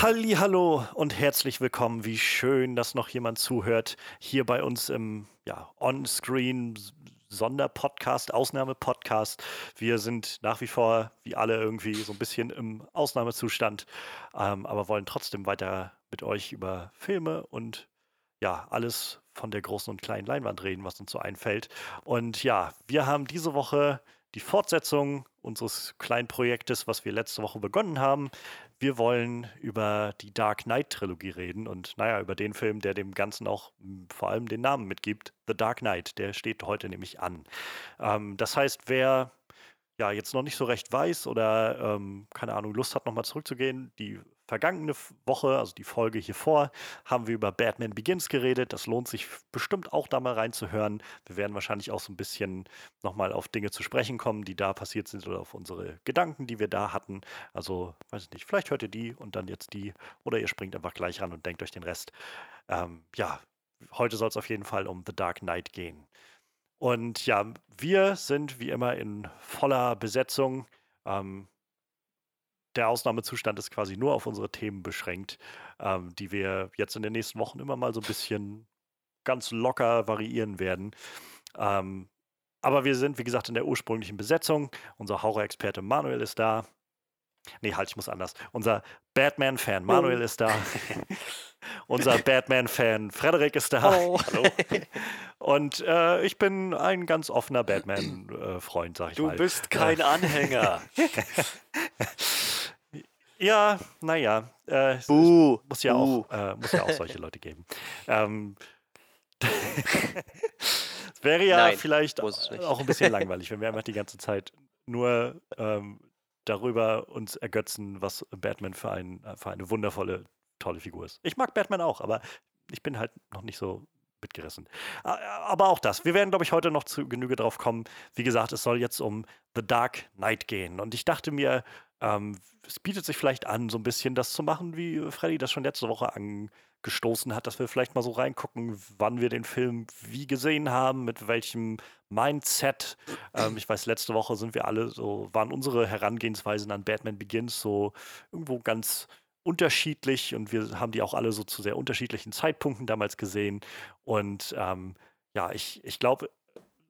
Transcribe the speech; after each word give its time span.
Hallo 0.00 0.84
und 0.94 1.18
herzlich 1.18 1.60
willkommen. 1.60 2.04
Wie 2.04 2.18
schön, 2.18 2.76
dass 2.76 2.94
noch 2.94 3.08
jemand 3.08 3.40
zuhört 3.40 3.96
hier 4.20 4.46
bei 4.46 4.62
uns 4.62 4.90
im 4.90 5.26
ja, 5.44 5.70
On-Screen 5.80 6.78
Sonderpodcast, 7.26 8.32
Ausnahmepodcast. 8.32 9.42
Wir 9.76 9.98
sind 9.98 10.38
nach 10.40 10.60
wie 10.60 10.68
vor, 10.68 11.10
wie 11.24 11.34
alle, 11.34 11.56
irgendwie 11.56 11.94
so 11.94 12.12
ein 12.12 12.18
bisschen 12.18 12.50
im 12.50 12.86
Ausnahmezustand, 12.92 13.86
ähm, 14.36 14.66
aber 14.66 14.86
wollen 14.86 15.04
trotzdem 15.04 15.46
weiter 15.46 15.92
mit 16.12 16.22
euch 16.22 16.52
über 16.52 16.92
Filme 16.94 17.44
und 17.48 17.88
ja, 18.40 18.68
alles 18.70 19.20
von 19.34 19.50
der 19.50 19.62
großen 19.62 19.90
und 19.90 20.00
kleinen 20.00 20.28
Leinwand 20.28 20.62
reden, 20.62 20.84
was 20.84 21.00
uns 21.00 21.10
so 21.10 21.18
einfällt. 21.18 21.70
Und 22.04 22.44
ja, 22.44 22.72
wir 22.86 23.06
haben 23.06 23.26
diese 23.26 23.52
Woche 23.52 24.00
die 24.36 24.40
Fortsetzung 24.40 25.26
unseres 25.42 25.94
kleinen 25.98 26.28
Projektes, 26.28 26.86
was 26.86 27.04
wir 27.04 27.12
letzte 27.12 27.42
Woche 27.42 27.58
begonnen 27.58 27.98
haben. 27.98 28.30
Wir 28.80 28.96
wollen 28.96 29.48
über 29.60 30.14
die 30.20 30.32
Dark 30.32 30.64
Knight-Trilogie 30.64 31.30
reden 31.30 31.66
und 31.66 31.96
naja, 31.98 32.20
über 32.20 32.36
den 32.36 32.54
Film, 32.54 32.80
der 32.80 32.94
dem 32.94 33.12
Ganzen 33.12 33.48
auch 33.48 33.72
hm, 33.80 34.06
vor 34.10 34.30
allem 34.30 34.46
den 34.46 34.60
Namen 34.60 34.86
mitgibt, 34.86 35.32
The 35.48 35.56
Dark 35.56 35.78
Knight. 35.78 36.16
Der 36.18 36.32
steht 36.32 36.62
heute 36.62 36.88
nämlich 36.88 37.20
an. 37.20 37.44
Ähm, 37.98 38.36
das 38.36 38.56
heißt, 38.56 38.82
wer 38.86 39.32
ja 39.98 40.12
jetzt 40.12 40.32
noch 40.34 40.42
nicht 40.42 40.56
so 40.56 40.64
recht 40.64 40.92
weiß 40.92 41.26
oder 41.26 41.96
ähm, 41.96 42.28
keine 42.34 42.54
Ahnung, 42.54 42.74
Lust 42.74 42.94
hat, 42.94 43.06
nochmal 43.06 43.24
zurückzugehen, 43.24 43.92
die 43.98 44.20
vergangene 44.48 44.94
Woche, 45.26 45.58
also 45.58 45.74
die 45.74 45.84
Folge 45.84 46.18
hier 46.18 46.34
vor, 46.34 46.72
haben 47.04 47.26
wir 47.26 47.34
über 47.34 47.52
Batman 47.52 47.90
Begins 47.90 48.28
geredet. 48.28 48.72
Das 48.72 48.86
lohnt 48.86 49.06
sich 49.06 49.28
bestimmt 49.52 49.92
auch 49.92 50.08
da 50.08 50.20
mal 50.20 50.32
reinzuhören. 50.32 51.02
Wir 51.26 51.36
werden 51.36 51.54
wahrscheinlich 51.54 51.90
auch 51.90 52.00
so 52.00 52.12
ein 52.12 52.16
bisschen 52.16 52.64
nochmal 53.02 53.32
auf 53.32 53.46
Dinge 53.46 53.70
zu 53.70 53.82
sprechen 53.82 54.16
kommen, 54.16 54.44
die 54.44 54.56
da 54.56 54.72
passiert 54.72 55.06
sind 55.06 55.26
oder 55.28 55.40
auf 55.40 55.54
unsere 55.54 56.00
Gedanken, 56.04 56.46
die 56.46 56.58
wir 56.58 56.68
da 56.68 56.92
hatten. 56.94 57.20
Also, 57.52 57.94
weiß 58.10 58.24
ich 58.24 58.30
nicht, 58.30 58.46
vielleicht 58.46 58.70
hört 58.70 58.82
ihr 58.82 58.88
die 58.88 59.14
und 59.14 59.36
dann 59.36 59.48
jetzt 59.48 59.74
die 59.74 59.92
oder 60.24 60.38
ihr 60.38 60.48
springt 60.48 60.74
einfach 60.74 60.94
gleich 60.94 61.20
ran 61.20 61.32
und 61.32 61.44
denkt 61.44 61.62
euch 61.62 61.70
den 61.70 61.82
Rest. 61.82 62.12
Ähm, 62.68 63.04
ja, 63.16 63.40
heute 63.92 64.16
soll 64.16 64.28
es 64.28 64.36
auf 64.38 64.48
jeden 64.48 64.64
Fall 64.64 64.86
um 64.86 65.04
The 65.06 65.14
Dark 65.14 65.40
Knight 65.40 65.72
gehen. 65.72 66.06
Und 66.78 67.26
ja, 67.26 67.44
wir 67.76 68.16
sind 68.16 68.60
wie 68.60 68.70
immer 68.70 68.96
in 68.96 69.28
voller 69.40 69.96
Besetzung. 69.96 70.66
Ähm, 71.04 71.48
der 72.76 72.88
Ausnahmezustand 72.88 73.58
ist 73.58 73.70
quasi 73.70 73.96
nur 73.96 74.14
auf 74.14 74.26
unsere 74.26 74.50
Themen 74.50 74.82
beschränkt, 74.82 75.38
ähm, 75.80 76.14
die 76.14 76.32
wir 76.32 76.70
jetzt 76.76 76.96
in 76.96 77.02
den 77.02 77.12
nächsten 77.12 77.38
Wochen 77.38 77.58
immer 77.58 77.76
mal 77.76 77.92
so 77.92 78.00
ein 78.00 78.06
bisschen 78.06 78.66
ganz 79.24 79.50
locker 79.50 80.08
variieren 80.08 80.58
werden. 80.58 80.92
Ähm, 81.56 82.08
aber 82.60 82.84
wir 82.84 82.94
sind, 82.94 83.18
wie 83.18 83.24
gesagt, 83.24 83.48
in 83.48 83.54
der 83.54 83.66
ursprünglichen 83.66 84.16
Besetzung. 84.16 84.70
Unser 84.96 85.22
Horror-Experte 85.22 85.82
Manuel 85.82 86.20
ist 86.20 86.38
da. 86.38 86.66
Nee, 87.60 87.74
halt, 87.74 87.88
ich 87.88 87.96
muss 87.96 88.08
anders. 88.08 88.34
Unser 88.52 88.82
Batman-Fan 89.14 89.84
Manuel 89.84 90.20
oh. 90.20 90.24
ist 90.24 90.40
da. 90.40 90.50
Unser 91.86 92.18
Batman-Fan 92.18 93.10
Frederik 93.10 93.56
ist 93.56 93.72
da. 93.72 93.96
Oh. 93.96 94.18
Hallo. 94.26 94.42
Und 95.38 95.80
äh, 95.86 96.22
ich 96.24 96.38
bin 96.38 96.74
ein 96.74 97.06
ganz 97.06 97.30
offener 97.30 97.64
Batman-Freund, 97.64 98.96
sag 98.96 99.10
ich 99.12 99.16
du 99.16 99.26
mal. 99.26 99.36
Du 99.36 99.42
bist 99.42 99.70
kein 99.70 100.00
Anhänger. 100.00 100.82
Ja, 103.38 103.78
naja. 104.00 104.50
Äh, 104.66 104.98
uh, 105.08 105.58
muss, 105.68 105.82
ja 105.82 105.94
uh. 105.94 106.24
auch, 106.28 106.30
äh, 106.30 106.56
muss 106.56 106.72
ja 106.72 106.82
auch 106.82 106.90
solche 106.90 107.18
Leute 107.18 107.38
geben. 107.38 107.64
Ähm, 108.06 108.56
es 109.40 111.22
wäre 111.22 111.44
ja 111.44 111.56
Nein, 111.58 111.78
vielleicht 111.78 112.20
auch 112.20 112.80
ein 112.80 112.86
bisschen 112.86 113.12
langweilig, 113.12 113.50
wenn 113.50 113.60
wir 113.60 113.68
einfach 113.68 113.82
die 113.82 113.92
ganze 113.92 114.18
Zeit 114.18 114.52
nur 114.86 115.40
ähm, 115.56 116.00
darüber 116.44 117.08
uns 117.08 117.36
ergötzen, 117.36 118.02
was 118.02 118.26
Batman 118.30 118.74
für, 118.74 118.90
ein, 118.90 119.24
für 119.36 119.50
eine 119.50 119.70
wundervolle, 119.70 120.24
tolle 120.58 120.80
Figur 120.80 121.06
ist. 121.06 121.20
Ich 121.22 121.36
mag 121.36 121.54
Batman 121.54 121.80
auch, 121.80 122.00
aber 122.00 122.20
ich 122.72 122.82
bin 122.82 122.98
halt 122.98 123.12
noch 123.32 123.42
nicht 123.42 123.58
so 123.58 123.86
mitgerissen. 124.20 124.68
Aber 125.04 125.68
auch 125.68 125.78
das. 125.78 126.04
Wir 126.04 126.14
werden, 126.14 126.30
glaube 126.30 126.44
ich, 126.44 126.52
heute 126.52 126.70
noch 126.70 126.84
zu 126.84 127.08
Genüge 127.08 127.36
drauf 127.36 127.58
kommen. 127.58 127.84
Wie 128.14 128.24
gesagt, 128.24 128.52
es 128.52 128.62
soll 128.62 128.80
jetzt 128.80 129.00
um 129.00 129.24
The 129.54 129.64
Dark 129.64 130.10
Knight 130.16 130.48
gehen. 130.48 130.80
Und 130.80 130.94
ich 130.94 131.04
dachte 131.04 131.30
mir, 131.30 131.62
ähm, 132.00 132.38
es 132.66 132.78
bietet 132.80 133.04
sich 133.04 133.16
vielleicht 133.16 133.46
an, 133.46 133.68
so 133.68 133.78
ein 133.78 133.82
bisschen 133.82 134.14
das 134.14 134.32
zu 134.32 134.42
machen, 134.42 134.76
wie 134.76 135.00
Freddy 135.10 135.38
das 135.38 135.50
schon 135.50 135.64
letzte 135.64 135.88
Woche 135.88 136.14
angestoßen 136.14 137.34
hat, 137.34 137.46
dass 137.46 137.58
wir 137.58 137.68
vielleicht 137.68 137.94
mal 137.94 138.02
so 138.02 138.10
reingucken, 138.10 138.78
wann 138.98 139.20
wir 139.20 139.30
den 139.30 139.44
Film 139.44 139.86
wie 140.02 140.26
gesehen 140.26 140.70
haben, 140.70 141.04
mit 141.04 141.28
welchem 141.28 141.78
Mindset. 142.10 142.96
Ähm, 143.34 143.56
ich 143.56 143.68
weiß, 143.68 143.86
letzte 143.86 144.14
Woche 144.14 144.36
sind 144.36 144.54
wir 144.54 144.66
alle 144.66 144.88
so, 144.88 145.30
waren 145.32 145.52
unsere 145.52 145.86
Herangehensweisen 145.86 146.70
an 146.70 146.84
Batman 146.84 147.18
Begins 147.18 147.60
so 147.60 147.92
irgendwo 148.32 148.58
ganz 148.58 149.08
unterschiedlich 149.42 150.34
und 150.34 150.52
wir 150.52 150.78
haben 150.78 150.92
die 150.92 151.00
auch 151.00 151.14
alle 151.14 151.32
so 151.32 151.42
zu 151.42 151.62
sehr 151.62 151.76
unterschiedlichen 151.78 152.32
Zeitpunkten 152.32 152.86
damals 152.86 153.16
gesehen. 153.16 153.60
Und 154.04 154.54
ähm, 154.58 154.94
ja, 155.34 155.52
ich, 155.52 155.82
ich 155.84 155.98
glaube, 155.98 156.28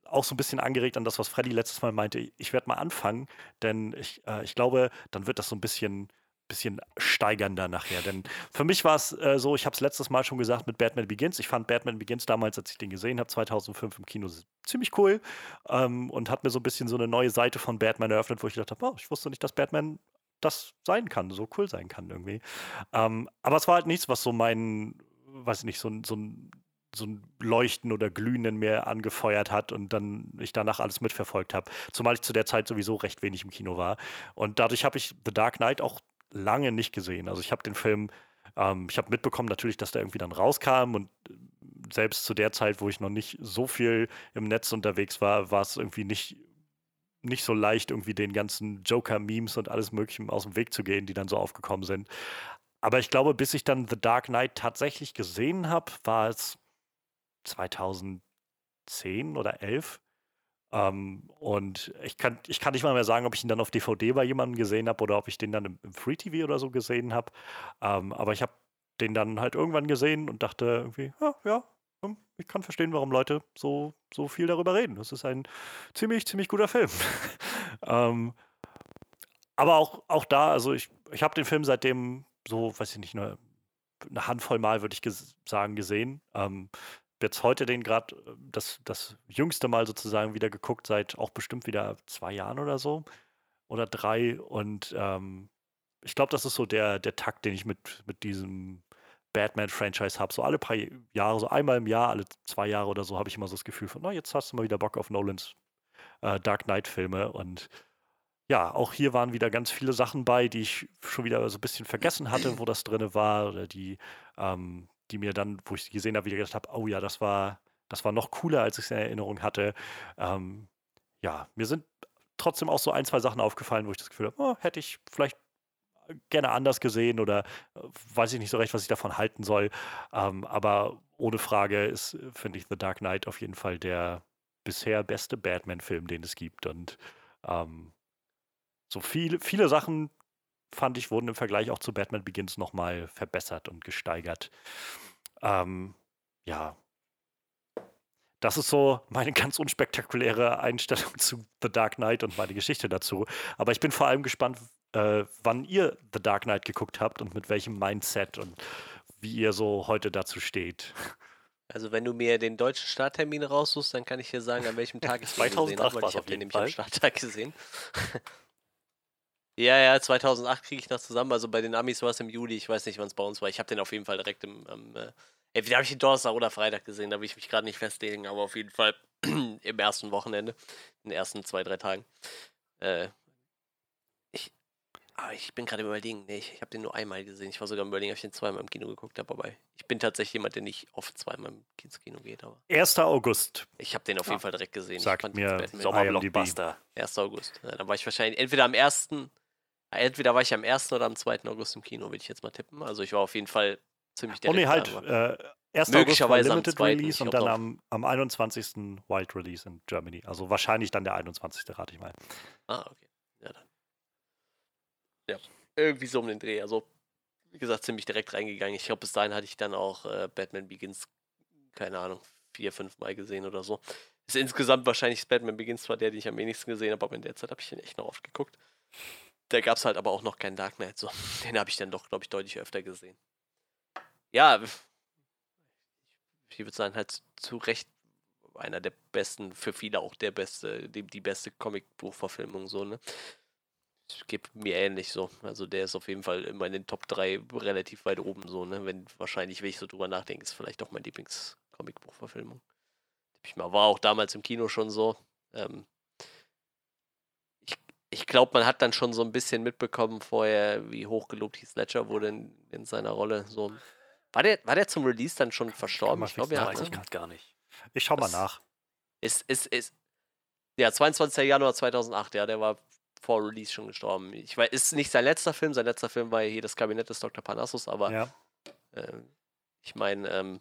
auch 0.09 0.25
so 0.25 0.35
ein 0.35 0.37
bisschen 0.37 0.61
angeregt 0.61 0.97
an 0.97 1.05
das, 1.05 1.19
was 1.19 1.29
Freddy 1.29 1.51
letztes 1.51 1.83
Mal 1.83 1.93
meinte. 1.93 2.31
Ich 2.37 2.53
werde 2.53 2.69
mal 2.69 2.75
anfangen, 2.75 3.27
denn 3.63 3.95
ich, 3.99 4.23
äh, 4.27 4.45
ich 4.45 4.55
glaube, 4.55 4.91
dann 5.11 5.27
wird 5.27 5.39
das 5.39 5.49
so 5.49 5.57
ein 5.57 5.61
bisschen, 5.61 6.09
bisschen 6.49 6.81
steigernder 6.97 7.69
nachher. 7.69 8.01
Denn 8.03 8.25
für 8.53 8.65
mich 8.65 8.85
war 8.85 8.97
es 8.97 9.13
äh, 9.13 9.39
so, 9.39 9.55
ich 9.55 9.67
habe 9.67 9.75
es 9.75 9.81
letztes 9.81 10.11
Mal 10.11 10.25
schon 10.25 10.39
gesagt 10.39 10.67
mit 10.67 10.79
Batman 10.79 11.07
Begins. 11.07 11.39
Ich 11.39 11.49
fand 11.49 11.67
Batman 11.67 11.99
Begins 11.99 12.27
damals, 12.27 12.59
als 12.59 12.71
ich 12.71 12.79
den 12.79 12.91
gesehen 12.91 13.21
habe, 13.21 13.29
2005 13.29 13.99
im 13.99 14.07
Kino, 14.07 14.29
ziemlich 14.65 14.97
cool 14.99 15.21
ähm, 15.69 16.11
und 16.11 16.31
hat 16.31 16.45
mir 16.45 16.51
so 16.51 16.59
ein 16.59 16.63
bisschen 16.63 16.89
so 16.89 16.97
eine 16.97 17.09
neue 17.09 17.31
Seite 17.31 17.59
von 17.59 17.79
Batman 17.79 18.11
eröffnet, 18.11 18.43
wo 18.43 18.47
ich 18.49 18.55
gedacht 18.55 18.71
habe, 18.71 18.87
oh, 18.87 18.95
ich 18.99 19.11
wusste 19.11 19.31
nicht, 19.31 19.45
dass 19.45 19.53
Batman 19.53 19.99
das 20.41 20.73
sein 20.87 21.09
kann, 21.09 21.31
so 21.31 21.49
cool 21.57 21.69
sein 21.69 21.89
kann 21.89 22.11
irgendwie. 22.11 22.41
Ähm, 22.93 23.29
aber 23.43 23.57
es 23.57 23.69
war 23.69 23.77
halt 23.77 23.87
nichts, 23.87 24.09
was 24.09 24.23
so 24.23 24.33
mein, 24.33 24.95
weiß 25.27 25.61
ich 25.61 25.65
nicht, 25.65 25.81
so, 25.81 25.91
so 26.05 26.17
ein 26.17 26.51
so 26.95 27.07
ein 27.07 27.23
Leuchten 27.41 27.93
oder 27.93 28.11
Glühen 28.11 28.45
in 28.45 28.57
mir 28.57 28.87
angefeuert 28.87 29.51
hat 29.51 29.73
und 29.73 29.93
dann 29.93 30.33
ich 30.39 30.53
danach 30.53 30.81
alles 30.81 31.01
mitverfolgt 31.01 31.55
habe. 31.55 31.71
Zumal 31.93 32.15
ich 32.15 32.23
zu 32.23 32.33
der 32.33 32.47
Zeit 32.47 32.69
sowieso 32.69 32.97
recht 32.97 33.23
wenig 33.23 33.45
im 33.45 33.51
Kino 33.51 33.77
war. 33.77 33.97
Und 34.35 34.59
dadurch 34.59 34.85
habe 34.85 34.99
ich 34.99 35.15
The 35.25 35.33
Dark 35.33 35.57
Knight 35.57 35.81
auch 35.81 36.01
lange 36.31 36.73
nicht 36.73 36.93
gesehen. 36.93 37.29
Also 37.29 37.41
ich 37.41 37.53
habe 37.53 37.63
den 37.63 37.75
Film, 37.75 38.11
ähm, 38.57 38.87
ich 38.91 38.99
habe 38.99 39.11
mitbekommen 39.11 39.49
natürlich, 39.49 39.77
dass 39.77 39.91
der 39.91 40.03
irgendwie 40.03 40.19
dann 40.19 40.33
rauskam 40.33 40.95
und 40.95 41.09
selbst 41.93 42.25
zu 42.25 42.35
der 42.35 42.53
Zeit, 42.53 42.81
wo 42.81 42.89
ich 42.89 43.01
noch 43.01 43.09
nicht 43.09 43.39
so 43.41 43.67
viel 43.67 44.09
im 44.35 44.45
Netz 44.45 44.73
unterwegs 44.73 45.21
war, 45.21 45.51
war 45.51 45.63
es 45.63 45.77
irgendwie 45.77 46.05
nicht 46.05 46.37
nicht 47.23 47.43
so 47.43 47.53
leicht, 47.53 47.91
irgendwie 47.91 48.15
den 48.15 48.33
ganzen 48.33 48.85
Joker-Memes 48.85 49.57
und 49.57 49.69
alles 49.69 49.91
Mögliche 49.91 50.23
aus 50.29 50.45
dem 50.45 50.55
Weg 50.55 50.73
zu 50.73 50.85
gehen, 50.85 51.05
die 51.05 51.15
dann 51.15 51.27
so 51.27 51.37
aufgekommen 51.37 51.85
sind. 51.85 52.09
Aber 52.81 53.01
ich 53.01 53.11
glaube, 53.11 53.35
bis 53.35 53.55
ich 53.55 53.65
dann 53.65 53.89
The 53.89 54.01
Dark 54.01 54.27
Knight 54.27 54.55
tatsächlich 54.55 55.15
gesehen 55.15 55.69
habe, 55.69 55.91
war 56.05 56.29
es 56.29 56.59
2010 57.45 59.37
oder 59.37 59.63
11. 59.63 60.01
Ähm, 60.71 61.31
und 61.39 61.95
ich 62.03 62.19
kann, 62.19 62.39
ich 62.47 62.61
kann 62.61 62.75
nicht 62.75 62.83
mal 62.83 62.95
mehr 62.95 63.05
sagen, 63.05 63.27
ob 63.27 63.35
ich 63.35 63.43
ihn 63.43 63.49
dann 63.49 63.61
auf 63.61 63.71
DVD 63.71 64.13
bei 64.13 64.25
jemandem 64.25 64.57
gesehen 64.57 64.89
habe 64.89 65.03
oder 65.03 65.17
ob 65.17 65.29
ich 65.29 65.39
den 65.39 65.53
dann 65.53 65.65
im, 65.65 65.79
im 65.83 65.93
Free 65.93 66.17
TV 66.17 66.45
oder 66.45 66.59
so 66.59 66.71
gesehen 66.71 67.15
habe. 67.15 67.33
Ähm, 67.81 68.13
aber 68.13 68.33
ich 68.33 68.43
habe 68.43 68.53
den 69.01 69.15
dann 69.15 69.41
halt 69.41 69.55
irgendwann 69.55 69.87
gesehen 69.87 70.29
und 70.29 70.43
dachte 70.43 70.67
irgendwie, 70.67 71.13
ja, 71.21 71.35
ja, 71.45 71.65
hm, 72.05 72.17
ich 72.37 72.47
kann 72.47 72.63
verstehen, 72.63 72.93
warum 72.93 73.11
Leute 73.11 73.43
so, 73.57 73.95
so 74.15 74.29
viel 74.29 74.47
darüber 74.47 74.75
reden. 74.75 74.97
Das 74.97 75.13
ist 75.13 75.25
ein 75.25 75.45
ziemlich, 75.95 76.27
ziemlich 76.27 76.49
guter 76.49 76.69
Film. 76.69 76.91
ähm, 77.83 78.35
aber 79.57 79.77
auch, 79.77 80.03
auch 80.09 80.25
da, 80.25 80.53
also 80.53 80.73
ich, 80.73 80.89
ich 81.11 81.23
habe 81.23 81.35
den 81.35 81.45
Film 81.45 81.65
seitdem 81.65 82.25
so, 82.47 82.79
weiß 82.79 82.93
ich 82.93 82.99
nicht, 82.99 83.17
eine, 83.17 83.39
eine 84.09 84.27
Handvoll 84.29 84.59
Mal, 84.59 84.83
würde 84.83 84.95
ich 84.95 85.03
ges 85.03 85.35
sagen, 85.49 85.75
gesehen. 85.75 86.21
Ähm, 86.35 86.71
jetzt 87.23 87.43
heute 87.43 87.67
den 87.67 87.83
gerade 87.83 88.17
äh, 88.17 88.35
das, 88.53 88.81
das 88.85 89.17
jüngste 89.29 89.69
Mal 89.69 89.87
sozusagen 89.87 90.35
wieder 90.35 90.51
geguckt, 90.51 90.87
seit 90.87 91.19
auch 91.19 91.31
bestimmt 91.31 91.67
wieder 91.67 91.97
zwei 92.07 92.33
Jahren 92.33 92.59
oder 92.59 92.79
so. 92.79 93.05
Oder 93.69 93.87
drei. 93.87 94.41
Und 94.41 94.95
ähm, 94.99 95.51
ich 96.03 96.15
glaube, 96.15 96.31
das 96.31 96.45
ist 96.45 96.55
so 96.55 96.67
der, 96.67 96.99
der 96.99 97.17
Takt, 97.17 97.45
den 97.45 97.55
ich 97.55 97.67
mit, 97.67 98.03
mit 98.07 98.23
diesem 98.23 98.83
Batman-Franchise 99.33 100.19
habe. 100.19 100.33
So 100.33 100.43
alle 100.43 100.59
paar 100.59 100.77
Jahre, 101.13 101.41
so 101.41 101.49
einmal 101.49 101.79
im 101.79 101.87
Jahr, 101.87 102.09
alle 102.11 102.25
zwei 102.47 102.67
Jahre 102.69 102.89
oder 102.89 103.05
so, 103.05 103.19
habe 103.19 103.29
ich 103.29 103.37
immer 103.37 103.49
so 103.49 103.55
das 103.55 103.65
Gefühl 103.65 103.89
von, 103.89 104.03
na, 104.03 104.13
jetzt 104.13 104.35
hast 104.35 104.53
du 104.53 104.57
mal 104.57 104.63
wieder 104.63 104.79
Bock 104.79 104.97
auf 104.97 105.11
Nolans 105.11 105.55
äh, 106.23 106.41
Dark 106.41 106.65
Knight-Filme. 106.65 107.33
Und 107.33 107.69
ja, 108.51 108.75
auch 108.75 108.93
hier 108.95 109.13
waren 109.13 109.33
wieder 109.33 109.51
ganz 109.51 109.71
viele 109.71 109.93
Sachen 109.93 110.25
bei, 110.25 110.49
die 110.49 110.63
ich 110.63 110.89
schon 111.05 111.25
wieder 111.25 111.49
so 111.51 111.59
ein 111.59 111.61
bisschen 111.61 111.87
vergessen 111.87 112.31
hatte, 112.31 112.59
wo 112.59 112.65
das 112.65 112.85
drin 112.85 113.15
war, 113.15 113.49
oder 113.51 113.67
die, 113.67 113.99
ähm, 114.39 114.89
die 115.11 115.19
mir 115.19 115.33
dann, 115.33 115.61
wo 115.65 115.75
ich 115.75 115.85
sie 115.85 115.91
gesehen 115.91 116.17
habe, 116.17 116.27
wieder 116.27 116.37
gedacht 116.37 116.55
habe, 116.55 116.69
oh 116.73 116.87
ja, 116.87 117.01
das 117.01 117.21
war, 117.21 117.61
das 117.89 118.05
war 118.05 118.13
noch 118.13 118.31
cooler, 118.31 118.63
als 118.63 118.79
ich 118.79 118.85
es 118.87 118.91
in 118.91 118.99
Erinnerung 118.99 119.43
hatte. 119.43 119.75
Ähm, 120.17 120.69
ja, 121.23 121.49
mir 121.55 121.67
sind 121.67 121.85
trotzdem 122.37 122.69
auch 122.69 122.79
so 122.79 122.93
ein, 122.93 123.05
zwei 123.05 123.21
Sachen 123.21 123.41
aufgefallen, 123.41 123.87
wo 123.87 123.91
ich 123.91 123.97
das 123.97 124.11
Gefühl 124.11 124.27
habe, 124.27 124.37
oh, 124.39 124.57
hätte 124.61 124.81
ich 124.81 124.99
vielleicht 125.11 125.37
gerne 126.31 126.51
anders 126.51 126.81
gesehen 126.81 127.21
oder 127.21 127.45
äh, 127.75 127.81
weiß 128.15 128.33
ich 128.33 128.39
nicht 128.39 128.51
so 128.51 128.59
recht, 128.59 128.75
was 128.75 128.83
ich 128.83 128.89
davon 128.89 129.19
halten 129.19 129.43
soll. 129.43 129.71
Ähm, 130.13 130.45
aber 130.45 131.01
ohne 131.17 131.39
Frage 131.39 131.85
ist, 131.87 132.17
finde 132.33 132.59
ich, 132.59 132.67
The 132.69 132.77
Dark 132.79 132.99
Knight 132.99 133.27
auf 133.27 133.41
jeden 133.41 133.55
Fall 133.55 133.79
der 133.79 134.23
bisher 134.65 135.03
beste 135.03 135.37
Batman-Film, 135.37 136.07
den 136.07 136.23
es 136.23 136.35
gibt. 136.35 136.67
Und 136.67 136.99
ähm, 137.47 137.93
so 138.93 139.01
viele, 139.01 139.39
viele 139.41 139.69
Sachen, 139.69 140.11
fand 140.73 140.99
ich, 140.99 141.11
wurden 141.11 141.29
im 141.29 141.35
Vergleich 141.35 141.71
auch 141.71 141.79
zu 141.79 141.93
Batman 141.93 142.25
Begins 142.25 142.59
nochmal 142.59 143.09
verbessert 143.09 143.69
und 143.69 143.85
gesteigert. 143.85 144.51
Ähm, 145.43 145.95
ja. 146.45 146.77
Das 148.41 148.57
ist 148.57 148.69
so 148.69 149.01
meine 149.09 149.33
ganz 149.33 149.59
unspektakuläre 149.59 150.61
Einstellung 150.61 151.19
zu 151.19 151.45
The 151.63 151.71
Dark 151.71 151.97
Knight 151.97 152.23
und 152.23 152.39
meine 152.39 152.55
Geschichte 152.55 152.89
dazu. 152.89 153.27
Aber 153.57 153.73
ich 153.73 153.81
bin 153.81 153.91
vor 153.91 154.07
allem 154.07 154.23
gespannt, 154.23 154.59
äh, 154.93 155.25
wann 155.43 155.65
ihr 155.65 155.99
The 156.15 156.23
Dark 156.23 156.45
Knight 156.45 156.65
geguckt 156.65 157.01
habt 157.01 157.21
und 157.21 157.35
mit 157.35 157.49
welchem 157.49 157.79
Mindset 157.79 158.39
und 158.39 158.55
wie 159.21 159.35
ihr 159.35 159.53
so 159.53 159.87
heute 159.89 160.11
dazu 160.11 160.41
steht. 160.41 160.95
Also 161.67 161.93
wenn 161.93 162.05
du 162.05 162.15
mir 162.15 162.39
den 162.39 162.57
deutschen 162.57 162.87
Starttermin 162.87 163.43
raussuchst, 163.43 163.93
dann 163.93 164.05
kann 164.05 164.21
ich 164.21 164.31
dir 164.31 164.41
sagen, 164.41 164.67
an 164.67 164.77
welchem 164.77 165.01
Tag 165.03 165.23
ich 165.23 165.35
den 165.35 165.51
gesehen 165.51 165.81
habe, 165.81 166.01
weil 166.01 166.09
ich 166.09 166.17
habe 166.17 166.27
den 166.27 166.39
nämlich 166.39 166.53
Fall. 166.53 166.65
am 166.65 166.69
Starttag 166.71 167.15
gesehen. 167.15 167.53
ja, 169.59 169.77
ja, 169.77 170.01
2008 170.01 170.63
kriege 170.63 170.81
ich 170.81 170.89
das 170.89 171.05
zusammen. 171.05 171.33
Also 171.33 171.49
bei 171.49 171.61
den 171.61 171.75
Amis 171.75 172.03
war 172.03 172.11
es 172.11 172.21
im 172.21 172.29
Juli. 172.29 172.57
Ich 172.57 172.69
weiß 172.69 172.87
nicht, 172.87 172.99
wann 172.99 173.09
es 173.09 173.15
bei 173.15 173.25
uns 173.25 173.43
war. 173.43 173.49
Ich 173.49 173.59
habe 173.59 173.69
den 173.69 173.81
auf 173.81 173.93
jeden 173.93 174.05
Fall 174.05 174.17
direkt 174.17 174.45
im, 174.45 174.67
am, 174.67 174.95
äh, 174.97 175.13
entweder 175.53 175.77
habe 175.77 175.85
ich 175.85 175.91
den 175.91 175.99
Donnerstag 175.99 176.33
oder 176.33 176.51
Freitag 176.51 176.85
gesehen. 176.85 177.11
Da 177.11 177.19
will 177.21 177.27
ich 177.27 177.37
mich 177.37 177.49
gerade 177.49 177.65
nicht 177.65 177.79
festlegen, 177.79 178.27
aber 178.27 178.43
auf 178.43 178.57
jeden 178.57 178.71
Fall 178.71 178.95
im 179.25 179.79
ersten 179.79 180.11
Wochenende, 180.11 180.55
in 181.03 181.11
den 181.11 181.17
ersten 181.17 181.45
zwei, 181.45 181.65
drei 181.65 181.77
Tagen. 181.77 182.05
Äh, 182.81 183.09
aber 185.19 185.33
ich 185.33 185.53
bin 185.53 185.67
gerade 185.67 185.83
überlegen, 185.83 186.25
nee, 186.29 186.39
ich, 186.39 186.53
ich 186.55 186.61
habe 186.61 186.71
den 186.71 186.83
nur 186.83 186.95
einmal 186.95 187.25
gesehen. 187.25 187.51
Ich 187.51 187.61
war 187.61 187.67
sogar 187.67 187.85
überlegen, 187.85 188.13
ob 188.13 188.17
ich 188.17 188.21
den 188.23 188.33
zweimal 188.33 188.61
im 188.61 188.71
Kino 188.71 188.87
geguckt 188.87 189.19
habe, 189.19 189.35
aber 189.35 189.49
ich 189.77 189.85
bin 189.89 189.99
tatsächlich 189.99 190.35
jemand, 190.35 190.55
der 190.55 190.63
nicht 190.63 190.87
oft 190.93 191.19
zweimal 191.19 191.53
ins 191.83 192.01
Kino 192.01 192.21
geht. 192.21 192.45
Aber 192.45 192.57
1. 192.71 193.01
August. 193.01 193.67
Ich 193.79 193.95
habe 193.95 194.05
den 194.05 194.21
auf 194.21 194.29
jeden 194.29 194.39
Fall 194.39 194.53
direkt 194.53 194.73
gesehen. 194.73 195.01
Sagt 195.01 195.35
mir 195.35 195.67
Sommerblockbuster. 195.73 196.79
1. 196.95 197.19
August. 197.19 197.61
Ja, 197.65 197.73
dann 197.73 197.89
war 197.89 197.97
ich 197.97 198.07
wahrscheinlich 198.07 198.39
entweder 198.39 198.65
am 198.65 198.75
1. 198.75 199.09
Entweder 199.91 200.35
war 200.35 200.43
ich 200.43 200.53
am 200.53 200.65
1. 200.65 200.93
oder 200.93 201.07
am 201.07 201.17
2. 201.17 201.45
August 201.47 201.77
im 201.77 201.83
Kino, 201.83 202.07
würde 202.07 202.17
ich 202.17 202.29
jetzt 202.29 202.43
mal 202.43 202.51
tippen. 202.51 202.83
Also 202.83 203.03
ich 203.03 203.13
war 203.13 203.21
auf 203.21 203.35
jeden 203.35 203.47
Fall 203.47 203.79
ziemlich 204.15 204.41
direkt. 204.41 204.57
Oh 204.57 204.61
nee, 204.61 204.67
halt. 204.67 204.89
Äh, 205.05 205.79
1. 205.79 205.89
Möglicherweise 205.91 206.53
August 206.53 206.79
Limited 206.79 206.81
Release 206.81 207.23
und 207.23 207.33
dann 207.33 207.49
am, 207.49 207.83
am 207.91 208.05
21. 208.05 208.77
Wild 209.09 209.35
Release 209.35 209.69
in 209.69 209.81
Germany. 209.87 210.23
Also 210.27 210.51
wahrscheinlich 210.51 210.91
dann 210.91 211.05
der 211.05 211.15
21. 211.15 211.79
rate 211.79 211.95
ich 211.95 212.01
mal. 212.01 212.13
Ah, 212.67 212.85
okay. 212.91 213.09
Ja, 213.43 213.53
dann. 213.53 213.69
Ja. 215.29 215.39
Irgendwie 215.77 216.07
so 216.07 216.21
um 216.21 216.27
den 216.27 216.39
Dreh. 216.39 216.61
Also, 216.61 216.87
wie 217.51 217.59
gesagt, 217.59 217.85
ziemlich 217.85 218.05
direkt 218.05 218.33
reingegangen. 218.35 218.75
Ich 218.75 218.85
glaube, 218.85 219.01
bis 219.01 219.13
dahin 219.13 219.33
hatte 219.33 219.45
ich 219.45 219.57
dann 219.57 219.75
auch 219.75 220.05
äh, 220.07 220.29
Batman 220.35 220.69
Begins, 220.69 221.09
keine 221.75 221.99
Ahnung, 221.99 222.21
vier, 222.55 222.73
fünf 222.73 222.99
Mal 222.99 223.15
gesehen 223.15 223.47
oder 223.47 223.63
so. 223.63 223.81
Ist 224.27 224.37
insgesamt 224.37 224.85
wahrscheinlich 224.85 225.27
Batman 225.29 225.57
Begins 225.57 225.85
zwar 225.85 225.97
der, 225.97 226.11
den 226.11 226.19
ich 226.19 226.29
am 226.29 226.37
wenigsten 226.37 226.71
gesehen 226.71 226.93
habe, 226.93 227.07
aber 227.07 227.15
in 227.15 227.23
der 227.23 227.37
Zeit 227.37 227.51
habe 227.51 227.61
ich 227.61 227.69
den 227.69 227.79
echt 227.79 227.97
noch 227.97 228.07
oft 228.07 228.25
geguckt. 228.25 228.59
Da 229.49 229.61
gab 229.61 229.79
es 229.79 229.85
halt 229.85 229.97
aber 229.97 230.11
auch 230.11 230.23
noch 230.23 230.39
keinen 230.39 230.57
Dark 230.57 230.77
Knight. 230.77 230.99
So. 230.99 231.11
Den 231.45 231.59
habe 231.59 231.71
ich 231.71 231.77
dann 231.77 231.91
doch, 231.91 232.09
glaube 232.09 232.25
ich, 232.25 232.29
deutlich 232.29 232.59
öfter 232.59 232.83
gesehen. 232.83 233.17
Ja, 234.33 234.61
ich 236.51 236.59
würde 236.59 236.73
sagen, 236.73 236.95
halt 236.95 237.23
zu 237.37 237.57
Recht 237.57 237.89
einer 238.55 238.81
der 238.81 238.93
besten, 239.13 239.55
für 239.55 239.73
viele 239.73 240.01
auch 240.01 240.15
der 240.17 240.33
beste, 240.33 240.89
die, 240.89 241.03
die 241.03 241.21
beste 241.21 241.51
Comicbuchverfilmung, 241.53 242.67
so, 242.67 242.85
ne? 242.85 242.99
geht 244.27 244.55
mir 244.55 244.75
ähnlich 244.77 245.13
so. 245.13 245.31
Also 245.43 245.67
der 245.67 245.85
ist 245.85 245.95
auf 245.95 246.09
jeden 246.09 246.23
Fall 246.23 246.45
immer 246.45 246.67
in 246.67 246.73
den 246.73 246.87
Top 246.87 247.07
3 247.09 247.41
relativ 247.53 248.05
weit 248.05 248.21
oben 248.21 248.49
so, 248.49 248.65
ne? 248.65 248.85
Wenn 248.85 249.05
wahrscheinlich, 249.19 249.63
wenn 249.63 249.71
ich 249.71 249.79
so 249.79 249.87
drüber 249.87 250.09
nachdenke, 250.09 250.43
ist 250.43 250.53
vielleicht 250.53 250.83
auch 250.83 250.91
mein 250.91 251.03
Lieblings-Comicbuchverfilmung. 251.03 252.61
Ich 253.45 253.57
mal, 253.57 253.73
war 253.73 253.87
auch 253.87 253.99
damals 253.99 254.35
im 254.35 254.43
Kino 254.43 254.69
schon 254.69 254.91
so. 254.91 255.17
Ähm, 255.53 255.87
ich 258.11 258.27
glaube, 258.27 258.53
man 258.55 258.67
hat 258.67 258.81
dann 258.83 258.93
schon 258.93 259.13
so 259.13 259.23
ein 259.23 259.33
bisschen 259.33 259.63
mitbekommen 259.63 260.21
vorher, 260.21 260.91
wie 260.91 261.07
hochgelobt 261.07 261.61
Heath 261.61 261.75
Ledger 261.77 262.09
wurde 262.09 262.29
in, 262.29 262.55
in 262.71 262.85
seiner 262.85 263.11
Rolle. 263.11 263.45
So. 263.47 263.73
War 264.33 264.43
der, 264.43 264.59
war 264.65 264.75
der 264.75 264.89
zum 264.89 265.05
Release 265.05 265.37
dann 265.37 265.53
schon 265.53 265.71
verstorben? 265.71 266.25
Ich 266.25 266.35
glaube, 266.35 266.55
ja. 266.55 266.67
Weiß 266.67 266.81
ich 266.81 266.91
gerade 266.91 267.11
gar 267.11 267.27
nicht. 267.27 267.55
Ich 267.95 268.05
schau 268.05 268.17
mal 268.17 268.31
nach. 268.31 268.61
Ist, 269.21 269.43
ist, 269.43 269.67
ist, 269.67 269.95
ja, 270.79 270.93
22. 270.93 271.47
Januar 271.47 271.75
2008, 271.75 272.35
ja, 272.35 272.47
der 272.47 272.61
war 272.61 272.79
vor 273.21 273.45
Release 273.45 273.73
schon 273.73 273.89
gestorben. 273.89 274.33
Ich 274.33 274.57
weiß, 274.57 274.71
ist 274.71 274.93
nicht 274.93 275.11
sein 275.11 275.25
letzter 275.25 275.53
Film. 275.53 275.75
Sein 275.75 275.85
letzter 275.85 276.09
Film 276.09 276.31
war 276.31 276.43
hier 276.43 276.63
das 276.63 276.77
Kabinett 276.77 277.11
des 277.11 277.21
Dr. 277.21 277.43
Parnassus, 277.43 277.89
aber 277.89 278.11
ja. 278.11 278.35
äh, 278.93 279.13
ich 279.83 279.95
meine, 279.95 280.29
ähm, 280.31 280.61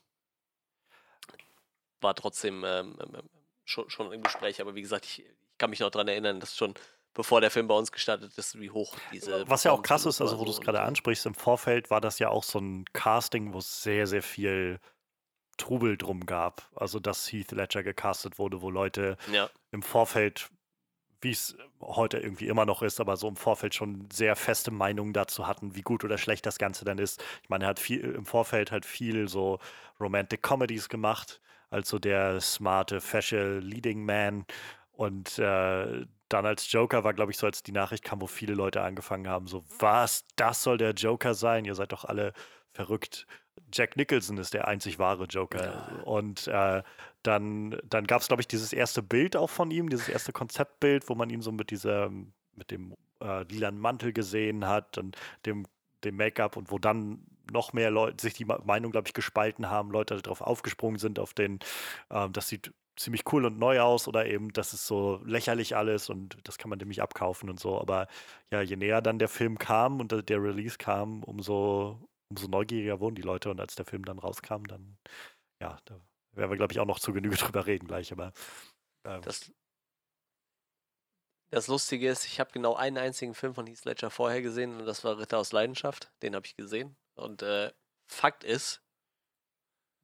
war 2.02 2.16
trotzdem 2.16 2.64
ähm, 2.66 2.98
ähm, 3.02 3.16
ähm, 3.16 3.30
schon, 3.64 3.90
schon 3.90 4.12
im 4.12 4.24
Gespräch. 4.24 4.60
Aber 4.60 4.76
wie 4.76 4.82
gesagt, 4.82 5.06
ich, 5.06 5.20
ich 5.20 5.58
kann 5.58 5.70
mich 5.70 5.80
noch 5.80 5.92
daran 5.92 6.08
erinnern, 6.08 6.40
dass 6.40 6.56
schon 6.56 6.74
bevor 7.18 7.42
der 7.42 7.50
Film 7.50 7.68
bei 7.68 7.74
uns 7.74 7.92
gestartet 7.92 8.38
ist, 8.38 8.60
wie 8.60 8.70
hoch 8.70 8.96
diese. 9.12 9.50
Was 9.50 9.64
ja 9.64 9.72
auch 9.72 9.82
krass 9.82 10.06
ist, 10.06 10.22
also 10.22 10.40
wo 10.40 10.46
du 10.46 10.52
es 10.52 10.62
gerade 10.62 10.82
ansprichst, 10.82 11.26
im 11.26 11.34
Vorfeld 11.34 11.90
war 11.90 12.00
das 12.00 12.20
ja 12.20 12.30
auch 12.30 12.44
so 12.44 12.60
ein 12.60 12.86
Casting, 12.94 13.54
wo 13.54 13.58
es 13.58 13.82
sehr, 13.82 14.06
sehr 14.06 14.22
viel 14.22 14.80
Trubel 15.58 15.98
drum 15.98 16.28
gab. 16.28 16.70
Also, 16.76 17.00
dass 17.00 17.32
Heath 17.32 17.52
Ledger 17.52 17.82
gecastet 17.82 18.38
wurde, 18.38 18.62
wo 18.62 18.70
Leute 18.70 19.18
ja. 19.34 19.50
im 19.72 19.82
Vorfeld 19.82 20.50
wie 21.20 21.32
es 21.32 21.58
heute 21.82 22.20
irgendwie 22.20 22.48
immer 22.48 22.68
noch 22.68 22.84
ist, 22.84 23.00
aber 23.00 23.18
so 23.18 23.28
im 23.28 23.38
Vorfeld 23.38 23.74
schon 23.74 24.08
sehr 24.14 24.36
feste 24.36 24.70
Meinungen 24.70 25.14
dazu 25.14 25.48
hatten, 25.48 25.76
wie 25.76 25.82
gut 25.82 26.04
oder 26.04 26.20
schlecht 26.20 26.46
das 26.46 26.60
Ganze 26.60 26.86
dann 26.86 27.00
ist. 27.00 27.24
Ich 27.42 27.50
meine, 27.50 27.66
er 27.66 27.70
hat 27.70 27.80
viel 27.80 28.02
im 28.02 28.28
Vorfeld 28.28 28.72
halt 28.72 28.86
viel 28.86 29.28
so 29.28 29.58
Romantic 30.00 30.44
Comedies 30.44 30.90
gemacht, 30.90 31.42
also 31.72 31.98
der 31.98 32.40
smarte, 32.40 33.02
fesche 33.02 33.58
Leading 33.58 34.06
Man. 34.06 34.46
Und 34.92 35.40
äh, 35.40 36.06
dann 36.30 36.46
als 36.46 36.72
Joker 36.72 37.04
war, 37.04 37.14
glaube 37.14 37.32
ich, 37.32 37.38
so, 37.38 37.48
als 37.48 37.64
die 37.64 37.72
Nachricht 37.72 38.04
kam, 38.04 38.22
wo 38.22 38.28
viele 38.28 38.54
Leute 38.54 38.82
angefangen 38.82 39.28
haben, 39.28 39.48
so, 39.48 39.64
was, 39.80 40.26
das 40.36 40.64
soll 40.64 40.78
der 40.78 40.92
Joker 40.92 41.34
sein? 41.34 41.66
Ihr 41.66 41.76
seid 41.76 41.92
doch 41.92 42.06
alle 42.06 42.34
verrückt. 42.72 43.28
Jack 43.72 43.98
Nicholson 43.98 44.38
ist 44.38 44.54
der 44.54 44.68
einzig 44.68 45.00
wahre 45.00 45.26
Joker. 45.26 45.66
Ja. 45.66 46.04
Und 46.04 46.48
äh, 46.48 46.84
dann, 47.24 47.78
dann 47.84 48.08
gab 48.08 48.22
es, 48.22 48.28
glaube 48.28 48.42
ich, 48.42 48.48
dieses 48.48 48.72
erste 48.72 49.02
Bild 49.02 49.36
auch 49.36 49.50
von 49.50 49.72
ihm, 49.72 49.90
dieses 49.90 50.10
erste 50.10 50.32
Konzeptbild, 50.32 51.10
wo 51.10 51.16
man 51.16 51.30
ihn 51.30 51.42
so 51.42 51.52
mit 51.52 51.72
dieser, 51.72 52.10
mit 52.10 52.72
dem 52.72 52.94
äh, 53.22 53.44
lilanen 53.44 53.80
Mantel 53.80 54.14
gesehen 54.14 54.68
hat 54.68 54.98
und 54.98 55.18
dem, 55.46 55.66
dem 56.04 56.16
Make-up 56.16 56.56
und 56.56 56.72
wo 56.72 56.80
dann 56.80 57.26
noch 57.52 57.74
mehr 57.74 57.92
Leute 57.92 58.22
sich 58.22 58.34
die 58.34 58.46
Meinung, 58.46 58.92
glaube 58.92 59.08
ich, 59.08 59.14
gespalten 59.14 59.70
haben, 59.70 59.92
Leute 59.92 60.22
darauf 60.22 60.42
aufgesprungen 60.42 61.00
sind, 61.00 61.20
auf 61.20 61.34
den, 61.34 61.60
äh, 62.10 62.30
das 62.30 62.50
sieht 62.50 62.74
ziemlich 62.98 63.24
cool 63.32 63.46
und 63.46 63.60
neu 63.60 63.80
aus 63.80 64.08
oder 64.08 64.26
eben, 64.26 64.52
das 64.54 64.74
ist 64.74 64.88
so 64.88 65.22
lächerlich 65.24 65.76
alles 65.76 66.10
und 66.10 66.38
das 66.44 66.58
kann 66.58 66.70
man 66.70 66.80
nämlich 66.80 67.02
abkaufen 67.02 67.50
und 67.50 67.60
so. 67.60 67.80
Aber 67.80 68.08
ja, 68.52 68.62
je 68.62 68.76
näher 68.76 69.02
dann 69.02 69.20
der 69.20 69.30
Film 69.30 69.58
kam 69.58 70.00
und 70.00 70.30
der 70.30 70.44
Release 70.44 70.78
kam, 70.78 71.24
umso, 71.24 72.10
umso 72.30 72.48
neugieriger 72.48 73.00
wurden 73.00 73.16
die 73.16 73.22
Leute 73.22 73.50
und 73.50 73.60
als 73.60 73.76
der 73.76 73.86
Film 73.86 74.04
dann 74.04 74.20
rauskam, 74.20 74.64
dann 74.68 74.98
ja, 75.62 75.78
da 75.86 76.00
werden 76.34 76.52
wir, 76.52 76.58
glaube 76.58 76.74
ich, 76.74 76.80
auch 76.80 76.86
noch 76.86 77.00
zu 77.00 77.14
Genüge 77.14 77.36
drüber 77.38 77.66
reden 77.66 77.88
gleich, 77.88 78.12
aber. 78.12 78.34
Ähm. 79.06 79.22
Das, 79.22 79.52
das 81.50 81.68
Lustige 81.68 82.10
ist, 82.10 82.26
ich 82.26 82.40
habe 82.40 82.52
genau 82.52 82.76
einen 82.76 82.98
einzigen 82.98 83.34
Film 83.34 83.54
von 83.54 83.68
Heath 83.68 83.86
Ledger 83.86 84.10
vorher 84.10 84.42
gesehen 84.42 84.78
und 84.78 84.86
das 84.86 85.04
war 85.04 85.18
Ritter 85.18 85.38
aus 85.38 85.54
Leidenschaft. 85.54 86.12
Den 86.22 86.36
habe 86.36 86.46
ich 86.46 86.58
gesehen. 86.58 86.98
Und 87.16 87.42
äh, 87.42 87.72
Fakt 88.12 88.44
ist, 88.44 88.82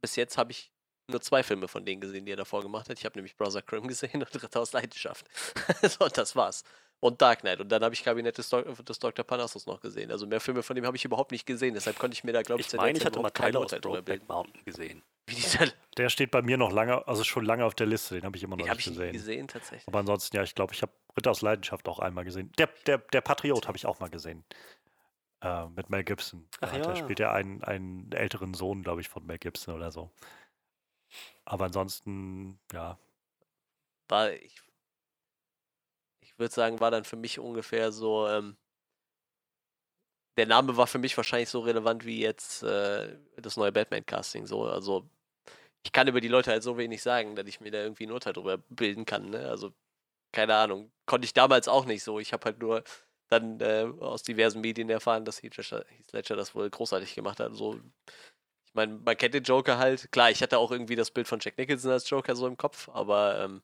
bis 0.02 0.16
jetzt 0.16 0.38
habe 0.38 0.52
ich 0.52 0.73
nur 1.08 1.22
zwei 1.22 1.44
Filme 1.44 1.68
von 1.68 1.86
denen 1.86 2.02
gesehen, 2.02 2.26
die 2.26 2.32
er 2.32 2.38
davor 2.38 2.62
gemacht 2.62 2.90
hat. 2.90 2.98
Ich 2.98 3.06
habe 3.06 3.18
nämlich 3.18 3.36
Brother 3.36 3.62
Grimm 3.62 3.88
gesehen 3.90 4.24
und 4.24 4.44
Ritter 4.44 4.62
aus 4.62 4.74
Leidenschaft. 4.74 5.26
so, 5.82 6.06
und 6.06 6.18
das 6.18 6.36
war's 6.36 6.64
und 7.04 7.22
Dark 7.22 7.42
Knight. 7.42 7.60
Und 7.60 7.70
dann 7.70 7.84
habe 7.84 7.94
ich 7.94 8.04
Kabinett 8.04 8.38
des, 8.38 8.50
Do 8.50 8.62
des 8.62 8.98
Dr. 8.98 9.26
Panassus 9.26 9.68
noch 9.68 9.82
gesehen. 9.82 10.10
Also 10.10 10.26
mehr 10.26 10.40
Filme 10.40 10.64
von 10.64 10.76
dem 10.76 10.86
habe 10.86 10.96
ich 10.96 11.04
überhaupt 11.04 11.32
nicht 11.32 11.46
gesehen. 11.46 11.74
Deshalb 11.74 12.00
konnte 12.00 12.16
ich 12.16 12.24
mir 12.24 12.32
da, 12.32 12.42
glaube 12.42 12.62
ich, 12.62 12.68
ich 12.68 12.74
meine, 12.74 12.98
ich 12.98 13.06
hatte 13.06 13.20
mal 13.20 13.30
Teile 13.30 13.60
aus 13.60 13.72
Brokeback 13.72 14.28
Mountain 14.28 14.64
gesehen. 14.64 15.04
Wie 15.28 15.36
dieser 15.36 15.68
der 15.98 16.10
steht 16.10 16.32
bei 16.32 16.42
mir 16.42 16.58
noch 16.58 16.72
lange, 16.72 17.06
also 17.08 17.24
schon 17.24 17.46
lange 17.46 17.66
auf 17.66 17.76
der 17.76 17.88
Liste. 17.88 18.16
Den 18.16 18.24
habe 18.24 18.38
ich 18.38 18.44
immer 18.44 18.56
noch 18.56 18.66
den 18.66 18.76
nicht 18.76 18.88
gesehen. 18.88 19.08
Ich 19.08 19.14
gesehen 19.14 19.48
tatsächlich. 19.50 19.88
Aber 19.88 20.00
ansonsten, 20.00 20.36
ja, 20.36 20.44
ich 20.44 20.56
glaube, 20.56 20.74
ich 20.74 20.82
habe 20.82 20.94
Ritter 21.18 21.32
aus 21.32 21.42
Leidenschaft 21.42 21.88
auch 21.90 22.00
einmal 22.00 22.24
gesehen. 22.24 22.52
Der, 22.58 22.70
der, 22.88 23.00
der 23.00 23.22
Patriot 23.22 23.68
habe 23.68 23.78
ich 23.78 23.86
auch 23.86 24.00
mal 24.00 24.10
gesehen. 24.10 24.46
Äh, 25.42 25.68
mit 25.76 25.90
Mel 25.90 26.06
Gibson. 26.06 26.48
Ach, 26.62 26.72
da 26.72 26.78
ja. 26.78 26.96
spielt 26.96 27.20
er 27.20 27.34
einen, 27.34 27.62
einen 27.64 28.12
älteren 28.14 28.54
Sohn, 28.54 28.82
glaube 28.82 29.02
ich, 29.02 29.10
von 29.10 29.26
Mel 29.26 29.40
Gibson 29.40 29.76
oder 29.76 29.92
so. 29.92 30.10
Aber 31.46 31.66
ansonsten, 31.66 32.60
ja. 32.72 32.98
War, 34.08 34.32
ich 34.34 34.62
ich 36.34 36.40
würde 36.40 36.54
sagen, 36.54 36.80
war 36.80 36.92
dann 36.92 37.04
für 37.04 37.16
mich 37.16 37.40
ungefähr 37.40 37.92
so, 37.92 38.28
ähm, 38.28 38.58
der 40.38 40.48
Name 40.48 40.78
war 40.78 40.88
für 40.88 40.98
mich 40.98 41.16
wahrscheinlich 41.16 41.50
so 41.50 41.60
relevant 41.60 42.06
wie 42.06 42.20
jetzt 42.20 42.64
äh, 42.64 43.20
das 43.38 43.56
neue 43.56 43.72
Batman-Casting. 43.72 44.48
So, 44.48 44.64
also 44.64 45.08
ich 45.84 45.92
kann 45.92 46.08
über 46.08 46.22
die 46.22 46.28
Leute 46.28 46.52
halt 46.52 46.64
so 46.64 46.78
wenig 46.78 47.04
sagen, 47.04 47.36
dass 47.36 47.46
ich 47.48 47.62
mir 47.62 47.72
da 47.72 47.80
irgendwie 47.84 48.08
ein 48.08 48.12
Urteil 48.12 48.34
drüber 48.34 48.58
bilden 48.70 49.06
kann. 49.06 49.30
Ne? 49.30 49.48
Also 49.48 49.74
keine 50.32 50.56
Ahnung, 50.56 50.92
konnte 51.06 51.26
ich 51.26 51.34
damals 51.34 51.68
auch 51.68 51.86
nicht 51.86 52.04
so. 52.04 52.20
Ich 52.20 52.34
habe 52.34 52.46
halt 52.46 52.60
nur 52.60 52.84
dann 53.30 53.60
äh, 53.62 53.88
aus 54.00 54.24
diversen 54.24 54.62
Medien 54.62 54.90
erfahren, 54.90 55.26
dass 55.26 55.44
Heath 55.44 55.58
Ledger, 55.58 55.86
Heath 55.88 56.14
Ledger 56.14 56.36
das 56.36 56.56
wohl 56.56 56.70
großartig 56.70 57.14
gemacht 57.16 57.40
hat. 57.40 57.54
So, 57.56 57.80
ich 58.74 58.76
meine, 58.76 58.96
man 58.96 59.16
kennt 59.16 59.36
den 59.36 59.44
Joker 59.44 59.78
halt. 59.78 60.12
Klar, 60.12 60.32
ich 60.32 60.42
hatte 60.42 60.58
auch 60.58 60.72
irgendwie 60.72 60.96
das 60.96 61.12
Bild 61.12 61.28
von 61.28 61.40
Jack 61.40 61.60
Nicholson 61.60 61.92
als 61.92 62.10
Joker 62.10 62.36
so 62.36 62.48
im 62.48 62.58
Kopf, 62.58 62.90
aber 62.90 63.40
ähm, 63.44 63.62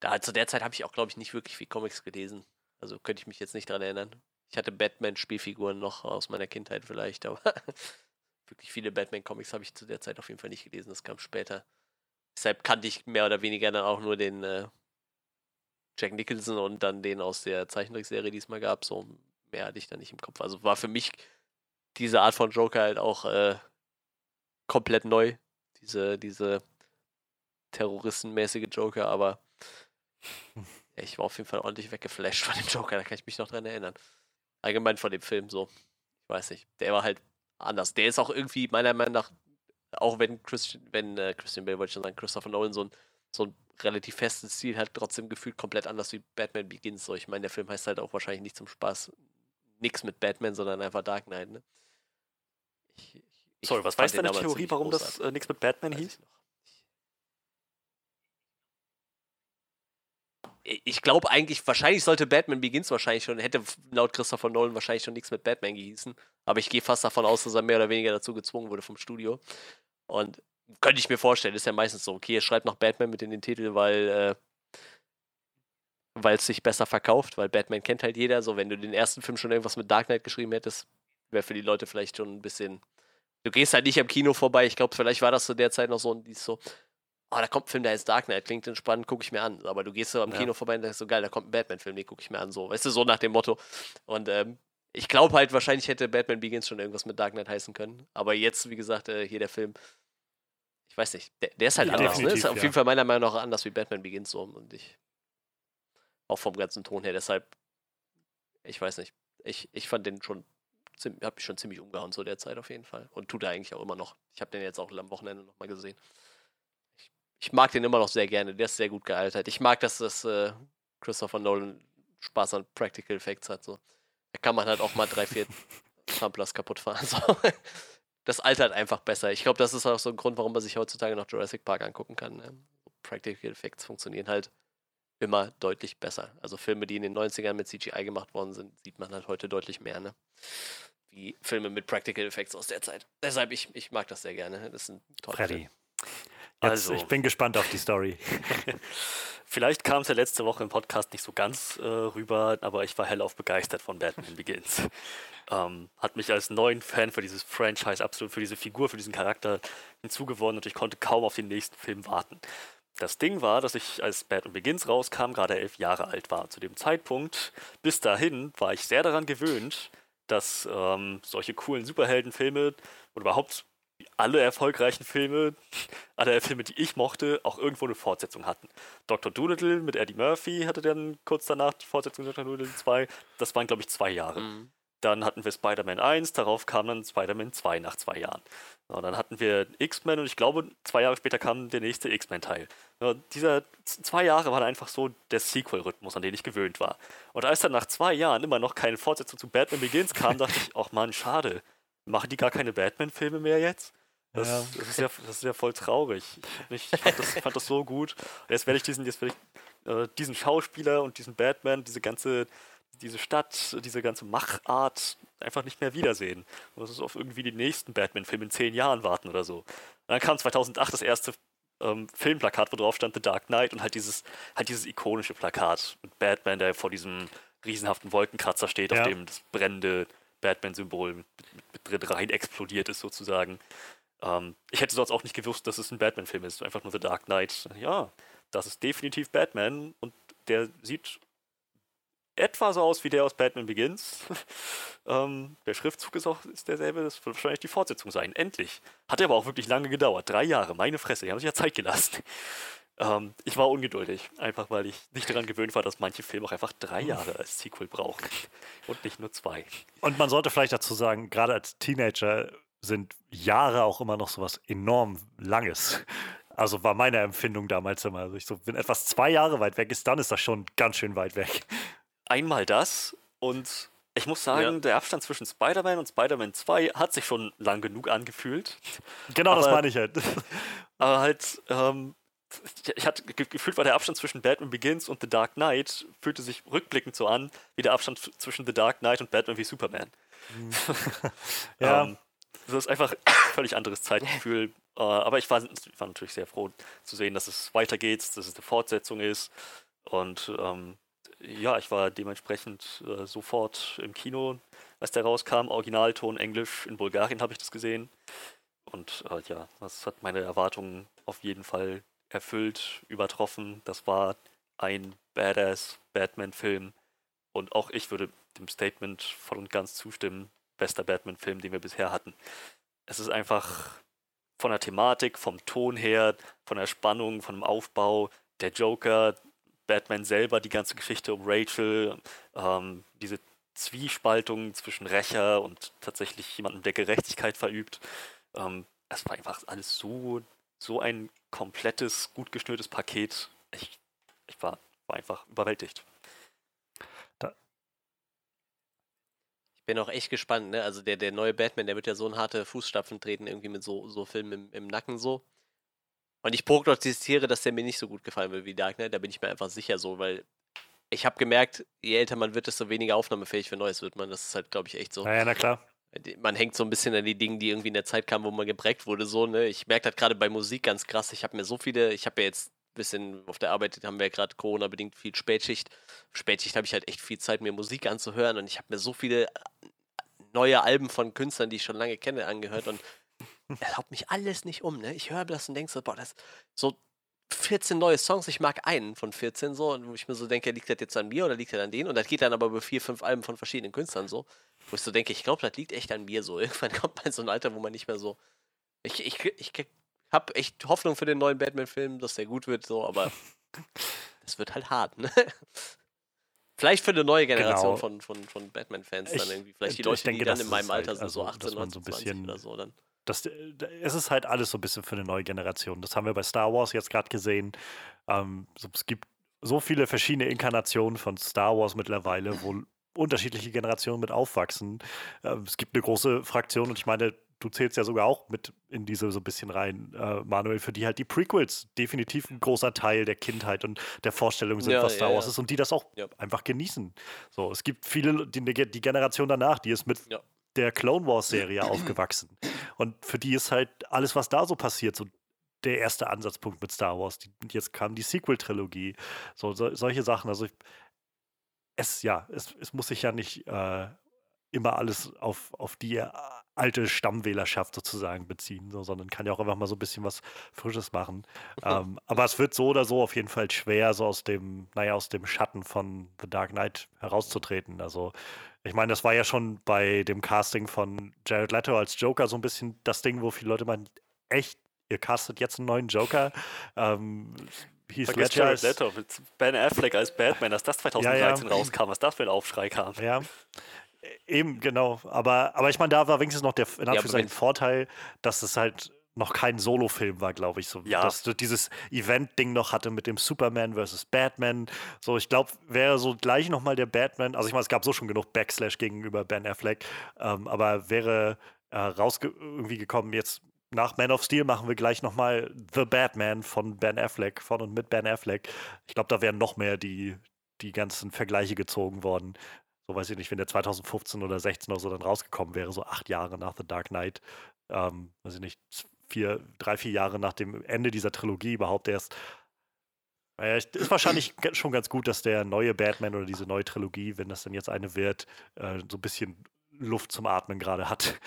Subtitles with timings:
[0.00, 2.44] da, zu der Zeit habe ich auch, glaube ich, nicht wirklich viel Comics gelesen.
[2.82, 4.14] Also könnte ich mich jetzt nicht dran erinnern.
[4.50, 7.40] Ich hatte Batman-Spielfiguren noch aus meiner Kindheit vielleicht, aber
[8.48, 10.90] wirklich viele Batman-Comics habe ich zu der Zeit auf jeden Fall nicht gelesen.
[10.90, 11.64] Das kam später.
[12.36, 14.68] Deshalb kannte ich mehr oder weniger dann auch nur den äh,
[15.98, 18.84] Jack Nicholson und dann den aus der Zeichentrickserie, die es mal gab.
[18.84, 19.08] So
[19.52, 20.42] mehr hatte ich da nicht im Kopf.
[20.42, 21.12] Also war für mich
[21.96, 23.56] diese Art von Joker halt auch äh,
[24.66, 25.36] komplett neu.
[25.80, 26.62] Diese, diese
[27.72, 29.42] terroristenmäßige Joker, aber
[30.96, 33.48] ich war auf jeden Fall ordentlich weggeflasht von dem Joker, da kann ich mich noch
[33.48, 33.94] dran erinnern.
[34.60, 35.68] Allgemein von dem Film so.
[36.22, 36.68] Ich weiß nicht.
[36.78, 37.20] Der war halt
[37.58, 37.94] anders.
[37.94, 39.32] Der ist auch irgendwie, meiner Meinung nach,
[39.92, 42.90] auch wenn Christian, wenn äh, Christian Bale wollte ich schon sagen, Christopher Nolan so ein,
[43.32, 47.04] so ein relativ festes Ziel hat, trotzdem gefühlt komplett anders wie Batman Begins.
[47.04, 49.12] So, ich meine, der Film heißt halt auch wahrscheinlich nicht zum Spaß
[49.80, 51.62] nichts mit Batman, sondern einfach Dark Knight, ne?
[52.96, 53.22] Ich,
[53.62, 55.18] ich Sorry, was weißt du deine Theorie, warum großartig.
[55.18, 56.18] das äh, nichts mit Batman hieß?
[60.64, 65.14] ich glaube eigentlich, wahrscheinlich sollte Batman Begins wahrscheinlich schon, hätte laut Christopher Nolan wahrscheinlich schon
[65.14, 66.14] nichts mit Batman gehießen.
[66.44, 68.96] Aber ich gehe fast davon aus, dass er mehr oder weniger dazu gezwungen wurde vom
[68.96, 69.40] Studio.
[70.06, 70.40] Und
[70.80, 73.30] könnte ich mir vorstellen, ist ja meistens so, okay, er schreibt noch Batman mit in
[73.30, 74.34] den Titel, weil äh,
[76.14, 78.42] weil es sich besser verkauft, weil Batman kennt halt jeder.
[78.42, 80.86] So, wenn du den ersten Film schon irgendwas mit Dark Knight geschrieben hättest,
[81.30, 82.80] wäre für die Leute vielleicht schon ein bisschen.
[83.42, 84.66] Du gehst halt nicht am Kino vorbei.
[84.66, 86.58] Ich glaube, vielleicht war das zu der Zeit noch so, die so,
[87.30, 89.64] oh, da kommt ein Film, der heißt Dark Knight, klingt entspannt, gucke ich mir an.
[89.66, 90.38] Aber du gehst so am ja.
[90.38, 92.52] Kino vorbei und denkst so, geil, da kommt ein Batman-Film, den gucke ich mir an.
[92.52, 93.58] So, weißt du, so nach dem Motto.
[94.06, 94.58] Und ähm,
[94.92, 98.06] ich glaube halt, wahrscheinlich hätte Batman Begins schon irgendwas mit Dark Knight heißen können.
[98.14, 99.74] Aber jetzt, wie gesagt, äh, hier der Film,
[100.88, 102.18] ich weiß nicht, der, der ist halt ja, anders.
[102.18, 102.30] Ne?
[102.30, 102.62] Ist auf ja.
[102.62, 104.42] jeden Fall meiner Meinung nach anders wie Batman Begins so.
[104.42, 104.98] Und ich,
[106.28, 107.56] auch vom ganzen Ton her, deshalb,
[108.62, 110.44] ich weiß nicht, ich, ich fand den schon,
[111.22, 113.08] hab mich schon ziemlich umgehauen zu der Zeit auf jeden Fall.
[113.12, 114.16] Und tut er eigentlich auch immer noch.
[114.34, 115.96] Ich habe den jetzt auch am Wochenende nochmal gesehen
[117.42, 118.54] ich mag den immer noch sehr gerne.
[118.54, 119.48] Der ist sehr gut gealtert.
[119.48, 120.52] Ich mag, dass das äh,
[121.00, 121.82] Christopher Nolan
[122.20, 123.64] Spaß an Practical Effects hat.
[123.64, 123.80] So.
[124.30, 125.46] Da kann man halt auch mal drei, vier
[126.06, 127.04] Tumblers kaputt fahren.
[127.04, 127.18] So.
[128.24, 129.32] Das altert einfach besser.
[129.32, 131.82] Ich glaube, das ist auch so ein Grund, warum man sich heutzutage noch Jurassic Park
[131.82, 132.36] angucken kann.
[132.36, 132.56] Ne?
[133.02, 134.52] Practical Effects funktionieren halt
[135.22, 136.30] immer deutlich besser.
[136.42, 139.48] Also Filme, die in den 90ern mit CGI gemacht worden sind, sieht man halt heute
[139.48, 140.14] deutlich mehr, ne?
[141.10, 143.06] Wie Filme mit Practical Effects aus der Zeit.
[143.22, 144.70] Deshalb, ich, ich mag das sehr gerne.
[144.70, 145.54] Das ist ein toller Freddy.
[145.54, 145.70] Film.
[146.60, 148.16] Also, ich bin gespannt auf die Story.
[149.44, 152.96] Vielleicht kam es ja letzte Woche im Podcast nicht so ganz äh, rüber, aber ich
[152.96, 154.82] war hellauf begeistert von Batman Begins.
[155.50, 159.12] Ähm, hat mich als neuen Fan für dieses Franchise absolut, für diese Figur, für diesen
[159.12, 159.60] Charakter
[160.00, 162.40] hinzugewonnen und ich konnte kaum auf den nächsten Film warten.
[162.98, 166.50] Das Ding war, dass ich, als Batman Begins rauskam, gerade elf Jahre alt war.
[166.50, 169.90] Zu dem Zeitpunkt, bis dahin, war ich sehr daran gewöhnt,
[170.26, 172.74] dass ähm, solche coolen Superheldenfilme
[173.14, 173.64] oder überhaupt
[174.16, 175.54] alle erfolgreichen Filme,
[176.16, 178.68] alle Filme, die ich mochte, auch irgendwo eine Fortsetzung hatten.
[179.06, 179.32] Dr.
[179.32, 182.44] Doolittle mit Eddie Murphy hatte dann kurz danach die Fortsetzung Dr.
[182.44, 183.08] Doolittle 2.
[183.38, 184.40] Das waren, glaube ich, zwei Jahre.
[184.40, 184.70] Mhm.
[185.00, 188.40] Dann hatten wir Spider-Man 1, darauf kam dann Spider-Man 2 nach zwei Jahren.
[188.92, 192.68] Und dann hatten wir X-Men und ich glaube, zwei Jahre später kam der nächste X-Men-Teil.
[193.32, 196.98] Dieser zwei Jahre waren einfach so der Sequel-Rhythmus, an den ich gewöhnt war.
[197.32, 200.54] Und als dann nach zwei Jahren immer noch keine Fortsetzung zu Batman Begins kam, dachte
[200.56, 201.62] ich, ach man, schade.
[202.04, 203.94] Machen die gar keine Batman-Filme mehr jetzt?
[204.34, 204.78] Das, ja.
[204.78, 206.24] das, ist ja, das ist ja voll traurig.
[206.70, 208.14] Ich, ich fand, das, fand, das, so gut.
[208.48, 212.46] Jetzt werde ich diesen, jetzt werde ich äh, diesen Schauspieler und diesen Batman, diese ganze,
[213.00, 216.44] diese Stadt, diese ganze Machart einfach nicht mehr wiedersehen.
[216.74, 219.58] Und das ist auf irgendwie die nächsten Batman-Filme in zehn Jahren warten oder so.
[219.58, 219.66] Und
[220.06, 221.32] dann kam 2008 das erste
[221.80, 224.22] ähm, Filmplakat, wo drauf stand The Dark Knight und halt dieses,
[224.54, 227.28] halt dieses ikonische Plakat mit Batman, der vor diesem
[227.64, 229.00] riesenhaften Wolkenkratzer steht, ja.
[229.00, 230.06] auf dem das brennende
[230.40, 231.26] Batman-Symbol mit,
[231.72, 233.58] mit, mit rein explodiert ist sozusagen.
[234.22, 237.00] Ähm, ich hätte sonst auch nicht gewusst, dass es ein Batman-Film ist, einfach nur The
[237.00, 237.68] Dark Knight.
[237.80, 238.12] Ja,
[238.50, 240.12] das ist definitiv Batman und
[240.48, 241.20] der sieht
[242.36, 244.20] etwa so aus wie der aus Batman Begins.
[245.06, 248.34] ähm, der Schriftzug ist auch ist derselbe, das wird wahrscheinlich die Fortsetzung sein.
[248.34, 248.80] Endlich.
[249.08, 250.28] Hat aber auch wirklich lange gedauert.
[250.28, 252.22] Drei Jahre, meine Fresse, die haben sich ja Zeit gelassen.
[252.98, 256.52] Ähm, ich war ungeduldig, einfach weil ich nicht daran gewöhnt war, dass manche Filme auch
[256.52, 258.28] einfach drei Jahre als Sequel brauchen
[258.86, 259.64] und nicht nur zwei.
[260.02, 262.50] Und man sollte vielleicht dazu sagen, gerade als Teenager
[262.82, 266.04] sind Jahre auch immer noch so was enorm Langes.
[266.50, 268.20] Also war meine Empfindung damals immer.
[268.20, 270.96] Also ich so, wenn etwas zwei Jahre weit weg ist, dann ist das schon ganz
[270.96, 271.62] schön weit weg.
[272.32, 274.80] Einmal das und ich muss sagen, ja.
[274.80, 278.78] der Abstand zwischen Spider-Man und Spider-Man 2 hat sich schon lang genug angefühlt.
[279.34, 280.16] Genau, aber, das meine ich halt.
[280.98, 282.14] Aber halt, ähm,
[282.96, 286.62] ich hatte gefühlt war der Abstand zwischen Batman Begins und The Dark Knight fühlte sich
[286.70, 290.10] rückblickend so an wie der Abstand zwischen The Dark Knight und Batman wie Superman.
[291.80, 292.04] ja.
[292.04, 292.16] ähm,
[292.66, 294.72] das ist einfach ein völlig anderes Zeitgefühl.
[294.96, 295.62] Äh, aber ich war,
[295.98, 296.70] war, natürlich sehr froh
[297.04, 299.50] zu sehen, dass es weitergeht, dass es eine Fortsetzung ist.
[300.04, 300.96] Und ähm,
[301.42, 304.58] ja, ich war dementsprechend äh, sofort im Kino,
[305.00, 305.68] als der rauskam.
[305.68, 308.08] Originalton Englisch, in Bulgarien habe ich das gesehen.
[308.84, 313.82] Und äh, ja, das hat meine Erwartungen auf jeden Fall erfüllt, übertroffen.
[313.84, 314.36] Das war
[314.78, 316.92] ein badass Batman-Film.
[317.52, 320.50] Und auch ich würde dem Statement voll und ganz zustimmen.
[320.78, 322.34] Bester Batman-Film, den wir bisher hatten.
[323.06, 323.90] Es ist einfach
[324.58, 328.30] von der Thematik, vom Ton her, von der Spannung, von dem Aufbau,
[328.60, 329.34] der Joker,
[329.92, 332.18] Batman selber, die ganze Geschichte um Rachel,
[332.54, 333.38] ähm, diese
[333.74, 338.00] Zwiespaltung zwischen Rächer und tatsächlich jemandem, der Gerechtigkeit verübt.
[338.54, 340.40] Ähm, es war einfach alles so,
[340.78, 343.50] so ein komplettes, gut geschnürtes Paket.
[343.72, 343.98] Ich,
[344.46, 346.04] ich war, war einfach überwältigt.
[349.82, 350.82] Ich bin auch echt gespannt, ne?
[350.84, 353.82] Also der, der neue Batman, der wird ja so in harte Fußstapfen treten, irgendwie mit
[353.82, 355.42] so, so Filmen im, im Nacken so.
[356.42, 359.14] Und ich prognostiziere, dass der mir nicht so gut gefallen will wie Dark Knight.
[359.14, 360.44] Da bin ich mir einfach sicher so, weil
[361.10, 364.30] ich habe gemerkt, je älter man wird, desto weniger aufnahmefähig für Neues wird man.
[364.30, 365.24] Das ist halt, glaube ich, echt so.
[365.24, 365.86] Ja, ja, na klar.
[366.40, 368.50] Man hängt so ein bisschen an die Dinge, die irgendwie in der Zeit kamen, wo
[368.50, 369.24] man geprägt wurde.
[369.24, 369.66] So, ne?
[369.66, 371.32] Ich merke das gerade bei Musik ganz krass.
[371.32, 374.18] Ich habe mir so viele, ich habe ja jetzt ein bisschen auf der Arbeit, haben
[374.18, 375.88] wir ja gerade Corona-bedingt viel Spätschicht.
[376.32, 379.14] Spätschicht habe ich halt echt viel Zeit, mir Musik anzuhören und ich habe mir so
[379.14, 379.46] viele
[380.52, 383.00] neue Alben von Künstlern, die ich schon lange kenne, angehört und
[383.68, 385.14] er haut mich alles nicht um, ne?
[385.14, 386.34] Ich höre das und denke so, boah, das
[386.74, 386.98] so
[387.52, 390.70] 14 neue Songs, ich mag einen von 14 so, und wo ich mir so denke,
[390.70, 392.08] liegt das jetzt an mir oder liegt das an denen?
[392.08, 394.46] Und das geht dann aber über vier, fünf Alben von verschiedenen Künstlern so,
[394.90, 396.58] wo ich so denke, ich glaube, das liegt echt an mir so.
[396.60, 398.36] Irgendwann kommt man in so ein Alter, wo man nicht mehr so.
[399.02, 399.72] Ich, ich, ich,
[400.30, 403.30] habe echt Hoffnung für den neuen Batman-Film, dass der gut wird, so, aber
[404.44, 405.30] das wird halt hart, ne?
[406.78, 407.96] Vielleicht für eine neue Generation genau.
[407.96, 409.72] von, von, von Batman-Fans dann irgendwie.
[409.74, 412.00] Vielleicht die Leute, denke, die dann in meinem Alter halt, sind, so 18 oder so
[412.00, 412.92] 20 oder so dann.
[413.24, 413.46] Das,
[414.02, 416.00] es ist halt alles so ein bisschen für eine neue Generation.
[416.00, 417.72] Das haben wir bei Star Wars jetzt gerade gesehen.
[418.28, 419.26] Ähm, es gibt
[419.60, 422.82] so viele verschiedene Inkarnationen von Star Wars mittlerweile, wo
[423.16, 424.98] unterschiedliche Generationen mit aufwachsen.
[425.44, 428.72] Ähm, es gibt eine große Fraktion und ich meine, du zählst ja sogar auch mit
[428.88, 432.58] in diese so ein bisschen rein, äh, Manuel, für die halt die Prequels definitiv ein
[432.58, 435.50] großer Teil der Kindheit und der Vorstellung sind, ja, was Star ja, Wars ja.
[435.50, 436.06] ist und die das auch
[436.38, 437.14] einfach genießen.
[437.50, 440.20] So, es gibt viele, die, die Generation danach, die ist mit
[440.76, 442.56] der Clone Wars Serie aufgewachsen
[442.96, 445.26] und für die ist halt alles, was da so passiert, so
[445.84, 447.38] der erste Ansatzpunkt mit Star Wars.
[447.38, 449.16] Die, jetzt kam die Sequel-Trilogie,
[449.54, 450.48] so, so, solche Sachen.
[450.48, 450.72] Also ich,
[451.96, 454.08] es, ja, es, es muss sich ja nicht äh,
[454.70, 456.30] immer alles auf, auf die äh,
[456.74, 460.40] alte Stammwählerschaft sozusagen beziehen, so, sondern kann ja auch einfach mal so ein bisschen was
[460.72, 461.44] Frisches machen.
[461.84, 465.14] ähm, aber es wird so oder so auf jeden Fall schwer, so aus dem, naja,
[465.14, 468.00] aus dem Schatten von The Dark Knight herauszutreten.
[468.00, 468.32] Also
[468.84, 472.56] ich meine, das war ja schon bei dem Casting von Jared Leto als Joker so
[472.56, 474.08] ein bisschen das Ding, wo viele Leute meinen,
[474.48, 476.52] echt, ihr castet jetzt einen neuen Joker.
[476.96, 477.54] Ähm,
[478.10, 481.76] Heath Ledger Jared Leto mit Ben Affleck als Batman, dass das 2013 ja, ja.
[481.76, 483.14] rauskam, was das für ein Aufschrei kam.
[483.14, 483.40] Ja,
[484.46, 485.20] Eben, genau.
[485.24, 488.06] Aber, aber ich meine, da war wenigstens noch der in ja, Vorteil,
[488.40, 490.88] dass es halt noch kein Solo-Film war, glaube ich.
[490.88, 491.22] So, ja.
[491.22, 494.86] Dass du dieses Event-Ding noch hatte mit dem Superman versus Batman.
[495.20, 498.12] So, ich glaube, wäre so gleich nochmal der Batman, also ich meine, es gab so
[498.12, 500.04] schon genug Backslash gegenüber Ben Affleck,
[500.38, 501.56] ähm, aber wäre
[501.90, 506.62] äh, raus irgendwie gekommen, jetzt nach Man of Steel machen wir gleich nochmal The Batman
[506.62, 508.68] von Ben Affleck, von und mit Ben Affleck.
[509.06, 510.36] Ich glaube, da wären noch mehr die,
[510.80, 512.54] die ganzen Vergleiche gezogen worden
[513.12, 516.02] so weiß ich nicht, wenn der 2015 oder 16 oder so dann rausgekommen wäre, so
[516.04, 517.40] acht Jahre nach The Dark Knight,
[517.90, 518.80] ähm, weiß ich nicht,
[519.28, 522.34] vier, drei, vier Jahre nach dem Ende dieser Trilogie überhaupt erst.
[523.58, 527.48] Naja, ist wahrscheinlich schon ganz gut, dass der neue Batman oder diese neue Trilogie, wenn
[527.48, 528.46] das dann jetzt eine wird,
[528.76, 531.38] äh, so ein bisschen Luft zum Atmen gerade hat.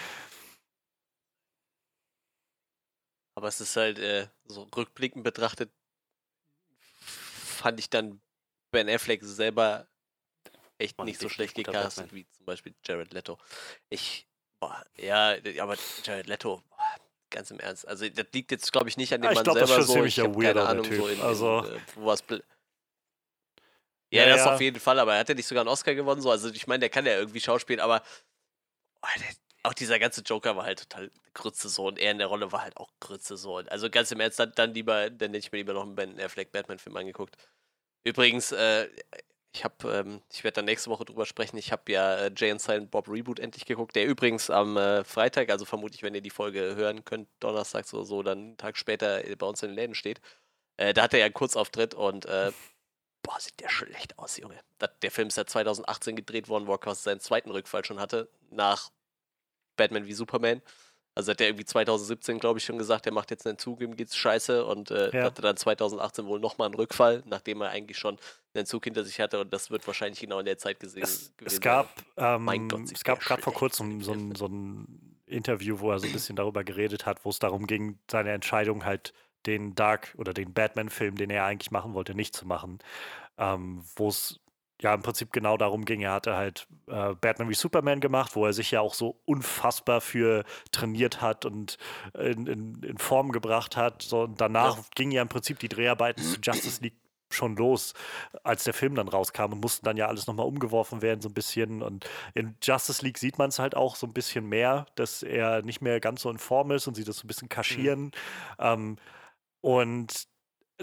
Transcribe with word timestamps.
Aber 3.38 3.48
es 3.48 3.60
ist 3.60 3.76
halt 3.76 4.00
äh, 4.00 4.28
so 4.46 4.64
rückblickend 4.64 5.24
betrachtet, 5.24 5.72
fand 7.10 7.80
ich 7.80 7.90
dann 7.90 8.22
Ben 8.72 8.88
Affleck 8.88 9.24
selber 9.24 9.88
echt 10.78 11.00
nicht 11.00 11.20
so 11.20 11.30
schlecht 11.30 11.56
gecastet 11.56 12.14
wie 12.14 12.28
zum 12.32 12.46
Beispiel 12.46 12.74
Jared 12.84 13.14
Leto. 13.14 13.38
Ich, 13.90 14.28
boah, 14.60 14.86
ja, 14.98 15.36
aber 15.60 15.78
Jared 16.04 16.28
Leto, 16.28 16.62
boah, 16.70 16.96
ganz 17.30 17.52
im 17.52 17.60
Ernst. 17.60 17.88
Also 17.88 18.08
das 18.10 18.26
liegt 18.34 18.52
jetzt, 18.52 18.72
glaube 18.72 18.90
ich, 18.90 18.98
nicht 18.98 19.14
an 19.14 19.22
dem 19.22 19.32
ja, 19.32 19.36
Mann 19.36 19.44
glaub, 19.44 19.58
selber 19.58 19.82
so. 19.84 20.04
Ich 20.04 20.20
habe 20.20 20.38
keine 20.40 20.66
Ahnung, 20.66 20.86
so 20.86 21.08
in, 21.08 21.22
also, 21.22 21.60
in, 21.60 21.76
äh, 21.76 21.80
was 21.96 22.24
ja, 24.12 24.24
ja, 24.24 24.30
das 24.30 24.46
ja. 24.46 24.54
auf 24.54 24.62
jeden 24.62 24.80
Fall, 24.80 25.00
aber 25.00 25.14
er 25.14 25.20
hat 25.20 25.30
ja 25.30 25.36
nicht 25.36 25.48
sogar 25.48 25.62
einen 25.62 25.70
Oscar 25.70 25.96
gewonnen, 25.96 26.22
so. 26.22 26.32
Also 26.32 26.50
ich 26.50 26.68
meine, 26.68 26.80
der 26.80 26.90
kann 26.90 27.06
ja 27.06 27.18
irgendwie 27.18 27.42
schauspielen, 27.42 27.82
aber 27.82 28.02
boah, 29.02 29.10
der, 29.20 29.36
auch 29.64 29.74
dieser 29.74 30.00
ganze 30.00 30.22
Joker 30.22 30.56
war 30.56 30.64
halt 30.64 30.80
total 30.80 31.12
Grütze 31.34 31.70
so 31.70 31.88
und 31.88 32.00
er 32.00 32.12
in 32.12 32.20
der 32.20 32.28
Rolle 32.28 32.52
war 32.52 32.62
halt 32.62 32.78
auch 32.78 32.90
Grütze 33.00 33.36
so. 33.36 33.58
Also 33.58 33.90
ganz 33.90 34.12
im 34.12 34.20
Ernst, 34.20 34.40
dann, 34.40 34.54
dann 34.56 34.74
lieber, 34.74 35.10
dann 35.10 35.34
hätte 35.34 35.40
ich 35.46 35.52
mir 35.52 35.58
lieber 35.58 35.74
noch 35.74 35.84
einen 35.84 35.96
Ben 35.96 36.20
Affleck 36.20 36.52
Batman-Film 36.52 36.96
angeguckt. 36.96 37.36
Übrigens, 38.04 38.52
äh, 38.52 38.88
ich 39.56 39.64
habe, 39.64 39.90
ähm, 39.90 40.22
ich 40.32 40.44
werde 40.44 40.56
dann 40.56 40.66
nächste 40.66 40.90
Woche 40.90 41.06
drüber 41.06 41.26
sprechen. 41.26 41.58
Ich 41.58 41.72
habe 41.72 41.90
ja 41.92 42.16
äh, 42.16 42.32
Jay 42.36 42.52
and 42.52 42.62
Silent 42.62 42.92
Bob 42.92 43.08
Reboot 43.08 43.40
endlich 43.40 43.66
geguckt, 43.66 43.96
der 43.96 44.06
übrigens 44.06 44.50
am 44.50 44.76
äh, 44.76 45.04
Freitag, 45.06 45.50
also 45.50 45.64
vermutlich, 45.64 46.04
wenn 46.04 46.14
ihr 46.14 46.22
die 46.22 46.30
Folge 46.30 46.76
hören 46.76 47.06
könnt, 47.06 47.30
donnerstags 47.40 47.94
oder 47.94 48.04
so, 48.06 48.22
dann 48.22 48.38
einen 48.38 48.58
Tag 48.58 48.78
später 48.78 49.26
äh, 49.26 49.36
bei 49.36 49.48
uns 49.48 49.64
in 49.64 49.70
den 49.70 49.76
Läden 49.76 49.96
steht. 49.96 50.20
Äh, 50.78 50.94
da 50.94 51.04
hat 51.04 51.14
er 51.14 51.20
ja 51.20 51.26
einen 51.26 51.34
Kurzauftritt 51.34 51.94
und 51.94 52.26
äh, 52.26 52.52
boah, 53.24 53.40
sieht 53.40 53.60
der 53.62 53.70
schlecht 53.70 54.20
aus, 54.20 54.36
Junge. 54.38 54.60
Das, 54.78 54.90
der 55.02 55.12
Film 55.12 55.30
ist 55.30 55.38
ja 55.38 55.46
2018 55.46 56.18
gedreht 56.18 56.50
worden, 56.50 56.68
wo 56.68 56.74
er 56.74 56.80
quasi 56.80 57.04
seinen 57.04 57.22
zweiten 57.22 57.50
Rückfall 57.50 57.86
schon 57.86 58.00
hatte, 58.00 58.30
nach 58.52 58.92
Batman 59.78 60.06
wie 60.06 60.14
Superman. 60.14 60.62
Also 61.16 61.32
hat 61.32 61.40
er 61.40 61.48
irgendwie 61.48 61.66
2017, 61.66 62.40
glaube 62.40 62.60
ich, 62.60 62.66
schon 62.66 62.78
gesagt, 62.78 63.06
er 63.06 63.14
macht 63.14 63.32
jetzt 63.32 63.46
einen 63.46 63.54
Entzug, 63.54 63.82
ihm 63.82 63.96
geht's 63.96 64.18
scheiße 64.18 64.66
und 64.66 64.92
äh, 64.92 65.12
ja. 65.16 65.24
hatte 65.24 65.42
dann 65.42 65.56
2018 65.56 66.26
wohl 66.26 66.42
nochmal 66.42 66.68
einen 66.68 66.76
Rückfall, 66.76 67.24
nachdem 67.26 67.62
er 67.62 67.70
eigentlich 67.70 67.98
schon 67.98 68.16
einen 68.16 68.62
Entzug 68.62 68.84
hinter 68.84 69.06
sich 69.06 69.22
hatte 69.22 69.40
und 69.40 69.54
das 69.54 69.72
wird 69.72 69.88
wahrscheinlich 69.88 70.20
genau 70.20 70.40
in 70.40 70.46
der 70.46 70.58
Zeit 70.58 70.80
gesehen. 70.82 71.04
Es, 71.04 71.34
es 71.44 71.62
gab, 71.62 71.90
ähm, 72.18 72.68
Gott, 72.68 72.92
es 72.92 73.04
gab 73.06 73.22
gerade 73.22 73.42
vor 73.42 73.54
kurzem 73.54 74.02
so 74.02 74.12
ein, 74.12 74.36
so 74.36 74.48
ein 74.48 75.16
Interview, 75.26 75.80
wo 75.80 75.92
er 75.92 76.00
so 76.00 76.06
ein 76.06 76.12
bisschen 76.12 76.36
darüber 76.36 76.66
geredet 76.66 77.06
hat, 77.06 77.24
wo 77.24 77.30
es 77.30 77.40
darum 77.40 77.66
ging, 77.66 77.98
seine 78.12 78.32
Entscheidung 78.32 78.84
halt 78.84 79.14
den 79.46 79.74
Dark 79.74 80.14
oder 80.18 80.34
den 80.34 80.54
Batman-Film, 80.54 81.16
den 81.16 81.30
er 81.30 81.46
eigentlich 81.46 81.72
machen 81.72 81.94
wollte, 81.94 82.14
nicht 82.14 82.36
zu 82.36 82.46
machen. 82.46 82.80
Ähm, 83.38 83.84
wo 83.96 84.10
es 84.10 84.40
ja 84.82 84.94
im 84.94 85.02
Prinzip 85.02 85.32
genau 85.32 85.58
darum 85.58 85.86
ging. 85.86 86.02
Er 86.02 86.14
hatte 86.14 86.36
halt 86.36 86.68
äh, 86.88 87.14
Batman 87.16 87.50
wie 87.50 87.56
Superman 87.56 88.00
gemacht, 88.00 88.36
wo 88.36 88.46
er 88.46 88.54
sich 88.54 88.72
ja 88.72 88.82
auch 88.82 88.94
so 88.94 89.20
unfassbar 89.26 90.02
für 90.02 90.44
trainiert 90.72 91.22
hat 91.22 91.46
und 91.46 91.78
in, 92.14 92.48
in, 92.48 92.84
in 92.84 92.98
Form 92.98 93.32
gebracht 93.32 93.78
hat. 93.78 94.02
So, 94.02 94.22
und 94.24 94.42
danach 94.42 94.78
ja. 94.78 94.84
gingen 94.96 95.12
ja 95.12 95.22
im 95.22 95.30
Prinzip 95.30 95.60
die 95.60 95.70
Dreharbeiten 95.70 96.24
zu 96.24 96.40
Justice 96.42 96.82
League 96.82 96.96
schon 97.30 97.56
los, 97.56 97.94
als 98.44 98.64
der 98.64 98.74
Film 98.74 98.96
dann 98.96 99.08
rauskam 99.08 99.54
und 99.54 99.62
mussten 99.62 99.86
dann 99.86 99.98
ja 99.98 100.08
alles 100.08 100.28
nochmal 100.28 100.46
umgeworfen 100.46 101.02
werden, 101.02 101.22
so 101.22 101.30
ein 101.30 101.34
bisschen. 101.34 101.82
Und 101.82 102.10
in 102.34 102.56
Justice 102.62 103.04
League 103.04 103.18
sieht 103.18 103.38
man 103.38 103.50
es 103.50 103.60
halt 103.60 103.76
auch 103.76 103.96
so 103.96 104.08
ein 104.08 104.14
bisschen 104.14 104.48
mehr, 104.48 104.86
dass 104.96 105.24
er 105.24 105.62
nicht 105.62 105.82
mehr 105.82 106.00
ganz 106.00 106.22
so 106.22 106.30
in 106.30 106.38
Form 106.38 106.72
ist 106.72 106.88
und 106.88 106.96
sie 106.96 107.04
das 107.04 107.18
so 107.18 107.26
ein 107.26 107.28
bisschen 107.28 107.50
kaschieren. 107.50 108.06
Mhm. 108.06 108.12
Ähm, 108.60 108.96
und 109.62 110.28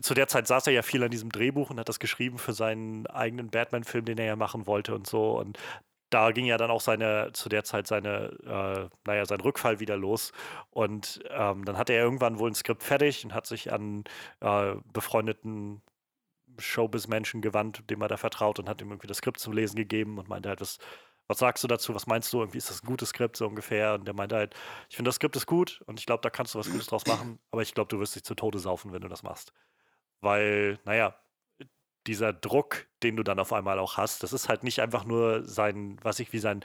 zu 0.00 0.14
der 0.14 0.28
Zeit 0.28 0.46
saß 0.46 0.66
er 0.68 0.72
ja 0.72 0.82
viel 0.82 1.02
an 1.02 1.10
diesem 1.10 1.30
Drehbuch 1.30 1.70
und 1.70 1.78
hat 1.78 1.88
das 1.88 1.98
geschrieben 1.98 2.38
für 2.38 2.52
seinen 2.52 3.06
eigenen 3.08 3.50
Batman-Film, 3.50 4.04
den 4.06 4.18
er 4.18 4.24
ja 4.24 4.36
machen 4.36 4.66
wollte 4.66 4.94
und 4.94 5.06
so. 5.06 5.38
Und 5.38 5.58
da 6.10 6.30
ging 6.30 6.46
ja 6.46 6.58
dann 6.58 6.70
auch 6.70 6.80
seine, 6.80 7.30
zu 7.32 7.48
der 7.48 7.64
Zeit 7.64 7.86
seine, 7.86 8.30
äh, 8.44 8.88
naja, 9.06 9.24
sein 9.26 9.40
Rückfall 9.40 9.80
wieder 9.80 9.96
los. 9.96 10.32
Und 10.70 11.22
ähm, 11.30 11.64
dann 11.64 11.76
hatte 11.78 11.92
er 11.92 12.04
irgendwann 12.04 12.38
wohl 12.38 12.50
ein 12.50 12.54
Skript 12.54 12.82
fertig 12.82 13.24
und 13.24 13.34
hat 13.34 13.46
sich 13.46 13.72
an 13.72 14.04
äh, 14.40 14.74
befreundeten 14.92 15.82
Showbiz-Menschen 16.58 17.40
gewandt, 17.42 17.88
dem 17.90 18.02
er 18.02 18.08
da 18.08 18.16
vertraut 18.16 18.58
und 18.58 18.68
hat 18.68 18.80
ihm 18.82 18.90
irgendwie 18.90 19.06
das 19.06 19.18
Skript 19.18 19.40
zum 19.40 19.52
Lesen 19.54 19.76
gegeben 19.76 20.18
und 20.18 20.28
meinte 20.28 20.50
halt, 20.50 20.60
was, 20.60 20.78
was 21.28 21.38
sagst 21.38 21.64
du 21.64 21.68
dazu, 21.68 21.94
was 21.94 22.06
meinst 22.06 22.32
du, 22.32 22.40
irgendwie 22.40 22.58
ist 22.58 22.70
das 22.70 22.82
ein 22.82 22.86
gutes 22.86 23.10
Skript 23.10 23.36
so 23.36 23.46
ungefähr? 23.46 23.94
Und 23.94 24.06
der 24.06 24.14
meinte 24.14 24.36
halt, 24.36 24.54
ich 24.90 24.96
finde 24.96 25.08
das 25.08 25.16
Skript 25.16 25.36
ist 25.36 25.46
gut 25.46 25.82
und 25.86 25.98
ich 25.98 26.06
glaube, 26.06 26.22
da 26.22 26.30
kannst 26.30 26.54
du 26.54 26.58
was 26.58 26.70
Gutes 26.70 26.86
draus 26.88 27.06
machen, 27.06 27.38
aber 27.50 27.62
ich 27.62 27.74
glaube, 27.74 27.88
du 27.88 27.98
wirst 28.00 28.16
dich 28.16 28.24
zu 28.24 28.34
Tode 28.34 28.58
saufen, 28.58 28.92
wenn 28.92 29.02
du 29.02 29.08
das 29.08 29.22
machst 29.22 29.52
weil, 30.22 30.78
naja, 30.84 31.14
dieser 32.06 32.32
Druck, 32.32 32.88
den 33.02 33.16
du 33.16 33.22
dann 33.22 33.38
auf 33.38 33.52
einmal 33.52 33.78
auch 33.78 33.96
hast, 33.96 34.22
das 34.22 34.32
ist 34.32 34.48
halt 34.48 34.64
nicht 34.64 34.80
einfach 34.80 35.04
nur 35.04 35.44
sein, 35.44 35.96
was 36.02 36.18
ich, 36.20 36.32
wie 36.32 36.38
sein, 36.38 36.60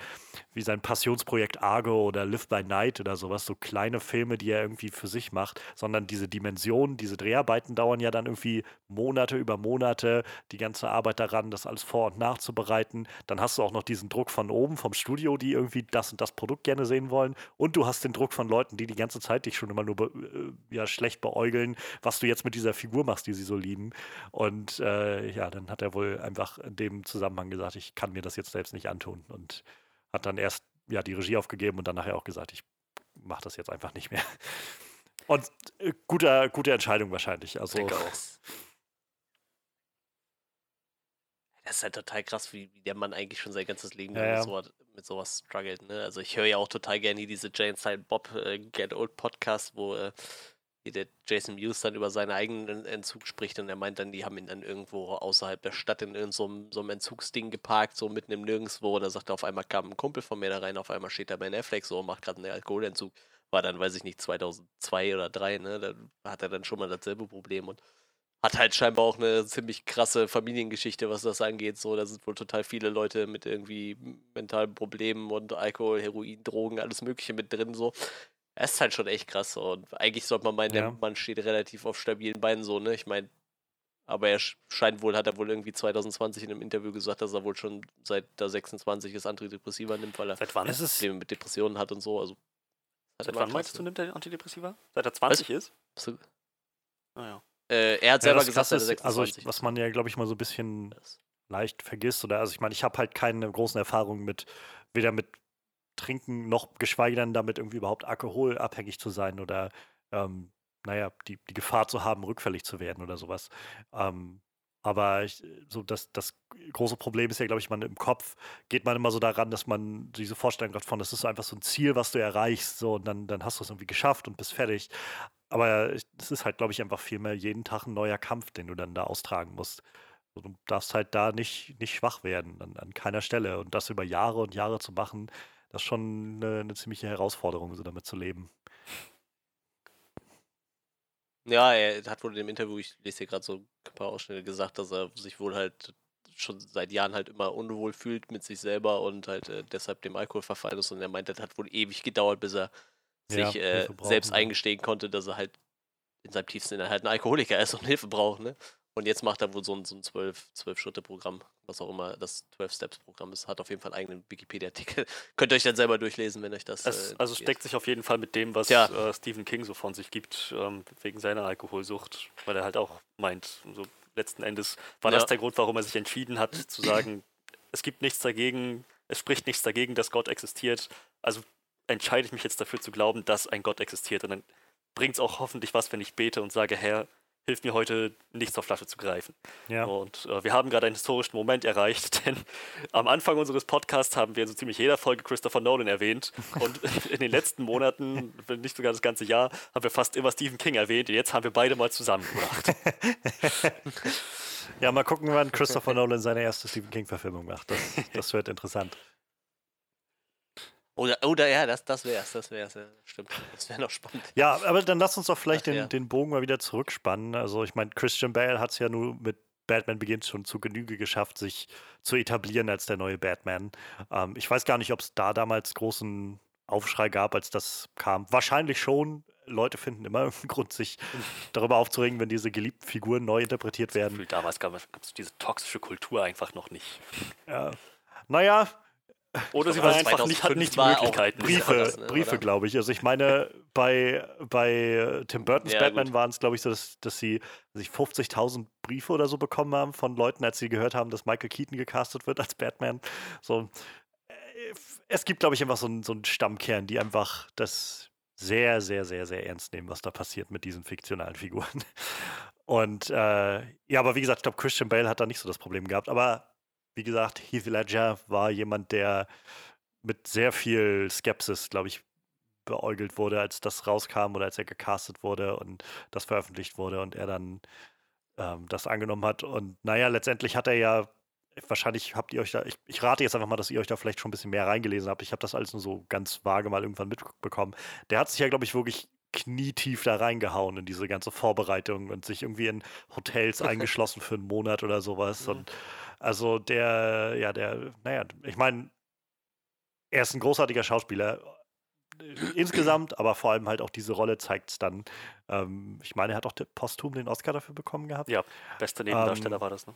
wie 0.54 0.62
sein 0.62 0.82
Passionsprojekt 0.82 1.62
Argo 1.62 2.04
oder 2.04 2.26
Live 2.26 2.48
by 2.48 2.64
Night 2.64 3.00
oder 3.00 3.16
sowas, 3.16 3.46
so 3.46 3.56
kleine 3.56 4.00
Filme, 4.00 4.38
die 4.38 4.52
er 4.52 4.62
irgendwie 4.62 4.90
für 4.90 5.08
sich 5.08 5.32
macht, 5.32 5.62
sondern 5.76 6.08
diese 6.08 6.28
Dimensionen, 6.28 6.98
diese 6.98 7.18
Dreharbeiten 7.18 7.76
dauern 7.76 8.00
ja 8.00 8.12
dann 8.12 8.26
irgendwie 8.26 8.64
Monate 8.88 9.38
über 9.38 9.58
Monate, 9.58 10.24
die 10.52 10.58
ganze 10.58 10.90
Arbeit 10.90 11.20
daran, 11.20 11.52
das 11.52 11.66
alles 11.66 11.84
vor- 11.84 12.08
und 12.08 12.18
nachzubereiten. 12.18 13.08
Dann 13.28 13.42
hast 13.42 13.58
du 13.58 13.64
auch 13.64 13.72
noch 13.72 13.84
diesen 13.84 14.10
Druck 14.10 14.32
von 14.32 14.50
oben, 14.50 14.78
vom 14.78 14.94
Studio, 14.94 15.38
die 15.38 15.54
irgendwie 15.54 15.84
das 15.84 16.12
und 16.12 16.22
das 16.22 16.32
Produkt 16.32 16.64
gerne 16.64 16.86
sehen 16.86 17.10
wollen. 17.10 17.36
Und 17.58 17.76
du 17.76 17.86
hast 17.86 18.04
den 18.04 18.14
Druck 18.14 18.34
von 18.34 18.48
Leuten, 18.48 18.78
die 18.78 18.88
die 18.88 18.96
ganze 18.96 19.20
Zeit 19.20 19.46
dich 19.46 19.58
schon 19.58 19.70
immer 19.70 19.84
nur 19.84 20.00
äh, 20.00 20.52
ja, 20.70 20.88
schlecht 20.88 21.22
beäugeln, 21.22 21.76
was 22.02 22.20
du 22.20 22.28
jetzt 22.28 22.46
mit 22.46 22.56
dieser 22.56 22.74
Figur 22.74 23.04
machst, 23.04 23.28
die 23.28 23.34
sie 23.34 23.44
so 23.44 23.56
lieben. 23.56 23.92
Und 24.32 24.80
äh, 24.80 25.30
ja, 25.32 25.50
dann 25.50 25.70
hat 25.70 25.82
er 25.82 25.94
wohl 25.94 26.20
einfach 26.28 26.58
in 26.60 26.76
dem 26.76 27.06
Zusammenhang 27.06 27.50
gesagt, 27.50 27.76
ich 27.76 27.96
kann 27.96 28.12
mir 28.12 28.22
das 28.22 28.36
jetzt 28.36 28.52
selbst 28.52 28.74
nicht 28.74 28.88
antun 28.88 29.26
und 29.30 29.64
hat 30.14 30.26
dann 30.26 30.38
erst 30.38 30.64
ja 30.88 31.02
die 31.02 31.14
Regie 31.14 31.38
aufgegeben 31.38 31.80
und 31.80 31.88
dann 31.88 31.96
nachher 31.96 32.16
auch 32.16 32.24
gesagt, 32.24 32.54
ich 32.54 32.64
mache 33.16 33.42
das 33.42 33.56
jetzt 33.56 33.72
einfach 33.72 33.94
nicht 33.94 34.12
mehr. 34.12 34.24
Und 35.28 35.52
äh, 35.80 35.92
guter, 36.08 36.48
gute 36.48 36.72
Entscheidung 36.72 37.12
wahrscheinlich. 37.12 37.60
Also, 37.60 37.78
denke 37.78 37.98
auch. 37.98 38.10
Das 41.66 41.76
ist 41.76 41.84
halt 41.84 41.96
total 41.96 42.24
krass, 42.24 42.54
wie, 42.54 42.72
wie 42.74 42.80
der 42.80 42.96
Mann 42.96 43.14
eigentlich 43.14 43.42
schon 43.42 43.52
sein 43.52 43.66
ganzes 43.66 43.94
Leben 43.94 44.16
ja, 44.16 44.36
mit, 44.36 44.44
sowas, 44.44 44.72
mit 44.96 45.06
sowas 45.06 45.44
struggelt. 45.46 45.82
Ne? 45.82 46.02
Also 46.02 46.22
ich 46.22 46.38
höre 46.38 46.46
ja 46.46 46.56
auch 46.56 46.70
total 46.70 47.02
gerne 47.02 47.28
diese 47.28 47.52
Jane 47.54 47.76
Silent 47.76 48.08
Bob 48.08 48.34
äh, 48.36 48.58
Get 48.58 48.94
Old 48.94 49.18
Podcast, 49.18 49.76
wo 49.76 49.94
äh, 49.94 50.14
der 50.92 51.08
Jason 51.28 51.56
Mewes 51.56 51.82
dann 51.82 51.96
über 51.96 52.10
seinen 52.10 52.32
eigenen 52.32 52.86
Entzug 52.86 53.28
spricht 53.28 53.60
und 53.60 53.70
er 53.70 53.76
meint 53.76 54.00
dann, 54.00 54.12
die 54.12 54.26
haben 54.26 54.38
ihn 54.38 54.48
dann 54.48 54.64
irgendwo 54.64 55.14
außerhalb 55.14 55.62
der 55.62 55.72
Stadt 55.72 56.02
in 56.02 56.16
irgendeinem 56.16 56.72
so 56.72 56.80
einem 56.80 56.90
Entzugsding 56.92 57.50
geparkt, 57.52 57.98
so 57.98 58.10
mitten 58.10 58.32
im 58.32 58.42
Nirgendwo. 58.42 58.96
Und 58.96 59.04
da 59.04 59.10
sagt 59.10 59.30
er, 59.30 59.34
auf 59.36 59.44
einmal 59.44 59.64
kam 59.64 59.90
ein 59.90 59.98
Kumpel 59.98 60.24
von 60.24 60.40
mir 60.40 60.50
da 60.50 60.60
rein, 60.60 60.78
auf 60.78 60.90
einmal 60.92 61.10
steht 61.10 61.30
da 61.30 61.38
Ben 61.38 61.54
Affleck 61.56 61.86
so 61.86 62.00
und 62.00 62.06
macht 62.08 62.24
gerade 62.24 62.38
einen 62.38 62.52
Alkoholentzug. 62.52 63.14
War 63.52 63.62
dann, 63.62 63.80
weiß 63.80 63.96
ich 63.96 64.04
nicht, 64.04 64.22
2002 64.22 65.16
oder 65.16 65.32
2003, 65.32 65.58
ne? 65.60 65.80
Da 66.24 66.30
hat 66.32 66.42
er 66.42 66.50
dann 66.50 66.64
schon 66.64 66.80
mal 66.80 66.90
dasselbe 66.90 67.28
Problem 67.28 67.68
und 67.68 67.82
hat 68.44 68.58
halt 68.58 68.76
scheinbar 68.76 69.06
auch 69.06 69.18
eine 69.18 69.46
ziemlich 69.46 69.86
krasse 69.86 70.28
Familiengeschichte, 70.28 71.10
was 71.10 71.22
das 71.24 71.42
angeht. 71.42 71.78
So, 71.78 71.96
da 71.96 72.06
sind 72.06 72.26
wohl 72.28 72.36
total 72.36 72.64
viele 72.64 72.90
Leute 72.90 73.28
mit 73.28 73.46
irgendwie 73.46 73.98
mentalen 74.36 74.76
Problemen 74.76 75.32
und 75.32 75.54
Alkohol, 75.54 76.02
Heroin, 76.02 76.44
Drogen, 76.44 76.80
alles 76.80 77.02
Mögliche 77.02 77.34
mit 77.34 77.52
drin. 77.52 77.74
So, 77.74 77.94
es 78.60 78.74
ist 78.74 78.82
halt 78.82 78.94
schon 78.94 79.08
echt 79.08 79.28
krass. 79.28 79.56
Und 79.56 79.94
eigentlich 80.00 80.26
sollte 80.26 80.46
man 80.46 80.56
meinen, 80.56 80.74
ja. 80.74 80.82
der 80.82 80.92
Mann 80.92 81.16
steht 81.16 81.40
relativ 81.40 81.86
auf 81.86 82.00
stabilen 82.00 82.40
Beinen 82.40 82.64
so, 82.64 82.80
ne? 82.80 82.94
Ich 82.94 83.06
meine, 83.06 83.30
aber 84.08 84.30
er 84.30 84.40
scheint 84.40 85.02
wohl, 85.02 85.16
hat 85.16 85.28
er 85.28 85.38
wohl 85.38 85.50
irgendwie 85.50 85.74
2020 85.74 86.44
in 86.44 86.52
einem 86.52 86.62
Interview 86.62 86.92
gesagt, 86.92 87.22
dass 87.22 87.34
er 87.34 87.44
wohl 87.44 87.56
schon 87.56 87.86
seit 88.04 88.26
der 88.40 88.50
26 88.50 89.14
das 89.14 89.26
Antidepressiva 89.26 89.98
nimmt, 89.98 90.18
weil 90.18 90.30
er 90.30 90.38
seit 90.38 90.56
wann? 90.56 90.68
Probleme 90.68 91.16
mit 91.16 91.30
Depressionen 91.30 91.78
hat 91.78 91.92
und 91.92 92.02
so. 92.02 92.20
Also, 92.20 92.36
seit 93.22 93.36
wann 93.36 93.52
meinst 93.52 93.78
du, 93.78 93.84
nimmt 93.84 94.00
er 94.00 94.16
Antidepressiva? 94.16 94.76
Seit 94.96 95.06
er 95.06 95.14
20 95.14 95.50
was? 95.50 95.56
ist? 95.56 95.74
So. 96.00 96.18
Naja. 97.16 97.36
Ah, 97.36 97.74
äh, 97.74 97.98
er 97.98 98.14
hat 98.14 98.22
selber 98.22 98.40
ja, 98.40 98.46
gesagt, 98.46 98.72
dass 98.72 98.82
er 98.82 98.88
26 98.88 99.06
Also, 99.06 99.24
ich, 99.24 99.46
was 99.46 99.62
man 99.62 99.76
ja, 99.76 99.90
glaube 99.90 100.08
ich, 100.10 100.18
mal 100.18 100.26
so 100.26 100.36
ein 100.36 100.38
bisschen 100.38 100.96
leicht 101.50 101.84
vergisst, 101.84 102.24
oder 102.24 102.40
also 102.40 102.52
ich 102.52 102.62
meine, 102.62 102.74
ich 102.74 102.84
habe 102.84 102.98
halt 102.98 103.14
keine 103.14 103.52
großen 103.52 103.78
Erfahrungen 103.78 104.24
mit, 104.24 104.46
weder 104.94 105.12
mit 105.12 105.28
trinken, 105.98 106.50
noch 106.50 106.76
geschweige 106.80 107.16
denn 107.18 107.34
damit 107.34 107.58
irgendwie 107.60 107.78
überhaupt 107.78 108.06
alkoholabhängig 108.06 109.00
zu 109.00 109.10
sein 109.10 109.40
oder 109.40 109.70
ähm, 110.12 110.52
naja, 110.86 111.12
die, 111.28 111.40
die 111.50 111.54
Gefahr 111.54 111.88
zu 111.88 112.04
haben, 112.04 112.24
rückfällig 112.24 112.64
zu 112.64 112.80
werden 112.80 113.04
oder 113.04 113.18
sowas. 113.18 113.50
Ähm, 113.94 114.42
aber 114.84 115.26
ich, 115.26 115.44
so 115.70 115.84
das, 115.84 116.12
das 116.14 116.40
große 116.72 116.96
Problem 116.96 117.30
ist 117.30 117.40
ja, 117.40 117.48
glaube 117.48 117.60
ich, 117.60 117.70
man 117.70 117.82
im 117.82 117.96
Kopf 117.96 118.36
geht 118.70 118.86
man 118.86 118.96
immer 118.96 119.12
so 119.12 119.20
daran, 119.20 119.52
dass 119.52 119.68
man 119.68 120.12
diese 120.14 120.36
Vorstellung 120.36 120.74
hat 120.76 120.86
von, 120.86 121.00
das 121.00 121.12
ist 121.12 121.26
einfach 121.26 121.44
so 121.44 121.58
ein 121.58 121.62
Ziel, 121.62 121.96
was 121.96 122.12
du 122.14 122.20
erreichst, 122.20 122.80
so 122.80 122.96
und 122.96 123.06
dann, 123.06 123.28
dann 123.28 123.44
hast 123.44 123.60
du 123.60 123.64
es 123.66 123.70
irgendwie 123.70 123.88
geschafft 123.88 124.28
und 124.30 124.38
bist 124.38 124.54
fertig. 124.54 124.90
Aber 125.50 125.94
es 125.94 126.32
ist 126.32 126.46
halt, 126.46 126.58
glaube 126.58 126.74
ich, 126.74 126.82
einfach 126.82 127.00
vielmehr 127.00 127.34
jeden 127.34 127.64
Tag 127.66 127.86
ein 127.88 127.94
neuer 127.94 128.18
Kampf, 128.18 128.52
den 128.52 128.68
du 128.68 128.76
dann 128.76 128.94
da 128.94 129.04
austragen 129.06 129.56
musst. 129.56 129.84
Du 130.36 130.56
darfst 130.68 130.94
halt 130.94 131.16
da 131.16 131.32
nicht, 131.32 131.76
nicht 131.80 131.96
schwach 131.96 132.24
werden, 132.24 132.62
an, 132.62 132.78
an 132.78 132.94
keiner 132.94 133.22
Stelle. 133.22 133.60
Und 133.60 133.74
das 133.76 133.90
über 133.90 134.04
Jahre 134.04 134.40
und 134.40 134.56
Jahre 134.56 134.80
zu 134.80 134.92
machen, 134.94 135.30
das 135.70 135.82
ist 135.82 135.88
schon 135.88 136.42
eine, 136.42 136.62
eine 136.62 136.76
ziemliche 136.76 137.08
Herausforderung, 137.08 137.76
so 137.76 137.84
damit 137.84 138.06
zu 138.06 138.16
leben. 138.16 138.50
Ja, 141.46 141.74
er 141.74 142.04
hat 142.04 142.24
wohl 142.24 142.32
in 142.32 142.38
dem 142.38 142.50
Interview, 142.50 142.78
ich 142.78 142.96
lese 143.04 143.20
hier 143.20 143.28
gerade 143.28 143.44
so 143.44 143.56
ein 143.56 143.94
paar 143.96 144.08
Ausschnitte, 144.08 144.44
gesagt, 144.44 144.80
dass 144.80 144.92
er 144.92 145.12
sich 145.16 145.40
wohl 145.40 145.56
halt 145.56 145.94
schon 146.36 146.60
seit 146.60 146.92
Jahren 146.92 147.14
halt 147.14 147.30
immer 147.30 147.54
unwohl 147.56 147.94
fühlt 147.94 148.32
mit 148.32 148.44
sich 148.44 148.60
selber 148.60 149.02
und 149.02 149.28
halt 149.28 149.50
äh, 149.50 149.64
deshalb 149.64 150.02
dem 150.02 150.16
Alkohol 150.16 150.42
verfallen 150.42 150.78
ist. 150.78 150.92
Und 150.92 151.02
er 151.02 151.08
meint, 151.08 151.30
das 151.30 151.40
hat 151.40 151.58
wohl 151.58 151.68
ewig 151.74 152.04
gedauert, 152.04 152.40
bis 152.40 152.54
er 152.54 152.70
sich 153.30 153.54
ja, 153.56 153.62
äh, 153.62 153.88
selbst 154.04 154.32
eingestehen 154.34 154.82
konnte, 154.82 155.10
dass 155.10 155.28
er 155.28 155.38
halt 155.38 155.58
in 156.24 156.32
seinem 156.32 156.46
tiefsten 156.46 156.76
Inneren 156.76 156.92
halt 156.92 157.04
ein 157.04 157.08
Alkoholiker 157.08 157.60
ist 157.60 157.74
und 157.74 157.86
Hilfe 157.86 158.08
braucht. 158.08 158.42
Ne? 158.42 158.56
Und 158.98 159.06
jetzt 159.06 159.22
macht 159.22 159.44
er 159.44 159.54
wohl 159.54 159.64
so 159.64 159.76
ein, 159.76 159.86
so 159.86 159.94
ein 159.94 160.02
12-Schritte-Programm, 160.02 161.42
was 161.68 161.82
auch 161.82 161.90
immer 161.92 162.18
das 162.18 162.44
12-Steps-Programm 162.58 163.32
ist. 163.32 163.48
Hat 163.48 163.62
auf 163.62 163.70
jeden 163.70 163.80
Fall 163.80 163.94
einen 163.94 164.00
eigenen 164.00 164.24
Wikipedia-Artikel. 164.28 165.06
Könnt 165.36 165.52
ihr 165.52 165.56
euch 165.56 165.62
dann 165.62 165.76
selber 165.76 166.00
durchlesen, 166.00 166.42
wenn 166.42 166.52
euch 166.52 166.66
das. 166.66 166.84
Es, 166.88 167.12
äh, 167.12 167.16
also 167.20 167.34
es 167.34 167.40
deckt 167.42 167.62
sich 167.62 167.76
auf 167.76 167.86
jeden 167.86 168.02
Fall 168.02 168.18
mit 168.18 168.34
dem, 168.34 168.56
was 168.56 168.70
ja. 168.70 168.88
äh, 168.88 169.14
Stephen 169.14 169.46
King 169.46 169.66
so 169.66 169.76
von 169.76 169.94
sich 169.94 170.10
gibt, 170.10 170.52
ähm, 170.58 170.84
wegen 171.04 171.20
seiner 171.20 171.46
Alkoholsucht, 171.46 172.32
weil 172.46 172.56
er 172.56 172.64
halt 172.64 172.76
auch 172.76 173.00
meint, 173.18 173.60
so 173.76 173.84
letzten 174.16 174.42
Endes 174.42 174.78
war 175.02 175.12
ja. 175.12 175.20
das 175.20 175.28
der 175.28 175.38
Grund, 175.38 175.60
warum 175.60 175.76
er 175.76 175.84
sich 175.84 175.96
entschieden 175.96 176.40
hat, 176.40 176.56
zu 176.56 176.82
sagen, 176.82 177.24
es 177.72 177.84
gibt 177.84 178.02
nichts 178.02 178.18
dagegen, 178.18 178.84
es 179.10 179.20
spricht 179.20 179.46
nichts 179.46 179.62
dagegen, 179.62 179.94
dass 179.94 180.10
Gott 180.10 180.28
existiert. 180.28 180.90
Also 181.22 181.42
entscheide 181.86 182.26
ich 182.26 182.32
mich 182.32 182.44
jetzt 182.44 182.60
dafür 182.60 182.82
zu 182.82 182.90
glauben, 182.90 183.26
dass 183.26 183.46
ein 183.46 183.62
Gott 183.62 183.80
existiert. 183.80 184.24
Und 184.24 184.32
dann 184.32 184.44
bringt 184.96 185.14
es 185.14 185.20
auch 185.20 185.38
hoffentlich 185.38 185.76
was, 185.76 185.92
wenn 185.92 186.02
ich 186.02 186.16
bete 186.16 186.42
und 186.42 186.52
sage, 186.52 186.76
Herr, 186.76 187.08
hilft 187.48 187.64
mir 187.64 187.74
heute 187.74 188.14
nicht 188.34 188.54
zur 188.54 188.62
Flasche 188.62 188.86
zu 188.86 188.98
greifen. 188.98 189.34
Ja. 189.70 189.86
Und 189.86 190.26
äh, 190.26 190.44
wir 190.44 190.52
haben 190.52 190.70
gerade 190.70 190.86
einen 190.86 190.96
historischen 190.96 191.36
Moment 191.36 191.64
erreicht, 191.64 192.26
denn 192.26 192.36
am 192.92 193.08
Anfang 193.08 193.38
unseres 193.38 193.64
Podcasts 193.64 194.18
haben 194.18 194.36
wir 194.36 194.44
in 194.44 194.50
so 194.50 194.54
ziemlich 194.54 194.78
jeder 194.78 194.98
Folge 194.98 195.24
Christopher 195.24 195.62
Nolan 195.62 195.88
erwähnt 195.88 196.34
und 196.60 196.80
in 197.10 197.20
den 197.20 197.32
letzten 197.32 197.64
Monaten, 197.64 198.34
wenn 198.48 198.62
nicht 198.62 198.76
sogar 198.76 198.92
das 198.92 199.02
ganze 199.02 199.24
Jahr, 199.24 199.50
haben 199.74 199.84
wir 199.84 199.90
fast 199.90 200.18
immer 200.18 200.32
Stephen 200.32 200.58
King 200.58 200.76
erwähnt 200.76 201.10
und 201.10 201.16
jetzt 201.16 201.34
haben 201.34 201.46
wir 201.46 201.52
beide 201.52 201.78
mal 201.78 201.90
zusammengebracht. 201.90 202.76
ja, 204.82 204.92
mal 204.92 205.04
gucken, 205.04 205.30
wann 205.34 205.52
Christopher 205.52 205.94
Nolan 205.94 206.20
seine 206.20 206.42
erste 206.42 206.68
Stephen 206.68 206.90
King-Verfilmung 206.90 207.46
macht. 207.46 207.72
Das, 207.72 207.80
das 208.14 208.34
wird 208.34 208.50
interessant. 208.50 208.98
Oder, 210.98 211.18
oder 211.24 211.48
ja, 211.48 211.66
das, 211.68 211.86
das 211.86 212.04
wär's, 212.06 212.32
das 212.32 212.50
wär's, 212.50 212.74
ja, 212.74 212.86
stimmt. 213.06 213.30
Das 213.54 213.70
wäre 213.70 213.80
noch 213.80 213.92
spannend. 213.92 214.24
Ja, 214.36 214.60
aber 214.66 214.82
dann 214.82 214.98
lass 214.98 215.16
uns 215.16 215.28
doch 215.28 215.38
vielleicht 215.38 215.68
den, 215.68 215.88
den 215.90 216.08
Bogen 216.08 216.32
mal 216.32 216.42
wieder 216.42 216.58
zurückspannen. 216.58 217.36
Also 217.36 217.64
ich 217.64 217.76
meine, 217.76 217.92
Christian 217.92 218.34
Bale 218.34 218.60
hat 218.60 218.72
es 218.72 218.80
ja 218.80 218.90
nur 218.90 219.16
mit 219.16 219.38
Batman 219.68 220.00
Begins 220.00 220.28
schon 220.28 220.44
zu 220.44 220.60
Genüge 220.60 220.98
geschafft, 220.98 221.38
sich 221.38 221.68
zu 222.02 222.16
etablieren 222.16 222.70
als 222.70 222.88
der 222.88 222.98
neue 222.98 223.20
Batman. 223.20 223.72
Ähm, 224.10 224.34
ich 224.36 224.50
weiß 224.50 224.66
gar 224.66 224.80
nicht, 224.80 224.92
ob 224.92 225.02
es 225.02 225.14
da 225.14 225.34
damals 225.34 225.76
großen 225.76 226.40
Aufschrei 226.66 227.10
gab, 227.10 227.36
als 227.36 227.52
das 227.52 227.90
kam. 227.96 228.26
Wahrscheinlich 228.32 228.80
schon. 228.80 229.24
Leute 229.46 229.78
finden 229.78 230.04
immer 230.04 230.20
irgendeinen 230.24 230.48
Grund, 230.48 230.74
sich 230.74 230.98
darüber 231.54 231.76
aufzuregen, 231.76 232.20
wenn 232.20 232.30
diese 232.30 232.50
geliebten 232.50 232.88
Figuren 232.88 233.24
neu 233.24 233.42
interpretiert 233.42 233.94
werden. 233.94 234.26
Damals 234.30 234.60
gab 234.60 234.74
es 234.74 235.14
diese 235.14 235.38
toxische 235.38 235.80
Kultur 235.80 236.24
einfach 236.24 236.56
noch 236.56 236.72
nicht. 236.72 237.00
Ja. 237.46 237.70
Naja, 238.28 238.68
oder 239.54 239.74
sie 239.74 239.82
waren 239.82 239.94
einfach 239.94 240.26
nicht, 240.26 240.44
hatten 240.44 240.60
nicht 240.60 240.76
die 240.76 240.80
Möglichkeiten. 240.80 241.40
Briefe, 241.40 241.94
ne, 241.98 242.08
Briefe 242.08 242.38
glaube 242.40 242.68
ich. 242.68 242.76
Also 242.76 242.92
ich 242.92 243.02
meine, 243.04 243.50
bei, 243.74 244.28
bei 244.50 245.24
Tim 245.28 245.46
Burtons 245.46 245.74
ja, 245.74 245.80
Batman 245.80 246.14
waren 246.14 246.30
es, 246.30 246.40
glaube 246.40 246.56
ich, 246.56 246.62
so, 246.62 246.70
dass, 246.70 247.00
dass 247.00 247.20
sie 247.20 247.42
50.000 247.76 248.66
Briefe 248.82 249.14
oder 249.14 249.28
so 249.28 249.38
bekommen 249.38 249.76
haben 249.76 249.94
von 249.94 250.16
Leuten, 250.16 250.44
als 250.44 250.60
sie 250.60 250.70
gehört 250.70 250.96
haben, 250.96 251.10
dass 251.10 251.26
Michael 251.26 251.50
Keaton 251.50 251.78
gecastet 251.78 252.28
wird 252.28 252.40
als 252.40 252.56
Batman. 252.56 253.02
So, 253.42 253.70
äh, 254.28 254.34
es 255.08 255.26
gibt, 255.26 255.40
glaube 255.40 255.56
ich, 255.56 255.62
einfach 255.62 255.78
so 255.78 255.88
einen, 255.88 256.04
so 256.04 256.14
einen 256.14 256.26
Stammkern, 256.26 256.88
die 256.88 257.00
einfach 257.00 257.50
das 257.56 258.10
sehr, 258.36 258.82
sehr, 258.82 259.04
sehr, 259.04 259.26
sehr 259.26 259.46
ernst 259.46 259.74
nehmen, 259.74 259.90
was 259.90 260.02
da 260.02 260.12
passiert 260.12 260.52
mit 260.52 260.64
diesen 260.64 260.84
fiktionalen 260.84 261.36
Figuren. 261.36 261.68
Und 262.66 263.10
äh, 263.10 263.60
ja, 263.88 264.00
aber 264.00 264.16
wie 264.16 264.22
gesagt, 264.22 264.40
ich 264.40 264.44
glaube, 264.44 264.58
Christian 264.58 264.90
Bale 264.90 265.08
hat 265.08 265.20
da 265.20 265.26
nicht 265.26 265.40
so 265.40 265.48
das 265.48 265.58
Problem 265.58 265.88
gehabt. 265.88 266.10
Aber 266.10 266.57
wie 266.98 267.04
gesagt, 267.04 267.40
Heath 267.40 267.68
Ledger 267.68 268.20
war 268.28 268.50
jemand, 268.50 268.92
der 268.92 269.28
mit 270.02 270.28
sehr 270.28 270.52
viel 270.52 271.08
Skepsis, 271.10 271.70
glaube 271.70 271.88
ich, 271.88 272.04
beäugelt 272.66 273.18
wurde, 273.18 273.40
als 273.40 273.62
das 273.62 273.88
rauskam 273.88 274.36
oder 274.36 274.46
als 274.46 274.58
er 274.58 274.66
gecastet 274.66 275.24
wurde 275.24 275.58
und 275.58 275.84
das 276.12 276.26
veröffentlicht 276.26 276.78
wurde 276.78 277.02
und 277.02 277.16
er 277.16 277.28
dann 277.28 277.62
ähm, 278.38 278.68
das 278.68 278.88
angenommen 278.88 279.24
hat. 279.24 279.44
Und 279.44 279.78
naja, 279.84 280.08
letztendlich 280.10 280.56
hat 280.56 280.68
er 280.68 280.74
ja, 280.74 281.08
wahrscheinlich 281.68 282.16
habt 282.16 282.34
ihr 282.34 282.42
euch 282.42 282.52
da, 282.52 282.64
ich, 282.64 282.76
ich, 282.88 283.02
rate 283.04 283.24
jetzt 283.24 283.36
einfach 283.36 283.48
mal, 283.48 283.56
dass 283.56 283.72
ihr 283.72 283.80
euch 283.80 283.88
da 283.88 283.96
vielleicht 283.96 284.20
schon 284.20 284.30
ein 284.30 284.32
bisschen 284.32 284.52
mehr 284.52 284.68
reingelesen 284.68 285.10
habt. 285.10 285.22
Ich 285.22 285.32
habe 285.32 285.40
das 285.40 285.56
alles 285.56 285.74
nur 285.74 285.82
so 285.82 286.04
ganz 286.10 286.44
vage 286.44 286.70
mal 286.70 286.82
irgendwann 286.82 287.08
mitbekommen. 287.08 287.76
Der 288.10 288.20
hat 288.20 288.30
sich 288.30 288.40
ja, 288.40 288.50
glaube 288.50 288.66
ich, 288.66 288.76
wirklich 288.76 289.08
knietief 289.34 290.04
da 290.04 290.16
reingehauen 290.16 290.78
in 290.78 290.86
diese 290.86 291.08
ganze 291.08 291.32
Vorbereitung 291.32 292.10
und 292.10 292.26
sich 292.26 292.44
irgendwie 292.44 292.68
in 292.68 292.84
Hotels 293.16 293.62
eingeschlossen 293.62 294.22
für 294.22 294.36
einen 294.36 294.48
Monat 294.48 294.84
oder 294.84 295.02
sowas. 295.02 295.48
Mhm. 295.48 295.54
Und 295.54 295.72
also 296.20 296.60
der, 296.60 297.36
ja, 297.38 297.54
der, 297.54 297.94
naja, 298.04 298.26
ich 298.44 298.58
meine, 298.58 298.90
er 300.10 300.22
ist 300.24 300.34
ein 300.34 300.40
großartiger 300.40 300.84
Schauspieler 300.84 301.40
äh, 302.20 302.34
insgesamt, 302.56 303.20
aber 303.20 303.36
vor 303.36 303.52
allem 303.52 303.68
halt 303.68 303.82
auch 303.82 303.90
diese 303.90 304.14
Rolle 304.14 304.38
zeigt 304.38 304.72
es 304.72 304.80
dann. 304.80 305.06
Ähm, 305.48 306.00
ich 306.04 306.16
meine, 306.16 306.34
er 306.34 306.38
hat 306.38 306.46
auch 306.46 306.54
posthum 306.76 307.14
den 307.14 307.28
Oscar 307.28 307.54
dafür 307.54 307.76
bekommen 307.76 308.08
gehabt. 308.08 308.30
Ja, 308.30 308.44
bester 308.80 309.04
Nebendarsteller 309.04 309.58
ähm, 309.58 309.62
war 309.62 309.70
das, 309.70 309.88
ne? 309.88 309.94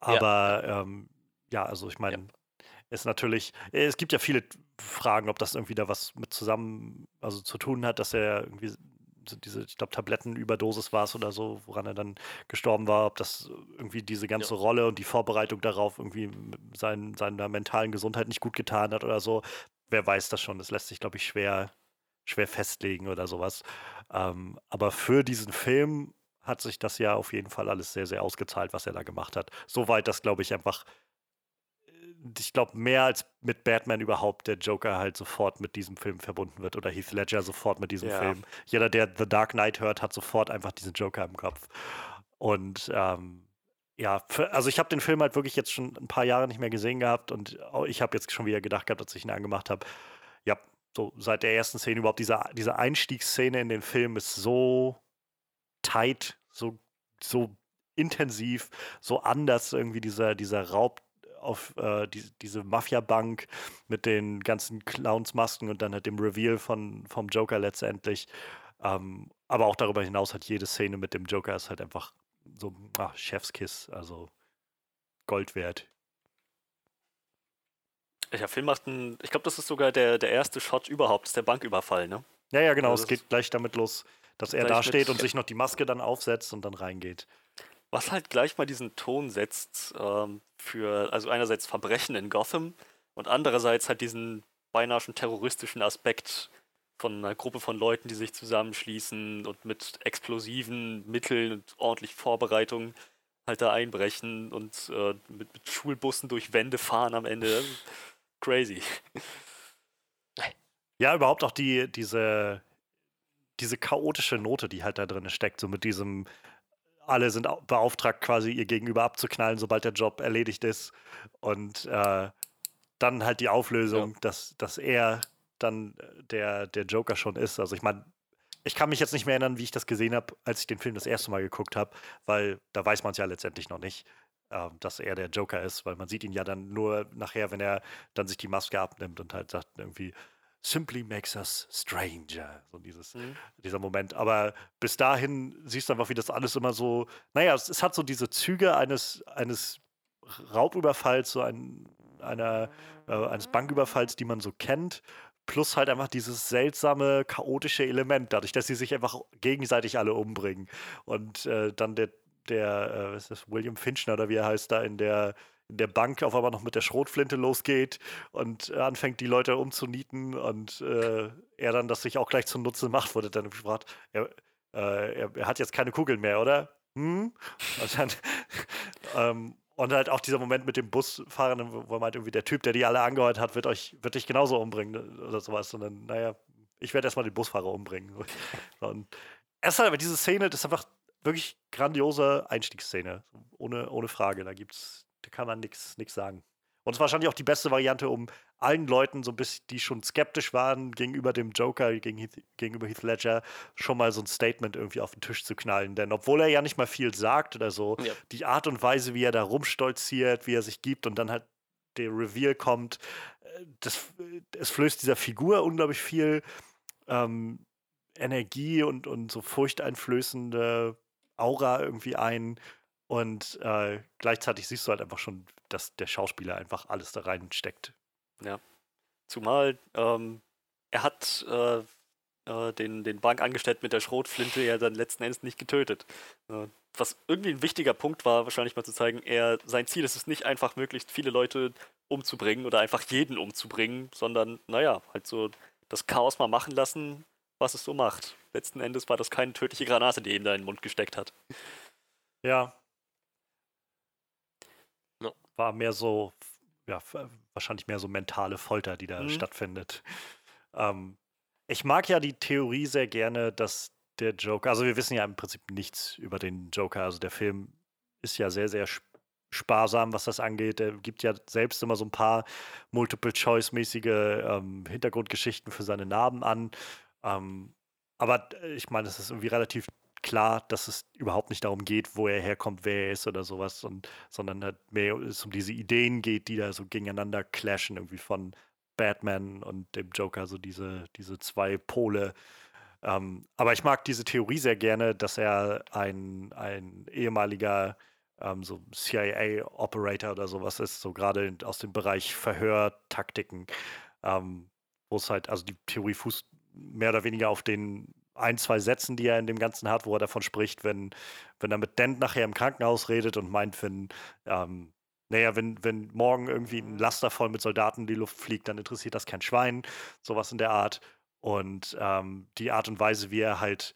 Aber 0.00 0.66
ja, 0.66 0.80
ähm, 0.82 1.08
ja 1.50 1.64
also 1.64 1.88
ich 1.88 1.98
meine, 1.98 2.16
ja. 2.16 2.64
ist 2.90 3.04
natürlich, 3.04 3.52
es 3.70 3.96
gibt 3.96 4.12
ja 4.12 4.18
viele 4.18 4.44
Fragen, 4.80 5.28
ob 5.28 5.38
das 5.38 5.54
irgendwie 5.54 5.74
da 5.74 5.88
was 5.88 6.14
mit 6.16 6.34
zusammen, 6.34 7.06
also 7.20 7.40
zu 7.40 7.56
tun 7.58 7.86
hat, 7.86 7.98
dass 7.98 8.14
er 8.14 8.44
irgendwie 8.44 8.72
diese, 9.44 9.62
ich 9.62 9.76
glaube, 9.76 9.92
Tablettenüberdosis 9.92 10.92
war 10.92 11.04
es 11.04 11.14
oder 11.14 11.32
so, 11.32 11.60
woran 11.66 11.86
er 11.86 11.94
dann 11.94 12.14
gestorben 12.48 12.86
war, 12.88 13.06
ob 13.06 13.16
das 13.16 13.50
irgendwie 13.76 14.02
diese 14.02 14.26
ganze 14.26 14.54
ja. 14.54 14.60
Rolle 14.60 14.86
und 14.86 14.98
die 14.98 15.04
Vorbereitung 15.04 15.60
darauf 15.60 15.98
irgendwie 15.98 16.30
sein, 16.76 17.14
seiner 17.14 17.48
mentalen 17.48 17.92
Gesundheit 17.92 18.28
nicht 18.28 18.40
gut 18.40 18.54
getan 18.54 18.92
hat 18.92 19.04
oder 19.04 19.20
so. 19.20 19.42
Wer 19.88 20.06
weiß 20.06 20.28
das 20.28 20.40
schon? 20.40 20.58
Das 20.58 20.70
lässt 20.70 20.88
sich, 20.88 21.00
glaube 21.00 21.16
ich, 21.18 21.26
schwer, 21.26 21.72
schwer 22.24 22.48
festlegen 22.48 23.08
oder 23.08 23.26
sowas. 23.26 23.62
Ähm, 24.12 24.58
aber 24.68 24.90
für 24.90 25.24
diesen 25.24 25.52
Film 25.52 26.14
hat 26.42 26.60
sich 26.60 26.78
das 26.78 26.98
ja 26.98 27.14
auf 27.14 27.32
jeden 27.32 27.50
Fall 27.50 27.68
alles 27.68 27.92
sehr, 27.92 28.06
sehr 28.06 28.22
ausgezahlt, 28.22 28.72
was 28.72 28.86
er 28.86 28.92
da 28.92 29.02
gemacht 29.02 29.36
hat. 29.36 29.50
Soweit, 29.66 30.08
dass, 30.08 30.22
glaube 30.22 30.42
ich, 30.42 30.52
einfach 30.52 30.84
ich 32.38 32.52
glaube, 32.52 32.76
mehr 32.76 33.04
als 33.04 33.24
mit 33.40 33.64
Batman 33.64 34.00
überhaupt 34.00 34.46
der 34.46 34.56
Joker 34.56 34.98
halt 34.98 35.16
sofort 35.16 35.60
mit 35.60 35.76
diesem 35.76 35.96
Film 35.96 36.20
verbunden 36.20 36.62
wird 36.62 36.76
oder 36.76 36.90
Heath 36.90 37.12
Ledger 37.12 37.42
sofort 37.42 37.80
mit 37.80 37.90
diesem 37.90 38.08
ja. 38.08 38.18
Film. 38.18 38.44
Jeder, 38.66 38.88
der 38.88 39.12
The 39.16 39.28
Dark 39.28 39.50
Knight 39.50 39.80
hört, 39.80 40.02
hat 40.02 40.12
sofort 40.12 40.50
einfach 40.50 40.72
diesen 40.72 40.92
Joker 40.92 41.24
im 41.24 41.36
Kopf. 41.36 41.68
Und 42.38 42.90
ähm, 42.94 43.46
ja, 43.96 44.22
für, 44.28 44.52
also 44.52 44.68
ich 44.68 44.78
habe 44.78 44.88
den 44.88 45.00
Film 45.00 45.20
halt 45.20 45.34
wirklich 45.34 45.56
jetzt 45.56 45.72
schon 45.72 45.96
ein 45.96 46.08
paar 46.08 46.24
Jahre 46.24 46.48
nicht 46.48 46.60
mehr 46.60 46.70
gesehen 46.70 47.00
gehabt 47.00 47.30
und 47.30 47.58
ich 47.86 48.02
habe 48.02 48.16
jetzt 48.16 48.30
schon 48.32 48.46
wieder 48.46 48.60
gedacht 48.60 48.86
gehabt, 48.86 49.00
als 49.00 49.14
ich 49.14 49.24
ihn 49.24 49.30
angemacht 49.30 49.70
habe, 49.70 49.86
ja, 50.44 50.58
so 50.96 51.12
seit 51.18 51.42
der 51.42 51.54
ersten 51.54 51.78
Szene 51.78 52.00
überhaupt, 52.00 52.18
diese, 52.18 52.40
diese 52.52 52.76
Einstiegsszene 52.76 53.60
in 53.60 53.68
den 53.68 53.82
Film 53.82 54.16
ist 54.16 54.34
so 54.34 54.96
tight, 55.82 56.38
so, 56.50 56.78
so 57.22 57.56
intensiv, 57.94 58.70
so 59.00 59.20
anders 59.20 59.72
irgendwie 59.72 60.00
dieser, 60.00 60.34
dieser 60.34 60.70
Raub 60.70 61.02
auf 61.42 61.76
äh, 61.76 62.06
die, 62.06 62.24
diese 62.40 62.62
Mafia-Bank 62.62 63.46
mit 63.88 64.06
den 64.06 64.40
ganzen 64.40 64.84
Clowns-Masken 64.84 65.68
und 65.68 65.82
dann 65.82 65.92
halt 65.92 66.06
dem 66.06 66.18
Reveal 66.18 66.58
von, 66.58 67.06
vom 67.06 67.28
Joker 67.28 67.58
letztendlich. 67.58 68.28
Ähm, 68.82 69.30
aber 69.48 69.66
auch 69.66 69.76
darüber 69.76 70.02
hinaus 70.02 70.34
hat 70.34 70.44
jede 70.44 70.66
Szene 70.66 70.96
mit 70.96 71.14
dem 71.14 71.24
Joker 71.24 71.54
ist 71.54 71.70
halt 71.70 71.80
einfach 71.80 72.12
so 72.58 72.74
ach, 72.98 73.16
Chefskiss, 73.16 73.88
also 73.90 74.28
Gold 75.26 75.54
wert. 75.54 75.88
Ja, 78.32 78.48
Film 78.48 78.66
macht 78.66 78.86
ein, 78.86 79.18
ich 79.22 79.30
glaube, 79.30 79.44
das 79.44 79.58
ist 79.58 79.66
sogar 79.66 79.92
der, 79.92 80.18
der 80.18 80.30
erste 80.30 80.60
Shot 80.60 80.88
überhaupt, 80.88 81.26
ist 81.26 81.36
der 81.36 81.42
Banküberfall, 81.42 82.08
ne? 82.08 82.24
Ja, 82.50 82.60
ja, 82.60 82.74
genau, 82.74 82.90
also 82.90 83.02
es 83.02 83.08
geht 83.08 83.28
gleich 83.28 83.50
damit 83.50 83.76
los, 83.76 84.04
dass 84.38 84.54
er 84.54 84.64
da 84.64 84.82
steht 84.82 85.10
und 85.10 85.20
sich 85.20 85.34
noch 85.34 85.44
die 85.44 85.54
Maske 85.54 85.86
dann 85.86 86.00
aufsetzt 86.00 86.52
und 86.52 86.64
dann 86.64 86.74
reingeht. 86.74 87.26
Was 87.92 88.10
halt 88.10 88.30
gleich 88.30 88.56
mal 88.56 88.64
diesen 88.64 88.96
Ton 88.96 89.30
setzt 89.30 89.94
ähm, 89.98 90.40
für, 90.56 91.12
also 91.12 91.28
einerseits 91.28 91.66
Verbrechen 91.66 92.16
in 92.16 92.30
Gotham 92.30 92.74
und 93.14 93.28
andererseits 93.28 93.88
halt 93.88 94.00
diesen 94.00 94.42
beinahe 94.72 95.00
schon 95.00 95.14
terroristischen 95.14 95.82
Aspekt 95.82 96.50
von 96.98 97.18
einer 97.18 97.34
Gruppe 97.34 97.60
von 97.60 97.76
Leuten, 97.76 98.08
die 98.08 98.14
sich 98.14 98.32
zusammenschließen 98.32 99.46
und 99.46 99.64
mit 99.66 99.98
explosiven 100.04 101.06
Mitteln 101.10 101.52
und 101.52 101.74
ordentlich 101.76 102.14
Vorbereitungen 102.14 102.94
halt 103.46 103.60
da 103.60 103.72
einbrechen 103.72 104.52
und 104.52 104.90
äh, 104.94 105.14
mit, 105.28 105.52
mit, 105.52 105.68
Schulbussen 105.68 106.28
durch 106.28 106.52
Wände 106.52 106.78
fahren 106.78 107.14
am 107.14 107.26
Ende. 107.26 107.62
Crazy. 108.40 108.82
Ja, 110.98 111.14
überhaupt 111.14 111.42
auch 111.44 111.50
die, 111.50 111.90
diese, 111.90 112.62
diese 113.60 113.76
chaotische 113.76 114.38
Note, 114.38 114.68
die 114.68 114.84
halt 114.84 114.98
da 114.98 115.06
drin 115.06 115.28
steckt, 115.28 115.60
so 115.60 115.66
mit 115.68 115.84
diesem 115.84 116.26
alle 117.06 117.30
sind 117.30 117.46
beauftragt, 117.66 118.20
quasi 118.20 118.52
ihr 118.52 118.66
Gegenüber 118.66 119.02
abzuknallen, 119.02 119.58
sobald 119.58 119.84
der 119.84 119.92
Job 119.92 120.20
erledigt 120.20 120.64
ist. 120.64 120.92
Und 121.40 121.86
äh, 121.86 122.30
dann 122.98 123.24
halt 123.24 123.40
die 123.40 123.48
Auflösung, 123.48 124.12
ja. 124.12 124.18
dass, 124.20 124.54
dass 124.58 124.78
er 124.78 125.20
dann 125.58 125.94
äh, 125.98 126.22
der, 126.24 126.66
der 126.66 126.84
Joker 126.84 127.16
schon 127.16 127.36
ist. 127.36 127.58
Also 127.58 127.74
ich 127.74 127.82
meine, 127.82 128.04
ich 128.64 128.74
kann 128.74 128.88
mich 128.88 129.00
jetzt 129.00 129.12
nicht 129.12 129.26
mehr 129.26 129.34
erinnern, 129.34 129.58
wie 129.58 129.64
ich 129.64 129.70
das 129.70 129.86
gesehen 129.86 130.14
habe, 130.14 130.36
als 130.44 130.60
ich 130.60 130.66
den 130.66 130.78
Film 130.78 130.94
das 130.94 131.06
erste 131.06 131.30
Mal 131.30 131.42
geguckt 131.42 131.74
habe, 131.76 131.90
weil 132.26 132.60
da 132.72 132.84
weiß 132.84 133.02
man 133.02 133.10
es 133.10 133.16
ja 133.18 133.24
letztendlich 133.24 133.68
noch 133.68 133.78
nicht, 133.78 134.06
äh, 134.50 134.68
dass 134.80 135.00
er 135.00 135.14
der 135.14 135.28
Joker 135.28 135.62
ist, 135.62 135.84
weil 135.84 135.96
man 135.96 136.08
sieht 136.08 136.24
ihn 136.24 136.32
ja 136.32 136.44
dann 136.44 136.72
nur 136.72 137.06
nachher, 137.14 137.50
wenn 137.50 137.60
er 137.60 137.82
dann 138.14 138.28
sich 138.28 138.36
die 138.36 138.48
Maske 138.48 138.80
abnimmt 138.80 139.20
und 139.20 139.34
halt 139.34 139.50
sagt 139.50 139.68
irgendwie, 139.78 140.14
simply 140.62 141.02
makes 141.02 141.36
us 141.36 141.66
stranger. 141.70 142.62
So 142.70 142.78
dieses, 142.78 143.14
mhm. 143.14 143.36
dieser 143.58 143.78
Moment. 143.78 144.14
Aber 144.14 144.54
bis 144.80 144.96
dahin 144.96 145.60
siehst 145.64 145.88
du 145.88 145.94
einfach, 145.94 146.08
wie 146.08 146.14
das 146.14 146.30
alles 146.30 146.56
immer 146.56 146.72
so, 146.72 147.06
naja, 147.34 147.54
es, 147.54 147.68
es 147.68 147.82
hat 147.82 147.94
so 147.94 148.02
diese 148.02 148.30
Züge 148.30 148.76
eines, 148.76 149.22
eines 149.26 149.80
Raubüberfalls, 150.54 151.32
so 151.32 151.42
ein, 151.42 151.88
einer, 152.20 152.70
äh, 153.08 153.12
eines 153.12 153.48
Banküberfalls, 153.48 154.16
die 154.16 154.24
man 154.24 154.40
so 154.40 154.52
kennt. 154.52 155.02
Plus 155.46 155.76
halt 155.76 155.88
einfach 155.88 156.06
dieses 156.08 156.48
seltsame, 156.48 157.24
chaotische 157.24 157.84
Element, 157.84 158.32
dadurch, 158.32 158.52
dass 158.52 158.68
sie 158.68 158.76
sich 158.76 158.94
einfach 158.94 159.20
gegenseitig 159.40 159.98
alle 159.98 160.14
umbringen. 160.14 160.68
Und 161.04 161.46
äh, 161.46 161.72
dann 161.72 161.96
der, 161.96 162.10
der, 162.48 162.94
äh, 162.94 163.14
was 163.14 163.24
ist 163.24 163.30
das, 163.32 163.50
William 163.50 163.76
Finchner 163.76 164.12
oder 164.12 164.28
wie 164.28 164.36
er 164.36 164.46
heißt, 164.46 164.70
da 164.70 164.82
in 164.82 164.96
der 164.98 165.34
in 165.72 165.78
der 165.78 165.86
Bank 165.86 166.22
auf 166.22 166.34
einmal 166.34 166.50
noch 166.50 166.62
mit 166.62 166.74
der 166.74 166.82
Schrotflinte 166.82 167.36
losgeht 167.36 167.98
und 168.30 168.70
anfängt, 168.72 169.20
die 169.20 169.26
Leute 169.26 169.56
umzunieten 169.56 170.34
und 170.34 170.82
äh, 170.82 171.30
er 171.56 171.72
dann 171.72 171.88
das 171.88 172.02
sich 172.02 172.18
auch 172.18 172.28
gleich 172.28 172.46
zunutze 172.46 172.90
macht, 172.90 173.14
wurde 173.14 173.30
dann 173.30 173.48
gefragt, 173.48 173.86
er, 174.12 174.28
äh, 174.74 175.20
er, 175.20 175.30
er, 175.34 175.46
hat 175.46 175.58
jetzt 175.58 175.72
keine 175.72 175.90
Kugeln 175.90 176.20
mehr, 176.20 176.40
oder? 176.40 176.68
Hm? 176.94 177.32
Und 177.80 177.98
dann, 177.98 178.10
ähm, 179.16 179.54
und 179.76 179.92
halt 179.94 180.10
auch 180.10 180.20
dieser 180.20 180.38
Moment 180.38 180.66
mit 180.66 180.76
dem 180.76 180.90
Busfahrer, 180.90 181.56
wo 181.88 181.94
er 181.94 182.00
meint, 182.00 182.16
irgendwie 182.16 182.30
der 182.30 182.44
Typ, 182.44 182.62
der 182.64 182.74
die 182.74 182.84
alle 182.84 183.00
angeheuert 183.00 183.38
hat, 183.38 183.54
wird 183.54 183.66
euch, 183.66 183.96
wird 184.02 184.14
dich 184.14 184.26
genauso 184.26 184.60
umbringen 184.60 185.20
oder 185.20 185.40
sowas. 185.40 185.70
Dann, 185.70 186.04
naja, 186.04 186.36
ich 186.80 186.92
werde 186.92 187.06
erstmal 187.06 187.24
den 187.24 187.32
Busfahrer 187.32 187.72
umbringen. 187.72 188.14
Und 188.80 189.08
erst 189.62 189.80
aber 189.80 189.96
diese 189.96 190.18
Szene, 190.18 190.50
das 190.50 190.60
ist 190.60 190.64
einfach 190.66 190.84
wirklich 191.24 191.56
grandiose 191.70 192.44
Einstiegsszene. 192.50 193.24
Ohne, 193.56 193.88
ohne 193.88 194.08
Frage. 194.08 194.44
Da 194.44 194.52
gibt 194.52 194.74
es 194.74 195.06
da 195.22 195.30
kann 195.30 195.46
man 195.46 195.60
nichts 195.60 195.96
sagen. 196.08 196.42
Und 196.84 196.94
es 196.94 196.98
war 196.98 197.04
wahrscheinlich 197.04 197.28
auch 197.28 197.34
die 197.34 197.44
beste 197.44 197.70
Variante, 197.70 198.08
um 198.08 198.26
allen 198.58 198.86
Leuten, 198.86 199.22
so 199.22 199.30
ein 199.30 199.36
bisschen, 199.36 199.64
die 199.70 199.78
schon 199.78 200.02
skeptisch 200.02 200.52
waren 200.52 200.92
gegenüber 200.92 201.32
dem 201.32 201.50
Joker, 201.50 201.98
gegen 201.98 202.18
Heath, 202.18 202.42
gegenüber 202.56 202.86
Heath 202.86 203.02
Ledger, 203.02 203.42
schon 203.74 203.98
mal 203.98 204.12
so 204.12 204.20
ein 204.20 204.26
Statement 204.26 204.76
irgendwie 204.76 205.00
auf 205.00 205.12
den 205.12 205.20
Tisch 205.20 205.44
zu 205.44 205.54
knallen. 205.54 205.94
Denn 205.94 206.12
obwohl 206.12 206.40
er 206.40 206.48
ja 206.48 206.62
nicht 206.62 206.78
mal 206.78 206.86
viel 206.86 207.14
sagt 207.14 207.56
oder 207.56 207.70
so, 207.70 207.96
ja. 208.02 208.12
die 208.32 208.44
Art 208.44 208.66
und 208.66 208.82
Weise, 208.82 209.14
wie 209.14 209.24
er 209.24 209.32
da 209.32 209.42
rumstolziert, 209.42 210.46
wie 210.46 210.54
er 210.54 210.62
sich 210.62 210.82
gibt 210.82 211.06
und 211.06 211.16
dann 211.18 211.30
halt 211.30 211.44
der 211.96 212.08
Reveal 212.08 212.54
kommt, 212.54 212.98
äh, 213.42 213.64
das, 213.80 214.12
es 214.58 214.70
flößt 214.70 215.02
dieser 215.02 215.16
Figur 215.16 215.62
unglaublich 215.62 216.00
viel 216.00 216.42
ähm, 217.06 217.64
Energie 218.16 218.82
und, 218.82 219.06
und 219.06 219.30
so 219.30 219.40
furchteinflößende 219.40 220.96
Aura 221.36 221.80
irgendwie 221.80 222.16
ein. 222.16 222.58
Und 223.12 223.58
äh, 223.60 224.00
gleichzeitig 224.16 224.66
siehst 224.66 224.88
du 224.88 224.90
halt 224.90 225.02
einfach 225.02 225.18
schon, 225.18 225.44
dass 225.68 225.94
der 225.96 226.06
Schauspieler 226.06 226.56
einfach 226.56 226.88
alles 226.88 227.12
da 227.12 227.20
reinsteckt. 227.20 227.92
Ja. 228.42 228.58
Zumal 229.28 229.78
ähm, 229.92 230.40
er 230.90 231.02
hat 231.02 231.44
äh, 231.46 231.80
äh, 232.46 232.72
den, 232.72 233.04
den 233.04 233.20
Bankangestellten 233.20 233.84
mit 233.84 233.92
der 233.92 234.00
Schrotflinte 234.00 234.62
ja 234.62 234.78
dann 234.78 234.94
letzten 234.94 235.24
Endes 235.24 235.42
nicht 235.42 235.58
getötet. 235.58 236.06
Äh, 236.48 236.68
was 236.96 237.18
irgendwie 237.28 237.50
ein 237.50 237.60
wichtiger 237.60 237.92
Punkt 237.92 238.24
war, 238.24 238.44
wahrscheinlich 238.44 238.76
mal 238.76 238.82
zu 238.82 238.94
zeigen, 238.94 239.22
er, 239.22 239.58
sein 239.66 239.86
Ziel 239.86 240.04
ist 240.04 240.16
es 240.16 240.26
nicht 240.26 240.46
einfach, 240.46 240.76
möglichst 240.76 241.10
viele 241.10 241.28
Leute 241.28 241.74
umzubringen 242.08 242.64
oder 242.64 242.80
einfach 242.80 243.02
jeden 243.10 243.36
umzubringen, 243.36 244.08
sondern, 244.14 244.58
naja, 244.68 245.02
halt 245.12 245.26
so 245.26 245.50
das 245.90 246.06
Chaos 246.06 246.38
mal 246.38 246.48
machen 246.48 246.74
lassen, 246.74 247.26
was 247.58 247.74
es 247.74 247.84
so 247.84 247.92
macht. 247.92 248.38
Letzten 248.54 248.80
Endes 248.80 249.10
war 249.10 249.18
das 249.18 249.28
keine 249.28 249.52
tödliche 249.52 249.84
Granate, 249.84 250.22
die 250.22 250.34
ihm 250.34 250.44
da 250.44 250.54
in 250.54 250.62
den 250.62 250.64
Mund 250.64 250.80
gesteckt 250.80 251.18
hat. 251.18 251.34
Ja, 252.42 252.74
war 255.56 255.72
mehr 255.72 255.92
so, 255.92 256.32
ja, 256.88 257.00
wahrscheinlich 257.54 257.86
mehr 257.86 257.98
so 257.98 258.08
mentale 258.08 258.58
Folter, 258.58 258.96
die 258.96 259.06
da 259.06 259.22
mhm. 259.22 259.28
stattfindet. 259.28 260.02
Ähm, 260.74 261.16
ich 261.66 261.84
mag 261.84 262.08
ja 262.08 262.20
die 262.20 262.34
Theorie 262.34 262.86
sehr 262.86 263.06
gerne, 263.06 263.52
dass 263.52 263.92
der 264.18 264.34
Joker, 264.34 264.70
also 264.70 264.84
wir 264.84 264.96
wissen 264.96 265.14
ja 265.14 265.24
im 265.24 265.36
Prinzip 265.36 265.62
nichts 265.70 266.18
über 266.18 266.38
den 266.38 266.70
Joker, 266.70 267.04
also 267.04 267.18
der 267.18 267.30
Film 267.30 267.72
ist 268.22 268.38
ja 268.38 268.50
sehr, 268.50 268.68
sehr 268.68 268.86
sparsam, 269.50 270.12
was 270.12 270.24
das 270.24 270.40
angeht. 270.40 270.80
Er 270.80 270.92
gibt 270.92 271.22
ja 271.22 271.34
selbst 271.48 271.82
immer 271.82 271.96
so 271.96 272.04
ein 272.04 272.10
paar 272.10 272.44
Multiple-Choice-mäßige 272.90 274.06
ähm, 274.06 274.84
Hintergrundgeschichten 274.88 275.72
für 275.72 275.82
seine 275.82 276.06
Narben 276.06 276.42
an. 276.42 276.70
Ähm, 277.22 277.74
aber 278.18 278.48
ich 278.74 278.88
meine, 278.90 279.08
es 279.08 279.18
ist 279.18 279.30
irgendwie 279.30 279.48
relativ 279.48 279.88
klar, 280.22 280.64
dass 280.68 280.88
es 280.88 281.06
überhaupt 281.16 281.50
nicht 281.50 281.64
darum 281.64 281.84
geht, 281.84 282.16
wo 282.16 282.28
er 282.28 282.40
herkommt, 282.40 282.84
wer 282.84 283.06
er 283.06 283.12
ist 283.12 283.26
oder 283.26 283.44
sowas, 283.44 283.84
und, 283.84 284.08
sondern 284.30 284.64
halt 284.64 284.76
mehr 284.92 285.16
es 285.16 285.44
um 285.44 285.50
diese 285.50 285.72
Ideen 285.72 286.22
geht, 286.22 286.48
die 286.48 286.56
da 286.56 286.72
so 286.72 286.86
gegeneinander 286.86 287.44
clashen, 287.44 287.96
irgendwie 287.96 288.18
von 288.18 288.54
Batman 288.96 289.62
und 289.62 289.94
dem 289.96 290.10
Joker, 290.14 290.46
so 290.46 290.58
diese, 290.58 291.06
diese 291.16 291.38
zwei 291.38 291.78
Pole. 291.78 292.34
Ähm, 293.02 293.44
aber 293.56 293.72
ich 293.72 293.84
mag 293.84 294.04
diese 294.04 294.24
Theorie 294.24 294.58
sehr 294.58 294.76
gerne, 294.76 295.14
dass 295.14 295.38
er 295.38 295.84
ein, 295.90 296.52
ein 296.52 297.06
ehemaliger 297.10 297.96
ähm, 298.40 298.62
so 298.64 298.82
CIA-Operator 298.92 300.32
oder 300.32 300.48
sowas 300.48 300.80
ist, 300.80 301.00
so 301.00 301.12
gerade 301.12 301.56
aus 301.64 301.78
dem 301.78 301.92
Bereich 301.92 302.34
Verhörtaktiken, 302.34 303.66
ähm, 304.22 304.68
wo 305.10 305.16
es 305.16 305.30
halt, 305.30 305.48
also 305.48 305.64
die 305.64 305.76
Theorie 305.86 306.14
fußt 306.14 306.46
mehr 306.74 307.10
oder 307.10 307.24
weniger 307.24 307.48
auf 307.50 307.62
den 307.62 308.14
ein, 308.42 308.58
zwei 308.58 308.78
Sätzen, 308.78 309.16
die 309.16 309.26
er 309.26 309.38
in 309.38 309.46
dem 309.46 309.58
Ganzen 309.58 309.88
hat, 309.88 310.06
wo 310.06 310.14
er 310.14 310.18
davon 310.18 310.42
spricht, 310.42 310.84
wenn, 310.84 311.10
wenn 311.60 311.70
er 311.70 311.78
mit 311.78 311.98
Dent 311.98 312.20
nachher 312.20 312.44
im 312.44 312.54
Krankenhaus 312.54 313.08
redet 313.08 313.36
und 313.36 313.50
meint, 313.50 313.82
wenn, 313.82 314.08
ähm, 314.46 314.92
naja, 315.28 315.56
wenn, 315.56 315.82
wenn 315.82 316.10
morgen 316.12 316.48
irgendwie 316.48 316.80
ein 316.80 316.98
Laster 316.98 317.30
voll 317.30 317.48
mit 317.48 317.62
Soldaten 317.62 318.02
in 318.02 318.06
die 318.06 318.14
Luft 318.14 318.36
fliegt, 318.36 318.68
dann 318.68 318.78
interessiert 318.78 319.14
das 319.14 319.26
kein 319.26 319.42
Schwein, 319.42 319.82
sowas 320.22 320.52
in 320.52 320.58
der 320.58 320.70
Art. 320.70 321.00
Und 321.40 321.96
ähm, 322.00 322.48
die 322.58 322.70
Art 322.70 322.88
und 322.88 323.00
Weise, 323.00 323.30
wie 323.30 323.40
er 323.40 323.60
halt 323.60 323.94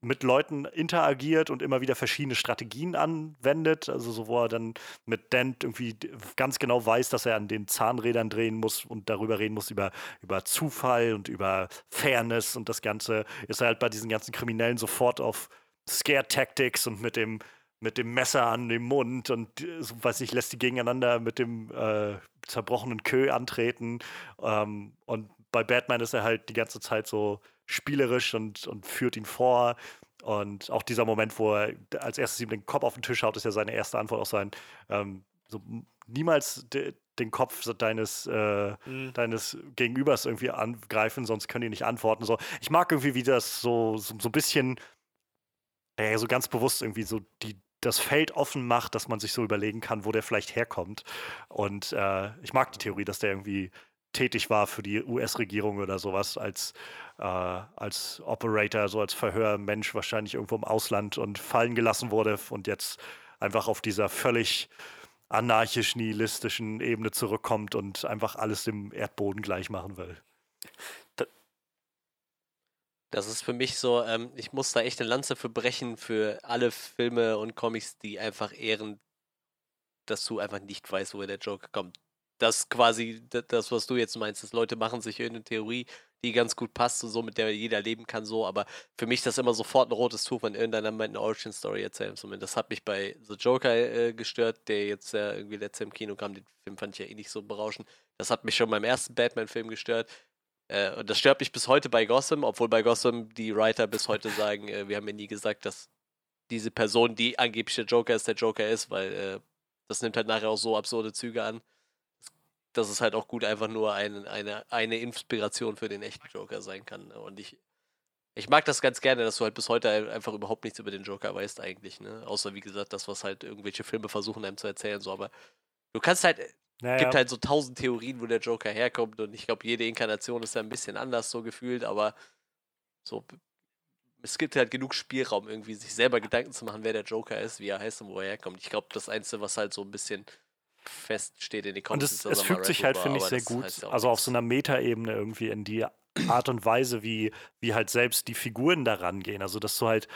mit 0.00 0.22
Leuten 0.22 0.64
interagiert 0.64 1.50
und 1.50 1.62
immer 1.62 1.80
wieder 1.80 1.96
verschiedene 1.96 2.34
Strategien 2.34 2.94
anwendet. 2.94 3.88
Also 3.88 4.12
so, 4.12 4.28
wo 4.28 4.44
er 4.44 4.48
dann 4.48 4.74
mit 5.06 5.32
Dent 5.32 5.64
irgendwie 5.64 5.96
ganz 6.36 6.58
genau 6.58 6.84
weiß, 6.84 7.08
dass 7.08 7.26
er 7.26 7.36
an 7.36 7.48
den 7.48 7.66
Zahnrädern 7.66 8.30
drehen 8.30 8.56
muss 8.56 8.84
und 8.84 9.10
darüber 9.10 9.38
reden 9.38 9.54
muss, 9.54 9.70
über, 9.70 9.90
über 10.22 10.44
Zufall 10.44 11.14
und 11.14 11.28
über 11.28 11.68
Fairness 11.90 12.56
und 12.56 12.68
das 12.68 12.82
Ganze, 12.82 13.24
ist 13.48 13.60
er 13.60 13.68
halt 13.68 13.80
bei 13.80 13.88
diesen 13.88 14.08
ganzen 14.08 14.32
Kriminellen 14.32 14.78
sofort 14.78 15.20
auf 15.20 15.48
Scare 15.88 16.28
Tactics 16.28 16.86
und 16.86 17.00
mit 17.00 17.16
dem 17.16 17.38
mit 17.80 17.96
dem 17.96 18.12
Messer 18.12 18.46
an 18.46 18.68
dem 18.68 18.82
Mund 18.82 19.30
und 19.30 19.48
so, 19.78 19.94
weiß 20.02 20.20
ich, 20.22 20.32
lässt 20.32 20.52
die 20.52 20.58
gegeneinander 20.58 21.20
mit 21.20 21.38
dem 21.38 21.70
äh, 21.70 22.16
zerbrochenen 22.42 23.04
Kö 23.04 23.30
antreten. 23.30 24.00
Ähm, 24.42 24.94
und 25.06 25.30
bei 25.52 25.62
Batman 25.62 26.00
ist 26.00 26.12
er 26.12 26.24
halt 26.24 26.48
die 26.48 26.54
ganze 26.54 26.80
Zeit 26.80 27.06
so 27.06 27.40
spielerisch 27.68 28.34
und, 28.34 28.66
und 28.66 28.86
führt 28.86 29.16
ihn 29.16 29.24
vor. 29.24 29.76
Und 30.22 30.70
auch 30.70 30.82
dieser 30.82 31.04
Moment, 31.04 31.38
wo 31.38 31.54
er 31.54 31.74
als 32.00 32.18
erstes 32.18 32.40
ihm 32.40 32.48
den 32.48 32.66
Kopf 32.66 32.82
auf 32.82 32.94
den 32.94 33.02
Tisch 33.02 33.22
haut, 33.22 33.36
ist 33.36 33.44
ja 33.44 33.52
seine 33.52 33.72
erste 33.72 33.98
Antwort 33.98 34.20
auch 34.20 34.26
sein, 34.26 34.50
ähm, 34.88 35.24
so 35.46 35.62
niemals 36.06 36.66
de, 36.70 36.94
den 37.18 37.30
Kopf 37.30 37.62
deines, 37.74 38.26
äh, 38.26 38.76
mhm. 38.86 39.12
deines 39.12 39.58
Gegenübers 39.76 40.24
irgendwie 40.24 40.50
angreifen, 40.50 41.24
sonst 41.24 41.48
können 41.48 41.62
die 41.62 41.68
nicht 41.68 41.84
antworten. 41.84 42.24
So, 42.24 42.38
ich 42.60 42.70
mag 42.70 42.90
irgendwie, 42.90 43.14
wie 43.14 43.22
das 43.22 43.60
so, 43.60 43.96
so, 43.96 44.14
so 44.18 44.28
ein 44.28 44.32
bisschen, 44.32 44.80
äh, 45.96 46.16
so 46.16 46.26
ganz 46.26 46.48
bewusst 46.48 46.82
irgendwie 46.82 47.02
so 47.02 47.20
die, 47.42 47.60
das 47.80 47.98
Feld 47.98 48.32
offen 48.32 48.66
macht, 48.66 48.94
dass 48.94 49.08
man 49.08 49.20
sich 49.20 49.32
so 49.32 49.44
überlegen 49.44 49.80
kann, 49.80 50.04
wo 50.04 50.12
der 50.12 50.22
vielleicht 50.22 50.56
herkommt. 50.56 51.04
Und 51.48 51.92
äh, 51.92 52.30
ich 52.42 52.52
mag 52.52 52.72
die 52.72 52.78
Theorie, 52.78 53.04
dass 53.04 53.20
der 53.20 53.30
irgendwie 53.30 53.70
tätig 54.18 54.50
war 54.50 54.66
für 54.66 54.82
die 54.82 55.04
US-Regierung 55.04 55.78
oder 55.78 56.00
sowas 56.00 56.36
als, 56.36 56.74
äh, 57.18 57.22
als 57.22 58.20
Operator, 58.24 58.88
so 58.88 59.00
als 59.00 59.14
Verhörmensch 59.14 59.94
wahrscheinlich 59.94 60.34
irgendwo 60.34 60.56
im 60.56 60.64
Ausland 60.64 61.18
und 61.18 61.38
fallen 61.38 61.76
gelassen 61.76 62.10
wurde 62.10 62.36
und 62.50 62.66
jetzt 62.66 62.98
einfach 63.38 63.68
auf 63.68 63.80
dieser 63.80 64.08
völlig 64.08 64.68
anarchisch-nihilistischen 65.28 66.80
Ebene 66.80 67.12
zurückkommt 67.12 67.76
und 67.76 68.04
einfach 68.06 68.34
alles 68.34 68.64
dem 68.64 68.92
Erdboden 68.92 69.40
gleich 69.40 69.70
machen 69.70 69.96
will. 69.96 70.20
Das 73.10 73.28
ist 73.28 73.42
für 73.42 73.52
mich 73.52 73.78
so, 73.78 74.02
ähm, 74.02 74.32
ich 74.34 74.52
muss 74.52 74.72
da 74.72 74.80
echt 74.80 75.00
eine 75.00 75.08
Lanze 75.08 75.36
für 75.36 75.48
brechen 75.48 75.96
für 75.96 76.40
alle 76.42 76.72
Filme 76.72 77.38
und 77.38 77.54
Comics, 77.54 77.98
die 77.98 78.18
einfach 78.18 78.52
ehren, 78.52 78.98
dass 80.06 80.24
du 80.24 80.40
einfach 80.40 80.60
nicht 80.60 80.90
weißt, 80.90 81.14
woher 81.14 81.28
der 81.28 81.38
Joker 81.38 81.68
kommt 81.68 81.98
das 82.38 82.68
quasi 82.68 83.22
das, 83.30 83.70
was 83.72 83.86
du 83.86 83.96
jetzt 83.96 84.16
meinst, 84.16 84.42
dass 84.42 84.52
Leute 84.52 84.76
machen 84.76 85.00
sich 85.00 85.20
irgendeine 85.20 85.44
Theorie, 85.44 85.86
die 86.24 86.32
ganz 86.32 86.56
gut 86.56 86.74
passt 86.74 87.04
und 87.04 87.10
so, 87.10 87.22
mit 87.22 87.38
der 87.38 87.54
jeder 87.54 87.80
leben 87.80 88.06
kann, 88.06 88.24
so, 88.24 88.46
aber 88.46 88.66
für 88.98 89.06
mich 89.06 89.20
ist 89.20 89.26
das 89.26 89.38
immer 89.38 89.54
sofort 89.54 89.88
ein 89.88 89.92
rotes 89.92 90.24
Tuch, 90.24 90.42
wenn 90.42 90.54
irgendeiner 90.54 90.90
meint, 90.90 91.10
eine 91.10 91.20
Origin-Story 91.20 91.82
erzählen 91.82 92.16
zumindest. 92.16 92.52
Das 92.52 92.56
hat 92.56 92.70
mich 92.70 92.84
bei 92.84 93.16
The 93.20 93.34
Joker 93.34 93.74
äh, 93.74 94.12
gestört, 94.12 94.66
der 94.68 94.86
jetzt 94.86 95.14
äh, 95.14 95.36
irgendwie 95.36 95.56
letztes 95.56 95.84
im 95.84 95.92
Kino 95.92 96.16
kam, 96.16 96.34
den 96.34 96.44
Film 96.64 96.76
fand 96.76 96.94
ich 96.94 97.06
ja 97.06 97.10
eh 97.10 97.14
nicht 97.14 97.30
so 97.30 97.42
berauschend. 97.42 97.88
Das 98.18 98.30
hat 98.30 98.44
mich 98.44 98.56
schon 98.56 98.70
beim 98.70 98.84
ersten 98.84 99.14
Batman-Film 99.14 99.68
gestört. 99.68 100.10
Äh, 100.68 100.96
und 100.96 101.08
das 101.08 101.18
stört 101.18 101.40
mich 101.40 101.52
bis 101.52 101.68
heute 101.68 101.88
bei 101.88 102.04
Gotham, 102.04 102.42
obwohl 102.42 102.68
bei 102.68 102.82
Gotham 102.82 103.32
die 103.34 103.54
Writer 103.54 103.86
bis 103.86 104.08
heute 104.08 104.30
sagen, 104.30 104.68
äh, 104.68 104.88
wir 104.88 104.96
haben 104.96 105.06
ja 105.06 105.14
nie 105.14 105.28
gesagt, 105.28 105.66
dass 105.66 105.88
diese 106.50 106.70
Person, 106.70 107.14
die 107.14 107.38
angeblich 107.38 107.76
der 107.76 107.84
Joker 107.84 108.14
ist, 108.14 108.26
der 108.26 108.34
Joker 108.34 108.68
ist, 108.68 108.90
weil 108.90 109.12
äh, 109.12 109.40
das 109.88 110.02
nimmt 110.02 110.16
halt 110.16 110.26
nachher 110.26 110.50
auch 110.50 110.56
so 110.56 110.76
absurde 110.76 111.12
Züge 111.12 111.42
an 111.44 111.60
dass 112.78 112.88
es 112.88 113.00
halt 113.00 113.14
auch 113.14 113.28
gut 113.28 113.44
einfach 113.44 113.68
nur 113.68 113.92
ein, 113.92 114.26
eine, 114.26 114.64
eine 114.70 114.98
Inspiration 114.98 115.76
für 115.76 115.88
den 115.88 116.02
echten 116.02 116.26
Joker 116.28 116.62
sein 116.62 116.86
kann. 116.86 117.08
Ne? 117.08 117.18
Und 117.20 117.38
ich, 117.38 117.58
ich 118.34 118.48
mag 118.48 118.64
das 118.64 118.80
ganz 118.80 119.00
gerne, 119.00 119.24
dass 119.24 119.36
du 119.36 119.44
halt 119.44 119.54
bis 119.54 119.68
heute 119.68 120.10
einfach 120.10 120.32
überhaupt 120.32 120.64
nichts 120.64 120.78
über 120.78 120.90
den 120.90 121.02
Joker 121.02 121.34
weißt 121.34 121.60
eigentlich, 121.60 122.00
ne? 122.00 122.22
Außer 122.26 122.54
wie 122.54 122.60
gesagt, 122.60 122.92
das, 122.92 123.08
was 123.08 123.24
halt 123.24 123.44
irgendwelche 123.44 123.84
Filme 123.84 124.08
versuchen 124.08 124.44
einem 124.44 124.56
zu 124.56 124.66
erzählen, 124.66 125.00
so, 125.00 125.12
aber 125.12 125.30
du 125.92 126.00
kannst 126.00 126.24
halt, 126.24 126.38
naja. 126.80 126.98
gibt 126.98 127.14
halt 127.14 127.28
so 127.28 127.36
tausend 127.36 127.78
Theorien, 127.78 128.20
wo 128.20 128.26
der 128.26 128.38
Joker 128.38 128.70
herkommt 128.70 129.20
und 129.20 129.34
ich 129.34 129.46
glaube, 129.46 129.66
jede 129.66 129.86
Inkarnation 129.86 130.42
ist 130.42 130.54
ja 130.54 130.62
ein 130.62 130.68
bisschen 130.68 130.96
anders 130.96 131.30
so 131.30 131.42
gefühlt, 131.42 131.82
aber 131.82 132.14
so, 133.02 133.24
es 134.22 134.38
gibt 134.38 134.56
halt 134.56 134.70
genug 134.70 134.94
Spielraum, 134.94 135.48
irgendwie 135.48 135.74
sich 135.74 135.94
selber 135.94 136.20
Gedanken 136.20 136.52
zu 136.52 136.64
machen, 136.64 136.84
wer 136.84 136.92
der 136.92 137.02
Joker 137.02 137.40
ist, 137.40 137.60
wie 137.60 137.68
er 137.68 137.80
heißt 137.80 138.02
und 138.02 138.08
wo 138.08 138.20
er 138.20 138.28
herkommt. 138.28 138.60
Ich 138.60 138.70
glaube, 138.70 138.88
das 138.92 139.08
Einzige, 139.08 139.42
was 139.42 139.56
halt 139.56 139.74
so 139.74 139.82
ein 139.82 139.90
bisschen 139.90 140.24
feststeht 140.84 141.66
in 141.66 141.74
den 141.74 141.82
Comics. 141.82 142.24
Und 142.24 142.30
es, 142.30 142.38
es 142.38 142.42
fügt 142.44 142.66
sich 142.66 142.84
halt, 142.84 142.96
finde 142.96 143.18
ich, 143.18 143.24
sehr 143.24 143.42
gut, 143.42 143.84
also 143.84 144.08
auf 144.08 144.20
so 144.20 144.30
einer 144.30 144.42
Metaebene 144.42 145.12
irgendwie 145.12 145.48
in 145.48 145.64
die 145.64 145.84
Art 146.26 146.48
und 146.48 146.64
Weise, 146.64 147.02
wie, 147.02 147.32
wie 147.60 147.74
halt 147.74 147.90
selbst 147.90 148.28
die 148.28 148.34
Figuren 148.34 148.84
daran 148.84 149.20
gehen. 149.20 149.42
Also, 149.42 149.58
dass 149.58 149.78
du 149.78 149.86
halt 149.86 150.08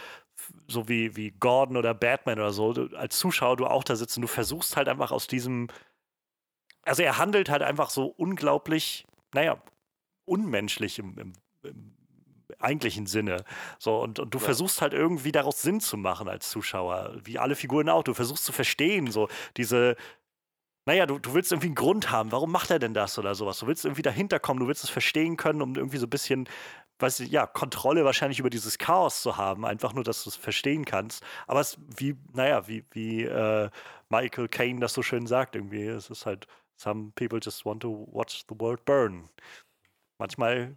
so 0.66 0.88
wie, 0.88 1.16
wie 1.16 1.30
Gordon 1.30 1.76
oder 1.76 1.94
Batman 1.94 2.38
oder 2.38 2.52
so, 2.52 2.72
du, 2.72 2.96
als 2.96 3.18
Zuschauer 3.18 3.56
du 3.56 3.66
auch 3.66 3.84
da 3.84 3.96
sitzt 3.96 4.16
und 4.16 4.22
du 4.22 4.28
versuchst 4.28 4.76
halt 4.76 4.88
einfach 4.88 5.12
aus 5.12 5.26
diesem, 5.26 5.68
also 6.82 7.02
er 7.02 7.18
handelt 7.18 7.48
halt 7.48 7.62
einfach 7.62 7.90
so 7.90 8.06
unglaublich, 8.06 9.06
naja, 9.32 9.62
unmenschlich 10.24 10.98
im, 10.98 11.16
im, 11.18 11.32
im 11.62 11.94
eigentlichen 12.58 13.06
Sinne. 13.06 13.44
So, 13.78 14.00
und, 14.00 14.18
und 14.18 14.34
du 14.34 14.38
ja. 14.38 14.44
versuchst 14.44 14.82
halt 14.82 14.92
irgendwie 14.94 15.32
daraus 15.32 15.62
Sinn 15.62 15.80
zu 15.80 15.96
machen 15.96 16.28
als 16.28 16.50
Zuschauer, 16.50 17.18
wie 17.24 17.38
alle 17.38 17.56
Figuren 17.56 17.88
auch. 17.88 18.02
Du 18.04 18.14
versuchst 18.14 18.44
zu 18.44 18.52
verstehen, 18.52 19.10
so 19.10 19.28
diese, 19.56 19.96
naja, 20.86 21.06
du, 21.06 21.18
du 21.18 21.34
willst 21.34 21.52
irgendwie 21.52 21.68
einen 21.68 21.74
Grund 21.76 22.10
haben, 22.10 22.32
warum 22.32 22.50
macht 22.50 22.70
er 22.70 22.78
denn 22.78 22.94
das 22.94 23.18
oder 23.18 23.34
sowas? 23.34 23.58
Du 23.60 23.66
willst 23.66 23.84
irgendwie 23.84 24.02
dahinter 24.02 24.40
kommen, 24.40 24.60
du 24.60 24.66
willst 24.68 24.84
es 24.84 24.90
verstehen 24.90 25.36
können, 25.36 25.62
um 25.62 25.76
irgendwie 25.76 25.98
so 25.98 26.06
ein 26.06 26.10
bisschen, 26.10 26.48
weiß 26.98 27.20
ich, 27.20 27.30
ja, 27.30 27.46
Kontrolle 27.46 28.04
wahrscheinlich 28.04 28.40
über 28.40 28.50
dieses 28.50 28.78
Chaos 28.78 29.22
zu 29.22 29.36
haben, 29.36 29.64
einfach 29.64 29.92
nur, 29.92 30.04
dass 30.04 30.24
du 30.24 30.30
es 30.30 30.36
verstehen 30.36 30.84
kannst. 30.84 31.24
Aber 31.46 31.60
es 31.60 31.78
wie, 31.96 32.16
naja, 32.32 32.66
wie, 32.66 32.84
wie 32.90 33.22
äh, 33.24 33.70
Michael 34.08 34.48
Caine 34.48 34.80
das 34.80 34.94
so 34.94 35.02
schön 35.02 35.26
sagt, 35.26 35.54
irgendwie, 35.54 35.86
es 35.86 36.10
ist 36.10 36.26
halt, 36.26 36.46
some 36.76 37.12
people 37.14 37.38
just 37.40 37.64
want 37.64 37.82
to 37.82 38.08
watch 38.12 38.44
the 38.48 38.54
world 38.58 38.84
burn. 38.84 39.28
Manchmal. 40.18 40.76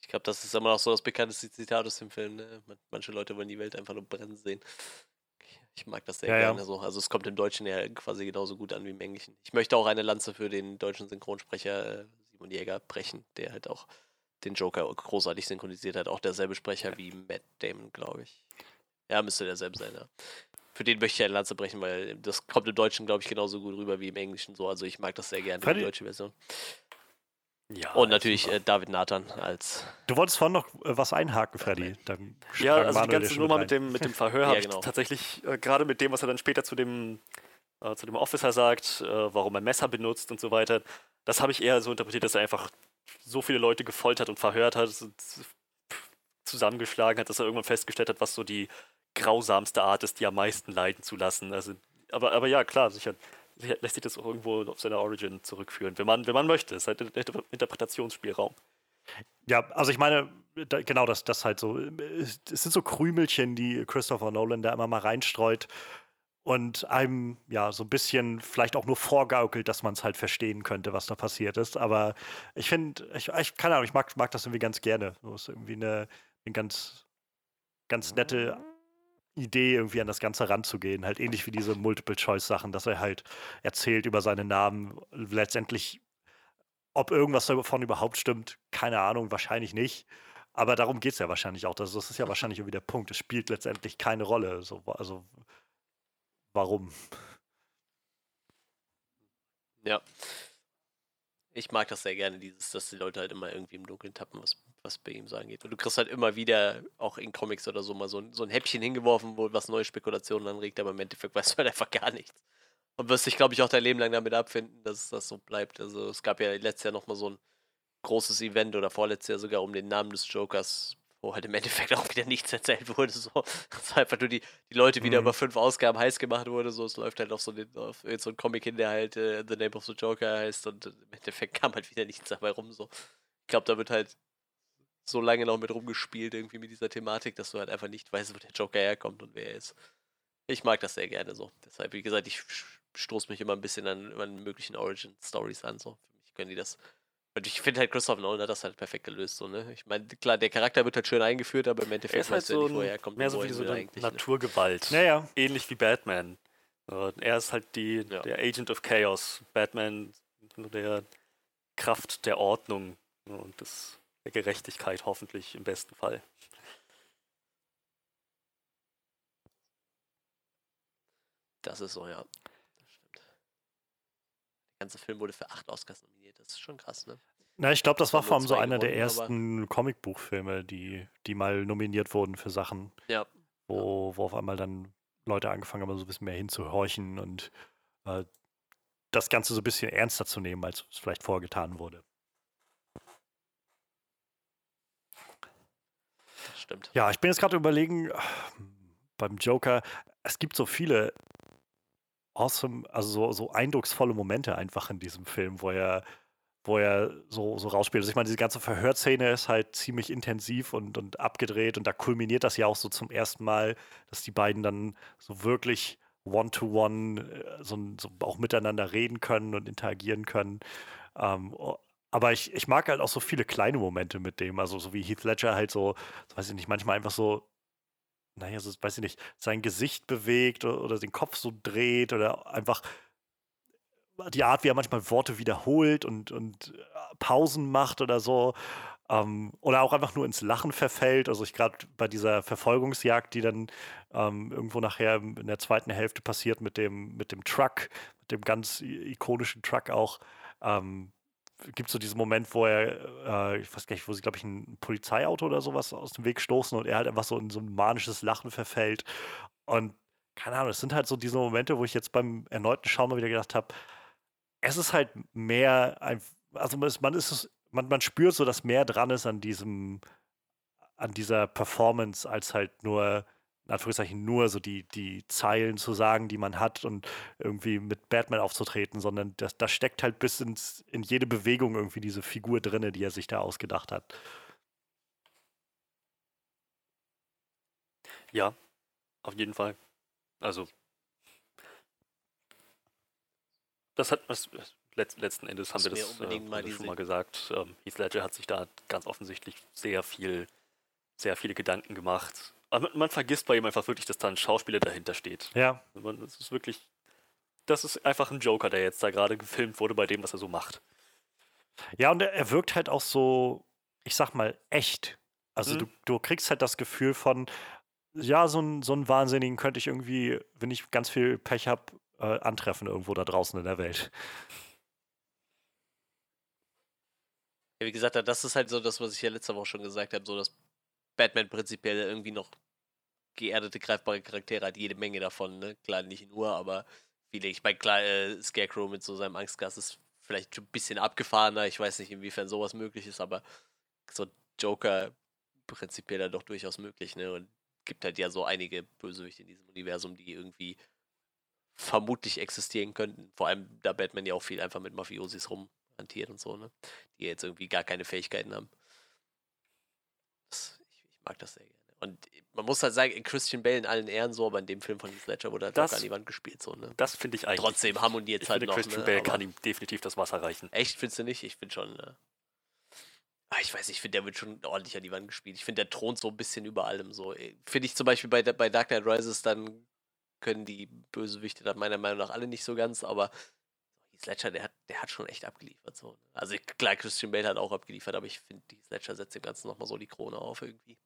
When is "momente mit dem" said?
223.78-224.58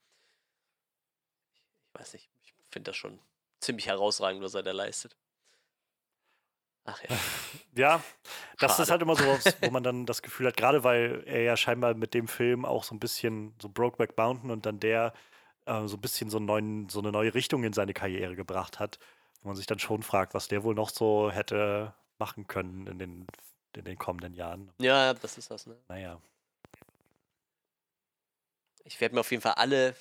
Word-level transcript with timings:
Ich, 1.51 1.63
ich 1.87 2.01
weiß 2.01 2.13
nicht, 2.13 2.31
ich 2.43 2.55
finde 2.71 2.91
das 2.91 2.97
schon 2.97 3.21
ziemlich 3.61 3.87
herausragend, 3.87 4.43
was 4.43 4.55
er 4.55 4.63
da 4.63 4.73
leistet. 4.73 5.17
Ach 6.85 7.03
ja. 7.03 7.17
ja, 7.77 8.05
das 8.59 8.73
Schade. 8.73 8.83
ist 8.83 8.91
halt 8.91 9.03
immer 9.03 9.17
so, 9.17 9.25
wo 9.61 9.71
man 9.71 9.83
dann 9.83 10.07
das 10.07 10.23
Gefühl 10.23 10.47
hat, 10.47 10.57
gerade 10.57 10.85
weil 10.85 11.23
er 11.27 11.43
ja 11.43 11.57
scheinbar 11.57 11.95
mit 11.95 12.15
dem 12.15 12.29
Film 12.29 12.65
auch 12.65 12.85
so 12.85 12.95
ein 12.95 13.01
bisschen 13.01 13.55
so 13.61 13.69
Brokeback 13.69 14.17
Mountain 14.17 14.51
und 14.51 14.67
dann 14.67 14.81
der 14.81 15.13
äh, 15.67 15.87
so 15.87 15.97
ein 15.97 16.01
bisschen 16.01 16.31
so, 16.31 16.39
neuen, 16.39 16.89
so 16.89 17.01
eine 17.01 17.13
neue 17.13 17.35
Richtung 17.35 17.65
in 17.65 17.73
seine 17.73 17.93
Karriere 17.93 18.35
gebracht 18.35 18.79
hat, 18.79 18.99
wo 19.43 19.49
man 19.49 19.57
sich 19.57 19.67
dann 19.67 19.79
schon 19.79 20.03
fragt, 20.03 20.35
was 20.35 20.49
der 20.49 20.63
wohl 20.63 20.75
noch 20.75 20.91
so 20.91 21.31
hätte 21.31 21.95
machen 22.19 22.47
können 22.47 22.87
in 22.87 22.99
den, 22.99 23.27
in 23.77 23.85
den 23.85 23.99
kommenden 23.99 24.35
Jahren. 24.35 24.71
Ja, 24.79 25.15
das 25.15 25.39
ist 25.39 25.51
das, 25.51 25.67
ne? 25.67 25.77
Naja. 25.89 26.21
Ich 28.85 29.01
werde 29.01 29.15
mir 29.15 29.21
auf 29.21 29.31
jeden 29.31 29.43
Fall 29.43 29.55
alle 29.55 29.95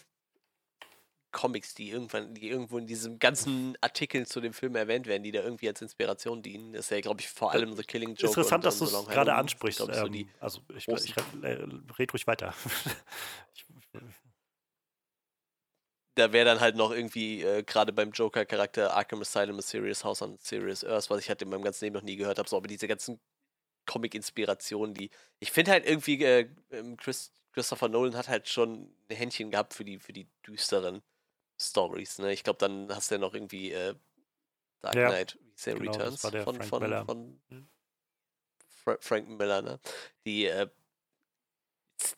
Comics, 1.32 1.76
die 1.76 1.92
irgendwann, 1.92 2.34
die 2.34 2.50
irgendwo 2.50 2.78
in 2.80 2.88
diesem 2.88 3.20
ganzen 3.20 3.78
Artikel 3.82 4.26
zu 4.26 4.42
dem 4.42 4.52
Film 4.52 4.76
erwähnt 4.76 5.06
werden, 5.06 5.22
die 5.24 5.32
da 5.32 5.42
irgendwie 5.42 5.68
als 5.68 5.82
Inspiration 5.82 6.42
dienen. 6.42 6.74
Das 6.74 6.86
ist 6.86 6.92
ja, 6.92 7.02
glaube 7.02 7.22
ich, 7.22 7.30
vor 7.30 7.52
allem 7.52 7.76
The 7.76 7.84
Killing 7.84 8.16
Joke. 8.16 8.28
Interessant, 8.28 8.66
dass 8.66 8.80
du 8.80 8.86
es 8.86 9.06
gerade 9.06 9.36
ansprichst. 9.36 9.80
Ich, 9.80 9.88
ähm, 9.88 9.94
so 9.94 10.30
also 10.40 10.62
ich, 10.76 10.88
ich, 10.88 11.06
ich 11.06 11.16
red 12.00 12.14
ruhig 12.14 12.26
weiter. 12.26 12.54
da 16.20 16.34
wäre 16.34 16.46
dann 16.46 16.60
halt 16.60 16.76
noch 16.76 16.92
irgendwie 16.92 17.42
äh, 17.44 17.64
gerade 17.64 17.94
beim 17.94 18.12
Joker-Charakter 18.12 18.96
Arkham 18.96 19.22
Asylum, 19.22 19.58
A 19.60 19.62
Serious 19.62 20.04
House 20.04 20.22
on 20.22 20.38
Serious 20.38 20.84
Earth, 20.84 21.10
was 21.10 21.22
ich 21.22 21.30
halt 21.30 21.42
in 21.42 21.50
meinem 21.50 21.64
ganzen 21.64 21.86
Leben 21.86 21.96
noch 21.96 22.04
nie 22.04 22.16
gehört 22.16 22.38
habe. 22.38 22.50
So, 22.50 22.58
aber 22.58 22.68
diese 22.68 22.88
ganzen 22.88 23.20
Comic-Inspirationen, 23.86 24.94
die 24.94 25.10
ich 25.40 25.52
finde 25.52 25.72
halt 25.72 25.86
irgendwie 25.86 26.24
äh, 26.24 26.50
ähm, 26.72 26.98
Chris, 26.98 27.32
Christopher 27.54 27.88
Nolan 27.88 28.16
hat 28.16 28.28
halt 28.28 28.48
schon 28.48 28.94
ein 29.10 29.16
Händchen 29.16 29.52
gehabt 29.52 29.74
für 29.74 29.84
die 29.86 30.00
für 30.00 30.14
die 30.14 30.28
düsteren 30.46 31.02
Stories. 31.60 32.20
Ne? 32.20 32.34
Ich 32.34 32.44
glaube, 32.44 32.60
dann 32.60 32.94
hast 32.94 33.10
du 33.10 33.16
ja 33.16 33.20
noch 33.20 33.34
irgendwie 33.34 33.72
äh, 33.72 33.96
Dark 34.82 34.96
ja, 34.96 35.10
Knight 35.10 35.38
genau, 35.64 35.92
Returns 35.92 36.22
von, 36.22 36.32
Frank 36.32 36.66
von, 36.66 36.82
Miller. 36.82 37.06
von. 37.06 37.40
Fra 38.84 38.98
Frank 39.02 39.30
Miller, 39.30 39.62
ne? 39.62 39.80
Die, 40.26 40.46
äh, 40.46 40.70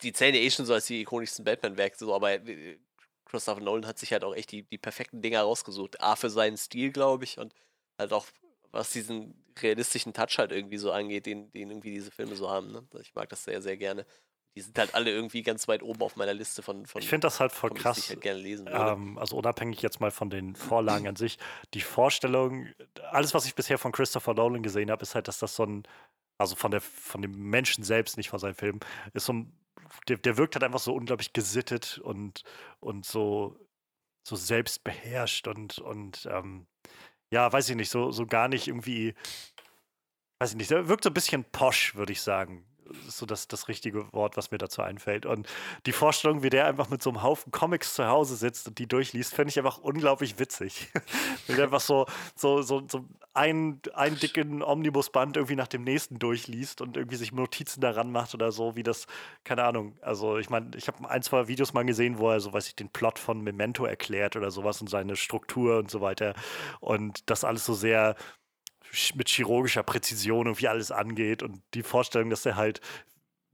die 0.02 0.12
zählen 0.12 0.34
ja 0.34 0.40
eh 0.40 0.50
schon 0.50 0.64
so 0.64 0.74
als 0.74 0.86
die 0.86 1.00
ikonischsten 1.00 1.44
Batman-Werke, 1.44 1.96
so, 1.98 2.14
aber 2.14 2.34
äh, 2.34 2.78
Christopher 3.32 3.60
Nolan 3.60 3.86
hat 3.86 3.98
sich 3.98 4.12
halt 4.12 4.22
auch 4.22 4.34
echt 4.34 4.52
die, 4.52 4.62
die 4.62 4.78
perfekten 4.78 5.22
Dinger 5.22 5.42
rausgesucht. 5.42 6.00
A 6.00 6.14
für 6.14 6.30
seinen 6.30 6.56
Stil, 6.56 6.92
glaube 6.92 7.24
ich, 7.24 7.38
und 7.38 7.52
halt 7.98 8.12
auch 8.12 8.26
was 8.70 8.90
diesen 8.90 9.34
realistischen 9.58 10.14
Touch 10.14 10.38
halt 10.38 10.52
irgendwie 10.52 10.78
so 10.78 10.92
angeht, 10.92 11.26
den, 11.26 11.50
den 11.52 11.70
irgendwie 11.70 11.90
diese 11.90 12.10
Filme 12.10 12.36
so 12.36 12.48
haben. 12.48 12.72
Ne? 12.72 12.86
Ich 13.00 13.14
mag 13.14 13.28
das 13.28 13.44
sehr, 13.44 13.60
sehr 13.60 13.76
gerne 13.76 14.06
die 14.54 14.60
sind 14.60 14.78
halt 14.78 14.94
alle 14.94 15.10
irgendwie 15.10 15.42
ganz 15.42 15.66
weit 15.66 15.82
oben 15.82 16.02
auf 16.02 16.16
meiner 16.16 16.34
Liste 16.34 16.62
von. 16.62 16.86
von 16.86 17.00
ich 17.00 17.08
finde 17.08 17.26
das 17.26 17.40
halt 17.40 17.52
voll 17.52 17.70
krass. 17.70 17.98
Ich 17.98 18.10
halt 18.10 18.20
gerne 18.20 18.40
lesen 18.40 18.68
ähm, 18.70 19.16
also 19.18 19.36
unabhängig 19.36 19.80
jetzt 19.80 20.00
mal 20.00 20.10
von 20.10 20.28
den 20.28 20.54
Vorlagen 20.54 21.08
an 21.08 21.16
sich, 21.16 21.38
die 21.72 21.80
Vorstellung, 21.80 22.68
alles, 23.10 23.32
was 23.34 23.46
ich 23.46 23.54
bisher 23.54 23.78
von 23.78 23.92
Christopher 23.92 24.34
Nolan 24.34 24.62
gesehen 24.62 24.90
habe, 24.90 25.02
ist 25.02 25.14
halt, 25.14 25.28
dass 25.28 25.38
das 25.38 25.56
so 25.56 25.64
ein, 25.64 25.84
also 26.38 26.54
von 26.54 26.70
der 26.70 26.80
von 26.80 27.22
dem 27.22 27.32
Menschen 27.32 27.82
selbst, 27.82 28.16
nicht 28.16 28.28
von 28.28 28.38
seinem 28.38 28.54
Film, 28.54 28.80
ist 29.14 29.24
so 29.24 29.32
ein, 29.32 29.52
der, 30.08 30.18
der 30.18 30.36
wirkt 30.36 30.54
halt 30.54 30.64
einfach 30.64 30.78
so 30.80 30.94
unglaublich 30.94 31.32
gesittet 31.32 31.98
und, 31.98 32.42
und 32.80 33.06
so, 33.06 33.58
so 34.26 34.36
selbstbeherrscht 34.36 35.48
und, 35.48 35.78
und 35.78 36.26
ähm, 36.30 36.66
ja, 37.30 37.52
weiß 37.52 37.68
ich 37.70 37.76
nicht, 37.76 37.90
so, 37.90 38.10
so 38.10 38.26
gar 38.26 38.48
nicht 38.48 38.68
irgendwie, 38.68 39.14
weiß 40.40 40.50
ich 40.50 40.56
nicht, 40.56 40.70
der 40.70 40.88
wirkt 40.88 41.04
so 41.04 41.10
ein 41.10 41.14
bisschen 41.14 41.44
posch, 41.44 41.94
würde 41.94 42.12
ich 42.12 42.22
sagen 42.22 42.71
ist 43.06 43.18
so 43.18 43.26
das, 43.26 43.48
das 43.48 43.68
richtige 43.68 44.12
Wort, 44.12 44.36
was 44.36 44.50
mir 44.50 44.58
dazu 44.58 44.82
einfällt. 44.82 45.26
Und 45.26 45.46
die 45.86 45.92
Vorstellung, 45.92 46.42
wie 46.42 46.50
der 46.50 46.66
einfach 46.66 46.90
mit 46.90 47.02
so 47.02 47.10
einem 47.10 47.22
Haufen 47.22 47.52
Comics 47.52 47.94
zu 47.94 48.06
Hause 48.06 48.36
sitzt 48.36 48.68
und 48.68 48.78
die 48.78 48.86
durchliest, 48.86 49.34
finde 49.34 49.50
ich 49.50 49.58
einfach 49.58 49.78
unglaublich 49.78 50.38
witzig. 50.38 50.90
wie 51.46 51.54
der 51.54 51.64
einfach 51.64 51.80
so, 51.80 52.06
so, 52.36 52.62
so, 52.62 52.82
so 52.88 53.04
einen, 53.34 53.80
einen 53.94 54.18
dicken 54.18 54.62
Omnibusband 54.62 55.36
irgendwie 55.36 55.56
nach 55.56 55.68
dem 55.68 55.84
nächsten 55.84 56.18
durchliest 56.18 56.80
und 56.80 56.96
irgendwie 56.96 57.16
sich 57.16 57.32
Notizen 57.32 57.80
daran 57.80 58.12
macht 58.12 58.34
oder 58.34 58.52
so, 58.52 58.76
wie 58.76 58.82
das, 58.82 59.06
keine 59.44 59.64
Ahnung. 59.64 59.96
Also 60.02 60.38
ich 60.38 60.50
meine, 60.50 60.70
ich 60.76 60.88
habe 60.88 61.08
ein, 61.08 61.22
zwei 61.22 61.48
Videos 61.48 61.72
mal 61.72 61.84
gesehen, 61.84 62.18
wo 62.18 62.30
er 62.30 62.40
so, 62.40 62.52
weiß 62.52 62.68
ich, 62.68 62.76
den 62.76 62.90
Plot 62.90 63.18
von 63.18 63.40
Memento 63.40 63.84
erklärt 63.84 64.36
oder 64.36 64.50
sowas 64.50 64.80
und 64.80 64.88
seine 64.88 65.16
Struktur 65.16 65.78
und 65.78 65.90
so 65.90 66.00
weiter. 66.00 66.34
Und 66.80 67.30
das 67.30 67.44
alles 67.44 67.64
so 67.64 67.74
sehr 67.74 68.16
mit 69.14 69.28
chirurgischer 69.28 69.82
Präzision 69.82 70.46
irgendwie 70.46 70.68
alles 70.68 70.90
angeht 70.90 71.42
und 71.42 71.62
die 71.74 71.82
Vorstellung, 71.82 72.30
dass 72.30 72.46
er 72.46 72.56
halt 72.56 72.80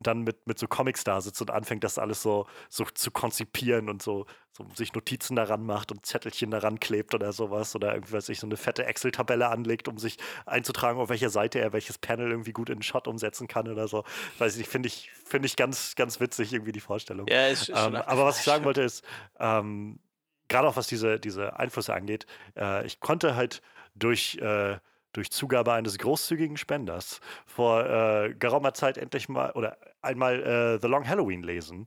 dann 0.01 0.23
mit, 0.23 0.47
mit 0.47 0.59
so 0.59 0.69
Comics 0.69 1.03
da 1.05 1.21
sitzt 1.21 1.41
und 1.41 1.51
anfängt, 1.51 1.83
das 1.83 1.99
alles 1.99 2.23
so, 2.23 2.47
so 2.69 2.85
zu 2.85 3.11
konzipieren 3.11 3.89
und 3.89 4.01
so, 4.01 4.27
so 4.53 4.65
sich 4.75 4.93
Notizen 4.93 5.35
daran 5.35 5.65
macht 5.67 5.91
und 5.91 6.07
Zettelchen 6.07 6.51
daran 6.51 6.79
klebt 6.79 7.15
oder 7.15 7.33
sowas 7.33 7.75
oder 7.75 7.95
irgendwie, 7.95 8.21
sich 8.21 8.39
so 8.39 8.47
eine 8.47 8.57
fette 8.57 8.85
Excel-Tabelle 8.85 9.49
anlegt, 9.49 9.89
um 9.89 9.99
sich 9.99 10.19
einzutragen, 10.47 11.01
auf 11.01 11.09
welcher 11.09 11.31
Seite 11.31 11.59
er 11.59 11.73
welches 11.73 11.99
Panel 11.99 12.31
irgendwie 12.31 12.53
gut 12.53 12.71
in 12.71 12.77
den 12.77 12.83
Shot 12.83 13.09
umsetzen 13.09 13.49
kann 13.49 13.69
oder 13.69 13.89
so. 13.89 14.05
Weiß 14.39 14.57
ich, 14.57 14.69
finde 14.69 14.87
ich, 14.87 15.11
finde 15.25 15.47
ich 15.47 15.57
ganz, 15.57 15.97
ganz 15.97 16.21
witzig 16.21 16.53
irgendwie 16.53 16.73
die 16.73 16.81
Vorstellung. 16.81 17.27
Ja, 17.29 17.49
ist, 17.49 17.69
ist 17.69 17.71
ähm, 17.71 17.97
aber 17.97 18.25
was 18.25 18.39
ich 18.39 18.45
sagen 18.45 18.65
wollte 18.65 18.83
ist, 18.83 19.05
ähm, 19.41 19.99
gerade 20.47 20.69
auch 20.69 20.77
was 20.77 20.87
diese, 20.87 21.19
diese 21.19 21.59
Einflüsse 21.59 21.93
angeht, 21.93 22.27
äh, 22.57 22.87
ich 22.87 23.01
konnte 23.01 23.35
halt 23.35 23.63
durch 23.97 24.37
äh, 24.37 24.79
durch 25.13 25.31
Zugabe 25.31 25.73
eines 25.73 25.99
großzügigen 25.99 26.57
Spenders 26.57 27.21
vor 27.47 27.85
äh, 27.85 28.35
geraumer 28.35 28.75
Zeit 28.75 28.99
endlich 28.99 29.29
mal 29.29 29.51
oder 29.53 29.79
einmal 30.03 30.43
äh, 30.43 30.79
The 30.81 30.89
Long 30.89 31.07
Halloween 31.07 31.43
lesen. 31.43 31.87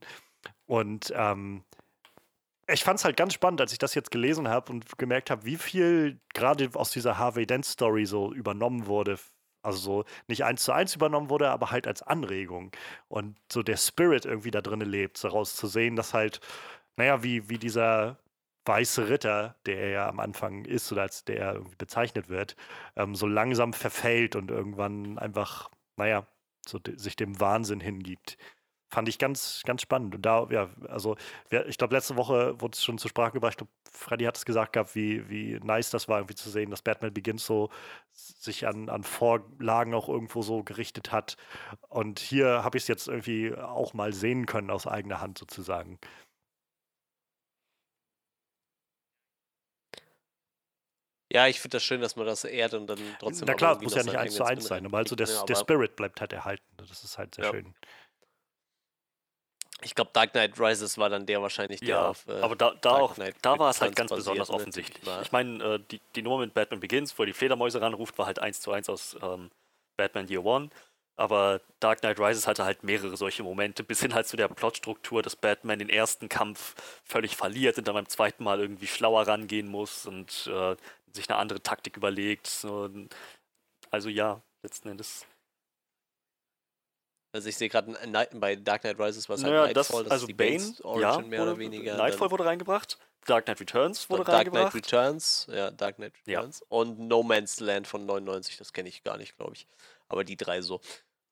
Und 0.66 1.12
ähm, 1.16 1.64
ich 2.68 2.84
fand 2.84 2.98
es 2.98 3.04
halt 3.04 3.16
ganz 3.16 3.34
spannend, 3.34 3.60
als 3.60 3.72
ich 3.72 3.78
das 3.78 3.94
jetzt 3.94 4.10
gelesen 4.10 4.48
habe 4.48 4.72
und 4.72 4.98
gemerkt 4.98 5.30
habe, 5.30 5.44
wie 5.44 5.56
viel 5.56 6.20
gerade 6.34 6.70
aus 6.74 6.90
dieser 6.90 7.18
Harvey 7.18 7.46
Dent 7.46 7.64
Story 7.64 8.06
so 8.06 8.32
übernommen 8.32 8.86
wurde. 8.86 9.18
Also 9.62 9.78
so 9.78 10.04
nicht 10.26 10.44
eins 10.44 10.64
zu 10.64 10.72
eins 10.72 10.94
übernommen 10.96 11.30
wurde, 11.30 11.50
aber 11.50 11.70
halt 11.70 11.86
als 11.86 12.02
Anregung. 12.02 12.72
Und 13.08 13.36
so 13.50 13.62
der 13.62 13.76
Spirit 13.76 14.24
irgendwie 14.24 14.50
da 14.50 14.60
drin 14.60 14.80
lebt, 14.80 15.22
daraus 15.22 15.54
zu 15.54 15.66
sehen, 15.68 15.94
dass 15.96 16.14
halt, 16.14 16.40
naja, 16.96 17.22
wie, 17.22 17.48
wie 17.48 17.58
dieser 17.58 18.18
weiße 18.64 19.08
Ritter, 19.08 19.56
der 19.66 19.78
er 19.78 19.90
ja 19.90 20.08
am 20.08 20.20
Anfang 20.20 20.64
ist 20.64 20.92
oder 20.92 21.02
als 21.02 21.24
der 21.24 21.38
er 21.38 21.54
irgendwie 21.54 21.76
bezeichnet 21.76 22.28
wird, 22.28 22.56
ähm, 22.96 23.14
so 23.14 23.26
langsam 23.26 23.72
verfällt 23.72 24.36
und 24.36 24.50
irgendwann 24.50 25.18
einfach, 25.18 25.70
naja, 25.96 26.26
so 26.66 26.78
sich 26.96 27.16
dem 27.16 27.40
Wahnsinn 27.40 27.80
hingibt 27.80 28.38
fand 28.92 29.08
ich 29.08 29.18
ganz, 29.18 29.62
ganz 29.64 29.80
spannend. 29.82 30.14
Und 30.14 30.26
da, 30.26 30.46
ja, 30.50 30.68
also 30.88 31.16
ich 31.66 31.78
glaube, 31.78 31.94
letzte 31.94 32.16
Woche 32.16 32.60
wurde 32.60 32.74
es 32.74 32.84
schon 32.84 32.98
zur 32.98 33.08
Sprache 33.08 33.32
gebracht. 33.32 33.52
Ich 33.54 33.56
glaube, 33.56 33.72
Freddy 33.90 34.24
hat 34.26 34.36
es 34.36 34.44
gesagt 34.44 34.74
gehabt, 34.74 34.94
wie, 34.94 35.28
wie 35.30 35.58
nice 35.62 35.90
das 35.90 36.08
war, 36.08 36.18
irgendwie 36.18 36.34
zu 36.34 36.50
sehen, 36.50 36.70
dass 36.70 36.82
Batman 36.82 37.14
Begins 37.14 37.46
so 37.46 37.70
sich 38.12 38.66
an, 38.66 38.90
an 38.90 39.02
Vorlagen 39.02 39.94
auch 39.94 40.10
irgendwo 40.10 40.42
so 40.42 40.62
gerichtet 40.62 41.10
hat. 41.10 41.36
Und 41.88 42.18
hier 42.18 42.64
habe 42.64 42.76
ich 42.76 42.84
es 42.84 42.88
jetzt 42.88 43.08
irgendwie 43.08 43.54
auch 43.54 43.94
mal 43.94 44.12
sehen 44.12 44.44
können 44.44 44.70
aus 44.70 44.86
eigener 44.86 45.22
Hand 45.22 45.38
sozusagen. 45.38 45.98
Ja, 51.32 51.46
ich 51.46 51.60
finde 51.60 51.76
das 51.76 51.82
schön, 51.82 52.02
dass 52.02 52.14
man 52.14 52.26
das 52.26 52.44
ehrt 52.44 52.74
und 52.74 52.86
dann 52.86 52.98
trotzdem. 53.18 53.46
Na 53.46 53.54
klar, 53.54 53.80
muss 53.82 53.94
ja 53.94 54.02
nicht 54.02 54.16
eins 54.16 54.34
zu 54.34 54.44
eins 54.44 54.66
sein, 54.66 54.84
aber 54.84 54.98
also 54.98 55.16
das, 55.16 55.32
ja, 55.32 55.44
der 55.44 55.54
Spirit 55.54 55.96
bleibt 55.96 56.20
halt 56.20 56.32
erhalten. 56.32 56.64
Das 56.76 57.02
ist 57.02 57.16
halt 57.16 57.34
sehr 57.34 57.46
ja. 57.46 57.50
schön. 57.50 57.74
Ich 59.84 59.94
glaube, 59.94 60.10
Dark 60.12 60.32
Knight 60.32 60.60
Rises 60.60 60.98
war 60.98 61.08
dann 61.08 61.24
der 61.24 61.40
wahrscheinlich, 61.40 61.80
der 61.80 61.88
ja, 61.88 62.08
auf. 62.08 62.26
Äh, 62.28 62.40
aber 62.40 62.54
da, 62.54 62.74
da, 62.80 62.90
auch, 62.90 63.16
da 63.40 63.58
war 63.58 63.70
es 63.70 63.80
halt 63.80 63.96
ganz 63.96 64.12
besonders 64.12 64.50
ne? 64.50 64.54
offensichtlich. 64.54 65.02
Ich 65.22 65.32
meine, 65.32 65.64
äh, 65.64 65.80
die, 65.90 66.00
die 66.14 66.22
Nummer 66.22 66.38
mit 66.38 66.52
Batman 66.52 66.80
Begins, 66.80 67.18
wo 67.18 67.22
er 67.22 67.26
die 67.26 67.32
Fledermäuse 67.32 67.80
ranruft, 67.80 68.18
war 68.18 68.26
halt 68.26 68.38
eins 68.38 68.60
zu 68.60 68.70
eins 68.70 68.88
aus 68.90 69.16
ähm, 69.22 69.50
Batman 69.96 70.28
Year 70.28 70.44
One. 70.44 70.68
Aber 71.16 71.60
Dark 71.78 72.00
Knight 72.00 72.18
Rises 72.18 72.46
hatte 72.46 72.64
halt 72.64 72.84
mehrere 72.84 73.16
solche 73.16 73.42
Momente, 73.42 73.84
bis 73.84 74.00
hin 74.00 74.14
halt 74.14 74.26
zu 74.26 74.36
der 74.36 74.48
Plotstruktur, 74.48 75.22
dass 75.22 75.36
Batman 75.36 75.78
den 75.78 75.90
ersten 75.90 76.28
Kampf 76.28 76.74
völlig 77.04 77.36
verliert 77.36 77.76
und 77.76 77.86
dann 77.86 77.94
beim 77.94 78.08
zweiten 78.08 78.44
Mal 78.44 78.60
irgendwie 78.60 78.86
schlauer 78.86 79.26
rangehen 79.26 79.68
muss 79.68 80.06
und 80.06 80.50
äh, 80.52 80.76
sich 81.14 81.28
eine 81.28 81.38
andere 81.38 81.62
Taktik 81.62 81.96
überlegt. 81.96 82.66
Also 83.90 84.08
ja, 84.08 84.42
letzten 84.62 84.88
Endes 84.88 85.26
also 87.34 87.48
ich 87.48 87.56
sehe 87.56 87.70
gerade 87.70 87.96
bei 88.34 88.56
Dark 88.56 88.82
Knight 88.82 88.98
Rises 89.00 89.26
was 89.26 89.42
halt 89.42 89.54
naja, 89.54 89.66
Nightfall, 89.66 89.74
das, 89.74 89.88
das 89.88 90.12
also 90.12 90.24
ist 90.24 90.28
die 90.28 90.34
Bane, 90.34 90.74
Origin 90.82 91.00
ja, 91.00 91.18
mehr 91.18 91.42
oder 91.42 91.56
weniger. 91.56 91.96
Nightfall 91.96 92.30
wurde 92.30 92.44
reingebracht, 92.44 92.98
Dark 93.24 93.46
Knight 93.46 93.60
Returns 93.60 94.10
wurde 94.10 94.24
Dark 94.24 94.38
reingebracht. 94.38 94.64
Dark 94.64 94.72
Knight 94.72 94.92
Returns, 94.92 95.46
ja, 95.50 95.70
Dark 95.70 95.96
Knight 95.96 96.12
Returns. 96.26 96.60
Ja. 96.60 96.66
Und 96.68 96.98
No 96.98 97.22
Man's 97.22 97.60
Land 97.60 97.86
von 97.86 98.04
99, 98.04 98.58
das 98.58 98.74
kenne 98.74 98.90
ich 98.90 99.02
gar 99.02 99.16
nicht, 99.16 99.36
glaube 99.36 99.54
ich. 99.54 99.66
Aber 100.08 100.24
die 100.24 100.36
drei 100.36 100.60
so. 100.60 100.80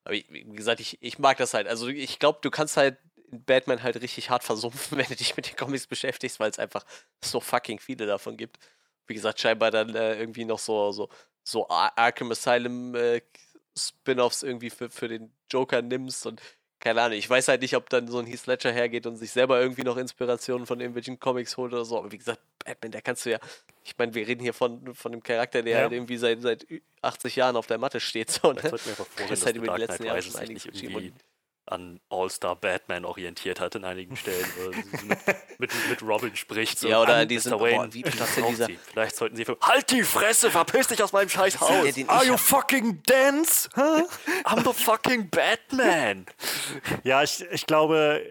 Aber 0.05 0.14
ich, 0.14 0.26
wie 0.31 0.45
gesagt, 0.45 0.81
ich, 0.81 0.97
ich 1.03 1.18
mag 1.18 1.37
das 1.37 1.53
halt. 1.53 1.66
Also 1.66 1.89
ich 1.89 2.18
glaube, 2.18 2.39
du 2.41 2.51
kannst 2.51 2.78
halt 2.78 2.97
Batman 3.31 3.83
halt 3.83 4.01
richtig 4.01 4.31
hart 4.31 4.43
versumpfen, 4.43 4.97
wenn 4.99 5.07
du 5.07 5.16
dich 5.16 5.37
mit 5.37 5.49
den 5.49 5.57
Comics 5.57 5.87
beschäftigst, 5.87 6.41
weil 6.41 6.51
es 6.51 6.59
einfach 6.59 6.85
so 7.22 7.41
fucking 7.41 7.78
viele 7.78 8.07
davon 8.07 8.39
gibt. 8.39 8.59
Wie 9.07 9.15
gesagt, 9.15 9.41
scheinbar 9.41 9.71
dann 9.71 9.95
äh, 9.95 10.19
irgendwie 10.19 10.45
noch 10.45 10.59
so, 10.59 10.93
so, 10.93 11.09
so 11.43 11.69
Arkham 11.69 12.31
Asylum 12.31 12.95
äh, 12.95 13.23
Spin-offs 13.77 14.43
irgendwie 14.43 14.71
für, 14.71 14.91
für 14.91 15.09
den 15.09 15.33
Joker 15.51 15.83
nimmst 15.83 16.27
und 16.27 16.41
keine 16.81 17.03
Ahnung, 17.03 17.19
ich 17.19 17.29
weiß 17.29 17.49
halt 17.49 17.61
nicht, 17.61 17.77
ob 17.77 17.91
dann 17.91 18.09
so 18.09 18.19
ein 18.19 18.27
Heath 18.27 18.47
Ledger 18.47 18.73
hergeht 18.73 19.07
und 19.07 19.17
sich 19.17 19.31
selber 19.31 19.61
irgendwie 19.61 19.83
noch 19.83 19.99
Inspirationen 19.99 20.67
von 20.67 20.81
irgendwelchen 20.81 21.21
Comics 21.21 21.59
holt 21.59 21.75
oder 21.75 21.85
so. 21.85 21.99
Aber 21.99 22.11
wie 22.11 22.17
gesagt, 22.17 22.41
Batman, 22.65 22.93
der 22.93 23.03
kannst 23.03 23.27
du 23.27 23.31
ja, 23.33 23.39
ich 23.85 23.97
meine, 23.99 24.15
wir 24.15 24.27
reden 24.27 24.41
hier 24.41 24.55
von, 24.55 24.95
von 24.95 25.13
einem 25.13 25.23
Charakter, 25.23 25.63
der 25.63 25.73
ja. 25.73 25.83
halt 25.83 25.93
irgendwie 25.93 26.17
seit, 26.17 26.41
seit 26.41 26.67
80 27.03 27.37
Jahren 27.37 27.57
auf 27.57 27.67
der 27.67 27.77
Matte 27.77 28.01
steht. 28.01 28.31
So, 28.31 28.53
ne? 28.53 28.63
Das, 28.63 28.71
das 28.73 29.31
ist 29.31 29.45
halt 29.45 29.57
über 29.57 29.75
die 29.75 29.81
letzten 29.83 30.05
Jahre 30.05 30.23
schon 30.23 30.37
einiges 30.37 30.65
irgendwie 30.65 31.13
an 31.67 32.01
All-Star 32.09 32.57
Batman 32.57 33.05
orientiert 33.05 33.61
hat 33.61 33.75
in 33.75 33.85
einigen 33.85 34.17
Stellen, 34.17 34.45
mit, 35.03 35.19
mit, 35.59 35.71
mit, 35.89 36.03
Robin 36.03 36.35
spricht. 36.35 36.79
So 36.79 36.89
ja, 36.89 37.01
oder 37.01 37.17
an 37.17 37.29
diesen, 37.29 37.53
Wayne, 37.53 37.89
oh, 37.89 37.95
wie 37.95 38.03
dieser... 38.03 38.27
Vielleicht 38.27 39.17
sollten 39.17 39.37
sie 39.37 39.45
für, 39.45 39.57
Halt 39.61 39.91
die 39.91 40.03
Fresse, 40.03 40.51
verpiss 40.51 40.89
dich 40.89 41.03
aus 41.03 41.13
meinem 41.13 41.29
scheiß 41.29 41.61
Haus. 41.61 41.71
Are 42.09 42.25
you 42.25 42.37
fucking 42.37 43.03
dance? 43.05 43.69
Huh? 43.77 44.07
I'm 44.45 44.65
the 44.65 44.73
fucking 44.73 45.31
Batman. 45.31 46.27
ja, 47.05 47.23
ich, 47.23 47.45
ich 47.53 47.67
glaube, 47.67 48.23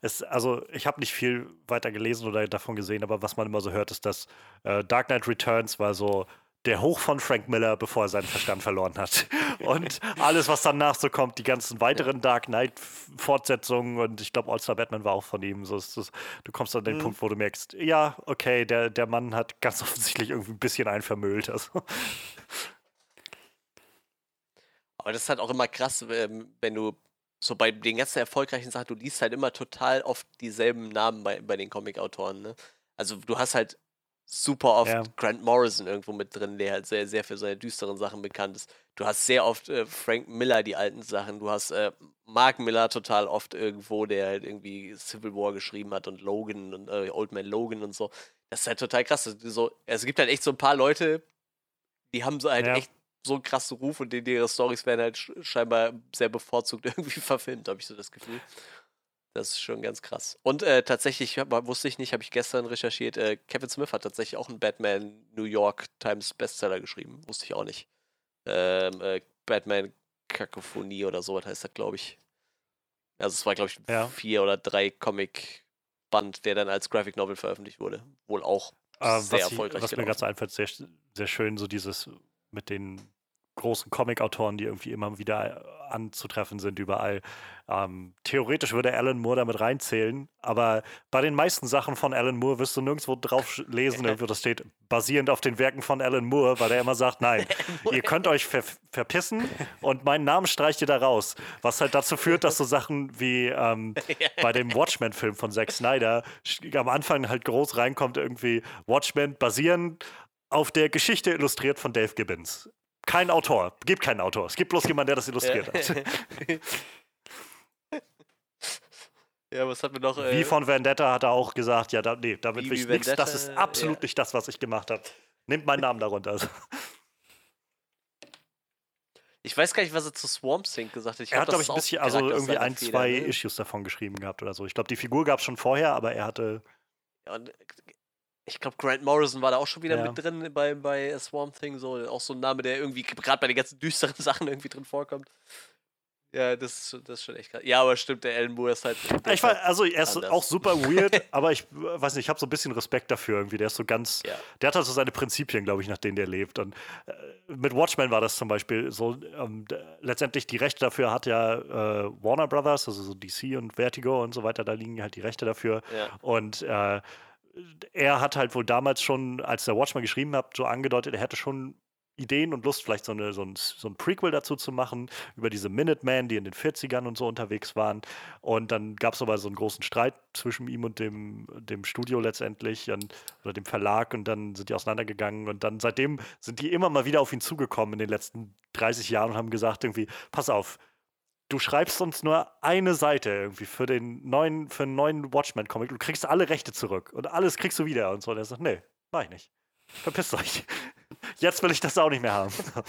es, 0.00 0.22
also 0.22 0.64
ich 0.72 0.86
habe 0.86 1.00
nicht 1.00 1.12
viel 1.12 1.48
weiter 1.66 1.90
gelesen 1.90 2.28
oder 2.28 2.46
davon 2.46 2.76
gesehen, 2.76 3.02
aber 3.02 3.22
was 3.22 3.36
man 3.36 3.46
immer 3.46 3.60
so 3.60 3.70
hört, 3.70 3.90
ist, 3.90 4.06
dass 4.06 4.26
äh, 4.64 4.84
Dark 4.84 5.08
Knight 5.08 5.28
Returns 5.28 5.78
war 5.78 5.94
so 5.94 6.26
der 6.64 6.80
Hoch 6.80 6.98
von 6.98 7.20
Frank 7.20 7.48
Miller, 7.48 7.76
bevor 7.76 8.04
er 8.04 8.08
seinen 8.08 8.26
Verstand 8.26 8.62
verloren 8.62 8.94
hat. 8.96 9.26
Und 9.60 10.00
alles, 10.20 10.48
was 10.48 10.62
danach 10.62 10.94
so 10.94 11.08
kommt, 11.08 11.38
die 11.38 11.42
ganzen 11.42 11.80
weiteren 11.80 12.20
Dark 12.20 12.46
Knight-Fortsetzungen 12.46 13.98
und 13.98 14.20
ich 14.20 14.32
glaube, 14.32 14.50
All-Star 14.50 14.76
Batman 14.76 15.04
war 15.04 15.12
auch 15.12 15.24
von 15.24 15.42
ihm. 15.42 15.64
So 15.64 15.76
ist 15.76 15.96
das, 15.96 16.10
du 16.44 16.52
kommst 16.52 16.74
an 16.76 16.84
den 16.84 16.98
mhm. 16.98 17.02
Punkt, 17.02 17.22
wo 17.22 17.28
du 17.28 17.36
merkst, 17.36 17.74
ja, 17.74 18.16
okay, 18.26 18.64
der, 18.64 18.90
der 18.90 19.06
Mann 19.06 19.34
hat 19.34 19.60
ganz 19.60 19.82
offensichtlich 19.82 20.30
irgendwie 20.30 20.52
ein 20.52 20.58
bisschen 20.58 20.88
einen 20.88 21.02
vermüllt. 21.02 21.48
Also. 21.48 21.82
Aber 24.98 25.12
das 25.12 25.22
ist 25.22 25.28
halt 25.28 25.40
auch 25.40 25.50
immer 25.50 25.68
krass, 25.68 26.04
ähm, 26.10 26.52
wenn 26.60 26.74
du 26.74 26.96
so 27.40 27.54
bei 27.54 27.70
den 27.70 27.96
ganzen 27.96 28.18
erfolgreichen 28.18 28.70
Sachen, 28.70 28.88
du 28.88 28.94
liest 28.94 29.22
halt 29.22 29.32
immer 29.32 29.52
total 29.52 30.02
oft 30.02 30.26
dieselben 30.40 30.88
Namen 30.88 31.22
bei, 31.22 31.40
bei 31.40 31.56
den 31.56 31.70
Comic-Autoren. 31.70 32.42
Ne? 32.42 32.54
Also 32.96 33.16
du 33.16 33.38
hast 33.38 33.54
halt 33.54 33.78
super 34.30 34.74
oft 34.74 34.90
ja. 34.90 35.02
Grant 35.16 35.42
Morrison 35.42 35.86
irgendwo 35.86 36.12
mit 36.12 36.36
drin, 36.36 36.58
der 36.58 36.72
halt 36.72 36.86
sehr, 36.86 37.08
sehr 37.08 37.24
für 37.24 37.38
seine 37.38 37.56
düsteren 37.56 37.96
Sachen 37.96 38.20
bekannt 38.20 38.56
ist. 38.56 38.70
Du 38.94 39.06
hast 39.06 39.24
sehr 39.24 39.44
oft 39.44 39.70
äh, 39.70 39.86
Frank 39.86 40.28
Miller, 40.28 40.62
die 40.62 40.76
alten 40.76 41.02
Sachen. 41.02 41.38
Du 41.38 41.48
hast 41.48 41.70
äh, 41.70 41.92
Mark 42.26 42.58
Miller 42.58 42.90
total 42.90 43.26
oft 43.26 43.54
irgendwo, 43.54 44.04
der 44.04 44.26
halt 44.26 44.44
irgendwie 44.44 44.94
Civil 44.96 45.34
War 45.34 45.54
geschrieben 45.54 45.94
hat 45.94 46.08
und 46.08 46.20
Logan 46.20 46.74
und 46.74 46.88
äh, 46.88 47.08
Old 47.10 47.32
Man 47.32 47.46
Logan 47.46 47.82
und 47.82 47.94
so. 47.94 48.10
Das 48.50 48.60
ist 48.60 48.66
halt 48.66 48.78
total 48.78 49.02
krass. 49.04 49.24
So, 49.24 49.72
es 49.86 50.04
gibt 50.04 50.18
halt 50.18 50.28
echt 50.28 50.42
so 50.42 50.50
ein 50.50 50.58
paar 50.58 50.76
Leute, 50.76 51.22
die 52.12 52.22
haben 52.22 52.38
so 52.38 52.50
halt 52.50 52.66
ja. 52.66 52.76
echt 52.76 52.90
so 53.24 53.34
einen 53.34 53.42
krassen 53.42 53.78
Ruf 53.78 54.00
und 54.00 54.12
die, 54.12 54.18
ihre 54.18 54.48
Stories 54.48 54.84
werden 54.84 55.00
halt 55.00 55.16
scheinbar 55.40 55.92
sehr 56.14 56.28
bevorzugt 56.28 56.84
irgendwie 56.86 57.20
verfilmt, 57.20 57.68
habe 57.68 57.80
ich 57.80 57.86
so 57.86 57.94
das 57.94 58.12
Gefühl. 58.12 58.40
Das 59.34 59.50
ist 59.50 59.60
schon 59.60 59.82
ganz 59.82 60.02
krass. 60.02 60.38
Und 60.42 60.62
äh, 60.62 60.82
tatsächlich, 60.82 61.36
wusste 61.36 61.88
ich 61.88 61.98
nicht, 61.98 62.12
habe 62.12 62.22
ich 62.22 62.30
gestern 62.30 62.66
recherchiert, 62.66 63.16
äh, 63.16 63.36
Kevin 63.36 63.68
Smith 63.68 63.92
hat 63.92 64.02
tatsächlich 64.02 64.36
auch 64.36 64.48
einen 64.48 64.58
Batman 64.58 65.26
New 65.32 65.44
York 65.44 65.86
Times 65.98 66.34
Bestseller 66.34 66.80
geschrieben. 66.80 67.20
Wusste 67.26 67.44
ich 67.44 67.54
auch 67.54 67.64
nicht. 67.64 67.88
Ähm, 68.46 69.00
äh, 69.00 69.20
Batman 69.46 69.92
Kakophonie 70.28 71.04
oder 71.04 71.22
so, 71.22 71.34
was 71.34 71.46
heißt 71.46 71.64
das, 71.64 71.74
glaube 71.74 71.96
ich. 71.96 72.18
Also 73.18 73.34
es 73.34 73.46
war, 73.46 73.54
glaube 73.54 73.70
ich, 73.70 73.78
ja. 73.88 74.08
vier 74.08 74.42
oder 74.42 74.56
drei 74.56 74.90
Comic-Band, 74.90 76.44
der 76.44 76.54
dann 76.54 76.68
als 76.68 76.88
Graphic 76.90 77.16
Novel 77.16 77.36
veröffentlicht 77.36 77.80
wurde. 77.80 78.02
Wohl 78.26 78.42
auch 78.42 78.72
äh, 79.00 79.20
sehr 79.20 79.40
erfolgreich. 79.40 79.78
Ich, 79.78 79.82
was 79.82 79.90
gelaufen. 79.90 80.00
mir 80.00 80.06
gerade 80.06 80.18
so 80.18 80.26
einfällt, 80.26 80.50
sehr, 80.50 80.68
sehr 81.16 81.26
schön, 81.26 81.56
so 81.56 81.66
dieses 81.66 82.08
mit 82.50 82.70
den 82.70 83.00
großen 83.58 83.90
Comic-Autoren, 83.90 84.56
die 84.56 84.64
irgendwie 84.64 84.92
immer 84.92 85.18
wieder 85.18 85.64
anzutreffen 85.90 86.58
sind 86.58 86.78
überall. 86.78 87.20
Ähm, 87.68 88.14
theoretisch 88.24 88.72
würde 88.72 88.94
Alan 88.94 89.18
Moore 89.18 89.36
damit 89.36 89.60
reinzählen, 89.60 90.28
aber 90.40 90.82
bei 91.10 91.20
den 91.20 91.34
meisten 91.34 91.66
Sachen 91.66 91.96
von 91.96 92.14
Alan 92.14 92.36
Moore 92.36 92.58
wirst 92.58 92.76
du 92.76 92.80
nirgendwo 92.80 93.14
drauf 93.14 93.60
lesen, 93.68 94.06
wo 94.20 94.26
das 94.26 94.38
steht, 94.38 94.64
basierend 94.88 95.28
auf 95.28 95.42
den 95.42 95.58
Werken 95.58 95.82
von 95.82 96.00
Alan 96.00 96.24
Moore, 96.24 96.58
weil 96.60 96.72
er 96.72 96.80
immer 96.80 96.94
sagt, 96.94 97.20
nein, 97.20 97.44
ihr 97.92 98.02
könnt 98.02 98.26
euch 98.26 98.46
ver 98.46 98.62
verpissen 98.90 99.46
und 99.82 100.04
meinen 100.04 100.24
Namen 100.24 100.46
streicht 100.46 100.80
ihr 100.80 100.86
da 100.86 100.96
raus. 100.96 101.34
Was 101.60 101.82
halt 101.82 101.94
dazu 101.94 102.16
führt, 102.16 102.42
dass 102.42 102.56
so 102.56 102.64
Sachen 102.64 103.10
wie 103.20 103.48
ähm, 103.48 103.94
bei 104.42 104.52
dem 104.52 104.74
Watchmen-Film 104.74 105.34
von 105.34 105.50
Zack 105.50 105.70
Snyder 105.70 106.22
am 106.74 106.88
Anfang 106.88 107.28
halt 107.28 107.44
groß 107.44 107.76
reinkommt, 107.76 108.16
irgendwie 108.16 108.62
Watchmen 108.86 109.36
basierend 109.38 110.06
auf 110.48 110.70
der 110.70 110.88
Geschichte 110.88 111.32
illustriert 111.32 111.78
von 111.78 111.92
Dave 111.92 112.14
Gibbons. 112.14 112.70
Kein 113.08 113.30
Autor. 113.30 113.72
Gibt 113.86 114.02
keinen 114.02 114.20
Autor. 114.20 114.46
Es 114.46 114.54
gibt 114.54 114.68
bloß 114.68 114.84
jemanden, 114.84 115.06
der 115.06 115.16
das 115.16 115.28
illustriert 115.28 115.66
hat. 115.66 116.04
Ja, 119.50 119.66
was 119.66 119.82
hat 119.82 119.94
mir 119.94 120.00
noch. 120.00 120.18
Äh, 120.18 120.38
Wie 120.38 120.44
von 120.44 120.66
Vendetta 120.66 121.10
hat 121.10 121.22
er 121.22 121.30
auch 121.30 121.54
gesagt, 121.54 121.92
ja, 121.92 122.02
da, 122.02 122.14
nee, 122.16 122.36
damit 122.36 122.68
will 122.68 122.78
ich 122.78 122.86
nichts. 122.86 123.06
Das 123.16 123.34
ist 123.34 123.48
absolut 123.56 123.96
ja. 123.96 124.02
nicht 124.02 124.18
das, 124.18 124.34
was 124.34 124.46
ich 124.46 124.60
gemacht 124.60 124.90
habe. 124.90 125.02
Nehmt 125.46 125.64
meinen 125.64 125.80
Namen 125.80 126.00
darunter. 126.00 126.36
Ich 129.42 129.56
weiß 129.56 129.72
gar 129.72 129.82
nicht, 129.82 129.94
was 129.94 130.04
er 130.04 130.12
zu 130.12 130.28
Swamp 130.28 130.64
Thing 130.64 130.92
gesagt 130.92 131.18
hat. 131.18 131.24
Ich 131.24 131.32
er 131.32 131.40
hat, 131.40 131.48
glaube 131.48 131.62
ich, 131.62 131.70
ein 131.70 131.76
bisschen, 131.76 132.02
also 132.02 132.28
irgendwie 132.28 132.58
ein, 132.58 132.76
zwei 132.76 133.08
ne? 133.08 133.18
Issues 133.20 133.56
davon 133.56 133.84
geschrieben 133.84 134.16
gehabt 134.16 134.42
oder 134.42 134.52
so. 134.52 134.66
Ich 134.66 134.74
glaube, 134.74 134.88
die 134.88 134.96
Figur 134.96 135.24
gab 135.24 135.38
es 135.38 135.46
schon 135.46 135.56
vorher, 135.56 135.94
aber 135.94 136.12
er 136.12 136.26
hatte. 136.26 136.62
Ja, 137.26 137.36
und 137.36 137.50
ich 138.48 138.60
glaube, 138.60 138.76
Grant 138.78 139.02
Morrison 139.02 139.42
war 139.42 139.50
da 139.50 139.56
auch 139.58 139.66
schon 139.66 139.82
wieder 139.82 139.96
ja. 139.96 140.10
mit 140.10 140.22
drin 140.22 140.50
bei, 140.52 140.74
bei 140.74 141.16
Swamp 141.18 141.58
Thing, 141.58 141.78
so 141.78 142.08
auch 142.08 142.20
so 142.20 142.34
ein 142.34 142.40
Name, 142.40 142.62
der 142.62 142.78
irgendwie 142.78 143.02
gerade 143.02 143.38
bei 143.38 143.46
den 143.46 143.56
ganzen 143.56 143.78
düsteren 143.78 144.14
Sachen 144.18 144.48
irgendwie 144.48 144.68
drin 144.68 144.84
vorkommt. 144.84 145.28
Ja, 146.30 146.56
das 146.56 146.92
ist, 146.92 147.08
das 147.08 147.20
ist 147.20 147.24
schon 147.24 147.36
echt 147.36 147.50
krass. 147.50 147.62
Ja, 147.64 147.80
aber 147.80 147.96
stimmt, 147.96 148.22
der 148.22 148.36
Alan 148.36 148.52
Moore 148.52 148.72
ist 148.72 148.84
halt. 148.84 148.98
Ich 149.32 149.42
war, 149.42 149.62
also, 149.62 149.84
er 149.84 150.02
ist 150.02 150.14
anders. 150.14 150.30
auch 150.30 150.42
super 150.42 150.76
weird, 150.78 151.22
aber 151.30 151.52
ich 151.52 151.66
weiß 151.70 152.16
nicht, 152.16 152.26
ich 152.26 152.28
habe 152.28 152.38
so 152.38 152.44
ein 152.44 152.50
bisschen 152.50 152.72
Respekt 152.72 153.10
dafür 153.10 153.38
irgendwie. 153.38 153.56
Der 153.56 153.68
ist 153.68 153.76
so 153.76 153.84
ganz. 153.84 154.22
Ja. 154.26 154.34
Der 154.60 154.68
hat 154.68 154.76
halt 154.76 154.84
so 154.84 154.92
seine 154.92 155.10
Prinzipien, 155.10 155.64
glaube 155.64 155.80
ich, 155.80 155.88
nach 155.88 155.96
denen 155.96 156.16
der 156.16 156.26
lebt. 156.26 156.58
Und 156.58 156.74
äh, 157.06 157.12
mit 157.46 157.74
Watchmen 157.74 158.10
war 158.10 158.20
das 158.20 158.36
zum 158.36 158.46
Beispiel 158.46 158.92
so. 158.92 159.16
Ähm, 159.38 159.64
letztendlich 160.02 160.46
die 160.46 160.58
Rechte 160.58 160.80
dafür 160.80 161.10
hat 161.10 161.24
ja 161.24 161.54
äh, 161.54 162.10
Warner 162.22 162.46
Brothers, 162.46 162.88
also 162.88 163.02
so 163.02 163.14
DC 163.14 163.56
und 163.56 163.76
Vertigo 163.76 164.22
und 164.22 164.34
so 164.34 164.42
weiter, 164.42 164.64
da 164.64 164.74
liegen 164.74 165.00
halt 165.00 165.16
die 165.16 165.22
Rechte 165.22 165.46
dafür. 165.46 165.80
Ja. 165.96 166.10
Und 166.20 166.60
äh, 166.60 167.00
er 167.92 168.20
hat 168.20 168.36
halt 168.36 168.54
wohl 168.54 168.64
damals 168.64 169.02
schon, 169.02 169.40
als 169.40 169.64
der 169.64 169.76
Watchman 169.76 170.02
geschrieben 170.02 170.34
hat, 170.36 170.56
so 170.56 170.64
angedeutet, 170.64 171.14
er 171.14 171.20
hätte 171.20 171.36
schon 171.36 171.74
Ideen 172.18 172.52
und 172.52 172.64
Lust, 172.64 172.82
vielleicht 172.82 173.04
so, 173.04 173.12
eine, 173.12 173.32
so, 173.32 173.42
ein, 173.42 173.54
so 173.56 173.88
ein 173.88 173.94
Prequel 173.94 174.30
dazu 174.30 174.56
zu 174.56 174.72
machen, 174.72 175.08
über 175.36 175.50
diese 175.50 175.68
Minutemen, 175.68 176.28
die 176.28 176.36
in 176.36 176.44
den 176.44 176.52
40ern 176.52 177.06
und 177.06 177.16
so 177.16 177.28
unterwegs 177.28 177.76
waren. 177.76 178.02
Und 178.40 178.72
dann 178.72 178.96
gab 178.96 179.14
es 179.14 179.22
aber 179.22 179.38
so 179.38 179.48
einen 179.48 179.54
großen 179.54 179.82
Streit 179.82 180.14
zwischen 180.34 180.68
ihm 180.68 180.84
und 180.84 180.98
dem, 180.98 181.46
dem 181.60 181.84
Studio 181.84 182.20
letztendlich 182.20 182.90
und, 182.90 183.14
oder 183.44 183.52
dem 183.52 183.64
Verlag 183.64 184.14
und 184.14 184.24
dann 184.24 184.54
sind 184.56 184.68
die 184.68 184.74
auseinandergegangen 184.74 185.48
und 185.48 185.62
dann 185.62 185.80
seitdem 185.80 186.18
sind 186.40 186.60
die 186.60 186.72
immer 186.72 186.90
mal 186.90 187.04
wieder 187.04 187.20
auf 187.20 187.32
ihn 187.32 187.40
zugekommen 187.40 187.94
in 187.94 187.98
den 188.00 188.08
letzten 188.08 188.54
30 188.72 189.10
Jahren 189.10 189.30
und 189.30 189.36
haben 189.36 189.50
gesagt, 189.50 189.84
irgendwie, 189.84 190.08
pass 190.32 190.50
auf, 190.50 190.78
du 191.48 191.58
schreibst 191.58 192.00
uns 192.00 192.22
nur 192.22 192.52
eine 192.62 192.94
Seite 192.94 193.30
irgendwie 193.30 193.66
für 193.66 193.86
den 193.86 194.28
neuen, 194.28 194.68
für 194.68 194.84
einen 194.84 194.94
neuen 194.94 195.32
Watchmen-Comic, 195.32 195.88
du 195.90 195.98
kriegst 195.98 196.26
alle 196.26 196.48
Rechte 196.48 196.72
zurück 196.72 197.12
und 197.12 197.26
alles 197.26 197.56
kriegst 197.56 197.78
du 197.78 197.86
wieder 197.86 198.10
und 198.10 198.22
so. 198.22 198.30
Und 198.32 198.38
er 198.38 198.44
sagt, 198.44 198.60
nee, 198.60 198.82
mach 199.10 199.22
ich 199.22 199.30
nicht. 199.30 199.50
Verpisst 199.86 200.34
euch. 200.34 200.64
Jetzt 201.38 201.62
will 201.62 201.70
ich 201.70 201.80
das 201.80 201.96
auch 201.98 202.10
nicht 202.10 202.22
mehr 202.22 202.32
haben. 202.32 202.52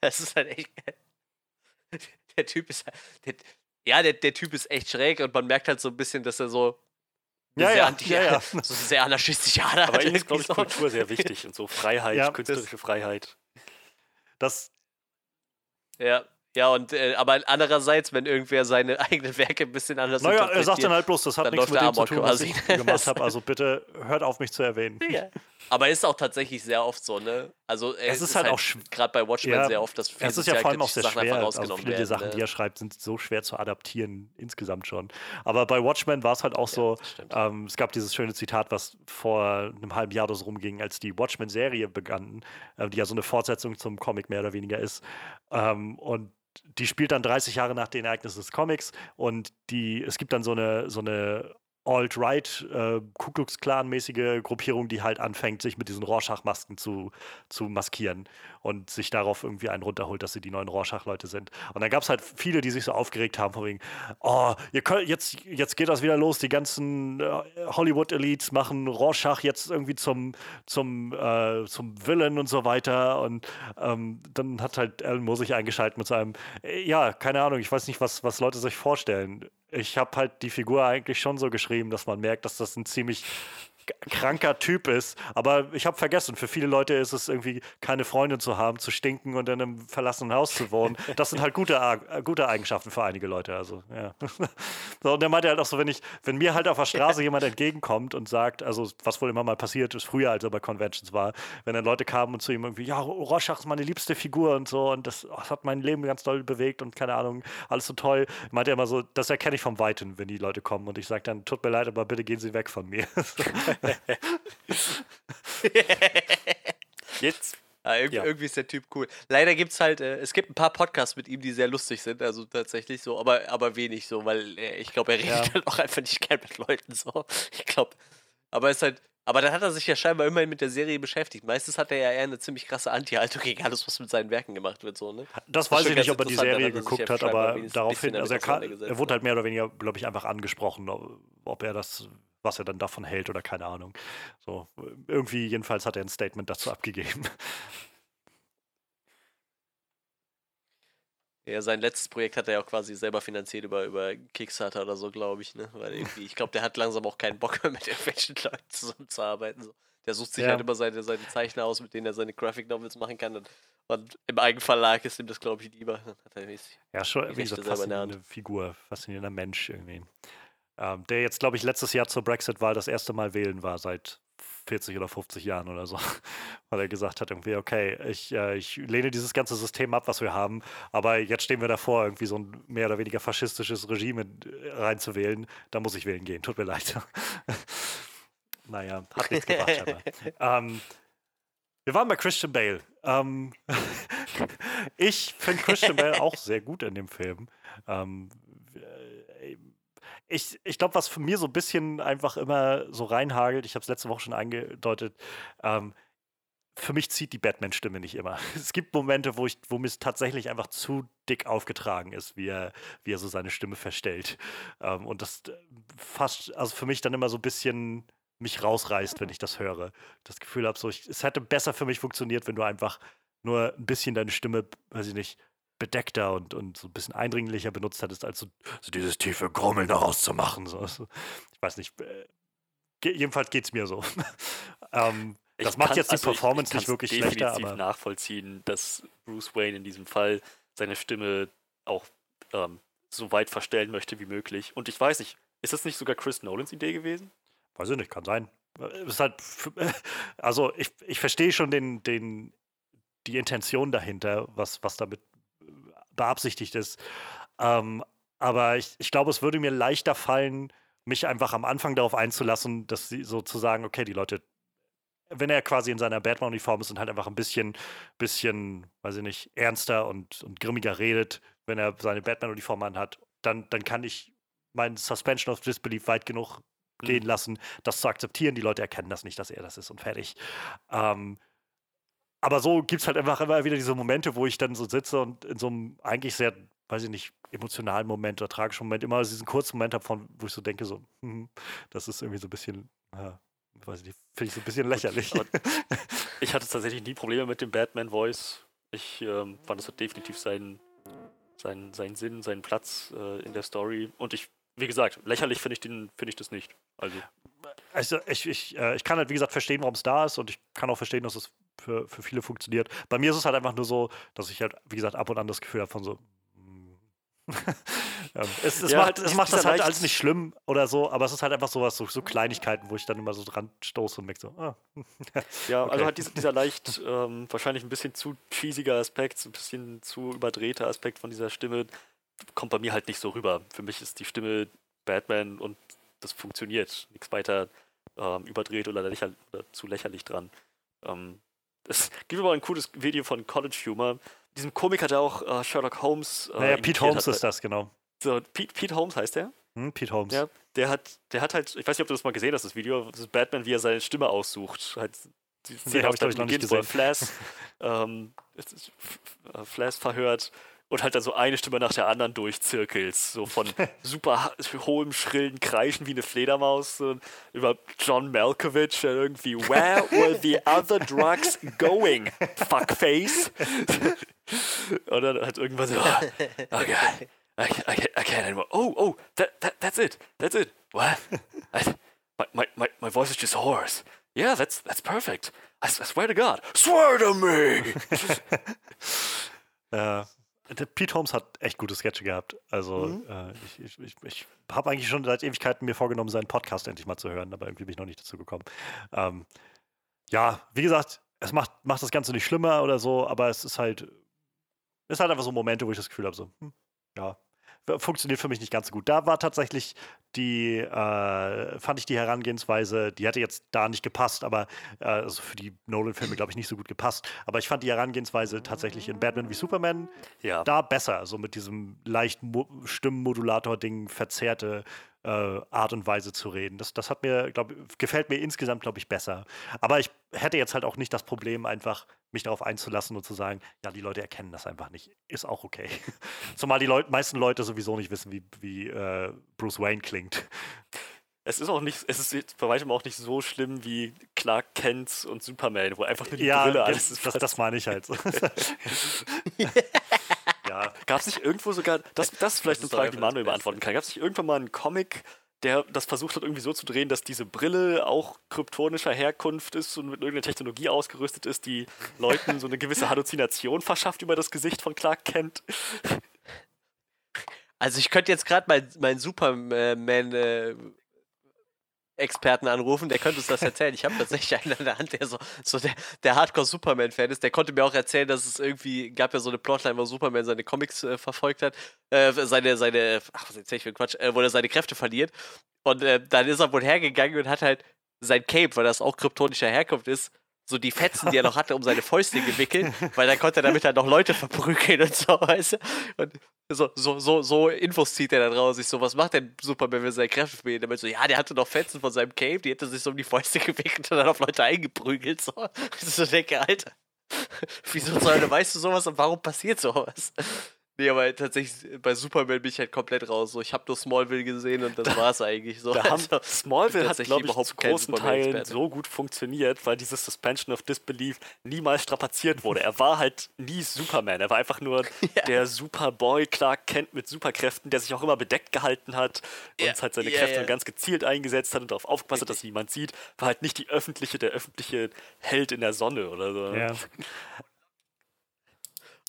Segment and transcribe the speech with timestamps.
[0.00, 0.70] Das ist halt echt.
[2.36, 2.84] Der Typ ist.
[3.24, 3.34] Der,
[3.86, 6.40] ja, der, der Typ ist echt schräg und man merkt halt so ein bisschen, dass
[6.40, 6.78] er so.
[7.56, 8.40] Ja, sehr ja, anti, ja, ja.
[8.40, 9.88] So sehr anarchistisch hat.
[9.88, 10.52] Aber ihm ist, glaube ich, so.
[10.52, 13.38] Kultur sehr wichtig und so Freiheit, ja, künstlerische Freiheit.
[14.38, 14.74] Das.
[15.98, 20.46] Ja, ja, und äh, aber andererseits, wenn irgendwer seine eigenen Werke ein bisschen anders Naja,
[20.46, 23.06] er sagt dann halt bloß, das hat nichts mit dem zu tun, was ich gemacht
[23.06, 23.24] habe.
[23.24, 24.98] Also bitte hört auf, mich zu erwähnen.
[25.10, 25.28] Ja.
[25.70, 27.52] Aber ist auch tatsächlich sehr oft so, ne?
[27.66, 30.28] Also es, es ist, halt, halt auch gerade bei Watchmen ja, sehr oft, dass viele
[30.28, 31.36] es ist ja vor allem auch sehr Sachen schwer.
[31.36, 32.34] Also viele Sachen, ne?
[32.34, 35.08] die er schreibt, sind so schwer zu adaptieren insgesamt schon.
[35.44, 36.98] Aber bei Watchmen war es halt auch ja, so.
[37.30, 41.00] Ähm, es gab dieses schöne Zitat, was vor einem halben Jahr oder so rumging, als
[41.00, 42.44] die Watchmen-Serie begann,
[42.76, 45.02] äh, die ja so eine Fortsetzung zum Comic mehr oder weniger ist.
[45.50, 46.30] Ähm, und
[46.78, 50.42] die spielt dann 30 Jahre nach den Ereignissen des Comics und die, es gibt dann
[50.42, 51.54] so eine, so eine
[51.86, 57.10] Alt-Right, äh, Ku Klux Klan-mäßige Gruppierung, die halt anfängt, sich mit diesen Rorschach-Masken zu,
[57.50, 58.26] zu maskieren
[58.64, 61.50] und sich darauf irgendwie einen runterholt, dass sie die neuen Rorschach-Leute sind.
[61.74, 63.78] Und dann gab es halt viele, die sich so aufgeregt haben, von wegen,
[64.20, 69.70] oh, könnt, jetzt, jetzt geht das wieder los, die ganzen äh, Hollywood-Elites machen Rorschach jetzt
[69.70, 70.32] irgendwie zum,
[70.64, 73.20] zum, äh, zum Villain und so weiter.
[73.20, 73.46] Und
[73.76, 77.70] ähm, dann hat halt Alan Moore sich eingeschaltet mit seinem, äh, ja, keine Ahnung, ich
[77.70, 79.44] weiß nicht, was, was Leute sich vorstellen
[79.76, 82.86] ich habe halt die Figur eigentlich schon so geschrieben, dass man merkt, dass das ein
[82.86, 83.24] ziemlich
[84.10, 85.18] kranker Typ ist.
[85.34, 88.90] Aber ich habe vergessen, für viele Leute ist es irgendwie, keine Freundin zu haben, zu
[88.90, 90.96] stinken und in einem verlassenen Haus zu wohnen.
[91.16, 91.80] Das sind halt gute,
[92.24, 93.56] gute Eigenschaften für einige Leute.
[93.56, 94.14] Also, ja.
[95.02, 97.22] so, und er meinte halt auch so, wenn ich, wenn mir halt auf der Straße
[97.22, 100.60] jemand entgegenkommt und sagt, also was wohl immer mal passiert ist, früher als er bei
[100.60, 101.32] Conventions war,
[101.64, 104.68] wenn dann Leute kamen und zu ihm irgendwie, ja, Rorschach ist meine liebste Figur und
[104.68, 107.94] so und das, das hat mein Leben ganz doll bewegt und keine Ahnung, alles so
[107.94, 108.26] toll.
[108.50, 111.06] Meinte er immer so, das erkenne ich vom Weiten, wenn die Leute kommen und ich
[111.06, 113.06] sage dann, tut mir leid, aber bitte gehen Sie weg von mir.
[117.20, 117.58] Jetzt.
[117.84, 118.24] Ja, irgendwie, ja.
[118.24, 119.06] irgendwie, ist der Typ cool.
[119.28, 122.00] Leider gibt es halt, äh, es gibt ein paar Podcasts mit ihm, die sehr lustig
[122.00, 125.54] sind, also tatsächlich so, aber, aber wenig so, weil äh, ich glaube, er redet ja.
[125.54, 127.26] halt auch einfach nicht gern mit Leuten so.
[127.52, 127.90] Ich glaube.
[128.50, 131.44] Aber ist halt, aber dann hat er sich ja scheinbar immerhin mit der Serie beschäftigt.
[131.44, 134.54] Meistens hat er ja eher eine ziemlich krasse Anti-Haltung gegen alles, was mit seinen Werken
[134.54, 134.96] gemacht wird.
[134.96, 135.26] So, ne?
[135.46, 138.40] Das, das weiß ich nicht, ob er die Serie geguckt hat, aber daraufhin, also er,
[138.40, 140.88] kann, er wurde halt mehr oder weniger, glaube ich, einfach angesprochen,
[141.44, 142.08] ob er das
[142.44, 143.92] was er dann davon hält oder keine Ahnung.
[144.40, 144.68] So,
[145.08, 147.24] irgendwie jedenfalls hat er ein Statement dazu abgegeben.
[151.46, 154.96] Ja, sein letztes Projekt hat er ja auch quasi selber finanziert über, über Kickstarter oder
[154.96, 155.68] so, glaube ich, ne?
[155.74, 159.62] Weil irgendwie, ich glaube, der hat langsam auch keinen Bock mehr mit irgendwelchen Leuten zusammenzuarbeiten.
[159.62, 159.74] So.
[160.06, 160.52] Der sucht sich ja.
[160.52, 163.36] halt immer seine, seine Zeichner aus, mit denen er seine Graphic Novels machen kann.
[163.36, 163.50] Und,
[163.88, 166.00] und im Eigenverlag ist ihm das, glaube ich, lieber.
[166.94, 170.02] ja, schon, wie gesagt, faszinierende Figur, faszinierender Mensch irgendwie
[170.78, 174.20] ähm, der jetzt, glaube ich, letztes Jahr zur Brexit-Wahl das erste Mal wählen war seit
[174.66, 175.98] 40 oder 50 Jahren oder so,
[176.70, 180.20] weil er gesagt hat, irgendwie, okay, ich, äh, ich lehne dieses ganze System ab, was
[180.20, 180.62] wir haben,
[180.92, 185.46] aber jetzt stehen wir davor, irgendwie so ein mehr oder weniger faschistisches Regime äh, reinzuwählen,
[185.70, 186.96] da muss ich wählen gehen, tut mir leid.
[188.68, 189.98] naja, hat nichts gebracht, aber.
[190.58, 190.80] ähm,
[191.84, 192.80] wir waren bei Christian Bale.
[193.02, 193.52] Ähm,
[194.96, 197.48] ich finde Christian Bale auch sehr gut in dem Film.
[197.86, 198.30] Ähm,
[200.28, 203.82] ich, ich glaube, was für mir so ein bisschen einfach immer so reinhagelt, ich habe
[203.82, 205.16] es letzte Woche schon angedeutet,
[205.62, 205.94] ähm,
[206.76, 208.38] für mich zieht die Batman-Stimme nicht immer.
[208.56, 212.72] Es gibt Momente, wo, wo mir es tatsächlich einfach zu dick aufgetragen ist, wie er,
[213.04, 214.38] wie er so seine Stimme verstellt.
[214.80, 215.52] Ähm, und das äh,
[215.96, 218.04] fast, also für mich dann immer so ein bisschen
[218.40, 219.92] mich rausreißt, wenn ich das höre.
[220.24, 222.98] Das Gefühl habe, so, es hätte besser für mich funktioniert, wenn du einfach
[223.42, 225.38] nur ein bisschen deine Stimme, weiß ich nicht,
[225.78, 228.46] bedeckter und, und so ein bisschen eindringlicher benutzt hattest, als so,
[228.80, 230.66] so dieses tiefe Grummeln daraus zu machen.
[230.66, 230.84] So.
[230.84, 234.02] Ich weiß nicht, äh, jedenfalls geht es mir so.
[234.92, 237.56] ähm, das macht kann, jetzt die also Performance ich, ich nicht wirklich schlechter.
[237.58, 240.40] Ich kann nachvollziehen, dass Bruce Wayne in diesem Fall
[240.74, 241.48] seine Stimme
[241.84, 242.06] auch
[242.52, 244.76] ähm, so weit verstellen möchte wie möglich.
[244.76, 247.30] Und ich weiß nicht, ist das nicht sogar Chris Nolans Idee gewesen?
[247.76, 248.48] Weiß ich nicht, kann sein.
[249.06, 249.34] ist halt,
[250.36, 252.52] also ich, ich verstehe schon den, den,
[253.26, 255.20] die Intention dahinter, was, was damit
[256.16, 257.02] beabsichtigt ist.
[257.58, 258.04] Ähm,
[258.38, 260.72] aber ich, ich glaube, es würde mir leichter fallen,
[261.04, 264.42] mich einfach am Anfang darauf einzulassen, dass sie sozusagen, okay, die Leute,
[265.30, 267.74] wenn er quasi in seiner Batman-Uniform ist und halt einfach ein bisschen,
[268.18, 273.68] bisschen, weiß ich nicht, ernster und, und grimmiger redet, wenn er seine Batman-Uniform anhat, dann,
[273.70, 274.32] dann kann ich
[274.72, 276.60] meinen Suspension of Disbelief weit genug
[277.00, 277.06] mhm.
[277.06, 278.54] gehen lassen, das zu akzeptieren.
[278.54, 280.34] Die Leute erkennen das nicht, dass er das ist und fertig.
[280.90, 281.38] Ähm,
[282.44, 285.18] aber so gibt es halt einfach immer wieder diese Momente, wo ich dann so sitze
[285.18, 286.52] und in so einem eigentlich sehr,
[286.88, 290.52] weiß ich nicht, emotionalen Moment oder tragischen Moment immer diesen kurzen Moment habe, wo ich
[290.52, 291.48] so denke, so, hm,
[291.88, 293.40] das ist irgendwie so ein bisschen, ja,
[293.86, 295.32] weiß ich nicht, finde ich so ein bisschen lächerlich.
[296.40, 298.66] ich hatte tatsächlich nie Probleme mit dem Batman-Voice.
[298.90, 300.78] Ich ähm, fand, das hat definitiv seinen,
[301.56, 304.12] seinen, seinen Sinn, seinen Platz äh, in der Story.
[304.18, 306.76] Und ich, wie gesagt, lächerlich finde ich, find ich das nicht.
[306.98, 307.16] Also.
[307.94, 310.50] Also ich, ich, äh, ich kann halt, wie gesagt, verstehen, warum es da ist und
[310.50, 312.88] ich kann auch verstehen, dass es für, für viele funktioniert.
[313.08, 315.38] Bei mir ist es halt einfach nur so, dass ich halt, wie gesagt, ab und
[315.38, 316.18] an das Gefühl habe von so,
[318.34, 321.26] ähm, es, es, ja, macht, es macht das halt alles nicht schlimm oder so, aber
[321.26, 324.22] es ist halt einfach sowas, so, so Kleinigkeiten, wo ich dann immer so dran stoße
[324.22, 324.74] und merke so, ah.
[325.68, 325.92] ja, also okay.
[325.92, 330.32] also hat dieser, dieser leicht, ähm, wahrscheinlich ein bisschen zu cheesiger Aspekt, ein bisschen zu
[330.32, 331.86] überdrehter Aspekt von dieser Stimme,
[332.54, 333.60] kommt bei mir halt nicht so rüber.
[333.72, 334.68] Für mich ist die Stimme
[335.04, 335.76] Batman und
[336.20, 337.06] das funktioniert.
[337.12, 337.68] Nichts weiter
[338.16, 340.50] ähm, überdreht oder, lächer oder, zu lächerlich dran.
[341.04, 341.40] Ähm,
[341.88, 344.18] es gibt aber ein cooles Video von College Humor,
[344.56, 346.50] diesem Komiker, der auch äh, Sherlock Holmes.
[346.54, 347.34] Äh, naja, Pete Holmes hat.
[347.34, 347.90] ist das, genau.
[348.22, 349.52] So, Pete, Pete Holmes heißt der?
[349.74, 350.32] Hm, Pete Holmes.
[350.32, 352.64] Ja, der hat, der hat halt, ich weiß nicht, ob du das mal gesehen hast,
[352.64, 354.94] das Video, das ist Batman, wie er seine Stimme aussucht.
[354.96, 355.18] Halt,
[355.66, 356.82] die Szene nee, aus ich, noch nicht gesehen.
[356.82, 357.20] Flash,
[357.80, 358.34] ähm,
[359.64, 360.52] Flash verhört
[360.94, 363.16] und halt dann so eine Stimme nach der anderen durchzirkelt.
[363.16, 363.68] So von
[364.04, 364.52] super
[364.86, 367.16] hohem, schrillen Kreischen wie eine Fledermaus so,
[367.52, 372.30] über John Malkovich, der irgendwie, where were the other drugs going?
[372.54, 373.50] Fuckface.
[375.10, 376.94] und dann halt irgendwann so, oh, okay,
[377.58, 378.66] I, I, I can't anymore.
[378.70, 380.72] Oh, oh, that, that, that's it, that's it.
[380.92, 381.18] What?
[381.72, 381.94] I,
[382.52, 384.04] my, my, my voice is just hoarse.
[384.36, 385.50] Yeah, that's, that's perfect.
[385.82, 386.60] I, I swear to God.
[386.72, 387.94] Swear to me!
[389.92, 390.26] ja.
[390.94, 392.56] Pete Holmes hat echt gute Sketche gehabt.
[392.70, 393.24] Also mhm.
[393.28, 397.16] äh, ich, ich, ich, habe eigentlich schon seit Ewigkeiten mir vorgenommen, seinen Podcast endlich mal
[397.16, 398.64] zu hören, aber irgendwie bin ich noch nicht dazu gekommen.
[399.12, 399.44] Ähm,
[400.30, 403.78] ja, wie gesagt, es macht, macht das Ganze nicht schlimmer oder so, aber es ist
[403.78, 404.10] halt,
[405.08, 406.72] es halt einfach so Momente, wo ich das Gefühl habe, so, hm,
[407.16, 407.36] ja,
[407.98, 409.08] funktioniert für mich nicht ganz so gut.
[409.08, 409.94] Da war tatsächlich
[410.36, 414.66] die, äh, fand ich die Herangehensweise, die hätte jetzt da nicht gepasst, aber
[415.00, 417.28] äh, also für die Nolan-Filme, glaube ich, nicht so gut gepasst.
[417.46, 420.08] Aber ich fand die Herangehensweise tatsächlich in Batman wie Superman
[420.42, 420.64] ja.
[420.64, 422.52] da besser, so mit diesem leichten
[422.84, 424.84] Stimmenmodulator-Ding verzerrte
[425.24, 426.78] äh, Art und Weise zu reden.
[426.78, 429.44] Das, das hat mir, glaub, gefällt mir insgesamt, glaube ich, besser.
[429.80, 433.34] Aber ich hätte jetzt halt auch nicht das Problem, einfach mich darauf einzulassen und zu
[433.34, 435.10] sagen, ja, die Leute erkennen das einfach nicht.
[435.28, 435.88] Ist auch okay.
[436.56, 440.46] Zumal die Leut meisten Leute sowieso nicht wissen, wie, wie äh, Bruce Wayne klingt.
[441.46, 445.26] Es ist auch nicht, es ist bei weitem auch nicht so schlimm wie Clark Kent
[445.26, 447.26] und Superman, wo einfach nur die ja, Brille alles ist.
[447.26, 448.08] Das, das meine ich halt.
[451.06, 453.80] Gab es nicht irgendwo sogar, das, das ist vielleicht das eine Frage, die Manuel beantworten
[453.80, 453.94] kann.
[453.94, 455.22] Gab es nicht irgendwann mal einen Comic,
[455.62, 459.96] der das versucht hat, irgendwie so zu drehen, dass diese Brille auch kryptonischer Herkunft ist
[459.96, 461.86] und mit irgendeiner Technologie ausgerüstet ist, die
[462.18, 465.62] Leuten so eine gewisse Halluzination verschafft über das Gesicht von Clark Kent?
[467.78, 470.74] Also ich könnte jetzt gerade mal meinen Superman äh,
[472.16, 473.94] Experten anrufen, der könnte uns das erzählen.
[473.94, 477.42] Ich habe tatsächlich einen an der Hand, der so, so der, der Hardcore-Superman-Fan ist.
[477.42, 480.44] Der konnte mir auch erzählen, dass es irgendwie gab ja so eine Plotline, wo Superman
[480.44, 481.74] seine Comics äh, verfolgt hat,
[482.10, 485.32] äh, seine, seine, ach, was erzähl ich für Quatsch, äh, wo er seine Kräfte verliert.
[485.82, 487.84] Und äh, dann ist er wohl hergegangen und hat halt
[488.20, 490.30] sein Cape, weil das auch kryptonischer Herkunft ist,
[490.66, 493.62] so die Fetzen, die er noch hatte, um seine Fäuste gewickelt, weil dann konnte er
[493.62, 495.78] damit halt noch Leute verprügeln und so, weißt du?
[496.16, 496.32] Und
[496.70, 498.78] so, so, so, so Infos zieht er dann raus.
[498.78, 500.82] Ich so, was macht denn Superman, wenn seine Kräfte spielt?
[500.82, 503.16] Damit so, ja, der hatte noch Fetzen von seinem Cape, die hätte sich so um
[503.16, 505.40] die Fäuste gewickelt und dann auf Leute eingeprügelt.
[505.40, 505.52] So.
[506.00, 506.92] Ich so denke, Alter,
[507.92, 510.32] wieso soll, weißt du sowas und warum passiert sowas?
[510.96, 513.52] Nee, aber tatsächlich bei Superman bin ich halt komplett raus.
[513.52, 515.92] So, ich habe nur Smallville gesehen und das da, war's eigentlich so.
[515.92, 520.24] Da also, Smallville hat, glaube ich, überhaupt zu großen Teilen so gut funktioniert, weil dieses
[520.24, 522.80] Suspension of Disbelief niemals strapaziert wurde.
[522.80, 524.40] Er war halt nie Superman.
[524.40, 525.42] Er war einfach nur ja.
[525.42, 529.42] der Superboy Clark Kent mit Superkräften, der sich auch immer bedeckt gehalten hat
[529.80, 530.00] und ja.
[530.00, 533.12] halt seine ja, Kräfte ganz gezielt eingesetzt hat und darauf aufgepasst hat, dass niemand sieht.
[533.38, 536.72] War halt nicht die öffentliche, der öffentliche Held in der Sonne oder so.
[536.72, 536.92] Ja.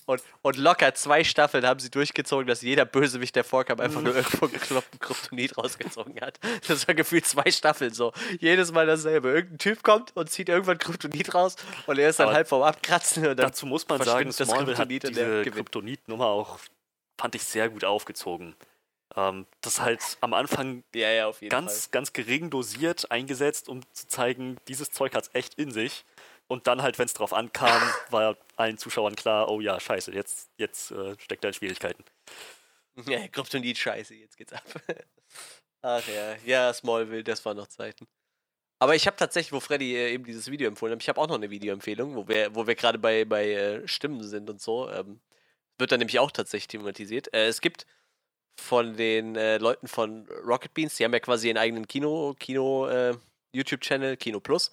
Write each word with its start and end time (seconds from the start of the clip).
Und, 0.06 0.22
und 0.42 0.56
locker 0.56 0.94
zwei 0.94 1.24
Staffeln 1.24 1.66
haben 1.66 1.80
sie 1.80 1.90
durchgezogen, 1.90 2.46
dass 2.46 2.62
jeder 2.62 2.84
Bösewicht, 2.84 3.34
der 3.34 3.42
vorkam, 3.42 3.80
einfach 3.80 4.00
nur 4.00 4.14
irgendwo 4.14 4.46
gekloppten 4.46 5.00
Kryptonit 5.00 5.58
rausgezogen 5.58 6.20
hat. 6.20 6.38
Das 6.68 6.86
war 6.86 6.94
gefühlt 6.94 7.26
zwei 7.26 7.50
Staffeln 7.50 7.92
so. 7.92 8.12
Jedes 8.38 8.70
Mal 8.70 8.86
dasselbe. 8.86 9.30
Irgendein 9.30 9.58
Typ 9.58 9.82
kommt 9.82 10.16
und 10.16 10.30
zieht 10.30 10.48
irgendwann 10.48 10.78
Kryptonit 10.78 11.34
raus 11.34 11.56
und 11.86 11.98
er 11.98 12.10
ist 12.10 12.20
dann 12.20 12.28
Aber 12.28 12.36
halb 12.36 12.48
vorm 12.48 12.62
Abkratzen. 12.62 13.26
Und 13.26 13.36
dazu 13.36 13.66
muss 13.66 13.88
man 13.88 14.00
sagen, 14.02 14.26
das 14.26 14.48
Smallville 14.48 14.78
hat 14.78 14.90
diese 14.90 15.42
Kryptonit-Nummer 15.42 16.26
auch, 16.26 16.60
fand 17.18 17.34
ich, 17.34 17.42
sehr 17.42 17.68
gut 17.68 17.84
aufgezogen. 17.84 18.54
Ähm, 19.16 19.46
das 19.60 19.80
halt 19.80 20.02
am 20.20 20.34
Anfang 20.34 20.84
ja, 20.94 21.10
ja, 21.10 21.32
ganz, 21.48 21.84
Fall. 21.84 21.90
ganz 21.90 22.12
gering 22.12 22.50
dosiert 22.50 23.10
eingesetzt, 23.10 23.68
um 23.68 23.80
zu 23.92 24.06
zeigen, 24.06 24.56
dieses 24.68 24.90
Zeug 24.90 25.14
hat 25.14 25.24
es 25.24 25.30
echt 25.32 25.54
in 25.54 25.70
sich. 25.70 26.04
Und 26.48 26.66
dann 26.66 26.82
halt, 26.82 26.98
wenn 26.98 27.06
es 27.06 27.14
drauf 27.14 27.32
ankam, 27.32 27.82
war 28.10 28.36
allen 28.56 28.78
Zuschauern 28.78 29.16
klar, 29.16 29.48
oh 29.48 29.60
ja, 29.60 29.80
scheiße, 29.80 30.12
jetzt, 30.12 30.50
jetzt 30.56 30.92
äh, 30.92 31.16
steckt 31.18 31.44
er 31.44 31.48
in 31.48 31.54
Schwierigkeiten. 31.54 32.04
Ja, 33.06 33.28
Kryptonit, 33.28 33.76
scheiße, 33.76 34.14
jetzt 34.14 34.38
geht's 34.38 34.54
ab. 34.54 34.62
Ach 35.82 36.08
ja, 36.08 36.34
ja, 36.46 36.72
Smallville, 36.72 37.22
das 37.22 37.44
waren 37.44 37.58
noch 37.58 37.66
Zeiten. 37.66 38.08
Aber 38.78 38.94
ich 38.94 39.06
habe 39.06 39.18
tatsächlich, 39.18 39.52
wo 39.52 39.60
Freddy 39.60 39.94
äh, 39.94 40.12
eben 40.12 40.24
dieses 40.24 40.50
Video 40.50 40.66
empfohlen 40.68 40.92
hat, 40.94 41.02
ich 41.02 41.08
habe 41.10 41.20
auch 41.20 41.28
noch 41.28 41.36
eine 41.36 41.50
Videoempfehlung, 41.50 42.14
wo 42.14 42.26
wir, 42.26 42.54
wo 42.54 42.66
wir 42.66 42.74
gerade 42.74 42.98
bei, 42.98 43.24
bei 43.24 43.52
äh, 43.52 43.86
Stimmen 43.88 44.22
sind 44.22 44.48
und 44.48 44.62
so. 44.62 44.90
Ähm, 44.90 45.20
wird 45.78 45.92
dann 45.92 45.98
nämlich 45.98 46.18
auch 46.18 46.30
tatsächlich 46.30 46.68
thematisiert. 46.68 47.32
Äh, 47.34 47.46
es 47.48 47.60
gibt 47.60 47.86
von 48.58 48.96
den 48.96 49.36
äh, 49.36 49.58
Leuten 49.58 49.88
von 49.88 50.26
Rocket 50.44 50.72
Beans, 50.74 50.96
die 50.96 51.04
haben 51.04 51.12
ja 51.12 51.20
quasi 51.20 51.48
ihren 51.48 51.58
eigenen 51.58 51.86
Kino, 51.86 52.34
Kino, 52.38 52.86
äh, 52.88 53.14
YouTube-Channel, 53.52 54.16
Kino 54.16 54.40
Plus. 54.40 54.72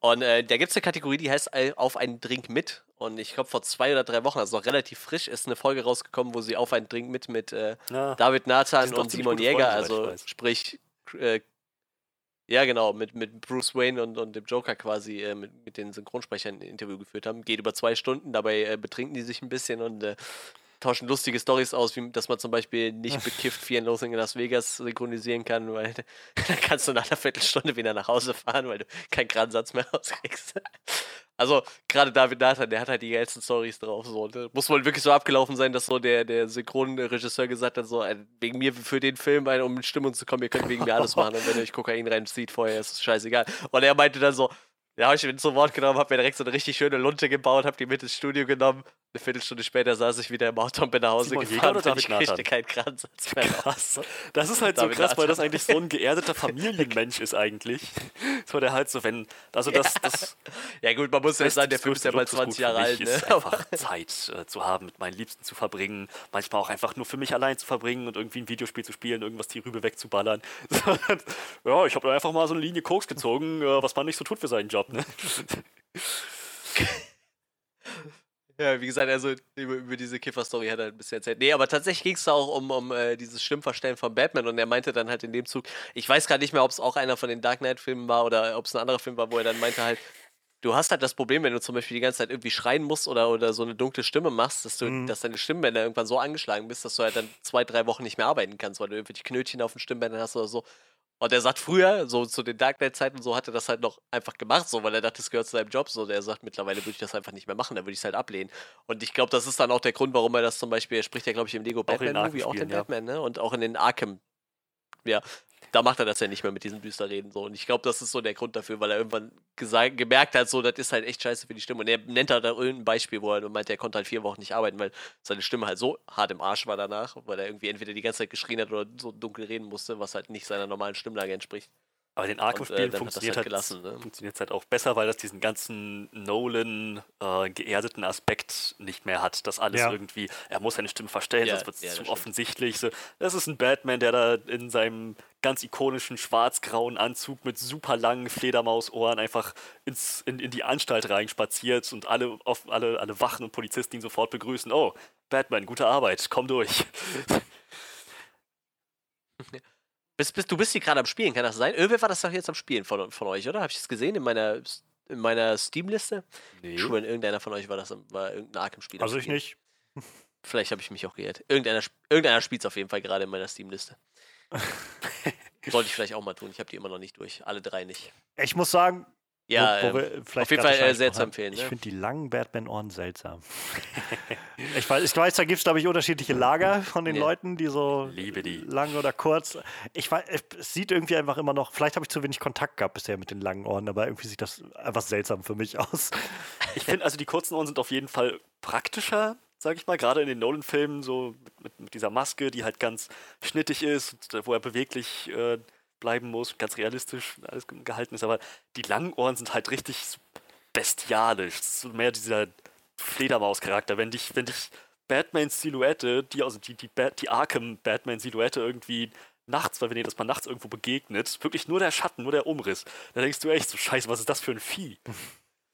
Und 0.00 0.22
äh, 0.22 0.44
da 0.44 0.56
gibt 0.56 0.70
es 0.70 0.76
eine 0.76 0.82
Kategorie, 0.82 1.16
die 1.16 1.30
heißt 1.30 1.50
Auf 1.76 1.96
einen 1.96 2.20
Drink 2.20 2.48
mit. 2.48 2.82
Und 2.98 3.18
ich 3.18 3.34
glaube, 3.34 3.48
vor 3.48 3.62
zwei 3.62 3.92
oder 3.92 4.04
drei 4.04 4.24
Wochen, 4.24 4.38
also 4.38 4.56
noch 4.56 4.66
relativ 4.66 4.98
frisch, 4.98 5.28
ist 5.28 5.46
eine 5.46 5.56
Folge 5.56 5.84
rausgekommen, 5.84 6.34
wo 6.34 6.40
sie 6.40 6.56
auf 6.56 6.72
einen 6.72 6.88
Drink 6.88 7.10
mit 7.10 7.28
mit 7.28 7.52
äh, 7.52 7.76
ja. 7.90 8.14
David 8.16 8.46
Nathan 8.46 8.92
und 8.94 9.10
Simon 9.10 9.38
Jäger, 9.38 9.70
also 9.70 10.12
sprich, 10.26 10.80
äh, 11.18 11.40
ja 12.48 12.64
genau, 12.64 12.92
mit, 12.92 13.14
mit 13.14 13.40
Bruce 13.40 13.74
Wayne 13.74 14.02
und, 14.02 14.18
und 14.18 14.34
dem 14.34 14.44
Joker 14.46 14.74
quasi, 14.74 15.22
äh, 15.22 15.34
mit, 15.34 15.64
mit 15.64 15.76
den 15.76 15.92
Synchronsprechern 15.92 16.56
ein 16.56 16.62
Interview 16.62 16.98
geführt 16.98 17.26
haben. 17.26 17.42
Geht 17.44 17.60
über 17.60 17.74
zwei 17.74 17.94
Stunden, 17.94 18.32
dabei 18.32 18.64
äh, 18.64 18.76
betrinken 18.76 19.14
die 19.14 19.22
sich 19.22 19.42
ein 19.42 19.48
bisschen 19.48 19.80
und 19.80 20.02
äh, 20.02 20.16
tauschen 20.80 21.08
lustige 21.08 21.38
Stories 21.38 21.74
aus, 21.74 21.96
wie 21.96 22.10
dass 22.10 22.28
man 22.28 22.38
zum 22.38 22.50
Beispiel 22.50 22.92
nicht 22.92 23.22
bekifft 23.24 23.60
Fear 23.60 23.78
and 23.78 23.86
Loathing 23.86 24.12
in 24.12 24.18
Las 24.18 24.36
Vegas 24.36 24.76
synchronisieren 24.76 25.44
kann, 25.44 25.72
weil 25.72 25.94
dann 26.48 26.60
kannst 26.60 26.86
du 26.88 26.92
nach 26.92 27.10
einer 27.10 27.16
Viertelstunde 27.16 27.76
wieder 27.76 27.94
nach 27.94 28.08
Hause 28.08 28.34
fahren, 28.34 28.68
weil 28.68 28.78
du 28.78 28.84
keinen 29.10 29.28
Gransatz 29.28 29.74
mehr 29.74 29.86
rauskriegst. 29.92 30.54
Also, 31.36 31.62
gerade 31.86 32.10
David 32.10 32.40
Nathan, 32.40 32.68
der 32.68 32.80
hat 32.80 32.88
halt 32.88 33.02
die 33.02 33.10
geilsten 33.10 33.40
Stories 33.40 33.78
drauf. 33.78 34.06
So. 34.06 34.28
Muss 34.52 34.68
wohl 34.68 34.84
wirklich 34.84 35.04
so 35.04 35.12
abgelaufen 35.12 35.54
sein, 35.54 35.72
dass 35.72 35.86
so 35.86 36.00
der, 36.00 36.24
der 36.24 36.48
Synchronregisseur 36.48 37.46
gesagt 37.46 37.78
hat, 37.78 37.86
so, 37.86 38.02
äh, 38.02 38.16
wegen 38.40 38.58
mir 38.58 38.72
für 38.72 38.98
den 38.98 39.16
Film, 39.16 39.46
um 39.46 39.76
in 39.76 39.82
Stimmung 39.84 40.14
zu 40.14 40.26
kommen, 40.26 40.42
ihr 40.42 40.48
könnt 40.48 40.68
wegen 40.68 40.84
mir 40.84 40.96
alles 40.96 41.14
machen. 41.14 41.36
Und 41.36 41.46
wenn 41.46 41.56
ihr 41.56 41.62
euch 41.62 41.72
Kokain 41.72 42.08
reinzieht 42.08 42.50
vorher, 42.50 42.80
ist 42.80 42.94
es 42.94 43.02
scheißegal. 43.04 43.46
Und 43.70 43.82
er 43.84 43.94
meinte 43.94 44.18
dann 44.18 44.32
so, 44.32 44.50
ja, 44.98 45.06
habe 45.06 45.14
ich 45.14 45.22
mir 45.22 45.36
zu 45.36 45.54
Wort 45.54 45.74
genommen, 45.74 45.96
habe 45.96 46.12
mir 46.12 46.18
direkt 46.18 46.36
so 46.36 46.42
eine 46.42 46.52
richtig 46.52 46.76
schöne 46.76 46.96
Lunte 46.96 47.28
gebaut, 47.28 47.64
habe 47.64 47.76
die 47.76 47.86
mit 47.86 48.02
ins 48.02 48.14
Studio 48.14 48.44
genommen. 48.44 48.82
Eine 49.14 49.24
Viertelstunde 49.24 49.64
später 49.64 49.96
saß 49.96 50.18
ich 50.18 50.30
wieder 50.30 50.50
im 50.50 50.58
Auto 50.58 50.82
und 50.82 50.90
bin 50.90 51.00
nach 51.00 51.12
Hause 51.12 51.30
Simon 51.30 51.48
gefahren 51.48 51.76
oder 51.78 51.92
und 51.92 51.98
ich 51.98 52.08
kriegte 52.08 52.42
keinen 52.42 52.66
Kransatz 52.66 53.34
mehr. 53.34 53.46
Krass. 53.46 54.00
Das 54.34 54.50
ist 54.50 54.60
halt 54.60 54.76
David 54.76 54.96
so 54.96 55.00
krass, 55.00 55.10
Nathan. 55.12 55.22
weil 55.22 55.28
das 55.28 55.40
eigentlich 55.40 55.62
so 55.62 55.78
ein 55.78 55.88
geerdeter 55.88 56.34
Familienmensch 56.34 57.18
ist 57.20 57.34
eigentlich. 57.34 57.80
So 58.44 58.60
der 58.60 58.72
halt 58.72 58.90
so, 58.90 59.02
wenn, 59.04 59.26
also 59.54 59.70
das, 59.70 59.94
das 60.02 60.36
Ja 60.82 60.92
gut, 60.92 61.10
man 61.10 61.22
muss 61.22 61.38
ja 61.38 61.48
sagen, 61.48 61.70
der 61.70 61.78
Film 61.78 61.94
ist 61.94 62.04
ja 62.04 62.10
bald 62.10 62.28
20 62.28 62.58
Jahre 62.58 62.80
alt. 62.80 63.00
Ne? 63.00 63.08
Ist 63.08 63.24
einfach 63.32 63.64
Zeit 63.70 64.30
äh, 64.36 64.44
zu 64.44 64.66
haben, 64.66 64.86
mit 64.86 64.98
meinen 64.98 65.14
Liebsten 65.14 65.42
zu 65.42 65.54
verbringen, 65.54 66.08
manchmal 66.30 66.60
auch 66.60 66.68
einfach 66.68 66.94
nur 66.94 67.06
für 67.06 67.16
mich 67.16 67.32
allein 67.32 67.56
zu 67.56 67.64
verbringen 67.64 68.08
und 68.08 68.16
irgendwie 68.18 68.40
ein 68.42 68.48
Videospiel 68.50 68.84
zu 68.84 68.92
spielen, 68.92 69.22
irgendwas 69.22 69.48
die 69.48 69.60
Rübe 69.60 69.82
wegzuballern. 69.82 70.42
ja, 71.64 71.86
ich 71.86 71.94
habe 71.94 72.12
einfach 72.12 72.32
mal 72.32 72.46
so 72.46 72.52
eine 72.52 72.62
Linie 72.62 72.82
Koks 72.82 73.06
gezogen, 73.06 73.62
äh, 73.62 73.82
was 73.82 73.96
man 73.96 74.04
nicht 74.04 74.16
so 74.16 74.24
tut 74.24 74.38
für 74.38 74.48
seinen 74.48 74.68
Job, 74.68 74.92
ne? 74.92 75.02
Ja, 78.60 78.80
wie 78.80 78.86
gesagt, 78.86 79.08
also 79.08 79.34
über, 79.54 79.74
über 79.74 79.96
diese 79.96 80.18
Kiffer-Story 80.18 80.68
hat 80.68 80.80
er 80.80 80.86
ein 80.86 80.96
bisschen 80.96 81.18
erzählt. 81.18 81.38
Nee, 81.38 81.52
aber 81.52 81.68
tatsächlich 81.68 82.02
ging 82.02 82.14
es 82.16 82.24
da 82.24 82.32
auch 82.32 82.56
um, 82.56 82.70
um 82.72 82.90
äh, 82.90 83.16
dieses 83.16 83.40
Stimmverstellen 83.40 83.96
von 83.96 84.12
Batman 84.12 84.48
und 84.48 84.58
er 84.58 84.66
meinte 84.66 84.92
dann 84.92 85.08
halt 85.08 85.22
in 85.22 85.32
dem 85.32 85.46
Zug, 85.46 85.66
ich 85.94 86.08
weiß 86.08 86.26
gar 86.26 86.38
nicht 86.38 86.52
mehr, 86.52 86.64
ob 86.64 86.72
es 86.72 86.80
auch 86.80 86.96
einer 86.96 87.16
von 87.16 87.28
den 87.28 87.40
Dark 87.40 87.60
Knight-Filmen 87.60 88.08
war 88.08 88.24
oder 88.24 88.58
ob 88.58 88.64
es 88.64 88.74
ein 88.74 88.80
anderer 88.80 88.98
Film 88.98 89.16
war, 89.16 89.30
wo 89.30 89.38
er 89.38 89.44
dann 89.44 89.60
meinte 89.60 89.84
halt, 89.84 90.00
du 90.60 90.74
hast 90.74 90.90
halt 90.90 91.02
das 91.02 91.14
Problem, 91.14 91.44
wenn 91.44 91.52
du 91.52 91.60
zum 91.60 91.76
Beispiel 91.76 91.96
die 91.96 92.00
ganze 92.00 92.18
Zeit 92.18 92.30
irgendwie 92.30 92.50
schreien 92.50 92.82
musst 92.82 93.06
oder, 93.06 93.30
oder 93.30 93.52
so 93.52 93.62
eine 93.62 93.76
dunkle 93.76 94.02
Stimme 94.02 94.30
machst, 94.30 94.64
dass, 94.64 94.76
du, 94.78 94.86
mhm. 94.86 95.06
dass 95.06 95.20
deine 95.20 95.38
Stimmbänder 95.38 95.82
irgendwann 95.82 96.06
so 96.06 96.18
angeschlagen 96.18 96.66
bist, 96.66 96.84
dass 96.84 96.96
du 96.96 97.04
halt 97.04 97.14
dann 97.14 97.28
zwei, 97.42 97.62
drei 97.64 97.86
Wochen 97.86 98.02
nicht 98.02 98.18
mehr 98.18 98.26
arbeiten 98.26 98.58
kannst, 98.58 98.80
weil 98.80 98.88
du 98.88 98.96
irgendwelche 98.96 99.22
Knötchen 99.22 99.62
auf 99.62 99.72
den 99.72 99.78
Stimmbändern 99.78 100.20
hast 100.20 100.34
oder 100.34 100.48
so. 100.48 100.64
Und 101.18 101.32
er 101.32 101.40
sagt 101.40 101.58
früher, 101.58 102.08
so 102.08 102.24
zu 102.26 102.42
den 102.42 102.56
Dark 102.56 102.78
Knight-Zeiten, 102.78 103.20
so 103.20 103.34
hat 103.34 103.48
er 103.48 103.52
das 103.52 103.68
halt 103.68 103.80
noch 103.80 104.00
einfach 104.10 104.34
gemacht, 104.34 104.68
so, 104.68 104.82
weil 104.82 104.94
er 104.94 105.00
dachte, 105.00 105.16
das 105.16 105.30
gehört 105.30 105.46
zu 105.46 105.56
seinem 105.56 105.68
Job. 105.68 105.88
So, 105.88 106.06
der 106.06 106.22
sagt, 106.22 106.42
mittlerweile 106.42 106.80
würde 106.80 106.90
ich 106.90 106.98
das 106.98 107.14
einfach 107.14 107.32
nicht 107.32 107.46
mehr 107.46 107.56
machen, 107.56 107.74
dann 107.74 107.84
würde 107.84 107.92
ich 107.92 107.98
es 107.98 108.04
halt 108.04 108.14
ablehnen. 108.14 108.50
Und 108.86 109.02
ich 109.02 109.12
glaube, 109.12 109.30
das 109.30 109.46
ist 109.46 109.58
dann 109.58 109.70
auch 109.70 109.80
der 109.80 109.92
Grund, 109.92 110.14
warum 110.14 110.34
er 110.36 110.42
das 110.42 110.58
zum 110.58 110.70
Beispiel, 110.70 110.98
er 110.98 111.02
spricht 111.02 111.26
ja, 111.26 111.32
glaube 111.32 111.48
ich, 111.48 111.54
im 111.54 111.64
Lego 111.64 111.82
Batman-Movie 111.82 112.44
auch 112.44 112.54
den 112.54 112.68
ja. 112.68 112.78
Batman, 112.78 113.04
ne? 113.04 113.20
Und 113.20 113.38
auch 113.38 113.52
in 113.52 113.60
den 113.60 113.76
Arkham 113.76 114.20
ja, 115.04 115.20
da 115.72 115.82
macht 115.82 115.98
er 115.98 116.04
das 116.04 116.20
ja 116.20 116.28
nicht 116.28 116.42
mehr 116.42 116.52
mit 116.52 116.64
diesen 116.64 116.80
Düsterreden 116.80 117.30
so. 117.30 117.44
Und 117.44 117.54
ich 117.54 117.66
glaube, 117.66 117.82
das 117.82 118.02
ist 118.02 118.12
so 118.12 118.20
der 118.20 118.34
Grund 118.34 118.56
dafür, 118.56 118.80
weil 118.80 118.90
er 118.90 118.98
irgendwann 118.98 119.32
gesagt, 119.56 119.96
gemerkt 119.96 120.34
hat, 120.34 120.48
so, 120.48 120.62
das 120.62 120.74
ist 120.78 120.92
halt 120.92 121.04
echt 121.06 121.22
scheiße 121.22 121.46
für 121.46 121.54
die 121.54 121.60
Stimme. 121.60 121.80
Und 121.80 121.88
er 121.88 121.98
nennt 121.98 122.30
halt 122.30 122.44
da 122.44 122.50
irgendein 122.50 122.84
Beispiel, 122.84 123.22
wo 123.22 123.34
er 123.34 123.48
meint, 123.48 123.70
er 123.70 123.76
konnte 123.76 123.96
halt 123.96 124.06
vier 124.06 124.22
Wochen 124.22 124.40
nicht 124.40 124.54
arbeiten, 124.54 124.78
weil 124.78 124.92
seine 125.22 125.42
Stimme 125.42 125.66
halt 125.66 125.78
so 125.78 125.98
hart 126.10 126.30
im 126.30 126.40
Arsch 126.40 126.66
war 126.66 126.76
danach, 126.76 127.16
weil 127.26 127.38
er 127.38 127.46
irgendwie 127.46 127.68
entweder 127.68 127.94
die 127.94 128.02
ganze 128.02 128.18
Zeit 128.18 128.30
geschrien 128.30 128.60
hat 128.60 128.72
oder 128.72 128.86
so 129.00 129.12
dunkel 129.12 129.44
reden 129.46 129.66
musste, 129.66 129.98
was 129.98 130.14
halt 130.14 130.30
nicht 130.30 130.46
seiner 130.46 130.66
normalen 130.66 130.94
Stimmlage 130.94 131.32
entspricht. 131.32 131.70
Aber 132.18 132.26
den 132.26 132.40
Arkham-Spielen 132.40 132.92
äh, 132.92 132.96
funktioniert, 132.96 133.36
halt, 133.36 133.46
gelassen, 133.46 133.80
ne? 133.80 133.96
funktioniert 134.00 134.40
halt 134.40 134.50
auch 134.50 134.64
besser, 134.64 134.96
weil 134.96 135.06
das 135.06 135.18
diesen 135.18 135.38
ganzen 135.38 136.08
Nolan 136.10 137.00
äh, 137.20 137.48
geerdeten 137.48 138.02
Aspekt 138.02 138.74
nicht 138.78 139.06
mehr 139.06 139.22
hat. 139.22 139.46
Dass 139.46 139.60
alles 139.60 139.82
ja. 139.82 139.92
irgendwie, 139.92 140.28
er 140.48 140.58
muss 140.58 140.74
seine 140.74 140.88
Stimme 140.88 141.08
verstellen, 141.08 141.46
ja, 141.46 141.54
sonst 141.54 141.66
wird 141.66 141.76
es 141.76 141.82
ja, 141.82 141.90
zu 141.90 141.94
stimmt. 141.94 142.08
offensichtlich. 142.08 142.80
So, 142.80 142.90
das 143.20 143.34
ist 143.34 143.46
ein 143.46 143.56
Batman, 143.56 144.00
der 144.00 144.10
da 144.10 144.34
in 144.34 144.68
seinem 144.68 145.14
ganz 145.42 145.62
ikonischen 145.62 146.18
schwarz-grauen 146.18 146.98
Anzug 146.98 147.44
mit 147.44 147.56
super 147.56 147.96
langen 147.96 148.28
Fledermausohren 148.28 149.20
einfach 149.20 149.54
ins, 149.84 150.22
in, 150.26 150.40
in 150.40 150.50
die 150.50 150.64
Anstalt 150.64 151.08
reinspaziert 151.08 151.92
und 151.92 152.08
alle, 152.08 152.36
auf, 152.44 152.68
alle, 152.68 152.98
alle 152.98 153.20
Wachen 153.20 153.44
und 153.44 153.52
Polizisten 153.52 153.94
ihn 153.94 154.02
sofort 154.02 154.30
begrüßen. 154.30 154.72
Oh, 154.72 154.92
Batman, 155.30 155.66
gute 155.66 155.86
Arbeit, 155.86 156.30
komm 156.30 156.48
durch. 156.48 156.84
Bist, 160.18 160.34
bist, 160.34 160.50
du 160.50 160.56
bist 160.56 160.72
hier 160.72 160.80
gerade 160.80 160.98
am 160.98 161.06
Spielen, 161.06 161.32
kann 161.32 161.44
das 161.44 161.56
sein? 161.56 161.74
Irgendwer 161.74 162.02
war 162.02 162.08
das 162.08 162.20
doch 162.20 162.32
jetzt 162.32 162.48
am 162.48 162.56
Spielen 162.56 162.82
von, 162.82 163.12
von 163.12 163.28
euch, 163.28 163.48
oder? 163.48 163.60
Habe 163.60 163.70
ich 163.70 163.76
das 163.76 163.88
gesehen 163.88 164.16
in 164.16 164.22
meiner, 164.24 164.60
in 165.08 165.20
meiner 165.20 165.56
Steam-Liste? 165.56 166.24
Nee. 166.60 166.76
Schwöre, 166.76 167.06
irgendeiner 167.06 167.38
von 167.38 167.52
euch 167.52 167.68
war 167.68 167.76
das 167.76 167.94
war 168.10 168.34
irgendein 168.34 168.60
Arkham-Spiel. 168.60 169.00
Also 169.00 169.16
ich 169.16 169.28
nicht. 169.28 169.56
Vielleicht 170.42 170.72
habe 170.72 170.82
ich 170.82 170.90
mich 170.90 171.06
auch 171.06 171.14
geirrt. 171.14 171.44
Irgendeiner, 171.46 171.82
irgendeiner 172.10 172.40
spielt 172.40 172.62
es 172.62 172.66
auf 172.66 172.74
jeden 172.74 172.88
Fall 172.88 173.00
gerade 173.00 173.24
in 173.24 173.30
meiner 173.30 173.46
Steam-Liste. 173.46 173.96
Sollte 175.66 175.88
ich 175.88 175.94
vielleicht 175.94 176.14
auch 176.14 176.24
mal 176.24 176.34
tun. 176.34 176.50
Ich 176.50 176.58
habe 176.58 176.70
die 176.70 176.76
immer 176.76 176.88
noch 176.88 176.98
nicht 176.98 177.18
durch. 177.18 177.46
Alle 177.46 177.60
drei 177.60 177.84
nicht. 177.84 178.12
Ich 178.36 178.56
muss 178.56 178.70
sagen, 178.70 179.06
ja, 179.48 179.78
wo, 179.82 179.94
wo 179.94 179.98
ähm, 179.98 180.22
auf 180.36 180.50
jeden 180.50 180.62
Fall 180.62 180.74
äh, 180.74 180.94
sehr 180.94 181.12
zu 181.12 181.22
empfehlen. 181.22 181.54
Ich 181.54 181.62
ne? 181.62 181.68
finde 181.68 181.82
die 181.82 181.90
langen 181.90 182.28
Batman-Ohren 182.28 182.90
seltsam. 182.90 183.40
ich, 184.76 184.88
weiß, 184.88 185.02
ich 185.02 185.16
weiß, 185.16 185.34
da 185.36 185.44
gibt 185.44 185.58
es, 185.58 185.64
glaube 185.64 185.80
ich, 185.80 185.86
unterschiedliche 185.86 186.34
Lager 186.34 186.82
von 186.82 187.06
den 187.06 187.16
ja. 187.16 187.22
Leuten, 187.22 187.56
die 187.56 187.66
so 187.68 188.10
Liebe 188.12 188.42
die. 188.42 188.58
lang 188.58 188.94
oder 188.94 189.12
kurz. 189.12 189.56
Ich 189.94 190.10
weiß, 190.10 190.24
es 190.58 190.74
sieht 190.74 190.92
irgendwie 190.92 191.16
einfach 191.16 191.38
immer 191.38 191.54
noch, 191.54 191.72
vielleicht 191.72 191.96
habe 191.96 192.04
ich 192.04 192.10
zu 192.10 192.22
wenig 192.22 192.40
Kontakt 192.40 192.76
gehabt 192.76 192.94
bisher 192.94 193.16
mit 193.16 193.30
den 193.30 193.40
langen 193.40 193.64
Ohren, 193.64 193.88
aber 193.88 194.06
irgendwie 194.06 194.28
sieht 194.28 194.42
das 194.42 194.62
einfach 194.74 195.02
seltsam 195.02 195.42
für 195.42 195.54
mich 195.54 195.78
aus. 195.78 196.10
Ich 196.74 196.84
finde, 196.84 197.04
also 197.04 197.16
die 197.16 197.24
kurzen 197.24 197.54
Ohren 197.54 197.66
sind 197.66 197.78
auf 197.78 197.90
jeden 197.90 198.08
Fall 198.08 198.38
praktischer, 198.60 199.36
sag 199.56 199.76
ich 199.76 199.86
mal, 199.86 199.96
gerade 199.96 200.20
in 200.20 200.28
den 200.28 200.38
Nolan-Filmen, 200.38 201.02
so 201.02 201.34
mit, 201.62 201.80
mit, 201.80 201.94
dieser 201.94 202.10
Maske, 202.10 202.50
die 202.50 202.62
halt 202.62 202.78
ganz 202.78 203.08
schnittig 203.42 203.82
ist, 203.82 204.16
wo 204.44 204.52
er 204.52 204.60
beweglich. 204.60 205.30
Äh, 205.34 205.58
bleiben 206.00 206.30
muss, 206.30 206.58
ganz 206.58 206.76
realistisch 206.76 207.36
alles 207.46 207.66
gehalten 207.66 208.14
ist, 208.14 208.24
aber 208.24 208.38
die 208.76 208.82
langen 208.82 209.12
Ohren 209.12 209.36
sind 209.36 209.54
halt 209.54 209.70
richtig 209.70 210.18
bestialisch. 210.72 211.60
So 211.62 211.88
mehr 211.90 212.12
dieser 212.12 212.48
Fledermaus-Charakter. 212.96 213.96
Wenn 213.96 214.10
dich, 214.10 214.34
wenn 214.36 214.46
dich 214.46 214.70
Batmans 215.08 215.60
Silhouette, 215.60 216.22
die, 216.24 216.42
also 216.42 216.58
die, 216.58 216.74
die, 216.74 216.90
die 217.18 217.28
Arkham-Batman-Silhouette 217.28 218.60
irgendwie 218.60 219.10
nachts, 219.46 219.80
weil 219.80 219.90
wenn 219.90 219.96
ihr 219.96 220.04
das 220.04 220.18
mal 220.18 220.24
nachts 220.24 220.46
irgendwo 220.46 220.68
begegnet, 220.68 221.42
wirklich 221.42 221.68
nur 221.68 221.78
der 221.78 221.90
Schatten, 221.90 222.22
nur 222.22 222.32
der 222.32 222.46
Umriss, 222.46 222.84
da 223.14 223.22
denkst 223.22 223.40
du 223.40 223.50
echt 223.50 223.68
so, 223.68 223.78
scheiße, 223.78 224.08
was 224.08 224.20
ist 224.20 224.28
das 224.28 224.40
für 224.40 224.52
ein 224.52 224.60
Vieh? 224.60 224.98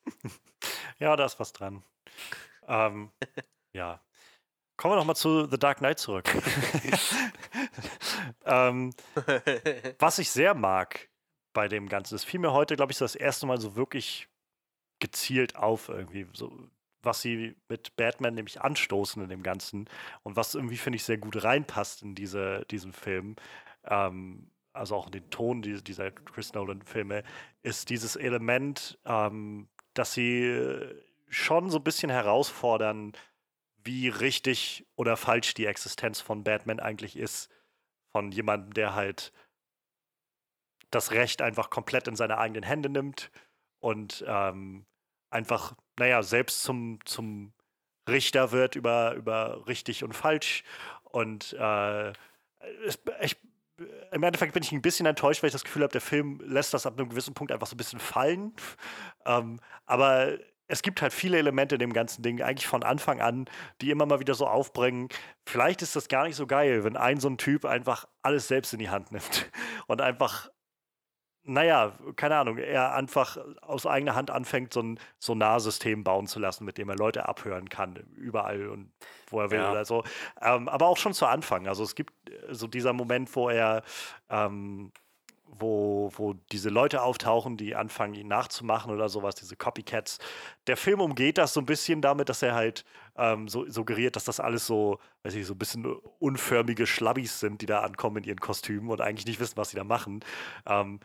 ja, 0.98 1.16
da 1.16 1.24
ist 1.24 1.40
was 1.40 1.52
dran. 1.52 1.82
Ähm, 2.68 3.10
ja. 3.72 4.00
Kommen 4.84 4.96
wir 4.96 4.98
nochmal 4.98 5.16
zu 5.16 5.46
The 5.46 5.58
Dark 5.58 5.78
Knight 5.78 5.98
zurück. 5.98 6.28
ähm, 8.44 8.90
was 9.98 10.18
ich 10.18 10.30
sehr 10.30 10.52
mag 10.52 11.08
bei 11.54 11.68
dem 11.68 11.88
Ganzen, 11.88 12.14
das 12.14 12.22
fiel 12.22 12.38
mir 12.38 12.52
heute, 12.52 12.76
glaube 12.76 12.92
ich, 12.92 12.98
das 12.98 13.14
erste 13.14 13.46
Mal 13.46 13.58
so 13.58 13.76
wirklich 13.76 14.28
gezielt 14.98 15.56
auf 15.56 15.88
irgendwie. 15.88 16.26
So, 16.34 16.52
was 17.02 17.22
sie 17.22 17.56
mit 17.70 17.96
Batman 17.96 18.34
nämlich 18.34 18.60
anstoßen 18.60 19.22
in 19.22 19.30
dem 19.30 19.42
Ganzen 19.42 19.88
und 20.22 20.36
was 20.36 20.54
irgendwie, 20.54 20.76
finde 20.76 20.98
ich, 20.98 21.04
sehr 21.04 21.16
gut 21.16 21.42
reinpasst 21.42 22.02
in 22.02 22.14
diese, 22.14 22.66
diesen 22.70 22.92
Film, 22.92 23.36
ähm, 23.86 24.50
also 24.74 24.96
auch 24.96 25.06
in 25.06 25.12
den 25.12 25.30
Ton 25.30 25.62
dieser, 25.62 26.10
Chris 26.10 26.52
Nolan-Filme, 26.52 27.22
ist 27.62 27.88
dieses 27.88 28.16
Element, 28.16 28.98
ähm, 29.06 29.66
dass 29.94 30.12
sie 30.12 30.90
schon 31.30 31.70
so 31.70 31.78
ein 31.78 31.84
bisschen 31.84 32.10
herausfordern, 32.10 33.14
wie 33.84 34.08
richtig 34.08 34.86
oder 34.96 35.16
falsch 35.16 35.54
die 35.54 35.66
Existenz 35.66 36.20
von 36.20 36.44
Batman 36.44 36.80
eigentlich 36.80 37.16
ist. 37.16 37.50
Von 38.12 38.32
jemandem, 38.32 38.74
der 38.74 38.94
halt 38.94 39.32
das 40.90 41.10
Recht 41.10 41.42
einfach 41.42 41.70
komplett 41.70 42.08
in 42.08 42.16
seine 42.16 42.38
eigenen 42.38 42.62
Hände 42.62 42.88
nimmt 42.88 43.30
und 43.80 44.24
ähm, 44.26 44.86
einfach, 45.30 45.74
naja, 45.98 46.22
selbst 46.22 46.62
zum, 46.62 46.98
zum 47.04 47.52
Richter 48.08 48.52
wird 48.52 48.76
über, 48.76 49.14
über 49.14 49.66
richtig 49.66 50.04
und 50.04 50.14
falsch. 50.14 50.62
Und 51.02 51.54
äh, 51.58 52.10
ich, 53.20 53.36
im 54.12 54.22
Endeffekt 54.22 54.52
bin 54.52 54.62
ich 54.62 54.72
ein 54.72 54.82
bisschen 54.82 55.06
enttäuscht, 55.06 55.42
weil 55.42 55.48
ich 55.48 55.54
das 55.54 55.64
Gefühl 55.64 55.82
habe, 55.82 55.92
der 55.92 56.00
Film 56.00 56.40
lässt 56.44 56.72
das 56.74 56.86
ab 56.86 56.98
einem 56.98 57.08
gewissen 57.08 57.34
Punkt 57.34 57.52
einfach 57.52 57.66
so 57.66 57.74
ein 57.74 57.78
bisschen 57.78 58.00
fallen. 58.00 58.54
Ähm, 59.26 59.60
aber 59.86 60.38
es 60.74 60.82
gibt 60.82 61.02
halt 61.02 61.12
viele 61.12 61.38
Elemente 61.38 61.76
in 61.76 61.78
dem 61.78 61.92
ganzen 61.92 62.22
Ding, 62.22 62.42
eigentlich 62.42 62.66
von 62.66 62.82
Anfang 62.82 63.20
an, 63.20 63.46
die 63.80 63.90
immer 63.90 64.06
mal 64.06 64.18
wieder 64.18 64.34
so 64.34 64.48
aufbringen. 64.48 65.08
Vielleicht 65.46 65.82
ist 65.82 65.94
das 65.94 66.08
gar 66.08 66.26
nicht 66.26 66.34
so 66.34 66.48
geil, 66.48 66.82
wenn 66.82 66.96
ein 66.96 67.20
so 67.20 67.28
ein 67.28 67.38
Typ 67.38 67.64
einfach 67.64 68.06
alles 68.22 68.48
selbst 68.48 68.72
in 68.72 68.80
die 68.80 68.90
Hand 68.90 69.12
nimmt 69.12 69.50
und 69.86 70.00
einfach 70.00 70.50
naja, 71.46 71.92
keine 72.16 72.36
Ahnung, 72.36 72.56
er 72.56 72.94
einfach 72.94 73.36
aus 73.60 73.86
eigener 73.86 74.14
Hand 74.14 74.30
anfängt, 74.30 74.72
so 74.72 74.80
ein 74.80 74.98
Sonarsystem 75.18 76.02
bauen 76.02 76.26
zu 76.26 76.38
lassen, 76.38 76.64
mit 76.64 76.78
dem 76.78 76.88
er 76.88 76.96
Leute 76.96 77.28
abhören 77.28 77.68
kann, 77.68 77.96
überall 78.16 78.68
und 78.68 78.90
wo 79.28 79.40
er 79.40 79.50
will 79.50 79.58
ja. 79.58 79.70
oder 79.70 79.84
so. 79.84 80.04
Ähm, 80.40 80.70
aber 80.70 80.86
auch 80.86 80.96
schon 80.96 81.12
zu 81.12 81.26
Anfang. 81.26 81.68
Also 81.68 81.84
es 81.84 81.94
gibt 81.94 82.14
äh, 82.30 82.54
so 82.54 82.66
dieser 82.66 82.94
Moment, 82.94 83.36
wo 83.36 83.50
er, 83.50 83.82
ähm, 84.30 84.90
wo, 85.58 86.10
wo 86.16 86.34
diese 86.52 86.68
Leute 86.68 87.02
auftauchen, 87.02 87.56
die 87.56 87.74
anfangen, 87.74 88.14
ihn 88.14 88.28
nachzumachen 88.28 88.92
oder 88.92 89.08
sowas, 89.08 89.34
diese 89.34 89.56
Copycats. 89.56 90.18
Der 90.66 90.76
Film 90.76 91.00
umgeht 91.00 91.38
das 91.38 91.54
so 91.54 91.60
ein 91.60 91.66
bisschen 91.66 92.00
damit, 92.00 92.28
dass 92.28 92.42
er 92.42 92.54
halt 92.54 92.84
ähm, 93.16 93.48
so 93.48 93.68
suggeriert, 93.68 94.16
dass 94.16 94.24
das 94.24 94.40
alles 94.40 94.66
so, 94.66 94.98
weiß 95.22 95.34
ich, 95.34 95.46
so 95.46 95.54
ein 95.54 95.58
bisschen 95.58 95.86
unförmige 96.18 96.86
Schlabbis 96.86 97.40
sind, 97.40 97.60
die 97.60 97.66
da 97.66 97.80
ankommen 97.80 98.18
in 98.18 98.24
ihren 98.24 98.40
Kostümen 98.40 98.90
und 98.90 99.00
eigentlich 99.00 99.26
nicht 99.26 99.40
wissen, 99.40 99.56
was 99.56 99.70
sie 99.70 99.76
da 99.76 99.84
machen. 99.84 100.20
Ähm, 100.66 101.00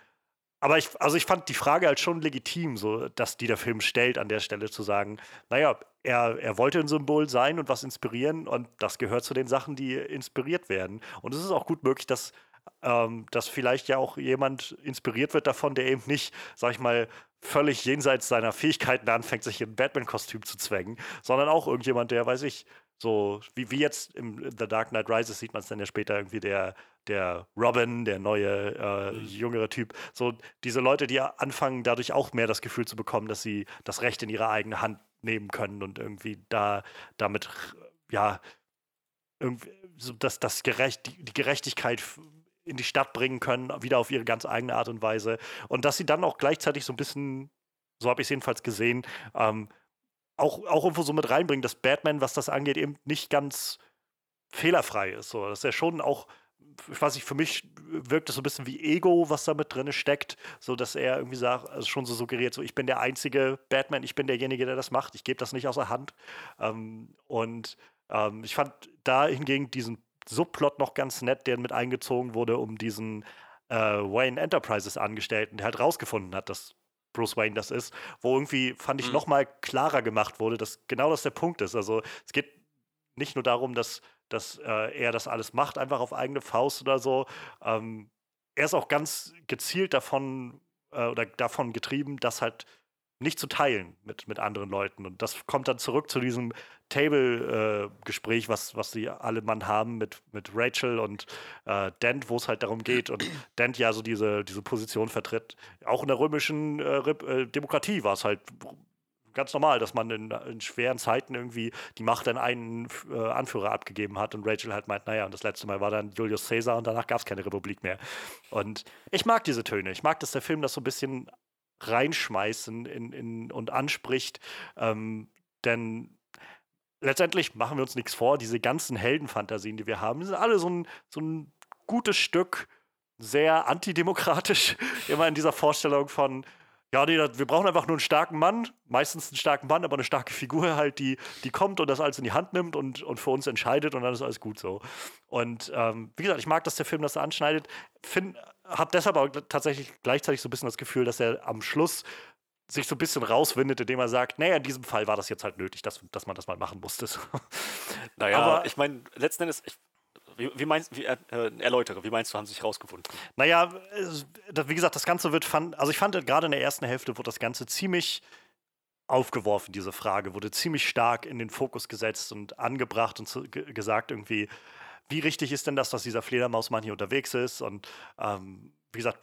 aber 0.61 0.77
ich, 0.77 0.89
also 0.99 1.15
ich 1.15 1.25
fand 1.25 1.47
die 1.47 1.53
Frage 1.53 1.87
halt 1.87 1.99
schon 1.99 2.21
legitim, 2.21 2.75
so 2.75 3.07
dass 3.09 3.37
die 3.37 3.47
der 3.47 3.57
Film 3.57 3.79
stellt, 3.79 4.17
an 4.17 4.27
der 4.27 4.39
Stelle 4.41 4.69
zu 4.69 4.83
sagen, 4.83 5.17
naja, 5.49 5.79
er, 6.03 6.37
er 6.39 6.57
wollte 6.57 6.79
ein 6.79 6.87
Symbol 6.87 7.29
sein 7.29 7.59
und 7.59 7.69
was 7.69 7.83
inspirieren 7.83 8.47
und 8.47 8.67
das 8.79 8.97
gehört 8.97 9.23
zu 9.23 9.33
den 9.33 9.47
Sachen, 9.47 9.75
die 9.75 9.95
inspiriert 9.95 10.67
werden. 10.69 11.01
Und 11.21 11.33
es 11.33 11.43
ist 11.43 11.51
auch 11.51 11.65
gut 11.65 11.83
möglich, 11.83 12.07
dass, 12.07 12.33
ähm, 12.81 13.25
dass 13.31 13.47
vielleicht 13.47 13.87
ja 13.87 13.97
auch 13.97 14.17
jemand 14.17 14.71
inspiriert 14.83 15.33
wird 15.33 15.47
davon, 15.47 15.75
der 15.75 15.85
eben 15.87 16.03
nicht, 16.05 16.33
sag 16.55 16.71
ich 16.71 16.79
mal, 16.79 17.07
völlig 17.41 17.85
jenseits 17.85 18.27
seiner 18.27 18.51
Fähigkeiten 18.51 19.09
anfängt, 19.09 19.43
sich 19.43 19.61
in 19.61 19.69
ein 19.69 19.75
Batman-Kostüm 19.75 20.43
zu 20.43 20.57
zwängen, 20.57 20.97
sondern 21.21 21.49
auch 21.49 21.67
irgendjemand, 21.67 22.11
der, 22.11 22.25
weiß 22.25 22.43
ich, 22.43 22.65
so 23.01 23.39
wie, 23.55 23.71
wie 23.71 23.79
jetzt 23.79 24.13
im 24.15 24.51
The 24.57 24.67
Dark 24.67 24.89
Knight 24.89 25.09
Rises 25.09 25.39
sieht 25.39 25.53
man 25.53 25.61
es 25.61 25.69
dann 25.69 25.79
ja 25.79 25.85
später 25.85 26.17
irgendwie 26.17 26.41
der, 26.41 26.75
der 27.07 27.47
Robin, 27.55 28.03
der 28.03 28.19
neue, 28.19 28.75
äh, 28.75 29.11
mhm. 29.13 29.25
jüngere 29.25 29.69
Typ. 29.69 29.93
So 30.13 30.33
diese 30.65 30.81
Leute, 30.81 31.07
die 31.07 31.21
anfangen, 31.21 31.83
dadurch 31.83 32.11
auch 32.11 32.33
mehr 32.33 32.47
das 32.47 32.61
Gefühl 32.61 32.85
zu 32.85 32.97
bekommen, 32.97 33.29
dass 33.29 33.41
sie 33.41 33.65
das 33.85 34.01
Recht 34.01 34.21
in 34.21 34.29
ihre 34.29 34.49
eigene 34.49 34.81
Hand 34.81 34.99
nehmen 35.21 35.47
können 35.47 35.81
und 35.81 35.97
irgendwie 35.97 36.43
da 36.49 36.83
damit, 37.17 37.49
ja, 38.11 38.41
irgendwie, 39.39 39.71
so 39.97 40.11
dass 40.13 40.39
das 40.39 40.63
gerecht, 40.63 41.05
die, 41.05 41.23
die 41.23 41.33
Gerechtigkeit 41.33 42.01
in 42.69 42.77
die 42.77 42.83
Stadt 42.83 43.13
bringen 43.13 43.39
können, 43.39 43.69
wieder 43.81 43.97
auf 43.97 44.11
ihre 44.11 44.25
ganz 44.25 44.45
eigene 44.45 44.75
Art 44.75 44.89
und 44.89 45.01
Weise. 45.01 45.37
Und 45.67 45.85
dass 45.85 45.97
sie 45.97 46.05
dann 46.05 46.23
auch 46.23 46.37
gleichzeitig 46.37 46.85
so 46.85 46.93
ein 46.93 46.97
bisschen, 46.97 47.49
so 48.01 48.09
habe 48.09 48.21
ich 48.21 48.25
es 48.25 48.29
jedenfalls 48.29 48.63
gesehen, 48.63 49.05
ähm, 49.33 49.69
auch, 50.37 50.65
auch 50.67 50.83
irgendwo 50.83 51.03
so 51.03 51.13
mit 51.13 51.29
reinbringen, 51.29 51.61
dass 51.61 51.75
Batman, 51.75 52.21
was 52.21 52.33
das 52.33 52.49
angeht, 52.49 52.77
eben 52.77 52.97
nicht 53.03 53.29
ganz 53.29 53.77
fehlerfrei 54.51 55.11
ist. 55.11 55.29
So, 55.29 55.47
dass 55.49 55.63
er 55.63 55.71
schon 55.71 56.01
auch, 56.01 56.27
ich 56.91 57.01
weiß 57.01 57.15
nicht, 57.15 57.25
für 57.25 57.35
mich 57.35 57.69
wirkt 57.75 58.29
es 58.29 58.35
so 58.35 58.41
ein 58.41 58.43
bisschen 58.43 58.65
wie 58.65 58.79
Ego, 58.79 59.29
was 59.29 59.43
da 59.43 59.53
mit 59.53 59.73
drin 59.73 59.91
steckt, 59.91 60.37
so 60.59 60.75
dass 60.75 60.95
er 60.95 61.17
irgendwie 61.17 61.35
sagt, 61.35 61.69
also 61.69 61.87
schon 61.87 62.05
so 62.05 62.13
suggeriert, 62.13 62.53
so 62.53 62.61
ich 62.61 62.75
bin 62.75 62.87
der 62.87 62.99
einzige 62.99 63.59
Batman, 63.69 64.03
ich 64.03 64.15
bin 64.15 64.27
derjenige, 64.27 64.65
der 64.65 64.75
das 64.75 64.91
macht, 64.91 65.15
ich 65.15 65.23
gebe 65.23 65.37
das 65.37 65.53
nicht 65.53 65.67
außer 65.67 65.89
Hand. 65.89 66.13
Ähm, 66.59 67.15
und 67.27 67.77
ähm, 68.09 68.43
ich 68.43 68.55
fand 68.55 68.73
da 69.03 69.27
hingegen 69.27 69.71
diesen 69.71 70.03
Subplot 70.27 70.79
noch 70.79 70.93
ganz 70.93 71.21
nett, 71.21 71.47
der 71.47 71.57
mit 71.59 71.71
eingezogen 71.71 72.33
wurde, 72.33 72.57
um 72.57 72.77
diesen 72.77 73.23
äh, 73.69 73.75
Wayne 73.75 74.39
Enterprises 74.39 74.97
Angestellten, 74.97 75.57
der 75.57 75.65
halt 75.65 75.79
rausgefunden 75.79 76.35
hat, 76.35 76.49
dass 76.49 76.75
Bruce 77.13 77.37
Wayne 77.37 77.55
das 77.55 77.71
ist, 77.71 77.93
wo 78.21 78.35
irgendwie, 78.35 78.75
fand 78.77 79.01
ich, 79.01 79.07
mhm. 79.07 79.13
nochmal 79.13 79.47
klarer 79.61 80.01
gemacht 80.01 80.39
wurde, 80.39 80.57
dass 80.57 80.85
genau 80.87 81.09
das 81.09 81.23
der 81.23 81.31
Punkt 81.31 81.61
ist. 81.61 81.75
Also 81.75 82.01
es 82.25 82.33
geht 82.33 82.49
nicht 83.15 83.35
nur 83.35 83.43
darum, 83.43 83.73
dass, 83.73 84.01
dass 84.29 84.57
äh, 84.59 84.97
er 84.97 85.11
das 85.11 85.27
alles 85.27 85.53
macht, 85.53 85.77
einfach 85.77 85.99
auf 85.99 86.13
eigene 86.13 86.41
Faust 86.41 86.81
oder 86.81 86.99
so. 86.99 87.25
Ähm, 87.61 88.09
er 88.55 88.65
ist 88.65 88.73
auch 88.73 88.87
ganz 88.87 89.33
gezielt 89.47 89.93
davon 89.93 90.61
äh, 90.91 91.07
oder 91.07 91.25
davon 91.25 91.73
getrieben, 91.73 92.17
das 92.17 92.41
halt 92.41 92.65
nicht 93.19 93.39
zu 93.39 93.47
teilen 93.47 93.97
mit, 94.03 94.27
mit 94.27 94.39
anderen 94.39 94.69
Leuten. 94.69 95.05
Und 95.05 95.21
das 95.21 95.45
kommt 95.45 95.67
dann 95.67 95.77
zurück 95.77 96.09
zu 96.09 96.19
diesem 96.19 96.53
Table-Gespräch, 96.89 98.45
äh, 98.45 98.49
was, 98.49 98.75
was 98.75 98.91
sie 98.91 99.09
alle 99.09 99.41
Mann 99.41 99.67
haben 99.67 99.97
mit, 99.97 100.21
mit 100.31 100.51
Rachel 100.53 100.99
und 100.99 101.25
äh, 101.65 101.91
Dent, 102.01 102.29
wo 102.29 102.35
es 102.35 102.47
halt 102.47 102.63
darum 102.63 102.83
geht. 102.83 103.09
Und 103.09 103.23
Dent 103.57 103.77
ja 103.77 103.93
so 103.93 104.01
diese, 104.01 104.43
diese 104.43 104.61
Position 104.61 105.09
vertritt. 105.09 105.55
Auch 105.85 106.01
in 106.01 106.07
der 106.07 106.19
römischen 106.19 106.79
äh, 106.79 106.97
äh 107.09 107.45
Demokratie 107.45 108.03
war 108.03 108.13
es 108.13 108.25
halt 108.25 108.41
ganz 109.33 109.53
normal, 109.53 109.79
dass 109.79 109.93
man 109.93 110.09
in, 110.09 110.31
in, 110.31 110.59
schweren 110.59 110.97
Zeiten 110.97 111.35
irgendwie 111.35 111.71
die 111.97 112.03
Macht 112.03 112.27
an 112.27 112.37
einen 112.37 112.87
äh, 113.09 113.17
Anführer 113.17 113.71
abgegeben 113.71 114.19
hat 114.19 114.35
und 114.35 114.45
Rachel 114.45 114.73
halt 114.73 114.87
meint, 114.87 115.07
naja, 115.07 115.25
und 115.25 115.33
das 115.33 115.43
letzte 115.43 115.67
Mal 115.67 115.79
war 115.79 115.91
dann 115.91 116.11
Julius 116.11 116.47
Caesar 116.49 116.77
und 116.77 116.87
danach 116.87 117.07
gab 117.07 117.19
es 117.19 117.25
keine 117.25 117.45
Republik 117.45 117.83
mehr. 117.83 117.97
Und 118.49 118.83
ich 119.11 119.25
mag 119.25 119.43
diese 119.43 119.63
Töne. 119.63 119.91
Ich 119.91 120.03
mag, 120.03 120.19
dass 120.19 120.31
der 120.31 120.41
Film 120.41 120.61
das 120.61 120.73
so 120.73 120.81
ein 120.81 120.83
bisschen 120.83 121.29
reinschmeißen 121.81 122.85
in, 122.85 123.13
in, 123.13 123.51
und 123.51 123.71
anspricht. 123.71 124.39
Ähm, 124.75 125.29
denn 125.63 126.18
letztendlich 127.01 127.55
machen 127.55 127.77
wir 127.77 127.83
uns 127.83 127.95
nichts 127.95 128.13
vor, 128.13 128.37
diese 128.37 128.59
ganzen 128.59 128.95
Heldenfantasien, 128.95 129.77
die 129.77 129.87
wir 129.87 130.01
haben, 130.01 130.23
sind 130.23 130.35
alle 130.35 130.59
so 130.59 130.69
ein, 130.69 130.87
so 131.09 131.21
ein 131.21 131.51
gutes 131.87 132.17
Stück, 132.17 132.67
sehr 133.17 133.67
antidemokratisch, 133.67 134.77
immer 135.07 135.27
in 135.27 135.35
dieser 135.35 135.51
Vorstellung 135.51 136.07
von, 136.07 136.45
ja, 136.91 137.05
nee, 137.05 137.17
wir 137.17 137.45
brauchen 137.45 137.67
einfach 137.67 137.85
nur 137.85 137.95
einen 137.95 137.99
starken 137.99 138.39
Mann, 138.39 138.67
meistens 138.87 139.29
einen 139.29 139.37
starken 139.37 139.67
Mann, 139.67 139.83
aber 139.83 139.95
eine 139.95 140.03
starke 140.03 140.33
Figur 140.33 140.75
halt, 140.75 140.97
die, 140.99 141.17
die 141.43 141.51
kommt 141.51 141.79
und 141.79 141.89
das 141.89 141.99
alles 141.99 142.17
in 142.17 142.23
die 142.23 142.31
Hand 142.31 142.53
nimmt 142.53 142.75
und, 142.75 143.03
und 143.03 143.19
für 143.19 143.29
uns 143.29 143.45
entscheidet 143.45 143.93
und 143.93 144.01
dann 144.01 144.13
ist 144.13 144.21
alles 144.21 144.39
gut 144.39 144.57
so. 144.57 144.81
Und 145.27 145.71
ähm, 145.75 146.11
wie 146.17 146.23
gesagt, 146.23 146.39
ich 146.39 146.47
mag, 146.47 146.63
dass 146.63 146.75
der 146.75 146.85
Film 146.85 147.01
das 147.01 147.15
anschneidet. 147.15 147.67
Finde 148.01 148.39
habe 148.69 148.91
deshalb 148.93 149.17
auch 149.17 149.27
tatsächlich 149.49 149.91
gleichzeitig 150.03 150.41
so 150.41 150.47
ein 150.47 150.51
bisschen 150.51 150.67
das 150.67 150.77
Gefühl, 150.77 151.05
dass 151.05 151.19
er 151.19 151.47
am 151.47 151.61
Schluss 151.61 152.03
sich 152.71 152.87
so 152.87 152.95
ein 152.95 152.97
bisschen 152.97 153.23
rauswindet, 153.23 153.81
indem 153.81 153.99
er 153.99 154.07
sagt, 154.07 154.39
naja, 154.39 154.55
in 154.55 154.63
diesem 154.63 154.83
Fall 154.83 155.07
war 155.07 155.15
das 155.15 155.29
jetzt 155.29 155.43
halt 155.43 155.57
nötig, 155.57 155.81
dass, 155.81 155.99
dass 156.11 156.27
man 156.27 156.35
das 156.35 156.47
mal 156.47 156.57
machen 156.57 156.79
musste. 156.79 157.07
Naja, 158.15 158.39
aber 158.39 158.65
ich 158.65 158.75
meine, 158.75 159.01
letzten 159.15 159.43
Endes, 159.43 159.63
ich, 159.65 159.77
wie, 160.35 160.51
wie, 160.55 160.65
meinst 160.65 160.95
wie, 160.95 161.05
äh, 161.05 161.17
erläutere, 161.59 162.03
wie 162.03 162.09
meinst 162.09 162.33
du, 162.33 162.37
haben 162.37 162.45
sie 162.45 162.53
sich 162.53 162.63
rausgefunden? 162.63 163.11
Naja, 163.37 163.73
wie 164.53 164.75
gesagt, 164.75 164.95
das 164.95 165.05
Ganze 165.05 165.31
wird, 165.31 165.45
fand, 165.45 165.79
also 165.79 165.89
ich 165.89 165.97
fand 165.97 166.25
gerade 166.27 166.45
in 166.47 166.51
der 166.51 166.61
ersten 166.61 166.85
Hälfte 166.85 167.17
wurde 167.17 167.27
das 167.27 167.39
Ganze 167.39 167.65
ziemlich 167.65 168.21
aufgeworfen, 169.07 169.71
diese 169.71 169.91
Frage, 169.91 170.33
wurde 170.33 170.51
ziemlich 170.51 170.87
stark 170.87 171.25
in 171.25 171.39
den 171.39 171.49
Fokus 171.49 171.87
gesetzt 171.87 172.31
und 172.31 172.59
angebracht 172.59 173.19
und 173.19 173.27
zu, 173.27 173.43
gesagt 173.43 174.11
irgendwie, 174.11 174.49
wie 175.09 175.19
richtig 175.19 175.51
ist 175.51 175.65
denn 175.65 175.75
das, 175.75 175.89
dass 175.89 176.03
dieser 176.03 176.21
Fledermausmann 176.21 176.83
hier 176.83 176.91
unterwegs 176.91 177.33
ist? 177.33 177.61
Und 177.61 177.89
ähm, 178.19 178.73
wie 178.91 178.99
gesagt, 178.99 179.19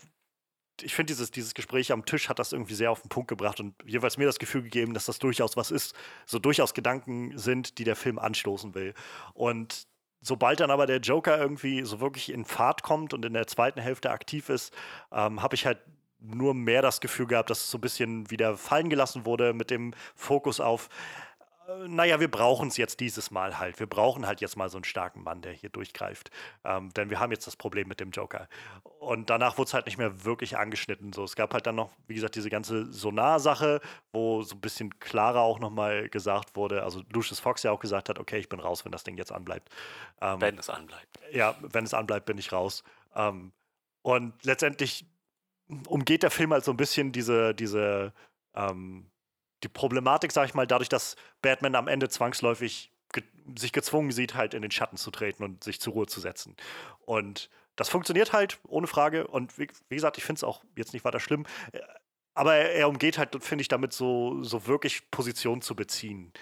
ich 0.83 0.95
finde, 0.95 1.13
dieses, 1.13 1.31
dieses 1.31 1.55
Gespräch 1.55 1.93
am 1.93 2.05
Tisch 2.05 2.29
hat 2.29 2.39
das 2.39 2.53
irgendwie 2.53 2.75
sehr 2.75 2.91
auf 2.91 3.01
den 3.01 3.09
Punkt 3.09 3.29
gebracht 3.29 3.61
und 3.61 3.75
jeweils 3.85 4.19
mir 4.19 4.27
das 4.27 4.39
Gefühl 4.39 4.63
gegeben, 4.63 4.95
dass 4.95 5.07
das 5.07 5.19
durchaus 5.19 5.57
was 5.57 5.71
ist, 5.71 5.95
so 6.27 6.39
durchaus 6.39 6.75
Gedanken 6.75 7.37
sind, 7.39 7.79
die 7.79 7.85
der 7.85 7.97
Film 7.97 8.19
anstoßen 8.19 8.75
will. 8.75 8.95
Und 9.35 9.87
sobald 10.21 10.61
dann 10.61 10.71
aber 10.71 10.87
der 10.87 10.99
Joker 10.99 11.39
irgendwie 11.39 11.85
so 11.85 12.01
wirklich 12.01 12.33
in 12.33 12.45
Fahrt 12.45 12.83
kommt 12.83 13.15
und 13.15 13.25
in 13.25 13.33
der 13.33 13.47
zweiten 13.47 13.81
Hälfte 13.81 14.11
aktiv 14.11 14.49
ist, 14.49 14.75
ähm, 15.13 15.43
habe 15.43 15.55
ich 15.55 15.67
halt 15.67 15.79
nur 16.19 16.55
mehr 16.55 16.83
das 16.83 17.01
Gefühl 17.01 17.27
gehabt, 17.27 17.51
dass 17.51 17.61
es 17.61 17.71
so 17.71 17.79
ein 17.79 17.83
bisschen 17.83 18.31
wieder 18.31 18.57
fallen 18.57 18.89
gelassen 18.89 19.27
wurde 19.27 19.53
mit 19.53 19.71
dem 19.71 19.95
Fokus 20.15 20.61
auf, 20.61 20.89
naja, 21.89 22.21
wir 22.21 22.31
brauchen 22.31 22.69
es 22.69 22.77
jetzt 22.77 23.01
dieses 23.01 23.31
Mal 23.31 23.59
halt. 23.59 23.79
Wir 23.81 23.87
brauchen 23.87 24.27
halt 24.27 24.41
jetzt 24.41 24.57
mal 24.57 24.69
so 24.69 24.79
einen 24.79 24.85
starken 24.85 25.23
Mann, 25.23 25.43
der 25.43 25.53
hier 25.53 25.69
durchgreift. 25.71 26.31
Ähm, 26.65 26.93
denn 26.95 27.11
wir 27.11 27.19
haben 27.19 27.33
jetzt 27.33 27.47
das 27.47 27.57
Problem 27.57 27.89
mit 27.89 28.01
dem 28.01 28.11
Joker. 28.11 28.49
Und 29.01 29.31
danach 29.31 29.59
wurde 29.59 29.69
es 29.69 29.75
halt 29.75 29.87
nicht 29.87 29.99
mehr 29.99 30.25
wirklich 30.25 30.57
angeschnitten. 30.57 31.13
So, 31.13 31.25
es 31.25 31.35
gab 31.35 31.53
halt 31.53 31.67
dann 31.67 31.75
noch, 31.75 31.91
wie 32.07 32.15
gesagt, 32.15 32.37
diese 32.37 32.51
ganze 32.51 32.93
Sonar-Sache, 32.93 33.81
wo 34.13 34.43
so 34.43 34.55
ein 34.55 34.61
bisschen 34.61 34.99
klarer 35.01 35.41
auch 35.41 35.59
nochmal 35.59 36.09
gesagt 36.09 36.57
wurde, 36.57 36.83
also 36.83 37.03
Lucius 37.13 37.41
Fox 37.41 37.63
ja 37.63 37.73
auch 37.73 37.81
gesagt 37.81 38.09
hat, 38.09 38.19
okay, 38.19 38.39
ich 38.39 38.49
bin 38.49 38.61
raus, 38.61 38.85
wenn 38.85 38.93
das 38.93 39.05
Ding 39.05 39.17
jetzt 39.17 39.33
anbleibt. 39.33 39.69
Ähm, 40.21 40.41
wenn 40.41 40.59
es 40.59 40.71
anbleibt. 40.71 41.19
Ja, 41.33 41.57
wenn 41.61 41.85
es 41.85 41.95
anbleibt, 41.95 42.27
bin 42.27 42.39
ich 42.39 42.53
raus. 42.53 42.85
Ähm, 43.15 43.53
und 44.03 44.45
letztendlich 44.45 45.05
umgeht 45.89 46.23
der 46.23 46.31
Film 46.31 46.53
halt 46.53 46.65
so 46.65 46.71
ein 46.71 46.77
bisschen 46.77 47.11
diese, 47.11 47.55
diese 47.55 48.13
ähm, 48.55 49.11
die 49.63 49.69
Problematik, 49.69 50.33
sag 50.33 50.47
ich 50.47 50.55
mal, 50.55 50.67
dadurch, 50.67 50.89
dass 50.89 51.17
Batman 51.43 51.75
am 51.75 51.89
Ende 51.89 52.09
zwangsläufig 52.09 52.93
ge 53.13 53.23
sich 53.57 53.73
gezwungen 53.73 54.11
sieht, 54.11 54.35
halt 54.35 54.55
in 54.55 54.63
den 54.63 54.71
Schatten 54.71 54.97
zu 54.97 55.11
treten 55.11 55.45
und 55.45 55.63
sich 55.63 55.81
zur 55.81 55.93
Ruhe 55.93 56.07
zu 56.07 56.21
setzen. 56.21 56.57
Und 57.05 57.49
das 57.77 57.89
funktioniert 57.89 58.33
halt, 58.33 58.59
ohne 58.67 58.87
Frage. 58.87 59.27
Und 59.27 59.59
wie, 59.59 59.69
wie 59.89 59.95
gesagt, 59.95 60.19
ich 60.19 60.25
finde 60.25 60.39
es 60.41 60.45
auch 60.45 60.65
jetzt 60.75 60.93
nicht 60.93 61.05
weiter 61.05 61.21
schlimm. 61.21 61.47
Äh, 61.73 61.81
aber 62.35 62.55
er, 62.55 62.75
er 62.75 62.89
umgeht 62.89 63.19
halt, 63.19 63.43
finde 63.43 63.63
ich, 63.63 63.69
damit 63.69 63.93
so, 63.93 64.43
so 64.43 64.67
wirklich 64.67 65.11
Position 65.11 65.63
zu 65.63 65.77
beziehen. 65.77 66.33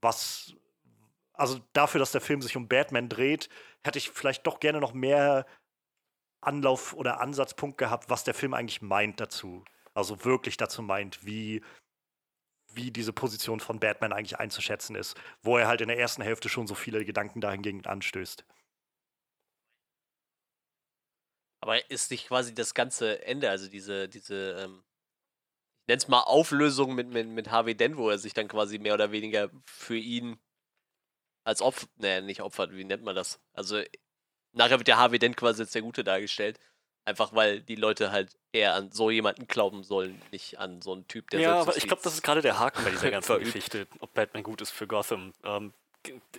Was, 0.00 0.54
also 1.32 1.60
dafür, 1.72 1.98
dass 1.98 2.12
der 2.12 2.20
Film 2.20 2.40
sich 2.42 2.56
um 2.56 2.68
Batman 2.68 3.08
dreht, 3.08 3.48
hätte 3.84 3.98
ich 3.98 4.10
vielleicht 4.10 4.46
doch 4.46 4.60
gerne 4.60 4.80
noch 4.80 4.94
mehr 4.94 5.46
Anlauf 6.40 6.94
oder 6.94 7.20
Ansatzpunkt 7.20 7.78
gehabt, 7.78 8.10
was 8.10 8.24
der 8.24 8.34
Film 8.34 8.54
eigentlich 8.54 8.82
meint 8.82 9.20
dazu. 9.20 9.64
Also 9.94 10.24
wirklich 10.24 10.56
dazu 10.56 10.82
meint, 10.82 11.24
wie 11.24 11.62
wie 12.74 12.90
diese 12.90 13.12
Position 13.12 13.60
von 13.60 13.80
Batman 13.80 14.12
eigentlich 14.12 14.38
einzuschätzen 14.38 14.96
ist, 14.96 15.16
wo 15.42 15.58
er 15.58 15.68
halt 15.68 15.80
in 15.80 15.88
der 15.88 15.98
ersten 15.98 16.22
Hälfte 16.22 16.48
schon 16.48 16.66
so 16.66 16.74
viele 16.74 17.04
Gedanken 17.04 17.40
dahingehend 17.40 17.86
anstößt. 17.86 18.44
Aber 21.60 21.90
ist 21.90 22.10
nicht 22.10 22.26
quasi 22.26 22.54
das 22.54 22.74
ganze 22.74 23.24
Ende, 23.24 23.48
also 23.48 23.68
diese, 23.68 24.08
diese, 24.08 24.52
ähm, 24.64 24.82
ich 25.82 25.88
nenne 25.88 25.98
es 25.98 26.08
mal 26.08 26.22
Auflösung 26.22 26.94
mit, 26.94 27.08
mit, 27.08 27.28
mit 27.28 27.50
Harvey 27.50 27.76
Dent, 27.76 27.96
wo 27.96 28.10
er 28.10 28.18
sich 28.18 28.34
dann 28.34 28.48
quasi 28.48 28.78
mehr 28.78 28.94
oder 28.94 29.12
weniger 29.12 29.50
für 29.64 29.96
ihn 29.96 30.40
als 31.44 31.62
Opfer, 31.62 31.86
ne, 31.96 32.22
nicht 32.22 32.42
opfert, 32.42 32.72
wie 32.72 32.84
nennt 32.84 33.04
man 33.04 33.14
das? 33.14 33.40
Also 33.52 33.82
nachher 34.52 34.78
wird 34.78 34.88
der 34.88 34.98
Harvey 34.98 35.18
Dent 35.18 35.36
quasi 35.36 35.62
als 35.62 35.72
der 35.72 35.82
Gute 35.82 36.04
dargestellt. 36.04 36.58
Einfach 37.04 37.34
weil 37.34 37.60
die 37.60 37.74
Leute 37.74 38.12
halt 38.12 38.36
eher 38.52 38.74
an 38.74 38.92
so 38.92 39.10
jemanden 39.10 39.48
glauben 39.48 39.82
sollen, 39.82 40.20
nicht 40.30 40.58
an 40.58 40.80
so 40.82 40.92
einen 40.92 41.08
Typ, 41.08 41.30
der 41.30 41.40
Ja, 41.40 41.60
aber 41.60 41.76
ich 41.76 41.86
glaube, 41.86 42.02
das 42.02 42.14
ist 42.14 42.22
gerade 42.22 42.42
der 42.42 42.58
Haken 42.58 42.84
bei 42.84 42.90
dieser 42.90 43.10
ganzen 43.10 43.38
Geschichte, 43.40 43.86
ob 43.98 44.14
Batman 44.14 44.42
gut 44.42 44.60
ist 44.60 44.70
für 44.70 44.86
Gotham. 44.86 45.32
Ähm, 45.44 45.72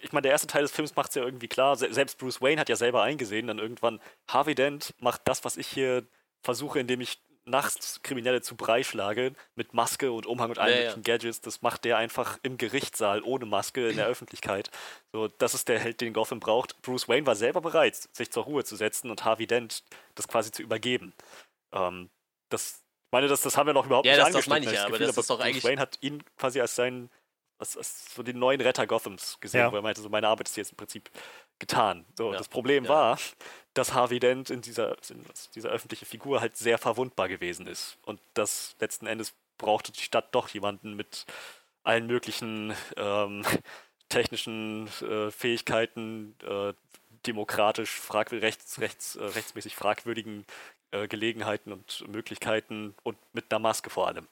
ich 0.01 0.11
meine, 0.11 0.23
der 0.23 0.31
erste 0.31 0.47
Teil 0.47 0.61
des 0.61 0.71
Films 0.71 0.95
macht 0.95 1.09
es 1.09 1.15
ja 1.15 1.23
irgendwie 1.23 1.47
klar. 1.47 1.75
Selbst 1.75 2.17
Bruce 2.17 2.41
Wayne 2.41 2.59
hat 2.59 2.69
ja 2.69 2.75
selber 2.75 3.01
eingesehen, 3.01 3.47
dann 3.47 3.59
irgendwann, 3.59 3.99
Harvey 4.27 4.55
Dent 4.55 4.93
macht 4.99 5.21
das, 5.25 5.43
was 5.45 5.57
ich 5.57 5.67
hier 5.67 6.05
versuche, 6.41 6.79
indem 6.79 7.01
ich 7.01 7.19
nachts 7.45 8.01
Kriminelle 8.03 8.41
zu 8.41 8.55
Brei 8.55 8.83
schlage, 8.83 9.33
mit 9.55 9.73
Maske 9.73 10.11
und 10.11 10.25
Umhang 10.25 10.49
und 10.49 10.59
allen 10.59 10.71
ja, 10.71 10.79
möglichen 10.79 11.03
ja. 11.05 11.13
Gadgets, 11.13 11.41
das 11.41 11.61
macht 11.61 11.83
der 11.85 11.97
einfach 11.97 12.39
im 12.43 12.57
Gerichtssaal 12.57 13.21
ohne 13.23 13.45
Maske 13.45 13.89
in 13.89 13.97
der 13.97 14.05
Öffentlichkeit. 14.07 14.69
So, 15.11 15.27
das 15.27 15.53
ist 15.53 15.67
der 15.67 15.79
Held, 15.79 16.01
den 16.01 16.13
Gotham 16.13 16.39
braucht. 16.39 16.81
Bruce 16.81 17.07
Wayne 17.07 17.25
war 17.25 17.35
selber 17.35 17.61
bereit, 17.61 17.95
sich 17.95 18.31
zur 18.31 18.43
Ruhe 18.43 18.63
zu 18.63 18.75
setzen 18.75 19.09
und 19.09 19.25
Harvey 19.25 19.47
Dent 19.47 19.83
das 20.15 20.27
quasi 20.27 20.51
zu 20.51 20.61
übergeben. 20.61 21.13
Ähm, 21.73 22.09
das, 22.49 22.81
meine, 23.11 23.27
das, 23.27 23.41
das 23.41 23.57
haben 23.57 23.67
wir 23.67 23.73
noch 23.73 23.85
überhaupt 23.85 24.05
ja, 24.05 24.15
nicht 24.15 24.27
das, 24.27 24.33
das 24.33 24.47
meine 24.47 24.65
ich 24.65 24.71
ja, 24.71 24.85
aber 24.85 24.97
das 24.97 25.17
ist 25.17 25.29
doch 25.29 25.37
Bruce 25.37 25.45
eigentlich... 25.45 25.63
Wayne 25.63 25.81
hat 25.81 25.97
ihn 26.01 26.23
quasi 26.37 26.61
als 26.61 26.75
seinen, 26.75 27.09
als, 27.57 27.75
als 27.77 28.13
so 28.13 28.23
den 28.23 28.39
neuen 28.39 28.61
Retter 28.61 28.87
Gothams 28.87 29.39
gesehen, 29.39 29.61
ja. 29.61 29.71
wo 29.71 29.75
er 29.75 29.81
meinte, 29.81 30.01
so 30.01 30.09
meine 30.09 30.27
Arbeit 30.27 30.47
ist 30.47 30.55
jetzt 30.55 30.71
im 30.71 30.77
Prinzip 30.77 31.09
getan. 31.59 32.05
So, 32.17 32.31
ja. 32.31 32.37
das 32.37 32.47
Problem 32.47 32.87
war, 32.87 33.17
dass 33.73 33.93
Harvey 33.93 34.19
Dent 34.19 34.49
in 34.49 34.61
dieser, 34.61 34.97
in 35.09 35.23
dieser 35.55 35.69
öffentlichen 35.69 36.05
Figur 36.05 36.41
halt 36.41 36.57
sehr 36.57 36.77
verwundbar 36.77 37.27
gewesen 37.27 37.67
ist. 37.67 37.97
Und 38.03 38.19
das 38.33 38.75
letzten 38.79 39.07
Endes 39.07 39.33
brauchte 39.57 39.91
die 39.91 40.01
Stadt 40.01 40.33
doch 40.33 40.49
jemanden 40.49 40.95
mit 40.95 41.25
allen 41.83 42.07
möglichen 42.07 42.73
ähm, 42.97 43.43
technischen 44.09 44.87
äh, 45.01 45.31
Fähigkeiten, 45.31 46.35
äh, 46.43 46.73
demokratisch, 47.25 47.91
frag 47.91 48.31
rechts, 48.31 48.79
rechts, 48.79 49.15
äh, 49.15 49.23
rechtsmäßig 49.23 49.75
fragwürdigen 49.75 50.45
äh, 50.91 51.07
Gelegenheiten 51.07 51.71
und 51.71 52.07
Möglichkeiten 52.07 52.95
und 53.03 53.17
mit 53.33 53.51
einer 53.51 53.59
Maske 53.59 53.89
vor 53.89 54.07
allem. 54.07 54.27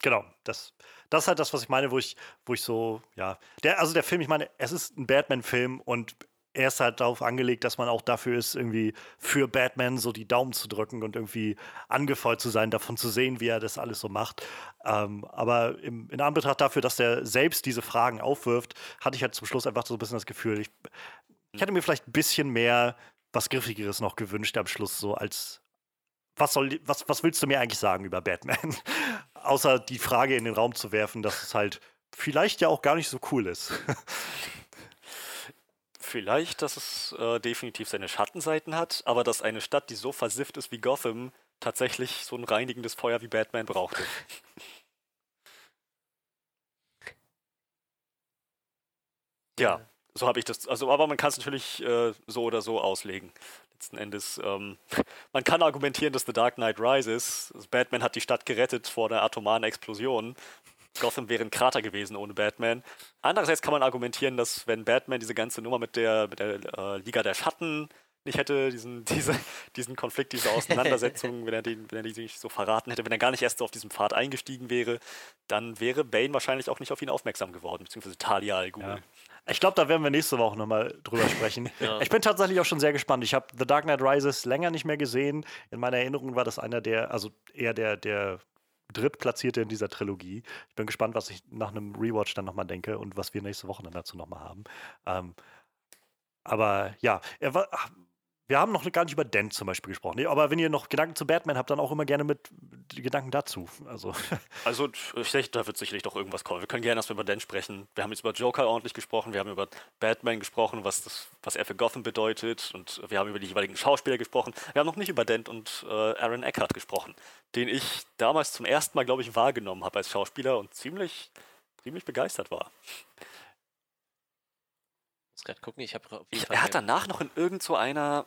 Genau, 0.00 0.24
das, 0.44 0.72
das 1.10 1.24
ist 1.24 1.28
halt 1.28 1.38
das, 1.38 1.52
was 1.52 1.62
ich 1.62 1.68
meine, 1.68 1.90
wo 1.90 1.98
ich, 1.98 2.16
wo 2.46 2.54
ich 2.54 2.62
so, 2.62 3.02
ja. 3.16 3.38
Der, 3.64 3.80
also 3.80 3.94
der 3.94 4.04
Film, 4.04 4.20
ich 4.20 4.28
meine, 4.28 4.48
es 4.58 4.70
ist 4.70 4.96
ein 4.96 5.06
Batman-Film 5.06 5.80
und 5.80 6.14
er 6.58 6.68
ist 6.68 6.80
halt 6.80 6.98
darauf 7.00 7.22
angelegt, 7.22 7.62
dass 7.62 7.78
man 7.78 7.88
auch 7.88 8.02
dafür 8.02 8.36
ist, 8.36 8.56
irgendwie 8.56 8.92
für 9.16 9.46
Batman 9.46 9.96
so 9.96 10.10
die 10.10 10.26
Daumen 10.26 10.52
zu 10.52 10.66
drücken 10.66 11.04
und 11.04 11.14
irgendwie 11.14 11.54
angefreut 11.88 12.40
zu 12.40 12.50
sein, 12.50 12.72
davon 12.72 12.96
zu 12.96 13.08
sehen, 13.08 13.40
wie 13.40 13.46
er 13.46 13.60
das 13.60 13.78
alles 13.78 14.00
so 14.00 14.08
macht. 14.08 14.44
Ähm, 14.84 15.24
aber 15.26 15.78
im, 15.78 16.10
in 16.10 16.20
Anbetracht 16.20 16.60
dafür, 16.60 16.82
dass 16.82 16.98
er 16.98 17.24
selbst 17.24 17.64
diese 17.64 17.80
Fragen 17.80 18.20
aufwirft, 18.20 18.74
hatte 19.00 19.16
ich 19.16 19.22
halt 19.22 19.36
zum 19.36 19.46
Schluss 19.46 19.68
einfach 19.68 19.86
so 19.86 19.94
ein 19.94 19.98
bisschen 19.98 20.16
das 20.16 20.26
Gefühl, 20.26 20.60
ich, 20.60 20.70
ich 21.52 21.60
hätte 21.60 21.70
mir 21.70 21.80
vielleicht 21.80 22.08
ein 22.08 22.12
bisschen 22.12 22.50
mehr 22.50 22.96
was 23.32 23.48
Griffigeres 23.48 24.00
noch 24.00 24.16
gewünscht 24.16 24.58
am 24.58 24.66
Schluss, 24.66 24.98
so 24.98 25.14
als, 25.14 25.60
was, 26.34 26.52
soll, 26.52 26.80
was, 26.84 27.08
was 27.08 27.22
willst 27.22 27.40
du 27.40 27.46
mir 27.46 27.60
eigentlich 27.60 27.78
sagen 27.78 28.04
über 28.04 28.20
Batman? 28.20 28.74
Außer 29.34 29.78
die 29.78 29.98
Frage 29.98 30.34
in 30.34 30.44
den 30.44 30.54
Raum 30.54 30.74
zu 30.74 30.90
werfen, 30.90 31.22
dass 31.22 31.44
es 31.44 31.54
halt 31.54 31.80
vielleicht 32.12 32.60
ja 32.60 32.68
auch 32.68 32.82
gar 32.82 32.96
nicht 32.96 33.08
so 33.08 33.20
cool 33.30 33.46
ist. 33.46 33.72
vielleicht, 36.08 36.62
dass 36.62 36.76
es 36.76 37.12
äh, 37.18 37.38
definitiv 37.40 37.88
seine 37.88 38.08
Schattenseiten 38.08 38.74
hat, 38.76 39.02
aber 39.06 39.24
dass 39.24 39.42
eine 39.42 39.60
Stadt, 39.60 39.90
die 39.90 39.94
so 39.94 40.12
versifft 40.12 40.56
ist 40.56 40.72
wie 40.72 40.78
Gotham, 40.78 41.32
tatsächlich 41.60 42.24
so 42.24 42.36
ein 42.36 42.44
reinigendes 42.44 42.94
Feuer 42.94 43.20
wie 43.22 43.28
Batman 43.28 43.66
brauchte. 43.66 44.02
ja, 49.60 49.80
so 50.14 50.26
habe 50.26 50.38
ich 50.38 50.44
das. 50.44 50.66
Also, 50.68 50.90
aber 50.90 51.06
man 51.06 51.16
kann 51.16 51.30
es 51.30 51.38
natürlich 51.38 51.82
äh, 51.82 52.12
so 52.26 52.42
oder 52.44 52.62
so 52.62 52.80
auslegen 52.80 53.32
letzten 53.78 53.96
Endes, 53.96 54.40
ähm, 54.42 54.76
man 55.32 55.44
kann 55.44 55.62
argumentieren, 55.62 56.12
dass 56.12 56.26
The 56.26 56.32
Dark 56.32 56.56
Knight 56.56 56.80
Rises, 56.80 57.54
Batman 57.70 58.02
hat 58.02 58.16
die 58.16 58.20
Stadt 58.20 58.44
gerettet 58.44 58.88
vor 58.88 59.08
der 59.08 59.22
atomaren 59.22 59.62
Explosion. 59.62 60.34
Gotham 61.00 61.28
wäre 61.28 61.42
ein 61.42 61.50
Krater 61.50 61.82
gewesen 61.82 62.16
ohne 62.16 62.34
Batman. 62.34 62.82
Andererseits 63.22 63.62
kann 63.62 63.72
man 63.72 63.82
argumentieren, 63.82 64.36
dass 64.36 64.66
wenn 64.66 64.84
Batman 64.84 65.20
diese 65.20 65.34
ganze 65.34 65.62
Nummer 65.62 65.78
mit 65.78 65.96
der, 65.96 66.28
mit 66.28 66.38
der 66.38 66.60
äh, 66.76 66.98
Liga 66.98 67.22
der 67.22 67.34
Schatten 67.34 67.88
nicht 68.24 68.38
hätte, 68.38 68.70
diesen, 68.70 69.04
diese, 69.06 69.34
diesen 69.76 69.96
Konflikt, 69.96 70.32
diese 70.32 70.50
Auseinandersetzung, 70.50 71.46
wenn 71.46 71.54
er, 71.54 71.62
den, 71.62 71.90
wenn 71.90 72.04
er 72.04 72.12
die 72.12 72.22
nicht 72.22 72.40
so 72.40 72.48
verraten 72.48 72.90
hätte, 72.90 73.04
wenn 73.04 73.12
er 73.12 73.18
gar 73.18 73.30
nicht 73.30 73.42
erst 73.42 73.58
so 73.58 73.64
auf 73.64 73.70
diesen 73.70 73.90
Pfad 73.90 74.12
eingestiegen 74.12 74.70
wäre, 74.70 74.98
dann 75.48 75.80
wäre 75.80 76.04
Bane 76.04 76.32
wahrscheinlich 76.32 76.68
auch 76.70 76.80
nicht 76.80 76.92
auf 76.92 77.02
ihn 77.02 77.10
aufmerksam 77.10 77.52
geworden, 77.52 77.84
beziehungsweise 77.84 78.18
Talia 78.18 78.58
al 78.58 78.70
Ghul. 78.70 78.82
Ja. 78.82 78.98
Ich 79.50 79.60
glaube, 79.60 79.74
da 79.76 79.88
werden 79.88 80.02
wir 80.02 80.10
nächste 80.10 80.36
Woche 80.36 80.58
nochmal 80.58 80.94
drüber 81.04 81.26
sprechen. 81.26 81.70
ja. 81.80 82.00
Ich 82.00 82.10
bin 82.10 82.20
tatsächlich 82.20 82.60
auch 82.60 82.66
schon 82.66 82.80
sehr 82.80 82.92
gespannt. 82.92 83.24
Ich 83.24 83.32
habe 83.32 83.46
The 83.58 83.66
Dark 83.66 83.84
Knight 83.84 84.02
Rises 84.02 84.44
länger 84.44 84.70
nicht 84.70 84.84
mehr 84.84 84.98
gesehen. 84.98 85.46
In 85.70 85.80
meiner 85.80 85.96
Erinnerung 85.96 86.34
war 86.34 86.44
das 86.44 86.58
einer 86.58 86.82
der, 86.82 87.10
also 87.10 87.30
eher 87.54 87.72
der, 87.72 87.96
der 87.96 88.40
drittplatzierte 88.92 89.60
in 89.60 89.68
dieser 89.68 89.88
Trilogie. 89.88 90.42
Ich 90.68 90.74
bin 90.74 90.86
gespannt, 90.86 91.14
was 91.14 91.30
ich 91.30 91.42
nach 91.50 91.70
einem 91.70 91.94
Rewatch 91.94 92.34
dann 92.34 92.44
nochmal 92.46 92.66
denke 92.66 92.98
und 92.98 93.16
was 93.16 93.34
wir 93.34 93.42
nächste 93.42 93.68
Woche 93.68 93.82
dann 93.82 93.92
dazu 93.92 94.16
nochmal 94.16 94.40
haben. 94.40 94.64
Ähm, 95.06 95.34
aber 96.44 96.94
ja, 97.00 97.20
er 97.40 97.54
war, 97.54 97.68
wir 98.48 98.58
haben 98.58 98.72
noch 98.72 98.90
gar 98.90 99.04
nicht 99.04 99.12
über 99.12 99.26
Dent 99.26 99.52
zum 99.52 99.66
Beispiel 99.66 99.90
gesprochen. 99.90 100.26
Aber 100.26 100.50
wenn 100.50 100.58
ihr 100.58 100.70
noch 100.70 100.88
Gedanken 100.88 101.14
zu 101.14 101.26
Batman 101.26 101.58
habt, 101.58 101.68
dann 101.68 101.78
auch 101.78 101.92
immer 101.92 102.06
gerne 102.06 102.24
mit 102.24 102.48
Gedanken 102.88 103.30
dazu. 103.30 103.68
Also, 103.86 104.14
also 104.64 104.88
ich 105.16 105.30
denke, 105.30 105.50
da 105.50 105.66
wird 105.66 105.76
sicherlich 105.76 106.02
doch 106.02 106.16
irgendwas 106.16 106.44
kommen. 106.44 106.60
Wir 106.60 106.66
können 106.66 106.82
gerne 106.82 106.98
erstmal 106.98 107.16
über 107.16 107.24
Dent 107.24 107.42
sprechen. 107.42 107.86
Wir 107.94 108.04
haben 108.04 108.10
jetzt 108.10 108.20
über 108.20 108.32
Joker 108.32 108.66
ordentlich 108.66 108.94
gesprochen, 108.94 109.34
wir 109.34 109.40
haben 109.40 109.50
über 109.50 109.68
Batman 110.00 110.38
gesprochen, 110.38 110.82
was, 110.82 111.02
das, 111.02 111.28
was 111.42 111.56
er 111.56 111.66
für 111.66 111.74
Gotham 111.74 112.02
bedeutet. 112.02 112.70
Und 112.72 113.02
wir 113.06 113.18
haben 113.18 113.28
über 113.28 113.38
die 113.38 113.48
jeweiligen 113.48 113.76
Schauspieler 113.76 114.16
gesprochen. 114.16 114.54
Wir 114.72 114.80
haben 114.80 114.86
noch 114.86 114.96
nicht 114.96 115.10
über 115.10 115.26
Dent 115.26 115.50
und 115.50 115.84
äh, 115.86 115.92
Aaron 115.92 116.42
Eckhart 116.42 116.72
gesprochen, 116.72 117.14
den 117.54 117.68
ich 117.68 118.06
damals 118.16 118.52
zum 118.52 118.64
ersten 118.64 118.96
Mal, 118.96 119.04
glaube 119.04 119.20
ich, 119.20 119.36
wahrgenommen 119.36 119.84
habe 119.84 119.98
als 119.98 120.08
Schauspieler 120.08 120.58
und 120.58 120.72
ziemlich, 120.72 121.30
ziemlich 121.82 122.06
begeistert 122.06 122.50
war. 122.50 122.70
Ich 125.26 125.42
muss 125.42 125.44
gerade 125.44 125.60
gucken, 125.60 125.84
ich 125.84 125.94
habe 125.94 126.24
Er 126.48 126.62
hat 126.62 126.74
danach 126.74 127.06
noch 127.08 127.20
in 127.20 127.30
irgend 127.36 127.62
so 127.62 127.76
einer 127.76 128.24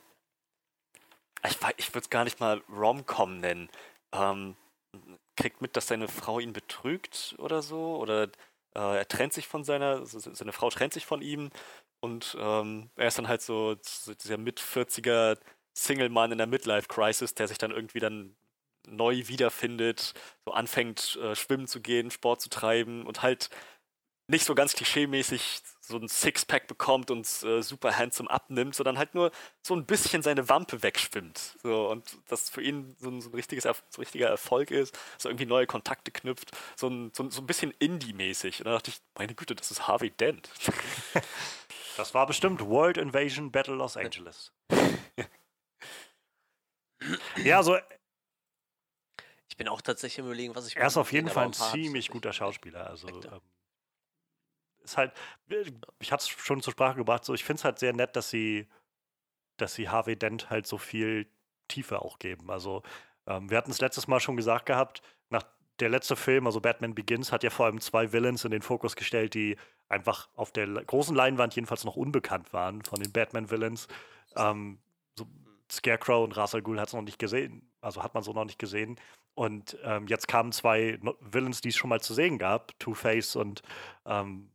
ich, 1.48 1.58
ich 1.78 1.90
würde 1.90 2.04
es 2.04 2.10
gar 2.10 2.24
nicht 2.24 2.40
mal 2.40 2.62
Rom-Com 2.70 3.40
nennen. 3.40 3.70
Ähm, 4.14 4.56
kriegt 5.36 5.62
mit, 5.62 5.76
dass 5.76 5.88
seine 5.88 6.08
Frau 6.08 6.40
ihn 6.40 6.54
betrügt 6.54 7.36
oder 7.38 7.62
so. 7.62 7.98
Oder 7.98 8.24
äh, 8.76 8.98
er 8.98 9.08
trennt 9.08 9.34
sich 9.34 9.48
von 9.48 9.64
seiner, 9.64 10.06
seine 10.06 10.54
Frau 10.54 10.70
trennt 10.70 10.94
sich 10.94 11.06
von 11.06 11.22
ihm. 11.22 11.50
Und 12.02 12.36
ähm, 12.40 12.90
er 12.96 13.08
ist 13.08 13.18
dann 13.18 13.28
halt 13.28 13.42
so, 13.42 13.76
so 13.82 14.14
dieser 14.14 14.38
mit-40er 14.38 15.38
Single-Mann 15.74 16.32
in 16.32 16.38
der 16.38 16.48
Midlife-Crisis, 16.48 17.36
der 17.36 17.48
sich 17.48 17.58
dann 17.58 17.72
irgendwie 17.72 18.00
dann 18.00 18.36
neu 18.88 19.28
wiederfindet, 19.28 20.14
so 20.46 20.54
anfängt, 20.54 21.18
äh, 21.22 21.36
schwimmen 21.36 21.68
zu 21.68 21.82
gehen, 21.82 22.12
Sport 22.12 22.42
zu 22.42 22.50
treiben 22.50 23.06
und 23.06 23.22
halt 23.22 23.50
nicht 24.28 24.46
so 24.46 24.56
ganz 24.56 24.74
klischeemäßig 24.74 25.62
so 25.92 25.98
ein 25.98 26.08
Sixpack 26.08 26.68
bekommt 26.68 27.12
und 27.12 27.28
äh, 27.44 27.62
super 27.62 27.98
handsome 27.98 28.30
abnimmt, 28.30 28.76
sondern 28.76 28.98
halt 28.98 29.14
nur 29.14 29.32
so 29.62 29.76
ein 29.76 29.86
bisschen 29.86 30.24
seine 30.24 30.50
Wampe 30.50 30.82
wegschwimmt. 30.82 31.58
So, 31.62 31.90
und 31.90 32.18
das 32.28 32.50
für 32.50 32.64
ihn 32.64 32.96
so 33.00 33.10
ein, 33.10 33.22
so 33.22 33.30
ein 33.30 33.36
richtiges, 33.36 33.64
so 33.64 33.70
ein 33.70 34.00
richtiger 34.00 34.28
Erfolg 34.28 34.72
ist, 34.72 34.98
so 35.18 35.30
irgendwie 35.30 35.46
neue 35.46 35.68
Kontakte 35.68 36.12
knüpft, 36.12 36.52
so 36.76 36.88
ein, 36.88 37.12
so, 37.14 37.30
so 37.30 37.42
ein 37.42 37.48
bisschen 37.48 37.72
Indie-mäßig. 37.80 38.60
Und 38.60 38.66
da 38.66 38.74
dachte 38.74 38.92
ich, 38.92 39.00
meine 39.16 39.36
Güte, 39.36 39.56
das 39.56 39.70
ist 39.70 39.88
Harvey 39.88 40.10
Dent. 40.10 40.50
Das 41.98 42.14
war 42.14 42.26
bestimmt 42.26 42.62
World 42.62 42.98
Invasion 42.98 43.52
Battle 43.52 43.76
Los 43.76 43.98
Angeles. 43.98 44.52
ja, 47.44 47.64
so. 47.64 47.78
Ich 49.50 49.58
bin 49.58 49.68
auch 49.68 49.82
tatsächlich 49.82 50.20
im 50.20 50.26
Überlegen, 50.26 50.56
was 50.56 50.68
ich. 50.68 50.78
Er 50.78 50.88
ist 50.88 50.98
auf 50.98 51.12
jeden 51.12 51.30
Fall 51.30 51.46
ein 51.46 51.54
ziemlich 51.54 52.10
guter 52.10 52.34
Schauspieler. 52.34 52.88
Also. 52.88 53.08
Ähm, 53.08 53.42
ist 54.84 54.98
halt, 54.98 55.14
ich 56.00 56.12
hatte 56.12 56.24
es 56.24 56.28
schon 56.28 56.62
zur 56.62 56.74
Sprache 56.74 56.98
gebracht, 56.98 57.26
so 57.26 57.34
ich 57.34 57.44
finde 57.44 57.60
es 57.60 57.66
halt 57.66 57.80
sehr 57.80 57.94
nett, 57.94 58.16
dass 58.16 58.30
sie, 58.30 58.68
dass 59.58 59.74
sie 59.76 59.90
Harvey 59.90 60.16
Dent 60.16 60.50
halt 60.50 60.68
so 60.68 60.78
viel 60.78 61.28
Tiefe 61.68 62.02
auch 62.02 62.20
geben. 62.20 62.50
Also 62.52 62.84
ähm, 63.28 63.50
wir 63.50 63.58
hatten 63.58 63.72
es 63.72 63.82
letztes 63.82 64.08
Mal 64.08 64.20
schon 64.20 64.38
gesagt 64.38 64.66
gehabt, 64.66 65.02
nach 65.30 65.44
der 65.80 65.90
letzte 65.90 66.16
Film, 66.16 66.46
also 66.46 66.62
Batman 66.62 66.94
Begins, 66.96 67.32
hat 67.32 67.44
ja 67.44 67.50
vor 67.50 67.66
allem 67.66 67.82
zwei 67.82 68.12
Villains 68.12 68.46
in 68.46 68.52
den 68.52 68.62
Fokus 68.62 68.96
gestellt, 68.96 69.34
die 69.34 69.58
einfach 69.90 70.30
auf 70.36 70.52
der 70.52 70.68
großen 70.68 71.16
Leinwand 71.16 71.56
jedenfalls 71.56 71.84
noch 71.84 71.96
unbekannt 71.96 72.54
waren 72.54 72.82
von 72.84 73.00
den 73.00 73.12
Batman-Villains. 73.12 73.88
Ähm, 74.36 74.80
so 75.18 75.26
Scarecrow 75.72 76.24
und 76.24 76.38
Ra's 76.38 76.56
al 76.56 76.62
Ghul 76.62 76.80
hat 76.80 76.88
es 76.88 76.94
noch 76.94 77.02
nicht 77.02 77.20
gesehen, 77.20 77.70
also 77.82 78.04
hat 78.04 78.14
man 78.14 78.24
so 78.24 78.32
noch 78.34 78.46
nicht 78.46 78.60
gesehen. 78.60 79.00
Und 79.34 79.78
ähm, 79.84 80.08
jetzt 80.08 80.28
kamen 80.28 80.52
zwei 80.52 81.00
Villains, 81.22 81.62
die 81.62 81.70
es 81.70 81.76
schon 81.76 81.90
mal 81.90 82.02
zu 82.02 82.14
sehen 82.14 82.38
gab, 82.38 82.78
Two-Face 82.80 83.36
und 83.38 83.62
ähm, 84.06 84.51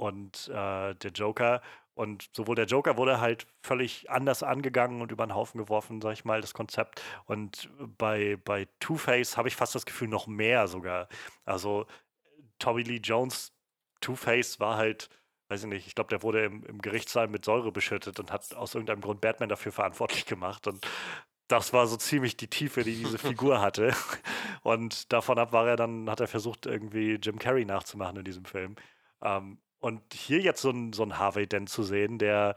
und 0.00 0.48
äh, 0.48 0.94
der 0.94 1.10
Joker. 1.14 1.60
Und 1.92 2.30
sowohl 2.34 2.54
der 2.54 2.64
Joker 2.64 2.96
wurde 2.96 3.20
halt 3.20 3.46
völlig 3.62 4.08
anders 4.10 4.42
angegangen 4.42 5.02
und 5.02 5.12
über 5.12 5.26
den 5.26 5.34
Haufen 5.34 5.58
geworfen, 5.58 6.00
sag 6.00 6.12
ich 6.14 6.24
mal, 6.24 6.40
das 6.40 6.54
Konzept. 6.54 7.02
Und 7.26 7.68
bei, 7.98 8.38
bei 8.42 8.66
Two-Face 8.80 9.36
habe 9.36 9.48
ich 9.48 9.56
fast 9.56 9.74
das 9.74 9.84
Gefühl, 9.84 10.08
noch 10.08 10.26
mehr 10.26 10.68
sogar. 10.68 11.08
Also 11.44 11.86
Tommy 12.58 12.82
Lee 12.82 13.00
Jones 13.02 13.52
Two-Face 14.00 14.58
war 14.58 14.78
halt, 14.78 15.10
weiß 15.48 15.64
ich 15.64 15.68
nicht, 15.68 15.86
ich 15.86 15.94
glaube, 15.94 16.08
der 16.08 16.22
wurde 16.22 16.44
im, 16.46 16.64
im 16.64 16.80
Gerichtssaal 16.80 17.28
mit 17.28 17.44
Säure 17.44 17.70
beschüttet 17.70 18.18
und 18.18 18.32
hat 18.32 18.54
aus 18.54 18.74
irgendeinem 18.74 19.02
Grund 19.02 19.20
Batman 19.20 19.50
dafür 19.50 19.72
verantwortlich 19.72 20.24
gemacht. 20.24 20.66
Und 20.66 20.86
das 21.48 21.74
war 21.74 21.86
so 21.86 21.98
ziemlich 21.98 22.38
die 22.38 22.48
Tiefe, 22.48 22.84
die 22.84 22.96
diese 22.96 23.18
Figur 23.18 23.60
hatte. 23.60 23.94
Und 24.62 25.12
davon 25.12 25.38
ab 25.38 25.52
war 25.52 25.68
er 25.68 25.76
dann, 25.76 26.08
hat 26.08 26.20
er 26.20 26.28
versucht, 26.28 26.64
irgendwie 26.64 27.16
Jim 27.16 27.38
Carrey 27.38 27.66
nachzumachen 27.66 28.16
in 28.16 28.24
diesem 28.24 28.46
Film. 28.46 28.76
Ähm, 29.20 29.58
und 29.80 30.14
hier 30.14 30.40
jetzt 30.40 30.62
so 30.62 30.70
ein, 30.70 30.92
so 30.92 31.02
ein 31.02 31.18
Harvey 31.18 31.46
Dent 31.46 31.68
zu 31.68 31.82
sehen, 31.82 32.18
der 32.18 32.54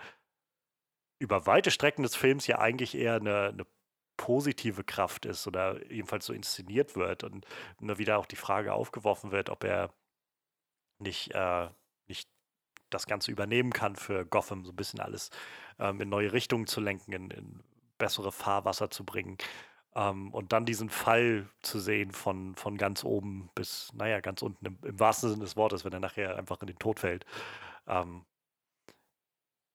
über 1.19 1.45
weite 1.47 1.71
Strecken 1.71 2.03
des 2.03 2.15
Films 2.15 2.47
ja 2.47 2.59
eigentlich 2.59 2.95
eher 2.95 3.15
eine, 3.15 3.49
eine 3.49 3.65
positive 4.17 4.83
Kraft 4.83 5.25
ist 5.25 5.47
oder 5.47 5.83
jedenfalls 5.91 6.25
so 6.25 6.33
inszeniert 6.33 6.95
wird 6.95 7.23
und 7.23 7.45
immer 7.79 7.97
wieder 7.97 8.19
auch 8.19 8.25
die 8.25 8.35
Frage 8.35 8.73
aufgeworfen 8.73 9.31
wird, 9.31 9.49
ob 9.49 9.63
er 9.63 9.93
nicht, 10.99 11.31
äh, 11.33 11.69
nicht 12.07 12.29
das 12.89 13.07
Ganze 13.07 13.31
übernehmen 13.31 13.71
kann 13.71 13.95
für 13.95 14.25
Gotham, 14.25 14.65
so 14.65 14.71
ein 14.71 14.75
bisschen 14.75 14.99
alles 14.99 15.29
ähm, 15.79 16.01
in 16.01 16.09
neue 16.09 16.33
Richtungen 16.33 16.67
zu 16.67 16.81
lenken, 16.81 17.13
in, 17.13 17.31
in 17.31 17.63
bessere 17.97 18.31
Fahrwasser 18.31 18.89
zu 18.89 19.05
bringen. 19.05 19.37
Ähm, 19.95 20.33
und 20.33 20.53
dann 20.53 20.65
diesen 20.65 20.89
Fall 20.89 21.47
zu 21.61 21.79
sehen 21.79 22.11
von, 22.11 22.55
von 22.55 22.77
ganz 22.77 23.03
oben 23.03 23.49
bis, 23.55 23.91
naja, 23.93 24.21
ganz 24.21 24.41
unten 24.41 24.65
im, 24.65 24.77
im 24.83 24.99
wahrsten 24.99 25.29
Sinne 25.29 25.43
des 25.43 25.55
Wortes, 25.55 25.85
wenn 25.85 25.93
er 25.93 25.99
nachher 25.99 26.37
einfach 26.37 26.61
in 26.61 26.67
den 26.67 26.79
Tod 26.79 26.99
fällt. 26.99 27.25
Ähm, 27.87 28.25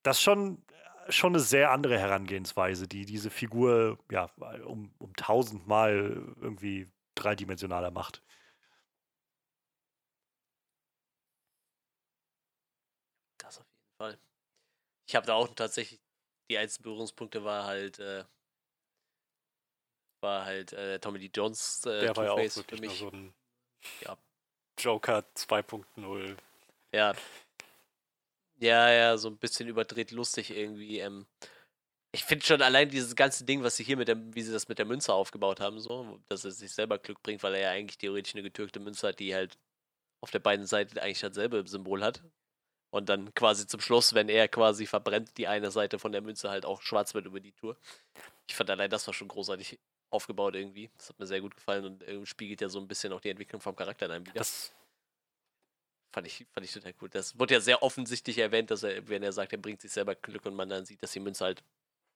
das 0.03 0.19
ist 0.19 0.23
schon, 0.23 0.65
schon 1.09 1.33
eine 1.35 1.41
sehr 1.41 1.71
andere 1.71 1.99
Herangehensweise, 1.99 2.89
die 2.89 3.05
diese 3.07 3.31
Figur 3.31 3.99
ja 4.11 4.25
um, 4.65 4.93
um 4.99 5.15
tausendmal 5.15 6.35
irgendwie 6.41 6.91
dreidimensionaler 7.15 7.91
macht. 7.91 8.23
Das 13.39 13.59
auf 13.59 13.67
jeden 13.67 13.97
Fall. 13.99 14.19
Ich 15.09 15.17
habe 15.17 15.27
da 15.27 15.35
auch 15.35 15.49
tatsächlich 15.55 16.01
die 16.51 16.59
einzigen 16.59 16.85
Berührungspunkte 16.85 17.45
war 17.45 17.65
halt 17.67 17.99
äh, 17.99 18.25
war 20.21 20.45
halt 20.45 20.73
äh, 20.73 20.99
Tommy 20.99 21.19
Lee 21.19 21.31
Jones 21.35 21.85
äh, 21.87 22.01
Der 22.01 22.17
war 22.17 22.25
ja 22.25 22.33
auch 22.33 22.39
wirklich 22.39 22.65
für 22.67 22.77
mich. 22.81 22.99
so 22.99 23.11
ein 23.11 23.35
ja. 24.03 24.17
Joker 24.79 25.25
2.0. 25.37 26.37
Ja. 26.95 27.15
Ja, 28.61 28.91
ja, 28.91 29.17
so 29.17 29.29
ein 29.29 29.39
bisschen 29.39 29.69
überdreht 29.69 30.11
lustig 30.11 30.51
irgendwie. 30.51 30.99
Ähm, 30.99 31.27
ich 32.13 32.25
finde 32.25 32.45
schon 32.45 32.63
allein 32.63 32.89
dieses 32.89 33.15
ganze 33.15 33.45
Ding, 33.45 33.63
was 33.63 33.77
sie 33.77 33.85
hier 33.85 33.97
mit 33.97 34.09
der, 34.09 34.17
wie 34.35 34.43
sie 34.43 34.53
das 34.53 34.69
mit 34.69 34.79
der 34.79 34.87
Münze 34.87 35.13
aufgebaut 35.13 35.61
haben, 35.61 35.79
so, 35.79 36.19
dass 36.29 36.45
er 36.45 36.51
sich 36.51 36.73
selber 36.73 36.99
Glück 36.99 37.23
bringt, 37.23 37.43
weil 37.43 37.55
er 37.55 37.61
ja 37.61 37.71
eigentlich 37.71 37.99
theoretisch 37.99 38.35
eine 38.35 38.43
getürkte 38.43 38.81
Münze 38.81 39.09
hat, 39.09 39.19
die 39.21 39.35
halt 39.35 39.59
auf 40.21 40.31
der 40.31 40.41
beiden 40.41 40.67
Seiten 40.67 40.99
eigentlich 40.99 41.21
dasselbe 41.21 41.63
Symbol 41.69 42.03
hat. 42.03 42.23
Und 42.91 43.11
dann 43.11 43.35
quasi 43.35 43.67
zum 43.67 43.81
Schluss, 43.81 44.15
wenn 44.15 44.31
er 44.31 44.49
quasi 44.49 44.87
verbrennt, 44.87 45.37
die 45.37 45.47
eine 45.47 45.71
Seite 45.71 45.99
von 45.99 46.11
der 46.11 46.23
Münze 46.23 46.49
halt 46.49 46.65
auch 46.65 46.81
schwarz 46.81 47.13
wird 47.15 47.27
über 47.27 47.39
die 47.39 47.53
Tour. 47.53 47.77
Ich 48.49 48.57
fand 48.57 48.71
allein 48.71 48.89
das 48.89 49.07
war 49.07 49.13
schon 49.13 49.29
großartig 49.29 49.79
aufgebaut 50.11 50.55
irgendwie. 50.55 50.91
Das 50.97 51.09
hat 51.11 51.19
mir 51.19 51.27
sehr 51.27 51.41
gut 51.41 51.55
gefallen 51.55 51.85
und 51.85 52.29
spiegelt 52.29 52.61
ja 52.61 52.69
so 52.69 52.79
ein 52.79 52.89
bisschen 52.89 53.13
auch 53.13 53.21
die 53.21 53.31
Entwicklung 53.31 53.61
vom 53.61 53.77
Charakter 53.77 54.07
in 54.07 54.13
einem 54.13 54.27
wieder. 54.27 54.39
Das 54.39 54.73
fand 56.13 56.27
ich, 56.27 56.47
fand 56.53 56.65
ich 56.65 56.73
total 56.73 56.95
cool. 57.01 57.09
Das 57.11 57.39
wurde 57.39 57.55
ja 57.55 57.61
sehr 57.61 57.83
offensichtlich 57.83 58.39
erwähnt, 58.39 58.71
dass 58.71 58.83
er, 58.83 59.07
wenn 59.09 59.23
er 59.23 59.33
sagt, 59.33 59.53
er 59.53 59.59
bringt 59.59 59.81
sich 59.81 59.93
selber 59.93 60.15
Glück 60.15 60.47
und 60.47 60.55
man 60.55 60.69
dann 60.69 60.85
sieht, 60.85 61.03
dass 61.03 61.13
die 61.13 61.21
Münze 61.21 61.45
halt 61.45 61.63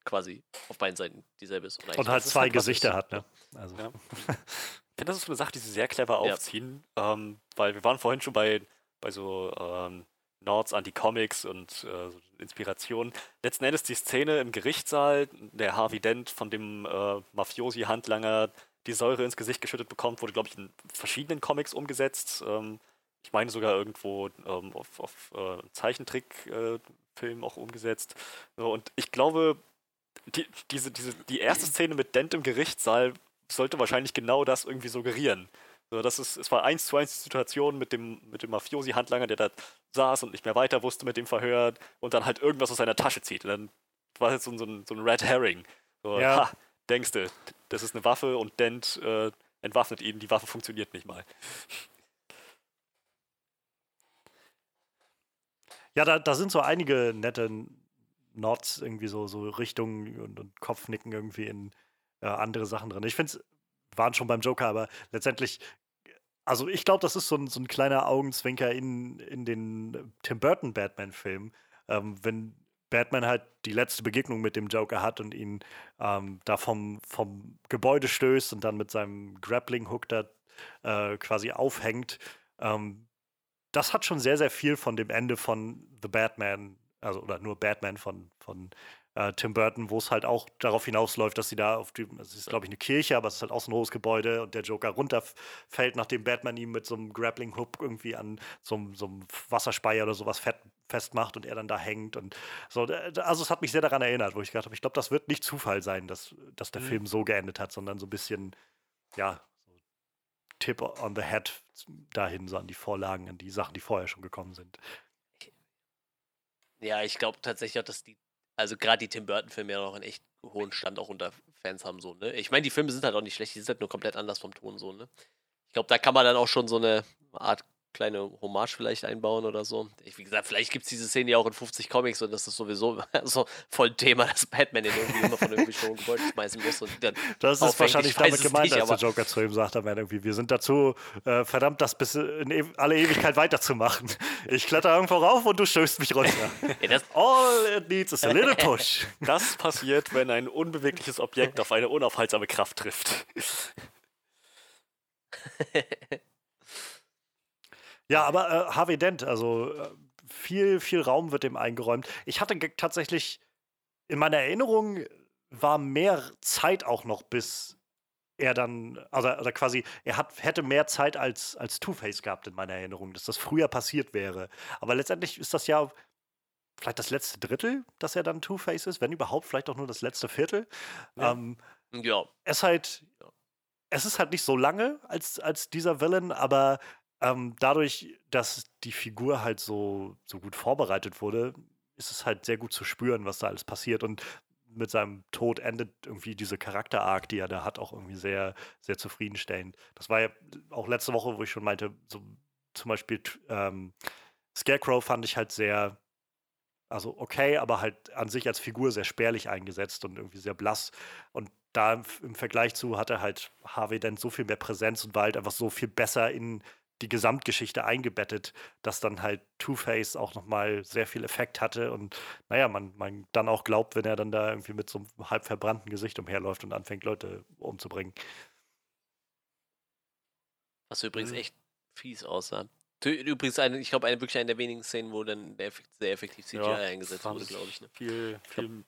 quasi 0.04 0.42
auf 0.68 0.78
beiden 0.78 0.96
Seiten 0.96 1.24
dieselbe 1.40 1.66
ist. 1.66 1.82
Und, 1.84 1.96
und 1.96 2.08
halt 2.08 2.24
zwei 2.24 2.48
Gesichter 2.48 2.92
hat, 2.92 3.12
ne? 3.12 3.24
Also. 3.54 3.76
Ja. 3.76 3.88
ich 3.88 4.24
finde, 4.24 5.04
das 5.04 5.16
ist 5.16 5.26
so 5.26 5.32
eine 5.32 5.36
Sache, 5.36 5.52
die 5.52 5.58
sie 5.58 5.70
sehr 5.70 5.88
clever 5.88 6.18
aufziehen, 6.18 6.82
ja. 6.96 7.12
ähm, 7.12 7.40
weil 7.56 7.74
wir 7.74 7.84
waren 7.84 7.98
vorhin 7.98 8.20
schon 8.20 8.32
bei, 8.32 8.62
bei 9.00 9.10
so 9.10 9.52
ähm, 9.58 10.04
Nords 10.44 10.72
an 10.72 10.84
die 10.84 10.92
Comics 10.92 11.44
und 11.44 11.84
äh, 11.84 12.42
Inspiration. 12.42 13.12
Letzten 13.42 13.64
Endes 13.64 13.82
die 13.82 13.94
Szene 13.94 14.40
im 14.40 14.52
Gerichtssaal, 14.52 15.28
der 15.52 15.76
Harvey 15.76 16.00
Dent 16.00 16.30
von 16.30 16.50
dem 16.50 16.86
äh, 16.86 17.20
Mafiosi-Handlanger 17.32 18.50
die 18.86 18.92
Säure 18.92 19.24
ins 19.24 19.36
Gesicht 19.36 19.60
geschüttet 19.60 19.88
bekommt, 19.88 20.22
wurde, 20.22 20.32
glaube 20.32 20.48
ich, 20.48 20.58
in 20.58 20.70
verschiedenen 20.92 21.40
Comics 21.40 21.72
umgesetzt. 21.72 22.42
Ähm, 22.46 22.80
ich 23.22 23.32
meine 23.32 23.50
sogar 23.50 23.72
irgendwo 23.74 24.28
ähm, 24.46 24.72
auf, 24.74 24.98
auf 24.98 25.30
äh, 25.34 25.62
Zeichentrickfilm 25.72 26.80
äh, 27.22 27.42
auch 27.42 27.56
umgesetzt. 27.56 28.14
So, 28.56 28.72
und 28.72 28.90
ich 28.96 29.12
glaube, 29.12 29.56
die, 30.26 30.46
diese, 30.70 30.90
diese, 30.90 31.14
die 31.28 31.40
erste 31.40 31.66
Szene 31.66 31.94
mit 31.94 32.14
Dent 32.14 32.34
im 32.34 32.42
Gerichtssaal 32.42 33.14
sollte 33.48 33.78
wahrscheinlich 33.78 34.14
genau 34.14 34.44
das 34.44 34.64
irgendwie 34.64 34.88
suggerieren. 34.88 35.48
So, 35.92 36.00
das 36.00 36.18
ist, 36.18 36.38
es 36.38 36.50
war 36.50 36.64
eins 36.64 36.86
zu 36.86 36.96
eins 36.96 37.18
die 37.18 37.24
Situation 37.24 37.76
mit 37.76 37.92
dem, 37.92 38.18
mit 38.30 38.42
dem 38.42 38.48
Mafiosi-Handlanger, 38.48 39.26
der 39.26 39.36
da 39.36 39.50
saß 39.94 40.22
und 40.22 40.32
nicht 40.32 40.46
mehr 40.46 40.54
weiter 40.54 40.82
wusste 40.82 41.04
mit 41.04 41.18
dem 41.18 41.26
Verhör 41.26 41.74
und 42.00 42.14
dann 42.14 42.24
halt 42.24 42.38
irgendwas 42.38 42.70
aus 42.70 42.78
seiner 42.78 42.96
Tasche 42.96 43.20
zieht. 43.20 43.44
Und 43.44 43.50
dann 43.50 43.70
war 44.18 44.32
jetzt 44.32 44.44
so, 44.44 44.56
so, 44.56 44.64
ein, 44.64 44.86
so 44.88 44.94
ein 44.94 45.00
Red 45.00 45.22
Herring. 45.22 45.66
So, 46.02 46.18
ja. 46.18 46.48
ha, 46.48 46.52
denkst 46.88 47.10
du, 47.10 47.30
das 47.68 47.82
ist 47.82 47.94
eine 47.94 48.06
Waffe 48.06 48.38
und 48.38 48.58
Dent 48.58 49.02
äh, 49.02 49.30
entwaffnet 49.60 50.00
ihn, 50.00 50.18
die 50.18 50.30
Waffe 50.30 50.46
funktioniert 50.46 50.94
nicht 50.94 51.04
mal. 51.04 51.26
Ja, 55.94 56.06
da, 56.06 56.18
da 56.18 56.34
sind 56.34 56.50
so 56.50 56.60
einige 56.60 57.12
nette 57.14 57.50
Nods, 58.32 58.78
irgendwie 58.78 59.08
so, 59.08 59.26
so 59.26 59.46
Richtungen 59.50 60.18
und, 60.18 60.40
und 60.40 60.58
Kopfnicken 60.58 61.12
irgendwie 61.12 61.44
in 61.44 61.70
äh, 62.22 62.28
andere 62.28 62.64
Sachen 62.64 62.88
drin. 62.88 63.02
Ich 63.02 63.14
finde 63.14 63.32
es, 63.32 63.44
waren 63.94 64.14
schon 64.14 64.26
beim 64.26 64.40
Joker, 64.40 64.68
aber 64.68 64.88
letztendlich 65.10 65.60
also 66.44 66.68
ich 66.68 66.84
glaube, 66.84 67.00
das 67.00 67.16
ist 67.16 67.28
so 67.28 67.36
ein, 67.36 67.46
so 67.46 67.60
ein 67.60 67.68
kleiner 67.68 68.08
Augenzwinker 68.08 68.72
in, 68.72 69.18
in 69.20 69.44
den 69.44 70.12
Tim 70.22 70.40
Burton 70.40 70.72
Batman-Film. 70.72 71.52
Ähm, 71.88 72.16
wenn 72.22 72.54
Batman 72.90 73.26
halt 73.26 73.42
die 73.64 73.72
letzte 73.72 74.02
Begegnung 74.02 74.40
mit 74.40 74.54
dem 74.54 74.68
Joker 74.68 75.02
hat 75.02 75.18
und 75.20 75.34
ihn 75.34 75.60
ähm, 75.98 76.40
da 76.44 76.56
vom, 76.56 77.00
vom 77.06 77.58
Gebäude 77.68 78.06
stößt 78.08 78.52
und 78.52 78.64
dann 78.64 78.76
mit 78.76 78.90
seinem 78.90 79.40
Grappling-Hook 79.40 80.08
da 80.08 80.24
äh, 80.82 81.16
quasi 81.16 81.52
aufhängt. 81.52 82.18
Ähm, 82.58 83.06
das 83.72 83.94
hat 83.94 84.04
schon 84.04 84.18
sehr, 84.18 84.36
sehr 84.36 84.50
viel 84.50 84.76
von 84.76 84.96
dem 84.96 85.08
Ende 85.10 85.36
von 85.38 85.86
The 86.02 86.08
Batman, 86.08 86.76
also 87.00 87.22
oder 87.22 87.38
nur 87.38 87.58
Batman 87.58 87.96
von, 87.96 88.30
von 88.38 88.70
äh, 89.14 89.32
Tim 89.34 89.54
Burton, 89.54 89.90
wo 89.90 89.98
es 89.98 90.10
halt 90.10 90.24
auch 90.24 90.48
darauf 90.58 90.84
hinausläuft, 90.84 91.36
dass 91.36 91.48
sie 91.48 91.56
da 91.56 91.76
auf 91.76 91.92
dem, 91.92 92.18
es 92.18 92.34
ist 92.34 92.48
glaube 92.48 92.66
ich 92.66 92.70
eine 92.70 92.76
Kirche, 92.76 93.16
aber 93.16 93.28
es 93.28 93.36
ist 93.36 93.42
halt 93.42 93.52
auch 93.52 93.60
so 93.60 93.70
ein 93.70 93.74
hohes 93.74 93.90
Gebäude 93.90 94.42
und 94.42 94.54
der 94.54 94.62
Joker 94.62 94.90
runterfällt, 94.90 95.96
nachdem 95.96 96.24
Batman 96.24 96.56
ihm 96.56 96.72
mit 96.72 96.86
so 96.86 96.94
einem 96.94 97.12
Grappling 97.12 97.56
Hook 97.56 97.78
irgendwie 97.80 98.16
an 98.16 98.40
so, 98.62 98.78
so 98.94 99.06
einem 99.06 99.26
Wasserspeier 99.48 100.04
oder 100.04 100.14
sowas 100.14 100.38
fett, 100.38 100.56
festmacht 100.88 101.36
und 101.36 101.46
er 101.46 101.54
dann 101.54 101.68
da 101.68 101.78
hängt 101.78 102.16
und 102.16 102.36
so. 102.68 102.82
Also 102.84 103.42
es 103.42 103.50
hat 103.50 103.62
mich 103.62 103.72
sehr 103.72 103.80
daran 103.80 104.02
erinnert, 104.02 104.34
wo 104.34 104.40
ich 104.40 104.50
gedacht 104.50 104.66
habe, 104.66 104.74
ich 104.74 104.80
glaube, 104.80 104.94
das 104.94 105.10
wird 105.10 105.28
nicht 105.28 105.44
Zufall 105.44 105.82
sein, 105.82 106.08
dass, 106.08 106.34
dass 106.56 106.70
der 106.70 106.82
mhm. 106.82 106.86
Film 106.86 107.06
so 107.06 107.24
geendet 107.24 107.60
hat, 107.60 107.72
sondern 107.72 107.98
so 107.98 108.06
ein 108.06 108.10
bisschen, 108.10 108.54
ja, 109.16 109.40
Tip 110.58 110.80
on 110.80 111.16
the 111.16 111.22
Head 111.22 111.60
dahin, 112.12 112.46
so 112.46 112.56
an 112.56 112.68
die 112.68 112.74
Vorlagen, 112.74 113.28
an 113.28 113.36
die 113.36 113.50
Sachen, 113.50 113.74
die 113.74 113.80
vorher 113.80 114.06
schon 114.06 114.22
gekommen 114.22 114.54
sind. 114.54 114.78
Ja, 116.78 117.02
ich 117.02 117.18
glaube 117.18 117.40
tatsächlich 117.40 117.80
auch, 117.80 117.86
dass 117.86 118.02
die, 118.02 118.16
also 118.56 118.76
gerade 118.76 118.98
die 118.98 119.08
Tim 119.08 119.26
Burton-Filme 119.26 119.72
ja 119.72 119.80
noch 119.80 119.94
einen 119.94 120.04
echt 120.04 120.22
hohen 120.44 120.72
Stand 120.72 120.98
auch 120.98 121.08
unter 121.08 121.32
Fans 121.62 121.84
haben, 121.84 122.00
so, 122.00 122.14
ne? 122.14 122.32
Ich 122.34 122.50
meine, 122.50 122.62
die 122.62 122.70
Filme 122.70 122.90
sind 122.92 123.04
halt 123.04 123.14
auch 123.14 123.20
nicht 123.20 123.34
schlecht, 123.34 123.54
die 123.54 123.60
sind 123.60 123.68
halt 123.68 123.80
nur 123.80 123.88
komplett 123.88 124.16
anders 124.16 124.38
vom 124.38 124.52
Ton, 124.54 124.78
so, 124.78 124.92
ne? 124.92 125.08
Ich 125.68 125.72
glaube, 125.72 125.88
da 125.88 125.98
kann 125.98 126.14
man 126.14 126.24
dann 126.24 126.36
auch 126.36 126.48
schon 126.48 126.68
so 126.68 126.76
eine 126.76 127.04
Art 127.32 127.64
kleine 127.92 128.30
Hommage 128.40 128.76
vielleicht 128.76 129.04
einbauen 129.04 129.44
oder 129.44 129.64
so. 129.64 129.88
Ich, 130.04 130.18
wie 130.18 130.24
gesagt, 130.24 130.46
vielleicht 130.46 130.70
gibt 130.70 130.84
es 130.84 130.88
diese 130.88 131.08
Szene 131.08 131.32
ja 131.32 131.38
auch 131.38 131.46
in 131.46 131.52
50 131.52 131.88
Comics 131.88 132.22
und 132.22 132.32
das 132.32 132.46
ist 132.46 132.56
sowieso 132.56 133.02
so 133.24 133.46
voll 133.70 133.88
ein 133.88 133.96
Thema, 133.96 134.26
dass 134.26 134.46
Batman 134.46 134.84
den 134.84 134.92
irgendwie 134.94 135.26
immer 135.26 135.36
von 135.36 135.50
irgendwie 135.52 135.72
schon 135.72 135.96
Gebäude 135.96 136.22
schmeißen 136.32 136.62
muss. 136.62 136.82
Und 136.82 136.90
dann 137.00 137.14
das 137.38 137.60
ist 137.60 137.78
wahrscheinlich 137.78 138.14
damit 138.14 138.40
gemeint, 138.40 138.64
nicht, 138.64 138.80
als 138.80 138.88
der 138.88 138.98
Joker 138.98 139.26
zu 139.26 139.40
ihm 139.40 139.52
sagt, 139.52 139.74
irgendwie, 139.74 140.24
wir 140.24 140.34
sind 140.34 140.50
dazu 140.50 140.94
äh, 141.24 141.44
verdammt, 141.44 141.80
das 141.80 141.96
bis 141.96 142.14
in 142.14 142.50
e 142.50 142.64
alle 142.76 142.96
Ewigkeit 142.96 143.36
weiterzumachen. 143.36 144.08
Ich 144.48 144.66
kletter 144.66 144.94
irgendwo 144.94 145.16
rauf 145.16 145.44
und 145.46 145.58
du 145.58 145.66
stößt 145.66 145.98
mich 146.00 146.14
runter. 146.14 146.50
ja, 146.80 146.98
All 147.14 147.76
it 147.76 147.88
needs 147.88 148.12
is 148.12 148.24
a 148.24 148.30
little 148.30 148.54
push. 148.56 149.06
Das 149.20 149.56
passiert, 149.56 150.14
wenn 150.14 150.30
ein 150.30 150.48
unbewegliches 150.48 151.20
Objekt 151.20 151.60
auf 151.60 151.72
eine 151.72 151.88
unaufhaltsame 151.88 152.46
Kraft 152.46 152.78
trifft. 152.78 153.26
Ja, 158.08 158.24
aber 158.24 158.50
äh, 158.50 158.72
Harvey 158.72 158.98
Dent, 158.98 159.22
also 159.24 159.72
äh, 159.72 159.90
viel, 160.28 160.80
viel 160.80 161.00
Raum 161.00 161.32
wird 161.32 161.42
dem 161.42 161.56
eingeräumt. 161.56 162.08
Ich 162.26 162.40
hatte 162.40 162.58
tatsächlich 162.76 163.40
in 164.08 164.18
meiner 164.18 164.38
Erinnerung 164.38 165.04
war 165.50 165.78
mehr 165.78 166.22
Zeit 166.40 166.84
auch 166.84 167.04
noch, 167.04 167.22
bis 167.22 167.78
er 168.38 168.54
dann, 168.54 168.98
also, 169.10 169.28
also 169.28 169.50
quasi, 169.52 169.84
er 170.04 170.16
hat, 170.16 170.42
hätte 170.42 170.62
mehr 170.62 170.86
Zeit 170.86 171.16
als, 171.16 171.56
als 171.56 171.80
Two-Face 171.80 172.22
gehabt 172.22 172.46
in 172.46 172.54
meiner 172.54 172.74
Erinnerung, 172.74 173.12
dass 173.12 173.24
das 173.24 173.36
früher 173.36 173.68
passiert 173.68 174.14
wäre. 174.14 174.48
Aber 174.80 174.94
letztendlich 174.94 175.38
ist 175.38 175.54
das 175.54 175.66
ja 175.66 175.90
vielleicht 176.80 176.98
das 176.98 177.10
letzte 177.10 177.38
Drittel, 177.38 177.84
dass 177.98 178.16
er 178.16 178.22
dann 178.22 178.40
Two-Face 178.40 178.86
ist, 178.86 179.00
wenn 179.00 179.12
überhaupt, 179.12 179.46
vielleicht 179.46 179.68
auch 179.70 179.76
nur 179.76 179.86
das 179.86 180.00
letzte 180.00 180.28
Viertel. 180.28 180.66
Ja. 181.16 181.32
Ähm, 181.32 181.58
ja. 181.92 182.24
Es 182.44 182.62
halt, 182.62 183.04
es 183.90 184.06
ist 184.06 184.18
halt 184.18 184.32
nicht 184.32 184.42
so 184.42 184.56
lange 184.56 184.98
als, 185.04 185.38
als 185.38 185.70
dieser 185.70 186.00
Villain, 186.00 186.32
aber 186.32 186.78
ähm, 187.22 187.54
dadurch, 187.60 188.18
dass 188.30 188.64
die 188.84 188.92
Figur 188.92 189.42
halt 189.42 189.60
so, 189.60 190.16
so 190.26 190.40
gut 190.40 190.56
vorbereitet 190.56 191.22
wurde, 191.22 191.54
ist 191.96 192.10
es 192.10 192.26
halt 192.26 192.44
sehr 192.44 192.58
gut 192.58 192.72
zu 192.72 192.84
spüren, 192.84 193.24
was 193.24 193.38
da 193.38 193.46
alles 193.46 193.64
passiert. 193.64 194.02
Und 194.02 194.22
mit 194.74 194.90
seinem 194.90 195.24
Tod 195.30 195.58
endet 195.60 195.94
irgendwie 196.06 196.34
diese 196.34 196.58
Charakter-Arc, 196.58 197.28
die 197.28 197.38
er 197.38 197.48
da 197.48 197.64
hat, 197.64 197.78
auch 197.78 197.92
irgendwie 197.92 198.16
sehr, 198.16 198.54
sehr 198.80 198.98
zufriedenstellend. 198.98 199.76
Das 199.94 200.08
war 200.08 200.20
ja 200.20 200.30
auch 200.70 200.88
letzte 200.88 201.12
Woche, 201.12 201.36
wo 201.36 201.42
ich 201.42 201.50
schon 201.50 201.64
meinte, 201.64 201.94
so 202.08 202.22
zum 202.74 202.88
Beispiel 202.88 203.22
ähm, 203.48 203.92
Scarecrow 204.56 205.04
fand 205.04 205.24
ich 205.24 205.36
halt 205.36 205.52
sehr, 205.52 205.98
also 206.88 207.16
okay, 207.18 207.58
aber 207.58 207.80
halt 207.80 208.12
an 208.14 208.28
sich 208.28 208.46
als 208.46 208.58
Figur 208.58 208.92
sehr 208.92 209.04
spärlich 209.04 209.48
eingesetzt 209.48 210.04
und 210.04 210.16
irgendwie 210.16 210.38
sehr 210.38 210.54
blass. 210.54 210.90
Und 211.32 211.50
da 211.72 211.94
im, 212.22 212.34
Vergleich 212.34 212.74
zu 212.74 212.98
hat 212.98 213.10
er 213.10 213.20
halt 213.20 213.52
Harvey 213.64 213.98
Dent 213.98 214.20
so 214.20 214.30
viel 214.30 214.44
mehr 214.44 214.56
Präsenz 214.56 215.04
und 215.04 215.14
war 215.14 215.24
halt 215.24 215.36
einfach 215.36 215.52
so 215.52 215.70
viel 215.70 215.88
besser 215.88 216.30
in 216.30 216.62
die 217.02 217.08
Gesamtgeschichte 217.08 217.84
eingebettet, 217.84 218.54
dass 218.82 219.00
dann 219.00 219.22
halt 219.22 219.42
Two-Face 219.58 220.16
auch 220.16 220.34
nochmal 220.34 220.84
sehr 220.84 221.06
viel 221.06 221.24
Effekt 221.24 221.60
hatte 221.60 221.92
und 221.92 222.16
naja, 222.48 222.68
man, 222.68 222.96
man 222.96 223.26
dann 223.32 223.48
auch 223.48 223.64
glaubt, 223.64 223.96
wenn 223.96 224.04
er 224.04 224.16
dann 224.16 224.30
da 224.30 224.50
irgendwie 224.50 224.72
mit 224.72 224.88
so 224.88 225.00
einem 225.00 225.30
halb 225.30 225.44
verbrannten 225.44 225.90
Gesicht 225.90 226.18
umherläuft 226.18 226.64
und 226.64 226.72
anfängt, 226.72 227.04
Leute 227.04 227.44
umzubringen. 227.58 228.14
Was 230.88 231.02
übrigens 231.02 231.32
mhm. 231.32 231.38
echt 231.38 231.54
fies 231.94 232.24
aussah. 232.24 232.68
Übrigens, 233.04 233.58
eine, 233.58 233.78
ich 233.78 233.90
glaube, 233.90 234.06
eine, 234.06 234.20
wirklich 234.20 234.38
eine 234.38 234.46
der 234.46 234.58
wenigen 234.58 234.84
Szenen, 234.84 235.12
wo 235.12 235.24
dann 235.24 235.56
sehr 235.98 236.12
effektiv 236.12 236.46
CGI 236.46 236.58
ja, 236.58 236.74
eingesetzt 236.74 237.24
wurde, 237.24 237.44
glaube 237.46 237.66
ich. 237.68 237.80
Ne? 237.80 237.88
Viel, 237.94 238.40
viel, 238.48 238.84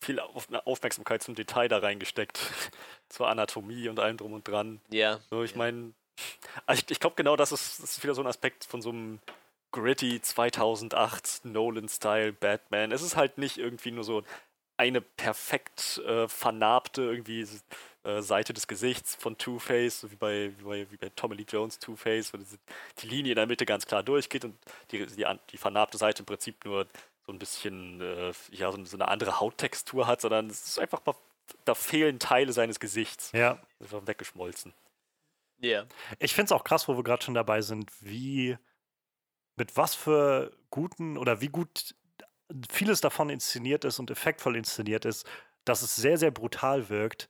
viel 0.00 0.20
Aufmerksamkeit 0.20 1.22
zum 1.22 1.34
Detail 1.34 1.68
da 1.68 1.78
reingesteckt. 1.78 2.38
Zur 3.08 3.28
Anatomie 3.28 3.88
und 3.88 3.98
allem 3.98 4.18
drum 4.18 4.32
und 4.32 4.46
dran. 4.46 4.80
Ja. 4.90 5.20
So, 5.30 5.42
ich 5.42 5.52
ja. 5.52 5.58
meine, 5.58 5.94
also 6.66 6.82
ich, 6.82 6.90
ich 6.90 7.00
glaube 7.00 7.16
genau, 7.16 7.36
das 7.36 7.52
ist, 7.52 7.82
das 7.82 7.96
ist 7.96 8.02
wieder 8.02 8.14
so 8.14 8.22
ein 8.22 8.26
Aspekt 8.26 8.64
von 8.64 8.82
so 8.82 8.90
einem 8.90 9.20
gritty 9.72 10.20
2008 10.20 11.44
Nolan-Style 11.44 12.32
Batman. 12.32 12.92
Es 12.92 13.02
ist 13.02 13.16
halt 13.16 13.38
nicht 13.38 13.58
irgendwie 13.58 13.90
nur 13.90 14.04
so 14.04 14.22
eine 14.76 15.00
perfekt 15.00 15.98
äh, 16.06 16.28
vernarbte 16.28 17.02
irgendwie 17.02 17.46
äh, 18.04 18.22
Seite 18.22 18.52
des 18.52 18.66
Gesichts 18.66 19.14
von 19.14 19.38
Two-Face, 19.38 20.00
so 20.00 20.10
wie 20.10 20.16
bei, 20.16 20.52
wie 20.58 20.64
bei, 20.64 20.86
wie 20.90 20.96
bei 20.96 21.10
Tommy 21.16 21.36
Lee 21.36 21.46
Jones 21.48 21.78
Two-Face, 21.78 22.32
wo 22.32 22.38
die 22.38 23.06
Linie 23.06 23.32
in 23.32 23.36
der 23.36 23.46
Mitte 23.46 23.66
ganz 23.66 23.86
klar 23.86 24.02
durchgeht 24.02 24.44
und 24.44 24.56
die, 24.90 25.06
die, 25.06 25.26
die 25.50 25.56
vernarbte 25.56 25.98
Seite 25.98 26.22
im 26.22 26.26
Prinzip 26.26 26.64
nur 26.64 26.86
so 27.26 27.32
ein 27.32 27.38
bisschen, 27.38 28.00
äh, 28.00 28.32
ja, 28.52 28.70
so, 28.70 28.84
so, 28.84 28.96
eine 28.96 29.08
andere 29.08 29.40
Hauttextur 29.40 30.06
hat, 30.06 30.20
sondern 30.20 30.48
es 30.50 30.66
ist 30.66 30.78
einfach 30.78 31.04
mal, 31.06 31.14
da 31.64 31.74
fehlen 31.74 32.18
Teile 32.18 32.52
seines 32.52 32.78
Gesichts. 32.78 33.32
Ja. 33.32 33.58
Einfach 33.80 34.06
weggeschmolzen. 34.06 34.72
Yeah. 35.64 35.86
Ich 36.18 36.34
finde 36.34 36.46
es 36.46 36.52
auch 36.52 36.64
krass, 36.64 36.88
wo 36.88 36.96
wir 36.96 37.04
gerade 37.04 37.24
schon 37.24 37.34
dabei 37.34 37.62
sind, 37.62 37.90
wie 38.00 38.56
mit 39.56 39.76
was 39.76 39.94
für 39.94 40.56
guten 40.70 41.16
oder 41.16 41.40
wie 41.40 41.48
gut 41.48 41.94
vieles 42.70 43.00
davon 43.00 43.30
inszeniert 43.30 43.84
ist 43.84 43.98
und 43.98 44.10
effektvoll 44.10 44.56
inszeniert 44.56 45.04
ist, 45.04 45.26
dass 45.64 45.82
es 45.82 45.96
sehr, 45.96 46.18
sehr 46.18 46.30
brutal 46.30 46.88
wirkt 46.88 47.28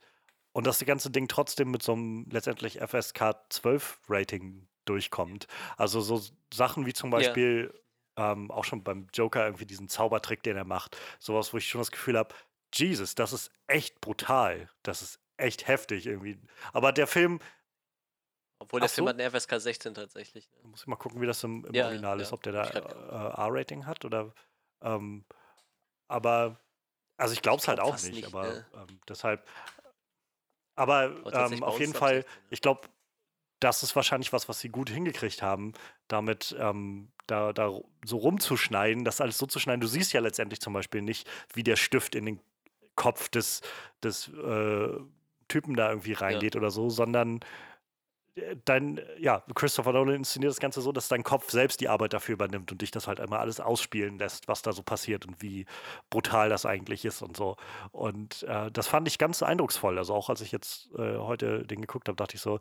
und 0.51 0.67
dass 0.67 0.79
das 0.79 0.87
ganze 0.87 1.09
Ding 1.09 1.27
trotzdem 1.27 1.71
mit 1.71 1.83
so 1.83 1.93
einem 1.93 2.27
letztendlich 2.29 2.79
FSK 2.79 3.35
12 3.49 3.99
Rating 4.09 4.67
durchkommt. 4.85 5.47
Also 5.77 6.01
so 6.01 6.21
Sachen 6.53 6.85
wie 6.85 6.93
zum 6.93 7.09
Beispiel 7.09 7.73
yeah. 8.17 8.33
ähm, 8.33 8.51
auch 8.51 8.63
schon 8.63 8.83
beim 8.83 9.07
Joker 9.13 9.45
irgendwie 9.45 9.65
diesen 9.65 9.89
Zaubertrick, 9.89 10.43
den 10.43 10.57
er 10.57 10.65
macht. 10.65 10.97
Sowas, 11.19 11.53
wo 11.53 11.57
ich 11.57 11.67
schon 11.67 11.81
das 11.81 11.91
Gefühl 11.91 12.17
habe, 12.17 12.35
Jesus, 12.73 13.15
das 13.15 13.33
ist 13.33 13.51
echt 13.67 14.01
brutal. 14.01 14.69
Das 14.83 15.01
ist 15.01 15.19
echt 15.37 15.67
heftig 15.67 16.05
irgendwie. 16.05 16.37
Aber 16.73 16.91
der 16.91 17.07
Film 17.07 17.39
obwohl 18.59 18.79
der 18.79 18.89
Ach 18.89 18.93
Film 18.93 19.05
so? 19.05 19.09
hat 19.09 19.19
eine 19.19 19.29
FSK 19.29 19.59
16 19.59 19.93
tatsächlich. 19.93 20.49
Ne? 20.51 20.69
Muss 20.69 20.81
ich 20.81 20.87
mal 20.87 20.95
gucken, 20.95 21.21
wie 21.21 21.25
das 21.25 21.43
im, 21.43 21.65
im 21.65 21.73
ja, 21.73 21.85
Original 21.85 22.17
ja. 22.17 22.23
ist, 22.23 22.31
ob 22.31 22.43
der 22.43 22.53
da 22.53 22.63
äh, 22.63 23.41
R-Rating 23.41 23.85
hat 23.85 24.05
oder. 24.05 24.33
Ähm, 24.81 25.25
aber, 26.07 26.59
also 27.17 27.33
ich 27.33 27.41
glaube 27.41 27.59
es 27.59 27.67
halt 27.67 27.79
auch 27.79 27.93
nicht, 27.93 28.13
nicht 28.13 28.27
aber 28.27 28.43
ne? 28.43 28.65
ähm, 28.75 28.99
deshalb. 29.07 29.45
Aber 30.75 31.15
ähm, 31.31 31.63
auf 31.63 31.79
jeden 31.79 31.93
Fall, 31.93 32.23
16, 32.23 32.31
ich 32.49 32.61
glaube, 32.61 32.87
das 33.59 33.83
ist 33.83 33.95
wahrscheinlich 33.95 34.33
was, 34.33 34.49
was 34.49 34.59
sie 34.59 34.69
gut 34.69 34.89
hingekriegt 34.89 35.41
haben, 35.41 35.73
damit 36.07 36.55
ähm, 36.59 37.11
da, 37.27 37.53
da 37.53 37.79
so 38.05 38.17
rumzuschneiden, 38.17 39.05
das 39.05 39.21
alles 39.21 39.37
so 39.37 39.45
zu 39.45 39.59
schneiden. 39.59 39.81
Du 39.81 39.87
siehst 39.87 40.13
ja 40.13 40.19
letztendlich 40.19 40.59
zum 40.59 40.73
Beispiel 40.73 41.01
nicht, 41.01 41.27
wie 41.53 41.63
der 41.63 41.77
Stift 41.77 42.15
in 42.15 42.25
den 42.25 42.41
Kopf 42.95 43.29
des, 43.29 43.61
des 44.03 44.27
äh, 44.29 44.99
Typen 45.47 45.75
da 45.75 45.89
irgendwie 45.89 46.13
reingeht 46.13 46.55
ja. 46.55 46.61
oder 46.61 46.71
so, 46.71 46.89
sondern 46.89 47.39
dein, 48.65 48.99
ja, 49.17 49.43
Christopher 49.53 49.93
Nolan 49.93 50.15
inszeniert 50.15 50.51
das 50.51 50.59
Ganze 50.59 50.81
so, 50.81 50.91
dass 50.91 51.07
dein 51.07 51.23
Kopf 51.23 51.49
selbst 51.51 51.79
die 51.79 51.87
Arbeit 51.87 52.13
dafür 52.13 52.33
übernimmt 52.33 52.71
und 52.71 52.81
dich 52.81 52.91
das 52.91 53.07
halt 53.07 53.19
einmal 53.19 53.39
alles 53.39 53.59
ausspielen 53.59 54.19
lässt, 54.19 54.47
was 54.47 54.61
da 54.61 54.73
so 54.73 54.83
passiert 54.83 55.25
und 55.25 55.41
wie 55.41 55.65
brutal 56.09 56.49
das 56.49 56.65
eigentlich 56.65 57.05
ist 57.05 57.21
und 57.21 57.37
so. 57.37 57.55
Und 57.91 58.43
äh, 58.43 58.71
das 58.71 58.87
fand 58.87 59.07
ich 59.07 59.17
ganz 59.17 59.41
eindrucksvoll. 59.41 59.97
Also 59.97 60.13
auch 60.13 60.29
als 60.29 60.41
ich 60.41 60.51
jetzt 60.51 60.89
äh, 60.97 61.17
heute 61.17 61.65
den 61.65 61.81
geguckt 61.81 62.09
habe, 62.09 62.17
dachte 62.17 62.35
ich 62.35 62.41
so, 62.41 62.59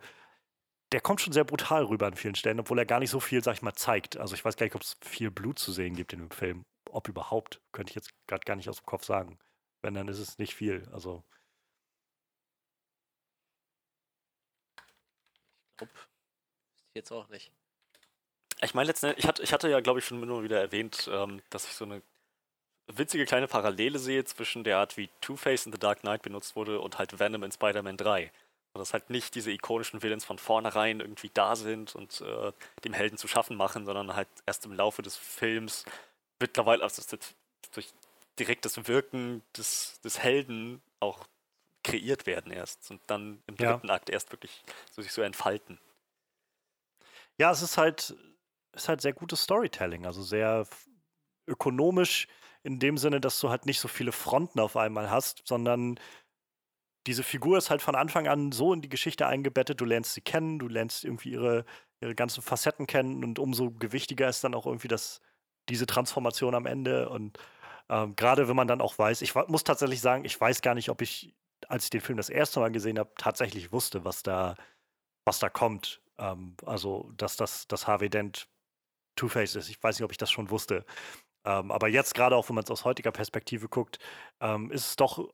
der 0.93 1.01
kommt 1.01 1.21
schon 1.21 1.33
sehr 1.33 1.45
brutal 1.45 1.85
rüber 1.85 2.07
an 2.07 2.15
vielen 2.15 2.37
Stellen, 2.37 2.61
obwohl 2.61 2.79
er 2.79 2.87
gar 2.87 3.01
nicht 3.01 3.11
so 3.11 3.19
viel, 3.19 3.43
sag 3.43 3.55
ich 3.55 3.63
mal, 3.63 3.75
zeigt. 3.75 4.17
Also 4.17 4.35
ich 4.35 4.45
weiß 4.45 4.57
gar 4.57 4.67
nicht, 4.67 4.77
ob 4.77 4.83
es 4.83 4.97
viel 5.03 5.31
Blut 5.31 5.59
zu 5.59 5.73
sehen 5.73 5.97
gibt 5.97 6.13
in 6.13 6.21
dem 6.21 6.31
Film. 6.31 6.65
Ob 6.91 7.09
überhaupt, 7.09 7.61
könnte 7.73 7.91
ich 7.91 7.97
jetzt 7.97 8.11
gerade 8.29 8.45
gar 8.45 8.55
nicht 8.55 8.69
aus 8.69 8.79
dem 8.79 8.87
Kopf 8.87 9.05
sagen. 9.05 9.39
Wenn, 9.83 9.95
dann 9.95 10.09
ist 10.09 10.21
es 10.21 10.39
nicht 10.39 10.55
viel. 10.55 10.89
Also 10.93 11.25
Ich 15.81 16.95
jetzt 16.95 17.13
auch 17.13 17.29
nicht. 17.29 17.51
Ich 18.61 18.75
meine, 18.75 18.87
letztendlich, 18.87 19.25
ich 19.25 19.29
hatte, 19.29 19.43
ich 19.43 19.53
hatte 19.53 19.69
ja, 19.69 19.81
glaube 19.81 19.99
ich, 19.99 20.07
schon 20.07 20.23
immer 20.23 20.43
wieder 20.43 20.61
erwähnt, 20.61 21.09
ähm, 21.13 21.43
dass 21.51 21.65
ich 21.67 21.73
so 21.73 21.85
eine 21.85 22.03
witzige 22.87 23.25
kleine 23.25 23.49
Parallele 23.49 23.99
sehe 23.99 24.25
zwischen 24.25 24.65
der 24.65 24.79
Art, 24.79 24.97
wie 24.97 25.11
Two-Face 25.21 25.67
in 25.67 25.73
The 25.73 25.79
Dark 25.79 26.01
Knight 26.01 26.23
benutzt 26.23 26.55
wurde 26.57 26.81
und 26.81 26.99
halt 26.99 27.19
Venom 27.19 27.43
in 27.43 27.53
Spider-Man 27.53 27.97
3. 27.97 28.31
Und 28.73 28.81
dass 28.81 28.93
halt 28.93 29.11
nicht 29.11 29.35
diese 29.35 29.53
ikonischen 29.53 30.03
Villains 30.03 30.25
von 30.25 30.39
vornherein 30.39 31.01
irgendwie 31.01 31.31
da 31.33 31.57
sind 31.57 31.95
und 31.95 32.21
äh, 32.21 32.53
dem 32.85 32.93
Helden 32.93 33.17
zu 33.17 33.29
schaffen 33.29 33.57
machen, 33.57 33.87
sondern 33.87 34.17
halt 34.17 34.29
erst 34.47 34.65
im 34.67 34.73
Laufe 34.73 35.03
des 35.03 35.17
Films 35.17 35.85
mittlerweile, 36.41 36.83
also 36.83 37.03
durch 37.73 37.93
direktes 38.39 38.89
Wirken 38.89 39.43
des, 39.57 40.01
des 40.01 40.19
Helden 40.19 40.83
auch 41.01 41.27
kreiert 41.85 42.27
werden 42.27 42.51
erst 42.51 42.91
und 42.91 43.01
dann 43.07 43.43
im 43.47 43.57
dritten 43.57 43.89
ja. 43.89 43.95
Akt 43.95 44.11
erst 44.11 44.33
wirklich 44.33 44.65
so 44.91 45.03
sich 45.03 45.13
so 45.13 45.23
entfalten. 45.23 45.79
Ja, 47.39 47.51
es 47.51 47.63
ist 47.63 47.79
halt, 47.79 48.17
ist 48.73 48.89
halt 48.89 49.01
sehr 49.01 49.13
gutes 49.13 49.43
Storytelling, 49.43 50.07
also 50.07 50.23
sehr 50.23 50.67
ökonomisch 51.47 52.27
in 52.63 52.79
dem 52.79 52.97
Sinne, 52.97 53.21
dass 53.21 53.39
du 53.41 53.51
halt 53.51 53.67
nicht 53.67 53.79
so 53.79 53.89
viele 53.89 54.13
Fronten 54.13 54.59
auf 54.59 54.77
einmal 54.77 55.11
hast, 55.11 55.43
sondern 55.47 56.01
diese 57.07 57.23
Figur 57.23 57.59
ist 57.59 57.71
halt 57.71 57.83
von 57.83 57.95
Anfang 57.95 58.27
an 58.29 58.53
so 58.53 58.73
in 58.73 58.81
die 58.81 58.89
Geschichte 58.89 59.27
eingebettet, 59.27 59.81
du 59.81 59.85
lernst 59.85 60.15
sie 60.15 60.23
kennen, 60.23 60.59
du 60.59 60.69
lernst 60.69 61.05
irgendwie 61.05 61.33
ihre, 61.33 61.65
ihre 62.01 62.15
ganzen 62.15 62.43
Facetten 62.43 62.87
kennen 62.87 63.23
und 63.25 63.39
umso 63.39 63.71
gewichtiger 63.71 64.29
ist 64.29 64.43
dann 64.43 64.55
auch 64.55 64.67
irgendwie 64.67 64.89
das, 64.89 65.21
diese 65.69 65.87
Transformation 65.87 66.55
am 66.55 66.65
Ende. 66.65 67.11
Und 67.11 67.39
ähm, 67.91 68.17
gerade 68.17 68.49
wenn 68.49 68.57
man 68.57 68.69
dann 68.69 68.81
auch 68.81 68.99
weiß, 68.99 69.21
ich 69.21 69.35
muss 69.35 69.65
tatsächlich 69.65 70.01
sagen, 70.01 70.25
ich 70.25 70.41
weiß 70.41 70.63
gar 70.63 70.75
nicht, 70.75 70.89
ob 70.89 71.03
ich, 71.03 71.35
als 71.71 71.85
ich 71.85 71.91
den 71.91 72.01
Film 72.01 72.17
das 72.17 72.31
erste 72.31 72.61
Mal 72.61 72.73
gesehen 72.73 72.99
habe, 72.99 73.13
tatsächlich 73.19 73.73
wusste, 73.73 74.05
was 74.05 74.23
da, 74.23 74.55
was 75.25 75.39
da 75.39 75.49
kommt. 75.49 76.03
Ähm, 76.19 76.57
also, 76.67 77.13
dass 77.17 77.37
das 77.37 77.67
dass 77.69 77.87
Harvey 77.87 78.11
Dent 78.11 78.49
Two-Face 79.17 79.57
ist. 79.57 79.69
Ich 79.71 79.83
weiß 79.83 79.99
nicht, 79.99 80.05
ob 80.05 80.13
ich 80.13 80.19
das 80.19 80.31
schon 80.31 80.51
wusste. 80.51 80.85
Ähm, 81.47 81.71
aber 81.71 81.89
jetzt 81.89 82.15
gerade 82.15 82.37
auch, 82.37 82.49
wenn 82.49 82.57
man 82.57 82.65
es 82.65 82.71
aus 82.71 82.85
heutiger 82.85 83.13
Perspektive 83.13 83.69
guckt, 83.69 83.99
ähm, 84.41 84.71
ist 84.71 84.87
es 84.87 84.97
doch 84.97 85.29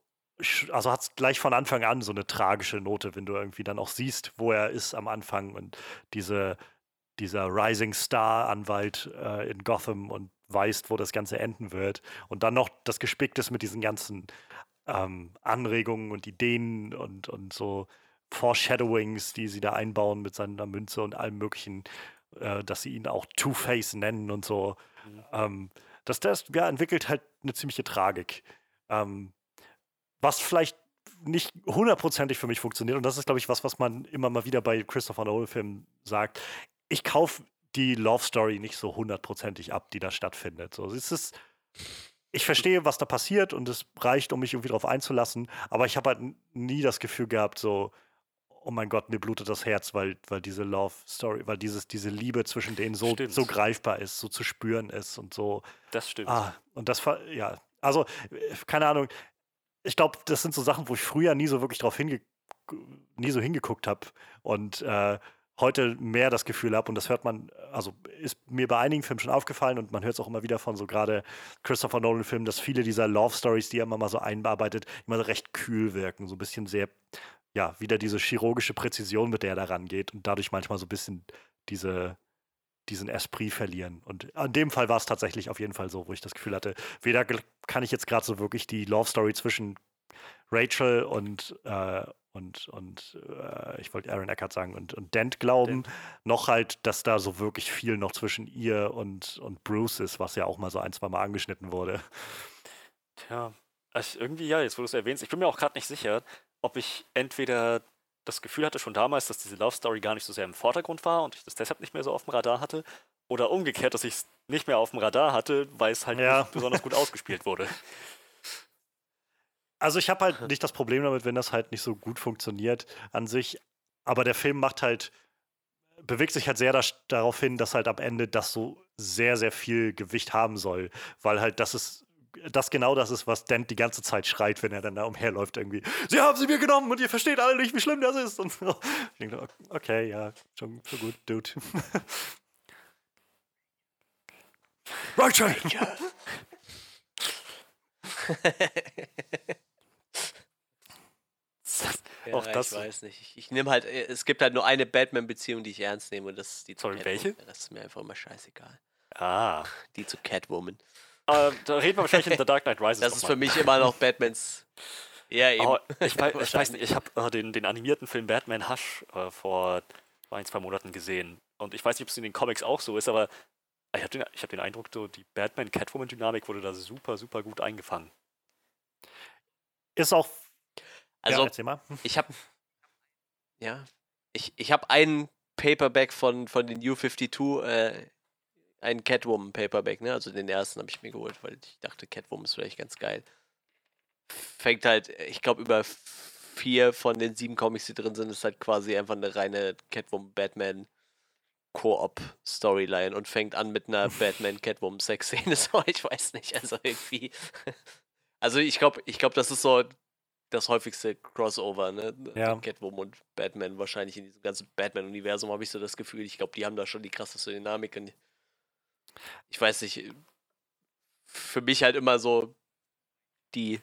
also 0.71 0.91
hat 0.91 1.01
es 1.01 1.15
gleich 1.15 1.39
von 1.39 1.53
Anfang 1.53 1.83
an 1.83 2.01
so 2.01 2.11
eine 2.11 2.25
tragische 2.25 2.77
Note, 2.77 3.15
wenn 3.15 3.25
du 3.25 3.33
irgendwie 3.35 3.63
dann 3.63 3.79
auch 3.79 3.87
siehst, 3.87 4.33
wo 4.37 4.51
er 4.51 4.69
ist 4.69 4.93
am 4.93 5.07
Anfang 5.07 5.53
und 5.53 5.77
diese, 6.13 6.57
dieser 7.19 7.47
Rising 7.47 7.93
Star 7.93 8.49
Anwalt 8.49 9.11
äh, 9.15 9.49
in 9.49 9.63
Gotham 9.63 10.09
und 10.09 10.31
weißt, 10.49 10.89
wo 10.89 10.97
das 10.97 11.11
Ganze 11.11 11.39
enden 11.39 11.71
wird. 11.71 12.01
Und 12.27 12.43
dann 12.43 12.53
noch 12.53 12.69
das 12.83 12.99
gespickt 12.99 13.39
ist 13.39 13.51
mit 13.51 13.61
diesen 13.61 13.81
ganzen 13.81 14.27
ähm, 14.91 15.31
Anregungen 15.41 16.11
und 16.11 16.27
Ideen 16.27 16.93
und, 16.93 17.29
und 17.29 17.53
so 17.53 17.87
Foreshadowings, 18.31 19.33
die 19.33 19.47
sie 19.47 19.61
da 19.61 19.73
einbauen 19.73 20.21
mit 20.21 20.35
seiner 20.35 20.65
Münze 20.65 21.01
und 21.01 21.15
allem 21.15 21.37
möglichen, 21.37 21.83
äh, 22.39 22.63
dass 22.63 22.81
sie 22.81 22.95
ihn 22.95 23.07
auch 23.07 23.25
Two-Face 23.35 23.93
nennen 23.93 24.31
und 24.31 24.45
so. 24.45 24.75
Mhm. 25.05 25.23
Ähm, 25.33 25.69
das, 26.05 26.19
das 26.19 26.45
ja, 26.53 26.67
entwickelt 26.67 27.09
halt 27.09 27.21
eine 27.43 27.53
ziemliche 27.53 27.83
Tragik. 27.83 28.43
Ähm, 28.89 29.33
was 30.21 30.39
vielleicht 30.39 30.77
nicht 31.23 31.53
hundertprozentig 31.67 32.37
für 32.37 32.47
mich 32.47 32.59
funktioniert. 32.59 32.97
Und 32.97 33.03
das 33.03 33.17
ist, 33.17 33.25
glaube 33.25 33.39
ich, 33.39 33.47
was, 33.47 33.63
was 33.63 33.79
man 33.79 34.05
immer 34.05 34.29
mal 34.29 34.45
wieder 34.45 34.61
bei 34.61 34.81
Christopher 34.83 35.25
Nolan-Filmen 35.25 35.85
sagt. 36.03 36.41
Ich 36.89 37.03
kaufe 37.03 37.43
die 37.75 37.95
Love 37.95 38.23
Story 38.23 38.59
nicht 38.59 38.75
so 38.75 38.95
hundertprozentig 38.95 39.73
ab, 39.73 39.91
die 39.91 39.99
da 39.99 40.11
stattfindet. 40.11 40.73
So, 40.73 40.91
es 40.91 41.11
ist, 41.11 41.39
ich 42.31 42.45
verstehe, 42.45 42.85
was 42.85 42.97
da 42.97 43.05
passiert 43.05 43.53
und 43.53 43.67
es 43.67 43.85
reicht, 43.97 44.33
um 44.33 44.39
mich 44.39 44.53
irgendwie 44.53 44.69
darauf 44.69 44.85
einzulassen, 44.85 45.49
aber 45.69 45.85
ich 45.85 45.97
habe 45.97 46.11
halt 46.11 46.19
nie 46.53 46.81
das 46.81 46.99
Gefühl 46.99 47.27
gehabt, 47.27 47.59
so, 47.59 47.91
oh 48.63 48.71
mein 48.71 48.89
Gott, 48.89 49.09
mir 49.09 49.19
blutet 49.19 49.49
das 49.49 49.65
Herz, 49.65 49.93
weil, 49.93 50.17
weil 50.27 50.41
diese 50.41 50.63
Love 50.63 50.93
Story, 51.07 51.41
weil 51.45 51.57
dieses, 51.57 51.87
diese 51.87 52.09
Liebe 52.09 52.43
zwischen 52.43 52.75
denen 52.75 52.95
so, 52.95 53.15
so 53.27 53.45
greifbar 53.45 53.99
ist, 53.99 54.19
so 54.19 54.27
zu 54.27 54.43
spüren 54.43 54.89
ist 54.89 55.17
und 55.17 55.33
so. 55.33 55.61
Das 55.91 56.09
stimmt. 56.09 56.29
Ah, 56.29 56.55
und 56.73 56.87
das, 56.87 57.01
ja, 57.33 57.59
also, 57.81 58.05
keine 58.67 58.87
Ahnung, 58.87 59.07
ich 59.83 59.95
glaube, 59.95 60.19
das 60.25 60.41
sind 60.41 60.53
so 60.53 60.61
Sachen, 60.61 60.87
wo 60.87 60.93
ich 60.93 61.01
früher 61.01 61.35
nie 61.35 61.47
so 61.47 61.61
wirklich 61.61 61.79
drauf 61.79 61.97
hinge 61.97 62.21
nie 63.17 63.31
so 63.31 63.41
hingeguckt 63.41 63.85
habe 63.85 64.07
und 64.43 64.81
äh, 64.81 65.19
heute 65.61 65.95
mehr 65.95 66.29
das 66.29 66.45
Gefühl 66.45 66.75
habe, 66.75 66.89
und 66.89 66.95
das 66.95 67.09
hört 67.09 67.23
man, 67.23 67.49
also 67.71 67.93
ist 68.19 68.37
mir 68.49 68.67
bei 68.67 68.79
einigen 68.79 69.03
Filmen 69.03 69.19
schon 69.19 69.31
aufgefallen 69.31 69.77
und 69.79 69.91
man 69.91 70.03
hört 70.03 70.13
es 70.13 70.19
auch 70.19 70.27
immer 70.27 70.43
wieder 70.43 70.59
von 70.59 70.75
so 70.75 70.87
gerade 70.87 71.23
Christopher 71.63 71.99
Nolan-Filmen, 71.99 72.45
dass 72.45 72.59
viele 72.59 72.83
dieser 72.83 73.07
Love 73.07 73.35
Stories, 73.35 73.69
die 73.69 73.79
er 73.79 73.83
immer 73.83 73.97
mal 73.97 74.09
so 74.09 74.19
einbearbeitet, 74.19 74.85
immer 75.07 75.17
so 75.17 75.23
recht 75.23 75.53
kühl 75.53 75.93
wirken, 75.93 76.27
so 76.27 76.35
ein 76.35 76.39
bisschen 76.39 76.65
sehr, 76.67 76.89
ja, 77.53 77.75
wieder 77.79 77.97
diese 77.97 78.17
chirurgische 78.17 78.73
Präzision, 78.73 79.29
mit 79.29 79.43
der 79.43 79.51
er 79.51 79.55
da 79.55 79.63
rangeht 79.65 80.13
und 80.13 80.27
dadurch 80.27 80.51
manchmal 80.51 80.77
so 80.79 80.85
ein 80.85 80.89
bisschen 80.89 81.25
diese, 81.69 82.17
diesen 82.89 83.09
Esprit 83.09 83.53
verlieren. 83.53 84.01
Und 84.05 84.25
in 84.25 84.53
dem 84.53 84.71
Fall 84.71 84.89
war 84.89 84.97
es 84.97 85.05
tatsächlich 85.05 85.49
auf 85.49 85.59
jeden 85.59 85.73
Fall 85.73 85.89
so, 85.89 86.07
wo 86.07 86.13
ich 86.13 86.21
das 86.21 86.33
Gefühl 86.33 86.55
hatte, 86.55 86.73
weder 87.01 87.25
kann 87.67 87.83
ich 87.83 87.91
jetzt 87.91 88.07
gerade 88.07 88.25
so 88.25 88.39
wirklich 88.39 88.67
die 88.67 88.85
Love 88.85 89.09
Story 89.09 89.33
zwischen 89.33 89.75
Rachel 90.51 91.03
und, 91.03 91.55
äh, 91.63 92.03
und, 92.33 92.67
und 92.69 93.17
äh, 93.27 93.81
ich 93.81 93.93
wollte 93.93 94.11
Aaron 94.11 94.29
Eckhart 94.29 94.53
sagen, 94.53 94.75
und, 94.75 94.93
und 94.93 95.13
Dent 95.13 95.39
glauben, 95.39 95.83
Dent. 95.83 95.95
noch 96.23 96.47
halt, 96.47 96.85
dass 96.85 97.03
da 97.03 97.19
so 97.19 97.39
wirklich 97.39 97.71
viel 97.71 97.97
noch 97.97 98.11
zwischen 98.11 98.47
ihr 98.47 98.93
und, 98.93 99.37
und 99.39 99.63
Bruce 99.63 99.99
ist, 99.99 100.19
was 100.19 100.35
ja 100.35 100.45
auch 100.45 100.57
mal 100.57 100.71
so 100.71 100.79
ein, 100.79 100.93
zwei 100.93 101.09
Mal 101.09 101.21
angeschnitten 101.21 101.71
wurde. 101.71 102.01
Tja, 103.15 103.53
also 103.93 104.19
irgendwie 104.19 104.47
ja, 104.47 104.61
jetzt 104.61 104.77
wo 104.77 104.81
du 104.81 104.85
es 104.85 104.93
erwähnst, 104.93 105.23
ich 105.23 105.29
bin 105.29 105.39
mir 105.39 105.47
auch 105.47 105.57
gerade 105.57 105.77
nicht 105.77 105.87
sicher, 105.87 106.23
ob 106.61 106.77
ich 106.77 107.05
entweder 107.13 107.81
das 108.25 108.41
Gefühl 108.41 108.65
hatte 108.65 108.79
schon 108.79 108.93
damals, 108.93 109.27
dass 109.27 109.39
diese 109.39 109.55
Love 109.55 109.75
Story 109.75 109.99
gar 109.99 110.13
nicht 110.13 110.23
so 110.23 110.33
sehr 110.33 110.45
im 110.45 110.53
Vordergrund 110.53 111.03
war 111.05 111.23
und 111.23 111.35
ich 111.35 111.43
das 111.43 111.55
deshalb 111.55 111.79
nicht 111.79 111.93
mehr 111.93 112.03
so 112.03 112.11
auf 112.11 112.25
dem 112.25 112.31
Radar 112.31 112.59
hatte. 112.59 112.83
Oder 113.27 113.49
umgekehrt, 113.49 113.93
dass 113.93 114.03
ich 114.03 114.13
es 114.13 114.27
nicht 114.47 114.67
mehr 114.67 114.77
auf 114.77 114.91
dem 114.91 114.99
Radar 114.99 115.33
hatte, 115.33 115.67
weil 115.79 115.91
es 115.91 116.05
halt 116.05 116.19
ja. 116.19 116.39
nicht 116.39 116.51
besonders 116.51 116.81
gut 116.81 116.93
ausgespielt 116.93 117.45
wurde. 117.45 117.67
Also 119.81 119.97
ich 119.97 120.11
habe 120.11 120.25
halt 120.25 120.47
nicht 120.47 120.63
das 120.63 120.73
Problem 120.73 121.01
damit, 121.03 121.25
wenn 121.25 121.33
das 121.33 121.51
halt 121.51 121.71
nicht 121.71 121.81
so 121.81 121.95
gut 121.95 122.19
funktioniert 122.19 122.85
an 123.11 123.25
sich. 123.25 123.57
Aber 124.05 124.23
der 124.23 124.35
Film 124.35 124.57
macht 124.57 124.83
halt, 124.83 125.11
bewegt 126.03 126.33
sich 126.33 126.47
halt 126.47 126.59
sehr 126.59 126.71
da, 126.71 126.81
darauf 127.07 127.39
hin, 127.39 127.57
dass 127.57 127.73
halt 127.73 127.87
am 127.87 127.97
Ende 127.97 128.27
das 128.27 128.53
so 128.53 128.79
sehr, 128.97 129.37
sehr 129.37 129.51
viel 129.51 129.93
Gewicht 129.93 130.33
haben 130.33 130.57
soll. 130.57 130.91
Weil 131.21 131.41
halt 131.41 131.59
das 131.59 131.73
ist 131.73 132.05
das 132.51 132.69
genau 132.69 132.95
das 132.95 133.11
ist, 133.11 133.27
was 133.27 133.43
Dent 133.43 133.69
die 133.71 133.75
ganze 133.75 134.01
Zeit 134.03 134.25
schreit, 134.25 134.63
wenn 134.63 134.71
er 134.71 134.81
dann 134.81 134.95
da 134.95 135.03
umherläuft 135.03 135.57
irgendwie. 135.57 135.83
Sie 136.09 136.21
haben 136.21 136.37
sie 136.37 136.47
mir 136.47 136.59
genommen 136.59 136.89
und 136.89 136.99
ihr 136.99 137.09
versteht 137.09 137.39
alle 137.39 137.57
nicht, 137.57 137.75
wie 137.75 137.81
schlimm 137.81 138.01
das 138.01 138.15
ist. 138.15 138.39
Und 138.39 138.53
so. 138.53 138.79
Ich 139.13 139.19
denke, 139.19 139.47
okay, 139.69 140.09
ja, 140.09 140.31
schon, 140.57 140.81
schon 140.87 140.99
gut, 140.99 141.15
Dude. 141.25 141.49
Rachel! 145.17 145.53
ja, 152.25 152.33
auch 152.33 152.45
das. 152.47 152.71
Ich 152.71 152.77
weiß 152.77 153.01
nicht. 153.03 153.21
Ich, 153.21 153.37
ich 153.37 153.51
nehme 153.51 153.69
halt, 153.69 153.85
äh, 153.85 154.05
es 154.05 154.25
gibt 154.25 154.41
halt 154.41 154.53
nur 154.53 154.65
eine 154.65 154.85
Batman-Beziehung, 154.85 155.63
die 155.63 155.71
ich 155.71 155.79
ernst 155.79 156.11
nehme 156.11 156.29
und 156.29 156.37
das 156.37 156.57
ist 156.57 156.67
die 156.67 156.75
zu 156.75 156.87
Sorry, 156.87 157.03
welche? 157.03 157.33
Das 157.33 157.59
ist 157.59 157.71
mir 157.71 157.81
einfach 157.81 158.03
mal 158.03 158.15
scheißegal. 158.15 158.79
Ah. 159.15 159.63
Die 159.95 160.05
zu 160.05 160.17
Catwoman. 160.17 160.77
Uh, 161.29 161.51
da 161.65 161.77
reden 161.77 161.97
wir 161.97 162.03
wahrscheinlich 162.03 162.27
in 162.31 162.37
The 162.37 162.45
Dark 162.45 162.63
Knight 162.63 162.81
Rises. 162.81 162.99
Das 162.99 163.15
ist 163.15 163.25
für 163.25 163.35
mich 163.35 163.55
immer 163.57 163.79
noch 163.79 163.95
Batmans. 163.95 164.65
Ja, 165.29 165.51
eben. 165.51 165.65
Oh, 165.65 165.77
ich, 165.99 166.17
weiß, 166.17 166.33
ich, 166.41 166.53
weiß 166.53 166.71
nicht, 166.71 166.83
ich 166.83 166.95
habe 166.95 167.09
uh, 167.17 167.29
den, 167.29 167.53
den 167.53 167.65
animierten 167.65 168.07
Film 168.07 168.27
Batman 168.27 168.69
Hush 168.69 169.05
uh, 169.15 169.29
vor 169.29 169.81
ein, 170.29 170.45
zwei 170.45 170.59
Monaten 170.59 170.91
gesehen. 170.91 171.39
Und 171.57 171.73
ich 171.73 171.83
weiß 171.83 171.97
nicht, 171.97 172.05
ob 172.05 172.09
es 172.09 172.17
in 172.17 172.23
den 172.23 172.33
Comics 172.33 172.63
auch 172.63 172.79
so 172.79 172.97
ist, 172.97 173.07
aber 173.07 173.29
ich 173.95 174.01
habe 174.01 174.09
den, 174.09 174.21
hab 174.23 174.49
den 174.49 174.59
Eindruck, 174.59 174.87
so 174.93 175.07
die 175.07 175.25
Batman-Catwoman-Dynamik 175.33 176.47
wurde 176.47 176.61
da 176.61 176.73
super, 176.73 177.17
super 177.17 177.43
gut 177.43 177.61
eingefangen. 177.61 178.11
Ist 179.95 180.13
auch. 180.13 180.27
Also, 181.21 181.47
ja, 181.47 181.79
ich 182.03 182.17
habe. 182.17 182.33
Ja. 183.61 183.85
Ich, 184.33 184.53
ich 184.55 184.71
habe 184.71 184.89
einen 184.89 185.29
Paperback 185.55 186.13
von, 186.13 186.47
von 186.47 186.65
den 186.65 186.79
New 186.79 186.95
52 186.95 187.63
äh, 187.63 188.09
ein 188.79 189.03
Catwoman-Paperback, 189.03 190.01
ne? 190.01 190.13
Also 190.13 190.31
den 190.31 190.49
ersten 190.49 190.79
habe 190.79 190.89
ich 190.89 191.01
mir 191.03 191.11
geholt, 191.11 191.43
weil 191.43 191.57
ich 191.63 191.77
dachte, 191.81 192.07
Catwoman 192.07 192.45
ist 192.45 192.55
vielleicht 192.55 192.77
ganz 192.77 192.95
geil. 192.97 193.23
Fängt 194.31 194.85
halt, 194.85 195.09
ich 195.09 195.41
glaube, 195.41 195.61
über 195.61 195.83
vier 195.83 196.93
von 196.93 197.19
den 197.19 197.35
sieben 197.35 197.55
Comics, 197.55 197.85
die 197.85 197.93
drin 197.93 198.15
sind, 198.15 198.29
ist 198.29 198.43
halt 198.43 198.59
quasi 198.59 198.97
einfach 198.97 199.15
eine 199.15 199.35
reine 199.35 199.75
Catwoman-Batman- 199.91 200.87
Koop-Storyline 201.73 203.15
und 203.15 203.27
fängt 203.27 203.55
an 203.55 203.71
mit 203.71 203.87
einer 203.87 204.09
Batman-Catwoman-Sex-Szene. 204.19 205.55
So, 205.55 205.81
ich 205.85 206.03
weiß 206.03 206.33
nicht, 206.33 206.55
also 206.55 206.77
irgendwie. 206.83 207.31
Also 208.39 208.59
ich 208.59 208.79
glaube, 208.79 209.01
ich 209.05 209.19
glaube, 209.19 209.35
das 209.35 209.51
ist 209.51 209.61
so 209.61 209.83
das 210.51 210.69
häufigste 210.69 211.15
Crossover, 211.15 211.91
ne? 211.91 212.13
Ja. 212.35 212.55
Catwoman 212.57 212.99
und 212.99 213.17
Batman 213.35 213.77
wahrscheinlich 213.77 214.17
in 214.17 214.25
diesem 214.25 214.41
ganzen 214.41 214.69
Batman-Universum 214.75 215.49
habe 215.49 215.63
ich 215.63 215.69
so 215.71 215.79
das 215.79 215.97
Gefühl. 215.97 216.21
Ich 216.21 216.37
glaube, 216.37 216.53
die 216.55 216.65
haben 216.65 216.75
da 216.75 216.85
schon 216.85 217.01
die 217.01 217.09
krasseste 217.09 217.51
Dynamik 217.51 217.95
und 217.95 218.13
ich 219.49 219.59
weiß 219.59 219.81
nicht, 219.81 220.11
für 221.25 221.61
mich 221.61 221.83
halt 221.83 221.95
immer 221.95 222.19
so 222.19 222.53
die 223.55 223.81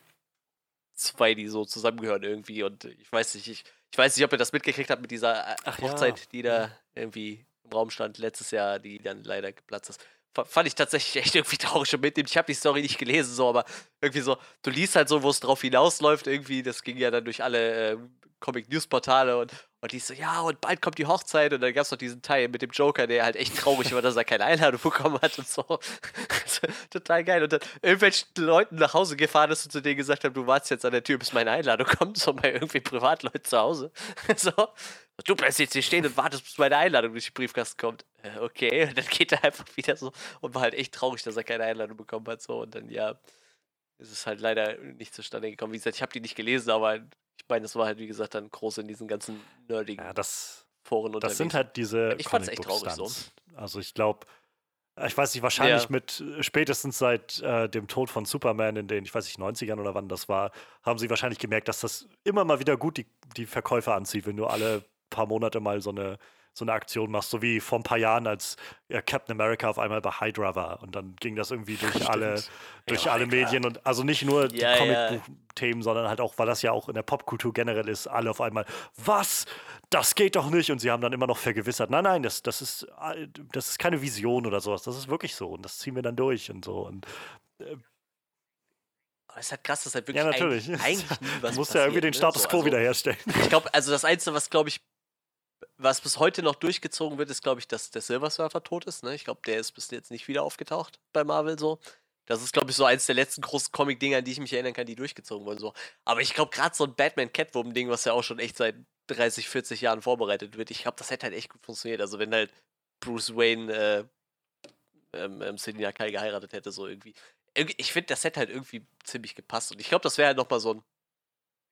zwei, 0.95 1.35
die 1.35 1.49
so 1.49 1.65
zusammengehören 1.65 2.23
irgendwie. 2.23 2.63
Und 2.63 2.85
ich 2.85 3.11
weiß 3.11 3.35
nicht, 3.35 3.49
ich, 3.49 3.65
ich 3.91 3.99
weiß 3.99 4.17
nicht, 4.17 4.25
ob 4.25 4.33
ihr 4.33 4.39
das 4.39 4.53
mitgekriegt 4.53 4.91
habt 4.91 5.03
mit 5.03 5.11
dieser 5.11 5.53
äh, 5.53 5.57
Ach 5.65 5.81
Hochzeit, 5.81 6.19
ja. 6.19 6.27
die 6.33 6.43
da 6.43 6.79
irgendwie 6.95 7.47
im 7.65 7.73
Raum 7.73 7.91
stand 7.91 8.19
letztes 8.19 8.51
Jahr, 8.51 8.79
die 8.79 8.99
dann 8.99 9.25
leider 9.25 9.53
geplatzt 9.53 9.91
ist. 9.91 10.07
Fand 10.47 10.69
ich 10.69 10.75
tatsächlich 10.75 11.25
echt 11.25 11.35
irgendwie 11.35 11.57
traurig 11.57 11.93
und 11.95 12.01
mitnehmen. 12.01 12.29
Ich 12.29 12.37
habe 12.37 12.47
die 12.47 12.55
Story 12.55 12.83
nicht 12.83 12.99
gelesen, 12.99 13.35
so, 13.35 13.49
aber 13.49 13.65
irgendwie 14.01 14.23
so, 14.23 14.37
du 14.63 14.71
liest 14.71 14.97
halt 14.97 15.09
so, 15.09 15.23
wo 15.23 15.31
es 15.31 15.41
drauf 15.41 15.61
hinausläuft, 15.61 16.27
irgendwie, 16.27 16.63
das 16.63 16.83
ging 16.83 16.97
ja 16.97 17.11
dann 17.11 17.25
durch 17.25 17.43
alle 17.43 17.93
äh, 17.93 17.97
Comic-News-Portale 18.41 19.39
und 19.39 19.53
und 19.81 19.93
die 19.93 20.01
so, 20.01 20.13
ja, 20.13 20.41
und 20.41 20.61
bald 20.61 20.83
kommt 20.83 20.99
die 20.99 21.07
Hochzeit. 21.07 21.53
Und 21.53 21.61
dann 21.61 21.73
gab 21.73 21.85
es 21.85 21.91
noch 21.93 21.99
diesen 21.99 22.21
Teil 22.21 22.49
mit 22.49 22.63
dem 22.63 22.71
Joker, 22.71 23.07
der 23.07 23.25
halt 23.25 23.37
echt 23.37 23.57
traurig 23.57 23.93
war, 23.93 24.03
dass 24.03 24.17
er 24.17 24.25
keine 24.25 24.45
Einladung 24.45 24.81
bekommen 24.83 25.21
hat 25.23 25.39
und 25.39 25.47
so. 25.47 25.63
Total 26.91 27.23
geil. 27.23 27.45
Und 27.45 27.53
dann 27.53 27.61
irgendwelchen 27.81 28.27
Leuten 28.39 28.75
nach 28.75 28.95
Hause 28.95 29.17
gefahren 29.17 29.53
ist 29.53 29.67
und 29.67 29.71
zu 29.71 29.81
denen 29.81 29.97
gesagt 29.97 30.25
haben, 30.25 30.35
du 30.35 30.49
wartest 30.49 30.73
jetzt 30.73 30.85
an 30.85 30.93
der 30.93 31.05
Tür, 31.05 31.19
bis 31.19 31.33
meine 31.33 31.53
Einladung 31.53 31.87
kommt, 31.87 32.19
so 32.19 32.33
bei 32.33 32.53
irgendwie 32.53 32.81
Privatleuten 32.81 33.45
zu 33.45 33.57
Hause. 33.57 33.93
so. 34.37 34.51
Du 35.25 35.35
bleibst 35.35 35.59
jetzt 35.59 35.73
hier 35.73 35.83
stehen 35.83 36.07
und 36.07 36.17
wartest, 36.17 36.45
bis 36.45 36.59
meine 36.59 36.77
Einladung 36.77 37.13
durch 37.13 37.27
den 37.27 37.35
Briefkasten 37.35 37.77
kommt. 37.77 38.05
Äh, 38.23 38.39
okay, 38.39 38.89
und 38.89 38.97
dann 38.97 39.07
geht 39.07 39.33
er 39.33 39.45
einfach 39.45 39.67
wieder 39.77 39.97
so 39.97 40.13
und 40.41 40.55
war 40.55 40.63
halt 40.63 40.75
echt 40.75 40.95
traurig, 40.95 41.23
dass 41.23 41.37
er 41.37 41.45
keine 41.45 41.65
Einladung 41.65 41.97
bekommen 41.97 42.27
hat. 42.29 42.41
So. 42.41 42.63
Und 42.63 42.75
dann, 42.75 42.89
ja, 42.89 43.19
ist 43.99 44.13
es 44.13 44.27
halt 44.27 44.41
leider 44.41 44.79
nicht 44.79 45.15
zustande 45.15 45.51
gekommen. 45.51 45.73
Wie 45.73 45.77
gesagt, 45.77 45.97
ich 45.97 46.03
habe 46.03 46.13
die 46.13 46.21
nicht 46.21 46.37
gelesen, 46.37 46.71
aber 46.71 46.97
Ich 46.97 47.49
meine, 47.49 47.63
das 47.63 47.75
war 47.75 47.87
halt, 47.87 47.99
wie 47.99 48.07
gesagt, 48.07 48.35
dann 48.35 48.51
groß 48.51 48.79
in 48.79 48.89
diesen 48.89 49.09
ganzen 49.09 49.41
nerdigen 49.69 50.05
ja, 50.05 50.13
das, 50.13 50.67
Foren 50.85 51.15
unterwegs. 51.15 51.33
Das 51.33 51.39
sind 51.39 51.55
halt 51.55 51.77
diese 51.77 52.15
Ich 52.19 52.29
fand's 52.29 52.49
echt 52.49 52.63
traurig 52.63 52.91
so. 52.93 53.11
Also 53.55 53.81
ich 53.81 53.95
glaube, 53.95 54.27
ich 55.07 55.17
weiß 55.17 55.35
nicht, 55.35 55.43
wahrscheinlich 55.43 55.85
ja. 55.85 55.89
mit 55.91 56.21
äh, 56.21 56.43
spätestens 56.43 56.99
seit 56.99 57.41
äh, 57.41 57.69
dem 57.69 57.89
Tod 57.89 58.11
von 58.11 58.25
Superman 58.25 58.77
in 58.77 58.89
den, 58.89 59.05
ich 59.05 59.15
weiß 59.15 59.25
nicht, 59.27 59.39
90ern 59.39 59.81
oder 59.81 59.95
wann 59.95 60.09
das 60.09 60.29
war, 60.29 60.51
haben 60.83 60.99
sie 60.99 61.11
wahrscheinlich 61.11 61.39
gemerkt, 61.39 61.69
dass 61.69 61.81
das 61.81 62.09
immer 62.25 62.45
mal 62.45 62.61
wieder 62.61 62.77
gut 62.77 62.97
die, 62.97 63.07
die 63.37 63.47
Verkäufer 63.47 63.95
anzieht, 63.95 64.27
wenn 64.27 64.37
du 64.37 64.47
alle 64.47 64.85
paar 65.11 65.27
Monate 65.27 65.61
mal 65.61 65.81
so 65.81 65.91
eine 65.91 66.19
so 66.59 66.65
eine 66.65 66.73
Aktion 66.73 67.11
machst, 67.11 67.31
so 67.31 67.41
wie 67.41 67.61
vor 67.61 67.79
ein 67.79 67.83
paar 67.83 67.99
Jahren, 67.99 68.27
als 68.27 68.57
ja, 68.89 69.01
Captain 69.01 69.33
America 69.33 69.69
auf 69.69 69.79
einmal 69.79 70.01
bei 70.01 70.11
Hydra 70.11 70.55
war 70.55 70.83
und 70.83 70.95
dann 70.95 71.15
ging 71.17 71.37
das 71.37 71.51
irgendwie 71.51 71.77
durch 71.77 71.95
Stimmt. 71.95 72.11
alle, 72.11 72.43
durch 72.87 73.05
ja, 73.05 73.13
alle 73.13 73.27
Medien 73.27 73.65
und 73.65 73.87
also 73.87 74.03
nicht 74.03 74.25
nur 74.25 74.53
ja, 74.53 74.75
die 74.75 74.79
Comicbuch-Themen, 74.79 75.83
sondern 75.83 76.09
halt 76.09 76.21
auch, 76.21 76.35
weil 76.37 76.47
das 76.47 76.61
ja 76.63 76.73
auch 76.73 76.89
in 76.89 76.95
der 76.95 77.03
Popkultur 77.03 77.53
generell 77.53 77.89
ist, 77.89 78.07
alle 78.07 78.31
auf 78.31 78.41
einmal, 78.41 78.67
was? 78.97 79.47
Das 79.91 80.15
geht 80.15 80.37
doch 80.37 80.51
nicht 80.51 80.71
und 80.71 80.81
sie 80.81 80.91
haben 80.91 81.01
dann 81.01 81.13
immer 81.13 81.27
noch 81.27 81.39
vergewissert, 81.39 81.91
nein, 81.91 82.05
nein, 82.05 82.23
das, 82.23 82.43
das, 82.43 82.61
ist, 82.61 82.87
das 83.53 83.71
ist 83.71 83.79
keine 83.79 84.03
Vision 84.03 84.45
oder 84.45 84.61
sowas, 84.61 84.83
das 84.83 84.99
ist 84.99 85.09
wirklich 85.09 85.35
so 85.35 85.49
und 85.49 85.65
das 85.65 85.79
ziehen 85.79 85.95
wir 85.95 86.03
dann 86.03 86.17
durch 86.17 86.51
und 86.51 86.65
so 86.65 86.87
und 86.87 87.07
äh, 87.61 87.77
aber 89.29 89.41
es 89.41 89.47
ist 89.47 89.53
halt 89.53 89.65
krass, 89.65 89.85
dass 89.85 89.95
halt 89.95 90.09
wirklich 90.09 90.25
ja, 90.25 90.31
natürlich. 90.31 90.69
Eigentlich, 90.69 90.83
eigentlich 90.83 91.21
nie 91.21 91.29
was 91.43 91.53
Du 91.53 91.61
musst 91.61 91.75
ja 91.75 91.83
irgendwie 91.83 92.01
den 92.01 92.11
ne? 92.11 92.17
Status 92.17 92.43
ne? 92.43 92.43
so, 92.43 92.49
quo 92.49 92.57
also, 92.57 92.67
wiederherstellen. 92.67 93.19
Ich 93.27 93.49
glaube, 93.51 93.73
also 93.75 93.91
das 93.91 94.05
Einzige, 94.05 94.35
was, 94.35 94.49
glaube 94.49 94.71
ich, 94.71 94.81
was 95.79 96.01
bis 96.01 96.19
heute 96.19 96.43
noch 96.43 96.57
durchgezogen 96.57 97.19
wird, 97.19 97.31
ist, 97.31 97.43
glaube 97.43 97.61
ich, 97.61 97.69
dass 97.69 97.91
der 97.91 98.03
Silver 98.03 98.31
Surfer 98.31 98.63
tot 98.63 98.85
ist. 98.85 99.05
Ne? 99.05 99.15
Ich 99.15 99.25
glaube, 99.25 99.41
der 99.47 99.59
ist 99.59 99.73
bis 99.73 99.91
jetzt 99.91 100.11
nicht 100.11 100.29
wieder 100.29 100.43
aufgetaucht 100.43 100.99
bei 101.13 101.25
Marvel 101.25 101.59
so. 101.59 101.79
Das 102.27 102.43
ist, 102.43 102.53
glaube 102.53 102.71
ich, 102.71 102.77
so 102.77 102.85
eins 102.85 103.07
der 103.07 103.15
letzten 103.15 103.41
großen 103.41 103.73
Comic-Dinger, 103.73 104.19
an 104.19 104.25
die 104.25 104.33
ich 104.33 104.41
mich 104.41 104.53
erinnern 104.53 104.75
kann, 104.75 104.85
die 104.85 104.97
durchgezogen 104.97 105.47
wurden. 105.47 105.61
So. 105.61 105.73
Aber 106.05 106.21
ich 106.21 106.35
glaube, 106.35 106.51
gerade 106.51 106.75
so 106.75 106.85
ein 106.85 106.95
Batman-Catwoman-Ding, 106.95 107.89
was 107.89 108.05
ja 108.05 108.13
auch 108.13 108.23
schon 108.23 108.39
echt 108.39 108.59
seit 108.59 108.77
30, 109.07 109.49
40 109.49 109.81
Jahren 109.81 110.03
vorbereitet 110.03 110.59
wird, 110.59 110.71
ich 110.71 110.83
glaube, 110.83 110.99
das 110.99 111.11
hätte 111.11 111.25
halt 111.25 111.35
echt 111.35 111.49
gut 111.49 111.65
funktioniert. 111.65 112.03
Also, 112.03 112.19
wenn 112.19 112.35
halt 112.35 112.53
Bruce 113.01 113.35
Wayne 113.35 113.73
äh, 113.73 114.05
ähm, 115.15 115.41
ähm, 115.41 115.57
Selina 115.57 115.93
Kyle 115.93 116.13
geheiratet 116.13 116.53
hätte, 116.53 116.71
so 116.71 116.87
irgendwie. 116.87 117.15
Ich 117.55 117.93
finde, 117.93 118.09
das 118.09 118.25
hätte 118.25 118.41
halt 118.41 118.51
irgendwie 118.51 118.87
ziemlich 119.05 119.35
gepasst. 119.35 119.73
Und 119.73 119.81
ich 119.81 119.89
glaube, 119.89 120.03
das 120.03 120.19
wäre 120.19 120.29
halt 120.29 120.37
nochmal 120.37 120.61
so 120.61 120.75
ein. 120.75 120.83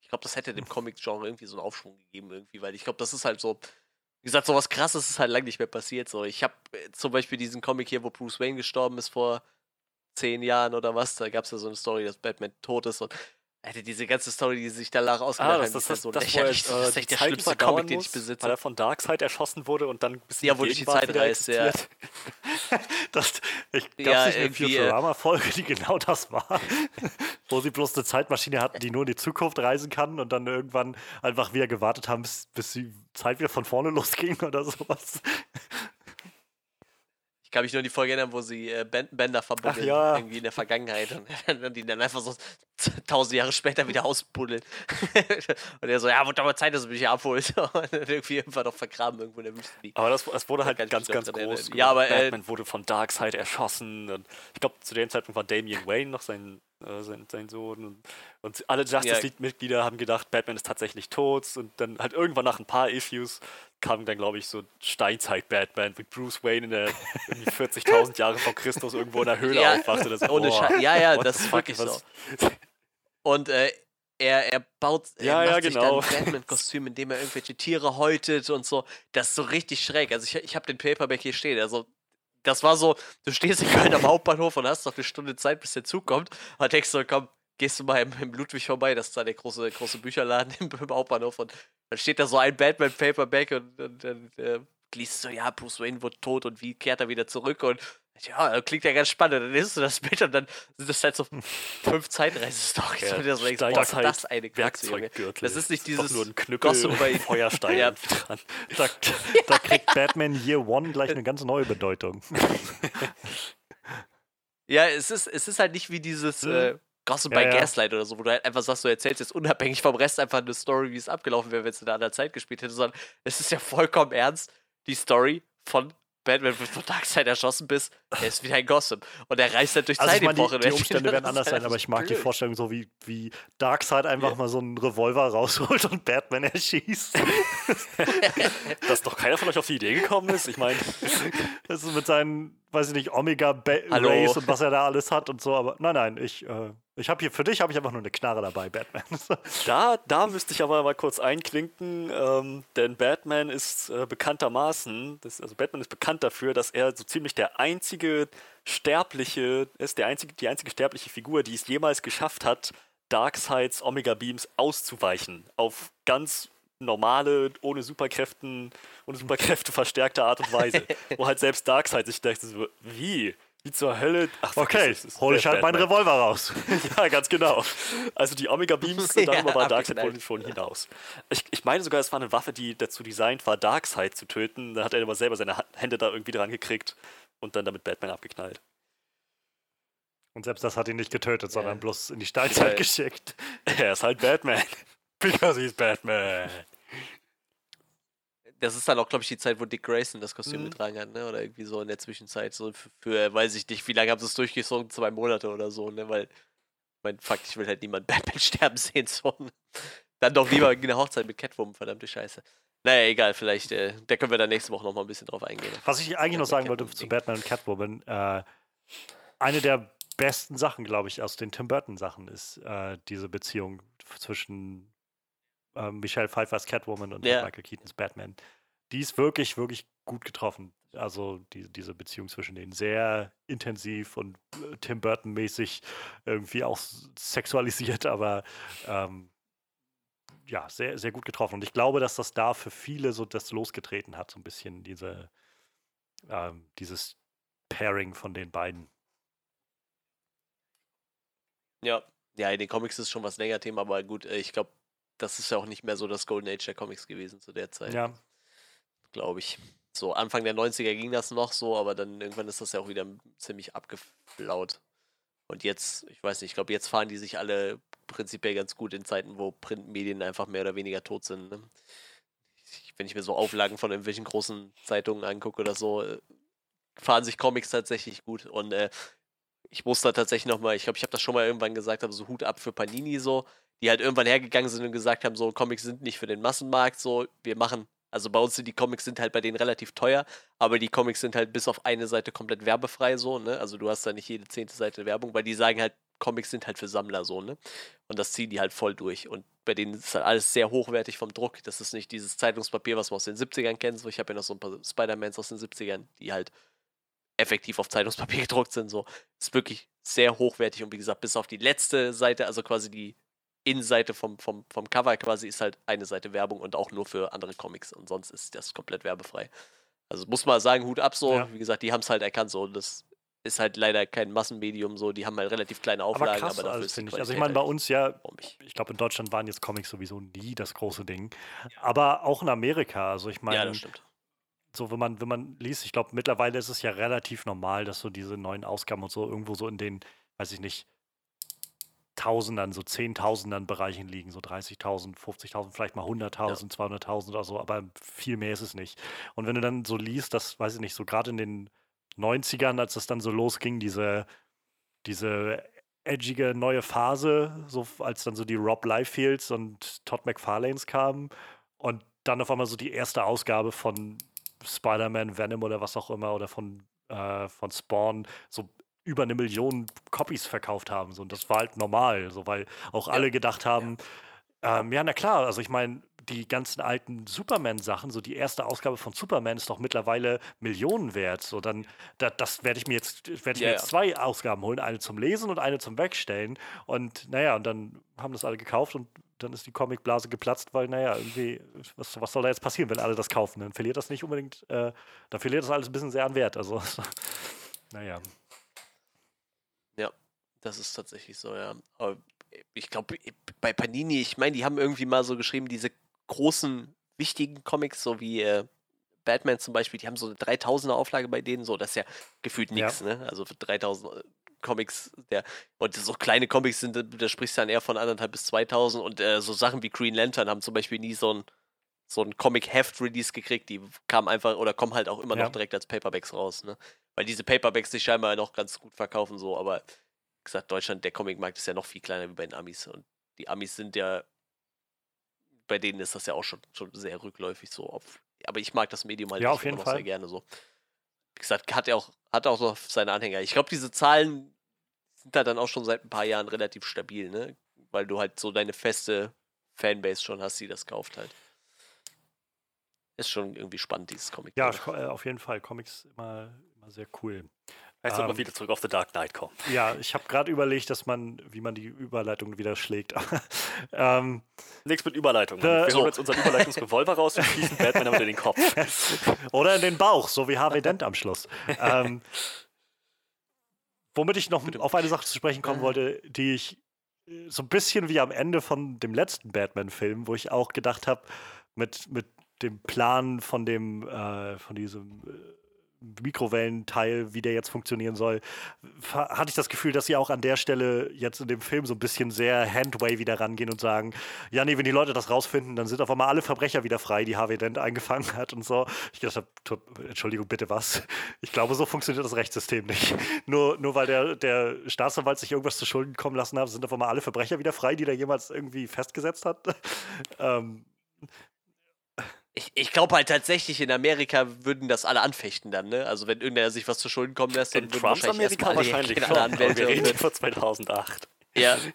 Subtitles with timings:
[0.00, 2.96] Ich glaube, das hätte dem Comic-Genre irgendwie so einen Aufschwung gegeben, irgendwie, weil ich glaube,
[2.98, 3.58] das ist halt so
[4.26, 6.08] wie gesagt, sowas krasses ist halt lange nicht mehr passiert.
[6.08, 6.24] So.
[6.24, 9.40] Ich habe äh, zum Beispiel diesen Comic hier, wo Bruce Wayne gestorben ist vor
[10.16, 11.14] zehn Jahren oder was.
[11.14, 13.14] Da gab es ja so eine Story, dass Batman tot ist und
[13.62, 16.62] Alter, diese ganze Story, die sich danach ausgedacht ah, das, das, das, so das, lächerlich.
[16.62, 18.44] Das, das ist echt der schlimmste Comic, den ich besitze.
[18.44, 21.48] Weil er von Darkseid erschossen wurde und dann bisschen Ja, wo durch die Zeit reist,
[21.48, 21.72] ja.
[23.12, 23.40] das,
[23.72, 26.60] ich gab ja, nicht eine Futurama-Folge, die genau das war.
[27.48, 30.46] wo sie bloß eine Zeitmaschine hatten, die nur in die Zukunft reisen kann und dann
[30.46, 35.20] irgendwann einfach wieder gewartet haben, bis, bis die Zeit wieder von vorne losging oder sowas
[37.56, 40.16] kann mich nur an die Folge erinnern, wo sie äh, Bänder verbunden ja.
[40.16, 41.08] irgendwie in der Vergangenheit
[41.46, 42.34] und die dann einfach so
[43.06, 44.60] tausend Jahre später wieder ausbuddeln.
[45.80, 47.56] und er so, ja, wird aber Zeit, dass du mich hier abholst.
[47.72, 49.96] und irgendwie einfach noch vergraben irgendwo in der Wüste liegt.
[49.96, 51.70] Aber das, das wurde halt ganz, ganz, ganz groß.
[51.72, 54.10] Ja, aber äh, Batman wurde von Darkseid erschossen.
[54.10, 57.84] Und ich glaube, zu dem Zeitpunkt war Damian Wayne noch sein, äh, sein, sein Sohn.
[57.84, 58.02] Und,
[58.42, 61.46] und alle Justice League-Mitglieder haben gedacht, Batman ist tatsächlich tot.
[61.56, 63.40] Und dann halt irgendwann nach ein paar Issues
[63.80, 68.94] kam dann, glaube ich, so Steinzeit-Batman mit Bruce Wayne in der 40.000 Jahre vor Christus
[68.94, 70.06] irgendwo in der Höhle ja, aufwacht.
[70.06, 71.98] Oder so, ohne oh, ja, ja, das ist wirklich so.
[73.22, 73.70] Und äh,
[74.18, 76.00] er, er baut er ja, ja, genau.
[76.00, 78.84] ein Batman-Kostüm, in dem er irgendwelche Tiere häutet und so.
[79.12, 80.12] Das ist so richtig schräg.
[80.12, 81.58] Also ich, ich habe den Paperback hier stehen.
[81.58, 81.86] Also
[82.46, 85.60] das war so, du stehst in Köln am Hauptbahnhof und hast noch eine Stunde Zeit,
[85.60, 86.30] bis der Zug kommt.
[86.58, 87.28] Und denkst so, komm,
[87.58, 90.68] gehst du mal im, im Ludwig vorbei, das ist da der große, große Bücherladen im,
[90.70, 91.38] im Hauptbahnhof.
[91.38, 91.52] Und
[91.90, 94.60] dann steht da so ein Batman-Paperback und, dann äh,
[94.94, 97.62] liest so, ja, Bruce Wayne wird tot und wie kehrt er wieder zurück?
[97.62, 97.80] Und
[98.22, 99.42] ja, klingt ja ganz spannend.
[99.42, 101.26] Dann liest du das Bild und dann sind das halt so
[101.82, 103.10] fünf Zeitreise-Stories.
[103.10, 105.48] Ja, denkst, boah, ist das eine Werkzeuggürtel.
[105.48, 107.90] Das ist nicht dieses nur ein Knüppel bei Feuerstein ja.
[108.26, 108.38] dran.
[108.76, 108.88] Da,
[109.46, 112.22] da kriegt Batman Year One gleich eine ganz neue Bedeutung.
[114.66, 116.76] ja, es ist, es ist halt nicht wie dieses äh,
[117.06, 117.60] Gossip ja, by ja.
[117.60, 120.38] Gaslight oder so, wo du halt einfach sagst, du erzählst jetzt unabhängig vom Rest einfach
[120.38, 122.98] eine Story, wie es abgelaufen wäre, wenn es in einer anderen Zeit gespielt hätte, sondern
[123.24, 124.52] es ist ja vollkommen ernst,
[124.86, 125.92] die Story von
[126.24, 129.06] Batman wird von Darkseid erschossen bist, er ist wieder ein Gossip.
[129.28, 130.60] Und er reist halt durch also Zeitepochen.
[130.60, 132.10] Die, die Umstände werden anders sein, aber ich mag blöd.
[132.10, 134.36] die Vorstellung so, wie, wie Darkseid einfach ja.
[134.36, 137.18] mal so einen Revolver rausholt und Batman erschießt.
[138.88, 140.48] Dass doch keiner von euch auf die Idee gekommen ist.
[140.48, 140.78] Ich meine,
[141.66, 145.10] das ist mit seinen weiß ich nicht, Omega ba Race und was er da alles
[145.10, 147.78] hat und so, aber nein, nein, ich, äh, ich habe hier für dich habe ich
[147.78, 149.02] einfach nur eine Knarre dabei, Batman.
[149.66, 155.40] da, da müsste ich aber mal kurz einklinken, ähm, denn Batman ist äh, bekanntermaßen, das,
[155.40, 157.95] also Batman ist bekannt dafür, dass er so ziemlich der einzige
[158.64, 162.72] sterbliche ist, der einzige, die einzige sterbliche Figur, die es jemals geschafft hat,
[163.08, 166.48] Darkseids Omega Beams auszuweichen auf ganz
[166.78, 168.70] normale, ohne Superkräften,
[169.06, 170.82] ohne Superkräfte verstärkte Art und Weise.
[171.16, 173.34] wo halt selbst Darkseid sich dachte, so, wie?
[173.62, 174.28] Wie zur Hölle?
[174.42, 176.52] Ach, okay, hol ich halt meinen Revolver raus.
[176.96, 177.64] ja, ganz genau.
[178.14, 180.88] Also die Omega Beams sind dann ja, bei Darkseid wohl schon hinaus.
[181.30, 184.74] Ich, ich meine sogar, es war eine Waffe, die dazu designt war, Darkseid zu töten.
[184.74, 186.94] Da hat er aber selber seine Hände da irgendwie dran gekriegt
[187.40, 188.60] und dann damit Batman abgeknallt.
[190.34, 192.74] Und selbst das hat ihn nicht getötet, sondern bloß in die Steinzeit ja.
[192.74, 193.34] geschickt.
[193.64, 194.62] Er ist halt Batman.
[195.18, 196.50] Because he's Batman.
[198.60, 200.70] Das ist dann auch, glaube ich, die Zeit, wo Dick Grayson das Kostüm mhm.
[200.70, 201.26] getragen hat, ne?
[201.26, 202.52] Oder irgendwie so in der Zwischenzeit.
[202.52, 204.90] So für, für weiß ich nicht, wie lange haben sie es durchgezogen?
[204.90, 206.06] Zwei Monate oder so, ne?
[206.08, 206.28] Weil,
[207.02, 209.06] mein Fakt, ich will halt niemand Batman sterben sehen.
[209.06, 209.34] So.
[210.20, 212.42] Dann doch lieber eine Hochzeit mit Catwoman, verdammte Scheiße.
[212.82, 215.42] Naja, egal, vielleicht, äh, da können wir dann nächste Woche noch mal ein bisschen drauf
[215.42, 215.72] eingehen.
[215.84, 218.42] Was ich eigentlich noch sagen wollte zu Batman und Catwoman, äh,
[219.38, 223.82] eine der besten Sachen, glaube ich, aus den Tim Burton Sachen ist äh, diese Beziehung
[224.18, 224.92] zwischen
[225.74, 227.44] äh, Michelle Pfeiffers Catwoman und ja.
[227.44, 228.34] Michael Keatons Batman.
[228.92, 230.72] Die ist wirklich, wirklich gut getroffen.
[230.92, 235.82] Also die, diese Beziehung zwischen denen sehr intensiv und äh, Tim Burton-mäßig
[236.24, 236.78] irgendwie auch
[237.18, 238.44] sexualisiert, aber
[238.86, 239.28] ähm,
[240.46, 241.56] ja, sehr, sehr gut getroffen.
[241.56, 244.82] Und ich glaube, dass das da für viele so das losgetreten hat, so ein bisschen
[244.82, 245.30] diese,
[246.28, 247.16] ähm, dieses
[247.68, 248.88] Pairing von den beiden.
[251.82, 252.02] Ja,
[252.36, 254.70] ja, in den Comics ist schon was länger Thema, aber gut, äh, ich glaube,
[255.18, 257.70] das ist ja auch nicht mehr so das Golden Age der Comics gewesen zu der
[257.72, 257.94] Zeit.
[257.94, 258.12] Ja.
[259.12, 259.58] Glaube ich.
[259.92, 262.88] So, Anfang der 90er ging das noch so, aber dann irgendwann ist das ja auch
[262.88, 263.06] wieder
[263.38, 264.80] ziemlich abgeflaut.
[265.48, 268.94] Und jetzt, ich weiß nicht, ich glaube, jetzt fahren die sich alle prinzipiell ganz gut
[268.94, 271.50] in Zeiten, wo Printmedien einfach mehr oder weniger tot sind.
[271.50, 271.62] Ne?
[272.96, 276.18] wenn ich mir so Auflagen von irgendwelchen großen Zeitungen angucke oder so, äh,
[276.96, 278.46] fahren sich Comics tatsächlich gut.
[278.46, 278.90] Und äh,
[279.70, 282.12] ich muss da tatsächlich nochmal, ich glaube, ich habe das schon mal irgendwann gesagt, aber
[282.12, 283.44] so Hut ab für Panini so,
[283.82, 286.98] die halt irgendwann hergegangen sind und gesagt haben, so Comics sind nicht für den Massenmarkt,
[286.98, 290.24] so wir machen, also bei uns sind die Comics sind halt bei denen relativ teuer,
[290.58, 293.58] aber die Comics sind halt bis auf eine Seite komplett werbefrei so, ne?
[293.58, 296.66] Also du hast da nicht jede zehnte Seite Werbung, weil die sagen halt, Comics sind
[296.66, 297.58] halt für Sammler so, ne?
[298.08, 299.28] Und das ziehen die halt voll durch.
[299.28, 301.62] Und bei denen ist halt alles sehr hochwertig vom Druck.
[301.64, 303.98] Das ist nicht dieses Zeitungspapier, was man aus den 70ern kennt.
[303.98, 306.52] So, ich habe ja noch so ein paar Spider-Mans aus den 70ern, die halt
[307.36, 308.90] effektiv auf Zeitungspapier gedruckt sind.
[308.90, 309.04] So,
[309.38, 313.16] ist wirklich sehr hochwertig und wie gesagt, bis auf die letzte Seite, also quasi die
[313.64, 317.32] Innenseite vom, vom, vom Cover quasi, ist halt eine Seite Werbung und auch nur für
[317.32, 317.92] andere Comics.
[317.92, 319.50] Und sonst ist das komplett werbefrei.
[320.08, 321.34] Also muss man sagen, Hut ab so.
[321.34, 321.52] Ja.
[321.52, 322.68] Wie gesagt, die haben es halt erkannt so.
[322.68, 323.04] Das
[323.46, 326.68] ist halt leider kein Massenmedium so, die haben halt relativ kleine Auflagen, aber, krass, aber
[326.68, 327.18] dafür ist die ich.
[327.18, 328.20] Also ich meine, bei uns ja,
[328.60, 331.30] ich glaube in Deutschland waren jetzt Comics sowieso nie das große Ding,
[331.80, 334.02] aber auch in Amerika, also ich meine, ja, das stimmt.
[334.74, 338.00] so wenn man wenn man liest, ich glaube mittlerweile ist es ja relativ normal, dass
[338.00, 340.00] so diese neuen Ausgaben und so irgendwo so in den,
[340.38, 340.86] weiß ich nicht,
[342.16, 346.96] Tausendern, so Zehntausendern Bereichen liegen, so 30.000, 50.000, vielleicht mal 100.000, ja.
[346.96, 349.00] 200.000 oder so, aber viel mehr ist es nicht.
[349.34, 351.70] Und wenn du dann so liest, dass, weiß ich nicht, so gerade in den
[352.18, 354.26] 90ern, als es dann so losging, diese,
[355.06, 355.62] diese
[356.04, 361.30] edgige neue Phase, so als dann so die Rob Liefeld und Todd McFarlanes kamen
[361.78, 364.18] und dann auf einmal so die erste Ausgabe von
[364.64, 368.68] Spider-Man, Venom oder was auch immer oder von, äh, von Spawn so
[369.04, 371.12] über eine Million Copies verkauft haben.
[371.12, 374.04] So, und das war halt normal, so, weil auch alle gedacht haben, ja.
[374.80, 378.96] Ähm, ja, na klar, also ich meine, die ganzen alten Superman-Sachen, so die erste Ausgabe
[378.96, 381.42] von Superman ist doch mittlerweile Millionen wert.
[381.42, 381.86] So, dann,
[382.18, 384.98] da, das werde ich mir jetzt, werde ich ja, mir jetzt zwei Ausgaben holen, eine
[384.98, 386.58] zum Lesen und eine zum Wegstellen.
[386.86, 389.08] Und naja, und dann haben das alle gekauft und
[389.38, 391.60] dann ist die Comicblase geplatzt, weil, naja, irgendwie,
[391.96, 393.60] was, was soll da jetzt passieren, wenn alle das kaufen?
[393.60, 394.92] Dann verliert das nicht unbedingt, äh,
[395.30, 396.56] dann verliert das alles ein bisschen sehr an Wert.
[396.56, 396.82] Also,
[397.92, 398.20] naja.
[399.96, 400.10] Ja,
[400.60, 401.74] das ist tatsächlich so, ja.
[401.98, 402.16] Aber
[402.72, 403.16] ich glaube,
[403.60, 405.90] bei Panini, ich meine, die haben irgendwie mal so geschrieben, diese
[406.26, 408.64] großen, wichtigen Comics, so wie äh,
[409.26, 412.04] Batman zum Beispiel, die haben so eine 3000er Auflage bei denen, so, das ist ja
[412.42, 413.16] gefühlt nichts, ja.
[413.16, 413.28] ne?
[413.28, 414.22] Also für 3000 äh,
[414.62, 415.44] Comics, der,
[415.78, 419.20] und so kleine Comics sind, da sprichst du dann eher von anderthalb bis 2000 und
[419.20, 421.44] äh, so Sachen wie Green Lantern haben zum Beispiel nie so ein,
[422.08, 425.44] so ein Comic-Heft-Release gekriegt, die kamen einfach oder kommen halt auch immer ja.
[425.44, 426.78] noch direkt als Paperbacks raus, ne?
[427.16, 431.10] Weil diese Paperbacks sich scheinbar noch ganz gut verkaufen, so, aber wie gesagt, Deutschland, der
[431.10, 433.04] Comicmarkt ist ja noch viel kleiner wie bei den Amis und
[433.38, 434.22] die Amis sind ja
[435.66, 437.88] bei denen ist das ja auch schon, schon sehr rückläufig so.
[437.88, 439.96] Auf, aber ich mag das Medium halt ja, auf jeden Fall.
[439.96, 440.44] sehr gerne so.
[441.34, 443.40] Wie gesagt, hat er auch, hat auch so seine Anhänger.
[443.40, 444.54] Ich glaube, diese Zahlen
[445.14, 447.56] sind da dann auch schon seit ein paar Jahren relativ stabil, ne?
[447.90, 449.32] Weil du halt so deine feste
[449.74, 451.30] Fanbase schon hast, die das kauft halt.
[453.18, 454.54] Ist schon irgendwie spannend, dieses Comic.
[454.56, 455.60] Ja, äh, auf jeden Fall.
[455.60, 457.48] Comics immer, immer sehr cool.
[458.06, 459.52] Jetzt ähm, wir wieder zurück auf The Dark Knight kommen.
[459.72, 463.14] Ja, ich habe gerade überlegt, dass man, wie man die Überleitung wieder schlägt.
[463.92, 464.42] ähm,
[464.84, 465.62] Nichts mit Überleitung.
[465.62, 465.98] Wir so.
[465.98, 468.58] holen jetzt unseren Überleitungsrevolver raus und schießen Batman damit in den Kopf.
[469.52, 471.48] Oder in den Bauch, so wie Harvey Dent am Schluss.
[471.80, 472.20] ähm,
[474.14, 474.80] womit ich noch Bitte.
[474.80, 476.78] auf eine Sache zu sprechen kommen wollte, die ich
[477.28, 481.06] äh, so ein bisschen wie am Ende von dem letzten Batman-Film, wo ich auch gedacht
[481.06, 481.22] habe,
[481.74, 482.26] mit, mit
[482.62, 485.65] dem Plan von dem, äh, von diesem äh,
[486.00, 488.40] Mikrowellenteil, wie der jetzt funktionieren soll,
[489.12, 491.94] hatte ich das Gefühl, dass sie auch an der Stelle jetzt in dem Film so
[491.94, 494.12] ein bisschen sehr handway wieder rangehen und sagen,
[494.50, 497.24] ja, nee, wenn die Leute das rausfinden, dann sind auf einmal alle Verbrecher wieder frei,
[497.24, 498.86] die Harvey Dent eingefangen hat und so.
[499.12, 499.46] Ich dachte,
[500.06, 501.02] Entschuldigung, bitte was?
[501.40, 503.14] Ich glaube, so funktioniert das Rechtssystem nicht.
[503.46, 506.92] nur, nur weil der, der Staatsanwalt sich irgendwas zu Schulden kommen lassen hat, sind auf
[506.92, 509.58] einmal alle Verbrecher wieder frei, die der jemals irgendwie festgesetzt hat.
[510.38, 510.84] ähm,
[512.56, 516.06] ich, ich glaube halt tatsächlich, in Amerika würden das alle anfechten dann, ne?
[516.06, 518.76] Also wenn irgendwer sich was zu Schulden kommen lässt, dann in würden Trumps wahrscheinlich Amerika
[518.76, 519.76] wahrscheinlich alle Anwälte.
[519.82, 521.28] Wir reden von 2008.
[521.56, 521.78] Ja.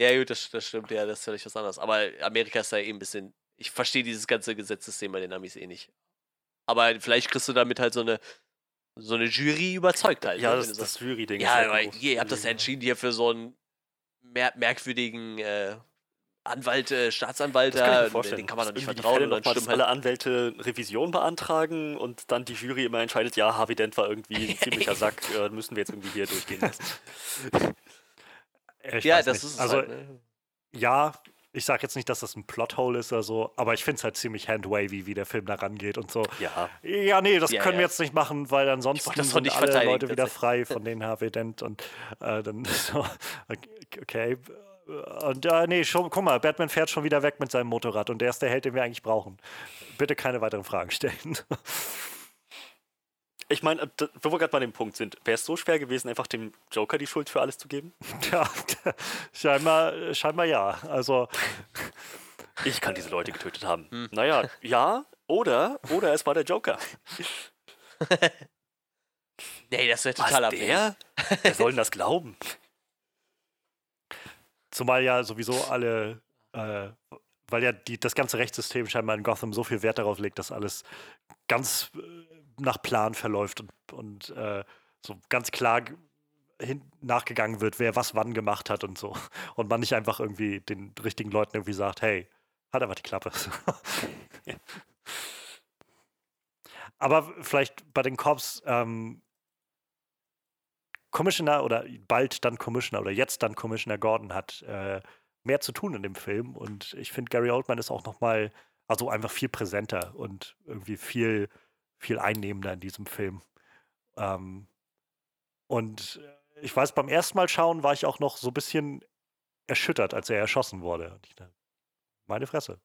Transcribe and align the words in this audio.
Ja, 0.00 0.18
gut, 0.18 0.30
das, 0.30 0.50
das 0.50 0.66
stimmt, 0.66 0.90
ja, 0.90 1.06
das 1.06 1.20
ist 1.20 1.24
völlig 1.26 1.46
was 1.46 1.54
anderes. 1.56 1.78
Aber 1.78 2.08
Amerika 2.22 2.58
ist 2.58 2.72
ja 2.72 2.78
eh 2.78 2.88
ein 2.88 2.98
bisschen. 2.98 3.32
Ich 3.56 3.70
verstehe 3.70 4.02
dieses 4.02 4.26
ganze 4.26 4.56
Gesetzessystem 4.56 5.12
bei 5.12 5.20
den 5.20 5.32
Amis 5.32 5.54
eh 5.54 5.68
nicht. 5.68 5.92
Aber 6.66 6.98
vielleicht 7.00 7.30
kriegst 7.30 7.46
du 7.46 7.52
damit 7.52 7.78
halt 7.78 7.94
so 7.94 8.00
eine 8.00 8.18
so 8.96 9.14
eine 9.14 9.26
Jury 9.26 9.74
überzeugt 9.74 10.26
halt. 10.26 10.40
Ja, 10.40 10.56
ne, 10.56 10.56
das, 10.56 10.72
das 10.72 10.98
Jury-Ding. 10.98 11.40
Ja, 11.40 11.66
aber 11.68 11.82
ihr 11.82 12.18
habt 12.18 12.32
das 12.32 12.44
entschieden 12.44 12.82
hier 12.82 12.96
für 12.96 13.12
so 13.12 13.30
einen 13.30 13.56
mer 14.22 14.52
merkwürdigen 14.56 15.38
äh, 15.38 15.76
Anwalt, 16.44 16.90
äh, 16.90 17.12
Staatsanwalt, 17.12 17.74
kann 17.74 18.10
den 18.10 18.46
kann 18.46 18.56
man 18.56 18.66
doch 18.66 18.74
nicht 18.74 18.84
vertrauen. 18.84 19.22
Und 19.24 19.30
dann 19.30 19.44
stimmt 19.44 19.68
halt 19.68 19.80
alle 19.80 19.86
Anwälte 19.86 20.54
Revision 20.58 21.12
beantragen 21.12 21.96
und 21.96 22.30
dann 22.32 22.44
die 22.44 22.54
Jury 22.54 22.84
immer 22.84 23.00
entscheidet, 23.00 23.36
ja, 23.36 23.56
Harvey 23.56 23.76
Dent 23.76 23.96
war 23.96 24.08
irgendwie 24.08 24.50
ein 24.50 24.58
ziemlicher 24.58 24.94
Sack, 24.96 25.22
äh, 25.36 25.48
müssen 25.50 25.76
wir 25.76 25.82
jetzt 25.82 25.90
irgendwie 25.90 26.10
hier 26.10 26.26
durchgehen 26.26 26.60
lassen. 26.60 26.82
ja, 29.02 29.22
das 29.22 29.42
nicht. 29.42 29.52
ist 29.52 29.60
also, 29.60 29.76
halt, 29.76 29.88
ne? 29.88 30.20
ja, 30.72 31.12
ich 31.52 31.64
sage 31.64 31.82
jetzt 31.82 31.96
nicht, 31.96 32.08
dass 32.08 32.20
das 32.20 32.34
ein 32.34 32.44
Plothole 32.44 32.98
ist 32.98 33.12
oder 33.12 33.22
so, 33.22 33.52
aber 33.56 33.74
ich 33.74 33.84
finde 33.84 33.98
es 33.98 34.04
halt 34.04 34.16
ziemlich 34.16 34.48
handwavy, 34.48 35.06
wie 35.06 35.14
der 35.14 35.26
Film 35.26 35.44
da 35.44 35.54
rangeht 35.54 35.98
und 35.98 36.10
so. 36.10 36.24
Ja. 36.40 36.70
Ja, 36.82 37.20
nee, 37.20 37.38
das 37.38 37.50
ja, 37.50 37.62
können 37.62 37.74
ja. 37.74 37.80
wir 37.80 37.86
jetzt 37.86 38.00
nicht 38.00 38.14
machen, 38.14 38.50
weil 38.50 38.68
ansonsten 38.68 39.22
sind 39.22 39.54
alle 39.54 39.84
Leute 39.84 40.08
wieder 40.08 40.26
frei 40.26 40.64
von 40.64 40.84
den 40.84 41.04
Harvey 41.04 41.30
Dent 41.30 41.62
und 41.62 41.82
äh, 42.20 42.42
dann 42.42 42.64
so, 42.64 43.06
okay, 44.00 44.38
und 45.22 45.46
äh, 45.46 45.66
nee, 45.66 45.84
schon, 45.84 46.10
guck 46.10 46.22
mal, 46.22 46.38
Batman 46.40 46.68
fährt 46.68 46.90
schon 46.90 47.04
wieder 47.04 47.22
weg 47.22 47.40
mit 47.40 47.50
seinem 47.50 47.68
Motorrad 47.68 48.10
und 48.10 48.18
der 48.18 48.30
ist 48.30 48.42
der 48.42 48.50
Held, 48.50 48.64
den 48.64 48.74
wir 48.74 48.82
eigentlich 48.82 49.02
brauchen. 49.02 49.38
Bitte 49.98 50.14
keine 50.16 50.40
weiteren 50.40 50.64
Fragen 50.64 50.90
stellen. 50.90 51.38
Ich 53.52 53.62
meine, 53.62 53.82
äh, 53.82 53.88
wo 54.22 54.32
wir 54.32 54.38
gerade 54.38 54.50
bei 54.50 54.60
dem 54.60 54.72
Punkt 54.72 54.96
sind, 54.96 55.18
wäre 55.24 55.34
es 55.34 55.44
so 55.44 55.56
schwer 55.58 55.78
gewesen, 55.78 56.08
einfach 56.08 56.26
dem 56.26 56.52
Joker 56.70 56.96
die 56.96 57.06
Schuld 57.06 57.28
für 57.28 57.42
alles 57.42 57.58
zu 57.58 57.68
geben? 57.68 57.92
Ja, 58.32 58.48
scheinbar, 59.32 60.14
scheinbar 60.14 60.46
ja. 60.46 60.78
Also. 60.88 61.28
Ich 62.64 62.80
kann 62.80 62.94
diese 62.94 63.08
Leute 63.08 63.32
getötet 63.32 63.64
haben. 63.64 63.88
Hm. 63.90 64.08
Naja, 64.12 64.48
ja, 64.60 65.04
oder, 65.26 65.80
oder 65.90 66.12
es 66.12 66.24
war 66.26 66.34
der 66.34 66.44
Joker. 66.44 66.78
nee, 69.70 69.88
das 69.88 70.04
wäre 70.04 70.14
total 70.14 70.44
abhängig. 70.44 70.66
Der? 70.66 70.96
Wer 71.42 71.54
soll 71.54 71.70
denn 71.72 71.78
das 71.78 71.90
glauben? 71.90 72.36
Zumal 74.72 75.04
ja 75.04 75.22
sowieso 75.22 75.64
alle, 75.66 76.20
äh, 76.52 76.88
weil 77.48 77.62
ja 77.62 77.72
die, 77.72 78.00
das 78.00 78.14
ganze 78.14 78.38
Rechtssystem 78.38 78.86
scheinbar 78.86 79.16
in 79.16 79.22
Gotham 79.22 79.52
so 79.52 79.62
viel 79.62 79.82
Wert 79.82 79.98
darauf 79.98 80.18
legt, 80.18 80.38
dass 80.38 80.50
alles 80.50 80.82
ganz 81.46 81.92
äh, 81.94 82.00
nach 82.58 82.80
Plan 82.82 83.14
verläuft 83.14 83.60
und, 83.60 83.70
und 83.92 84.30
äh, 84.30 84.64
so 85.04 85.16
ganz 85.28 85.50
klar 85.50 85.82
hin, 86.58 86.82
nachgegangen 87.02 87.60
wird, 87.60 87.78
wer 87.78 87.94
was 87.96 88.14
wann 88.14 88.32
gemacht 88.32 88.70
hat 88.70 88.82
und 88.82 88.96
so. 88.96 89.14
Und 89.56 89.68
man 89.68 89.80
nicht 89.80 89.94
einfach 89.94 90.20
irgendwie 90.20 90.60
den 90.60 90.94
richtigen 91.02 91.30
Leuten 91.30 91.56
irgendwie 91.56 91.72
sagt, 91.72 92.02
hey, 92.02 92.28
halt 92.72 92.82
einfach 92.82 92.94
die 92.94 93.02
Klappe. 93.02 93.30
Aber 96.98 97.34
vielleicht 97.42 97.92
bei 97.92 98.02
den 98.02 98.16
Cops, 98.16 98.62
ähm, 98.64 99.22
Commissioner 101.12 101.62
oder 101.62 101.84
bald 102.08 102.44
dann 102.44 102.58
Commissioner 102.58 103.02
oder 103.02 103.12
jetzt 103.12 103.42
dann 103.42 103.54
Commissioner 103.54 103.98
Gordon 103.98 104.34
hat 104.34 104.62
äh, 104.62 105.00
mehr 105.44 105.60
zu 105.60 105.72
tun 105.72 105.94
in 105.94 106.02
dem 106.02 106.16
Film 106.16 106.56
und 106.56 106.94
ich 106.94 107.12
finde 107.12 107.30
Gary 107.30 107.50
Oldman 107.50 107.78
ist 107.78 107.90
auch 107.90 108.04
noch 108.04 108.20
mal 108.20 108.50
also 108.88 109.08
einfach 109.08 109.30
viel 109.30 109.48
präsenter 109.48 110.14
und 110.16 110.56
irgendwie 110.64 110.96
viel 110.96 111.48
viel 111.98 112.18
einnehmender 112.18 112.72
in 112.72 112.80
diesem 112.80 113.06
Film. 113.06 113.42
Ähm, 114.16 114.66
und 115.68 116.20
ich 116.60 116.74
weiß, 116.74 116.94
beim 116.94 117.08
ersten 117.08 117.38
Mal 117.38 117.48
schauen 117.48 117.82
war 117.82 117.92
ich 117.92 118.04
auch 118.04 118.18
noch 118.18 118.36
so 118.36 118.48
ein 118.48 118.54
bisschen 118.54 119.04
erschüttert, 119.66 120.12
als 120.12 120.28
er 120.28 120.38
erschossen 120.38 120.82
wurde. 120.82 121.14
Und 121.14 121.26
ich 121.26 121.34
dachte, 121.34 121.54
meine 122.26 122.46
Fresse. 122.46 122.80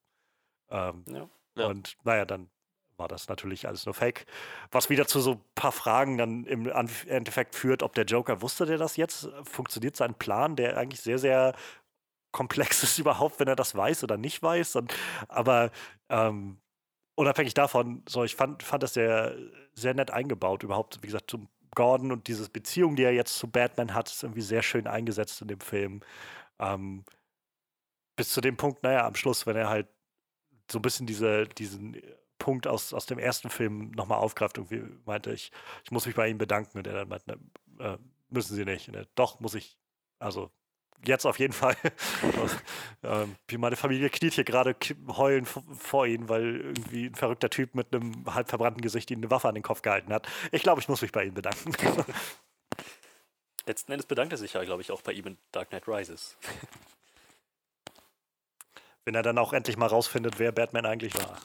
Ähm, 0.70 1.04
ja. 1.08 1.30
Ja. 1.56 1.68
Und 1.68 1.98
naja, 2.04 2.26
dann 2.26 2.50
war 2.98 3.08
das 3.08 3.30
natürlich 3.30 3.68
alles 3.68 3.86
nur 3.86 3.94
Fake. 3.94 4.26
Was 4.72 4.90
wieder 4.90 5.08
zu 5.08 5.20
so 5.20 5.34
ein 5.34 5.42
paar 5.56 5.72
Fragen 5.72 6.18
dann 6.18 6.46
im 6.46 6.68
Endeffekt 7.08 7.56
führt, 7.56 7.84
ob 7.84 7.94
der 7.94 8.06
Joker 8.06 8.42
wusste 8.42 8.66
der 8.66 8.78
das 8.78 8.98
jetzt? 8.98 9.30
Funktioniert 9.44 9.96
sein 9.96 10.16
Plan, 10.16 10.56
der 10.56 10.78
eigentlich 10.78 11.02
sehr, 11.02 11.20
sehr 11.20 11.56
komplex 12.32 12.84
ist 12.84 13.00
überhaupt, 13.00 13.40
wenn 13.40 13.48
er 13.48 13.56
das 13.56 13.76
weiß 13.76 14.04
oder 14.04 14.18
nicht 14.18 14.42
weiß? 14.42 14.78
Und, 14.78 14.94
aber 15.28 15.72
ähm, 16.10 16.58
unabhängig 17.16 17.54
davon, 17.54 18.04
so 18.08 18.24
ich 18.24 18.36
fand, 18.36 18.64
fand 18.64 18.84
das 18.84 18.94
sehr, 18.94 19.36
sehr 19.74 19.94
nett 19.94 20.12
eingebaut, 20.12 20.64
überhaupt, 20.64 21.00
wie 21.02 21.08
gesagt, 21.08 21.32
zum 21.32 21.48
Gordon 21.76 22.12
und 22.12 22.28
diese 22.28 22.50
Beziehung, 22.50 22.96
die 22.96 23.04
er 23.04 23.14
jetzt 23.14 23.38
zu 23.38 23.48
Batman 23.48 23.94
hat, 23.94 24.10
ist 24.10 24.24
irgendwie 24.24 24.42
sehr 24.42 24.64
schön 24.64 24.88
eingesetzt 24.88 25.42
in 25.42 25.48
dem 25.48 25.60
Film. 25.60 26.02
Ähm, 26.60 27.04
bis 28.16 28.34
zu 28.34 28.42
dem 28.42 28.58
Punkt, 28.58 28.82
naja, 28.82 29.06
am 29.06 29.14
Schluss, 29.14 29.46
wenn 29.46 29.56
er 29.56 29.70
halt 29.70 29.88
so 30.72 30.80
ein 30.80 30.82
bisschen 30.82 31.06
diese, 31.06 31.46
diesen 31.46 32.02
Punkt 32.38 32.68
aus, 32.68 32.94
aus 32.94 33.06
dem 33.06 33.20
ersten 33.20 33.50
Film 33.50 33.92
nochmal 33.92 34.20
aufgreift. 34.20 34.58
Irgendwie 34.58 34.84
meinte 35.06 35.32
ich, 35.34 35.52
ich 35.84 35.92
muss 35.92 36.06
mich 36.06 36.16
bei 36.16 36.28
ihm 36.28 36.38
bedanken. 36.38 36.78
Und 36.78 36.88
er 36.88 36.94
dann 36.94 37.10
meinte, 37.10 37.40
äh, 37.80 37.98
müssen 38.30 38.56
Sie 38.56 38.66
nicht. 38.66 38.90
Er, 38.90 39.06
Doch, 39.16 39.40
muss 39.40 39.56
ich. 39.56 39.78
Also 40.20 40.52
jetzt 41.06 41.26
auf 41.26 41.40
jeden 41.40 41.54
Fall. 41.54 41.76
ähm, 43.04 43.36
meine 43.58 43.76
Familie 43.76 44.10
kniet 44.10 44.34
hier 44.34 44.44
gerade 44.44 44.76
heulen 45.10 45.46
vor 45.46 46.06
ihnen, 46.06 46.30
weil 46.30 46.62
irgendwie 46.62 47.08
ein 47.08 47.16
verrückter 47.16 47.50
Typ 47.50 47.76
mit 47.76 47.94
einem 47.94 48.34
halb 48.34 48.50
verbrannten 48.50 48.82
Gesicht 48.82 49.12
ihnen 49.12 49.24
eine 49.24 49.32
Waffe 49.32 49.48
an 49.48 49.56
den 49.56 49.64
Kopf 49.64 49.82
gehalten 49.82 50.14
hat. 50.14 50.28
Ich 50.52 50.64
glaube, 50.64 50.82
ich 50.82 50.88
muss 50.88 51.02
mich 51.02 51.12
bei 51.12 51.24
ihnen 51.24 51.34
bedanken. 51.34 51.74
Letzten 53.66 53.92
Endes 53.92 54.06
bedankt 54.06 54.34
er 54.34 54.38
sich 54.38 54.54
ja, 54.54 54.64
glaube 54.64 54.82
ich, 54.82 54.92
auch 54.92 55.02
bei 55.02 55.12
ihm 55.12 55.28
in 55.28 55.38
Dark 55.52 55.70
Knight 55.70 55.88
Rises. 55.88 56.38
Wenn 59.08 59.16
er 59.16 59.24
dann 59.24 59.38
auch 59.38 59.54
endlich 59.54 59.78
mal 59.78 59.86
rausfindet, 59.86 60.38
wer 60.38 60.52
Batman 60.52 60.86
eigentlich 60.86 61.16
war. 61.16 61.38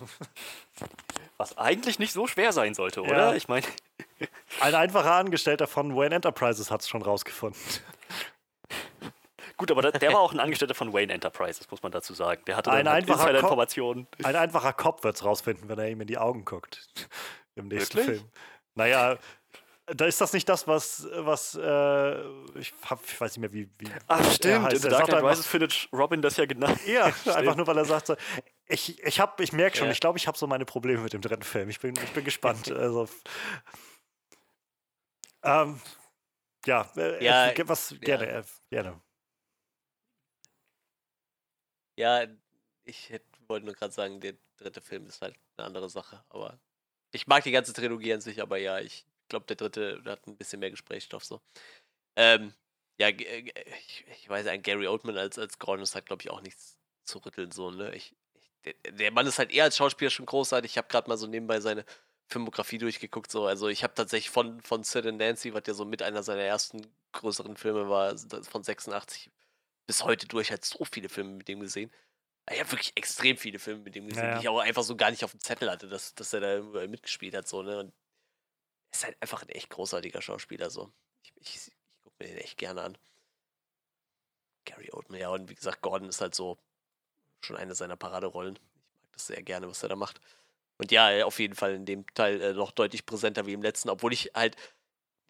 Was 1.36 1.56
eigentlich 1.56 2.00
nicht 2.00 2.12
so 2.12 2.26
schwer 2.26 2.50
sein 2.50 2.74
sollte, 2.74 3.02
oder? 3.02 3.16
Ja. 3.16 3.34
Ich 3.34 3.46
meine. 3.46 3.64
Ein 4.60 4.74
einfacher 4.74 5.12
Angestellter 5.12 5.68
von 5.68 5.94
Wayne 5.94 6.16
Enterprises 6.16 6.72
hat 6.72 6.80
es 6.80 6.88
schon 6.88 7.02
rausgefunden. 7.02 7.60
Gut, 9.58 9.70
aber 9.70 9.92
der 9.92 10.12
war 10.12 10.18
auch 10.18 10.32
ein 10.32 10.40
Angestellter 10.40 10.74
von 10.74 10.92
Wayne 10.92 11.12
Enterprises, 11.12 11.70
muss 11.70 11.84
man 11.84 11.92
dazu 11.92 12.14
sagen. 12.14 12.42
Der 12.48 12.56
hatte 12.56 12.72
ein 12.72 12.88
halt 12.88 13.08
einfacher 13.08 13.32
Informationen. 13.32 14.08
Ein 14.24 14.34
einfacher 14.34 14.72
Kopf 14.72 15.04
wird 15.04 15.14
es 15.14 15.24
rausfinden, 15.24 15.68
wenn 15.68 15.78
er 15.78 15.88
ihm 15.88 16.00
in 16.00 16.08
die 16.08 16.18
Augen 16.18 16.44
guckt. 16.44 16.88
Im 17.54 17.68
nächsten 17.68 17.98
Wirklich? 17.98 18.18
Film. 18.18 18.30
Naja, 18.74 19.18
da 19.94 20.06
ist 20.06 20.20
das 20.20 20.32
nicht 20.32 20.48
das, 20.48 20.66
was, 20.66 21.06
was 21.12 21.54
äh, 21.54 22.58
ich, 22.58 22.72
hab, 22.88 23.04
ich 23.04 23.20
weiß 23.20 23.36
nicht 23.36 23.40
mehr, 23.40 23.52
wie. 23.52 23.68
wie 23.78 23.90
Ach, 24.06 24.32
stimmt. 24.32 24.72
In 24.72 24.78
The 24.78 24.88
Dark 24.88 25.06
Knight 25.06 25.22
Rises 25.22 25.46
findet 25.46 25.88
Robin 25.92 26.22
das 26.22 26.36
ja 26.36 26.46
genau. 26.46 26.74
Ja, 26.86 27.04
einfach 27.26 27.56
nur, 27.56 27.66
weil 27.66 27.78
er 27.78 27.84
sagt 27.84 28.06
so, 28.06 28.16
ich, 28.66 29.02
ich, 29.02 29.20
hab, 29.20 29.40
ich 29.40 29.52
merke 29.52 29.76
schon, 29.76 29.86
ja. 29.86 29.92
ich 29.92 30.00
glaube, 30.00 30.18
ich 30.18 30.26
habe 30.26 30.38
so 30.38 30.46
meine 30.46 30.64
Probleme 30.64 31.02
mit 31.02 31.12
dem 31.12 31.20
dritten 31.20 31.42
Film. 31.42 31.68
Ich 31.68 31.80
bin, 31.80 31.94
ich 31.96 32.12
bin 32.12 32.24
gespannt. 32.24 32.70
also, 32.72 33.08
ähm, 35.42 35.80
ja, 36.66 36.90
äh, 36.96 37.24
ja, 37.24 37.50
äh, 37.50 37.68
was, 37.68 37.94
gerne, 38.00 38.26
ja. 38.26 38.38
Äh, 38.38 38.44
gerne. 38.70 39.00
Ja, 41.96 42.26
ich 42.84 43.12
wollte 43.46 43.66
nur 43.66 43.74
gerade 43.74 43.92
sagen, 43.92 44.20
der 44.20 44.34
dritte 44.56 44.80
Film 44.80 45.06
ist 45.06 45.20
halt 45.20 45.36
eine 45.56 45.66
andere 45.66 45.90
Sache, 45.90 46.24
aber 46.28 46.58
ich 47.10 47.26
mag 47.26 47.44
die 47.44 47.50
ganze 47.50 47.72
Trilogie 47.74 48.14
an 48.14 48.20
sich, 48.20 48.40
aber 48.40 48.56
ja, 48.56 48.80
ich 48.80 49.04
glaube, 49.32 49.46
der 49.46 49.56
dritte 49.56 50.02
hat 50.06 50.26
ein 50.26 50.36
bisschen 50.36 50.60
mehr 50.60 50.70
Gesprächsstoff 50.70 51.24
so. 51.24 51.40
Ähm, 52.16 52.54
ja, 52.98 53.08
äh, 53.08 53.52
ich, 53.80 54.04
ich 54.20 54.28
weiß, 54.28 54.46
ein 54.46 54.62
Gary 54.62 54.86
Oldman 54.86 55.18
als, 55.18 55.38
als 55.38 55.58
Gordon 55.58 55.82
ist 55.82 55.94
halt, 55.94 56.06
glaube 56.06 56.22
ich, 56.22 56.30
auch 56.30 56.42
nichts 56.42 56.78
zu 57.04 57.18
rütteln, 57.18 57.50
so, 57.50 57.70
ne? 57.70 57.94
Ich, 57.94 58.14
ich, 58.34 58.50
der, 58.64 58.92
der, 58.92 59.10
Mann 59.10 59.26
ist 59.26 59.38
halt 59.38 59.50
eher 59.50 59.64
als 59.64 59.76
Schauspieler 59.76 60.10
schon 60.10 60.26
großartig. 60.26 60.72
Ich 60.72 60.78
habe 60.78 60.88
gerade 60.88 61.08
mal 61.08 61.16
so 61.16 61.26
nebenbei 61.26 61.60
seine 61.60 61.84
Filmografie 62.28 62.78
durchgeguckt, 62.78 63.30
so. 63.30 63.46
Also, 63.46 63.68
ich 63.68 63.82
habe 63.82 63.94
tatsächlich 63.94 64.30
von, 64.30 64.60
von 64.60 64.84
Sid 64.84 65.06
and 65.06 65.18
Nancy, 65.18 65.54
was 65.54 65.64
ja 65.66 65.74
so 65.74 65.84
mit 65.84 66.02
einer 66.02 66.22
seiner 66.22 66.42
ersten 66.42 66.86
größeren 67.12 67.56
Filme 67.56 67.88
war, 67.88 68.16
von 68.44 68.62
86 68.62 69.30
bis 69.86 70.04
heute 70.04 70.28
durch, 70.28 70.50
halt 70.50 70.64
so 70.64 70.84
viele 70.84 71.08
Filme 71.08 71.30
mit 71.32 71.48
dem 71.48 71.60
gesehen. 71.60 71.90
Ich 72.50 72.60
habe 72.60 72.72
wirklich 72.72 72.92
extrem 72.96 73.36
viele 73.36 73.58
Filme 73.58 73.82
mit 73.82 73.94
dem 73.94 74.08
gesehen, 74.08 74.24
ja, 74.24 74.34
die 74.34 74.40
ich 74.42 74.48
auch 74.48 74.58
einfach 74.58 74.82
so 74.82 74.96
gar 74.96 75.10
nicht 75.10 75.24
auf 75.24 75.32
dem 75.32 75.40
Zettel 75.40 75.70
hatte, 75.70 75.88
dass, 75.88 76.14
dass 76.14 76.32
er 76.32 76.40
da 76.40 76.86
mitgespielt 76.86 77.34
hat, 77.34 77.48
so, 77.48 77.62
ne? 77.62 77.78
Und 77.78 77.92
ist 78.92 79.04
halt 79.04 79.16
einfach 79.20 79.42
ein 79.42 79.48
echt 79.48 79.70
großartiger 79.70 80.22
Schauspieler. 80.22 80.70
So. 80.70 80.92
Ich, 81.22 81.32
ich, 81.36 81.56
ich 81.68 81.72
gucke 82.02 82.16
mir 82.20 82.28
den 82.28 82.38
echt 82.38 82.58
gerne 82.58 82.82
an. 82.82 82.98
Gary 84.64 84.90
Oldman, 84.92 85.20
ja, 85.20 85.28
und 85.30 85.50
wie 85.50 85.54
gesagt, 85.54 85.82
Gordon 85.82 86.08
ist 86.08 86.20
halt 86.20 86.34
so 86.34 86.58
schon 87.44 87.56
eine 87.56 87.74
seiner 87.74 87.96
Paraderollen. 87.96 88.56
Ich 88.56 89.00
mag 89.00 89.12
das 89.12 89.26
sehr 89.26 89.42
gerne, 89.42 89.68
was 89.68 89.82
er 89.82 89.88
da 89.88 89.96
macht. 89.96 90.20
Und 90.78 90.92
ja, 90.92 91.24
auf 91.24 91.38
jeden 91.38 91.54
Fall 91.54 91.74
in 91.74 91.84
dem 91.84 92.06
Teil 92.14 92.40
äh, 92.40 92.52
noch 92.54 92.70
deutlich 92.70 93.04
präsenter 93.06 93.46
wie 93.46 93.52
im 93.52 93.62
letzten, 93.62 93.88
obwohl 93.88 94.12
ich 94.12 94.30
halt 94.34 94.56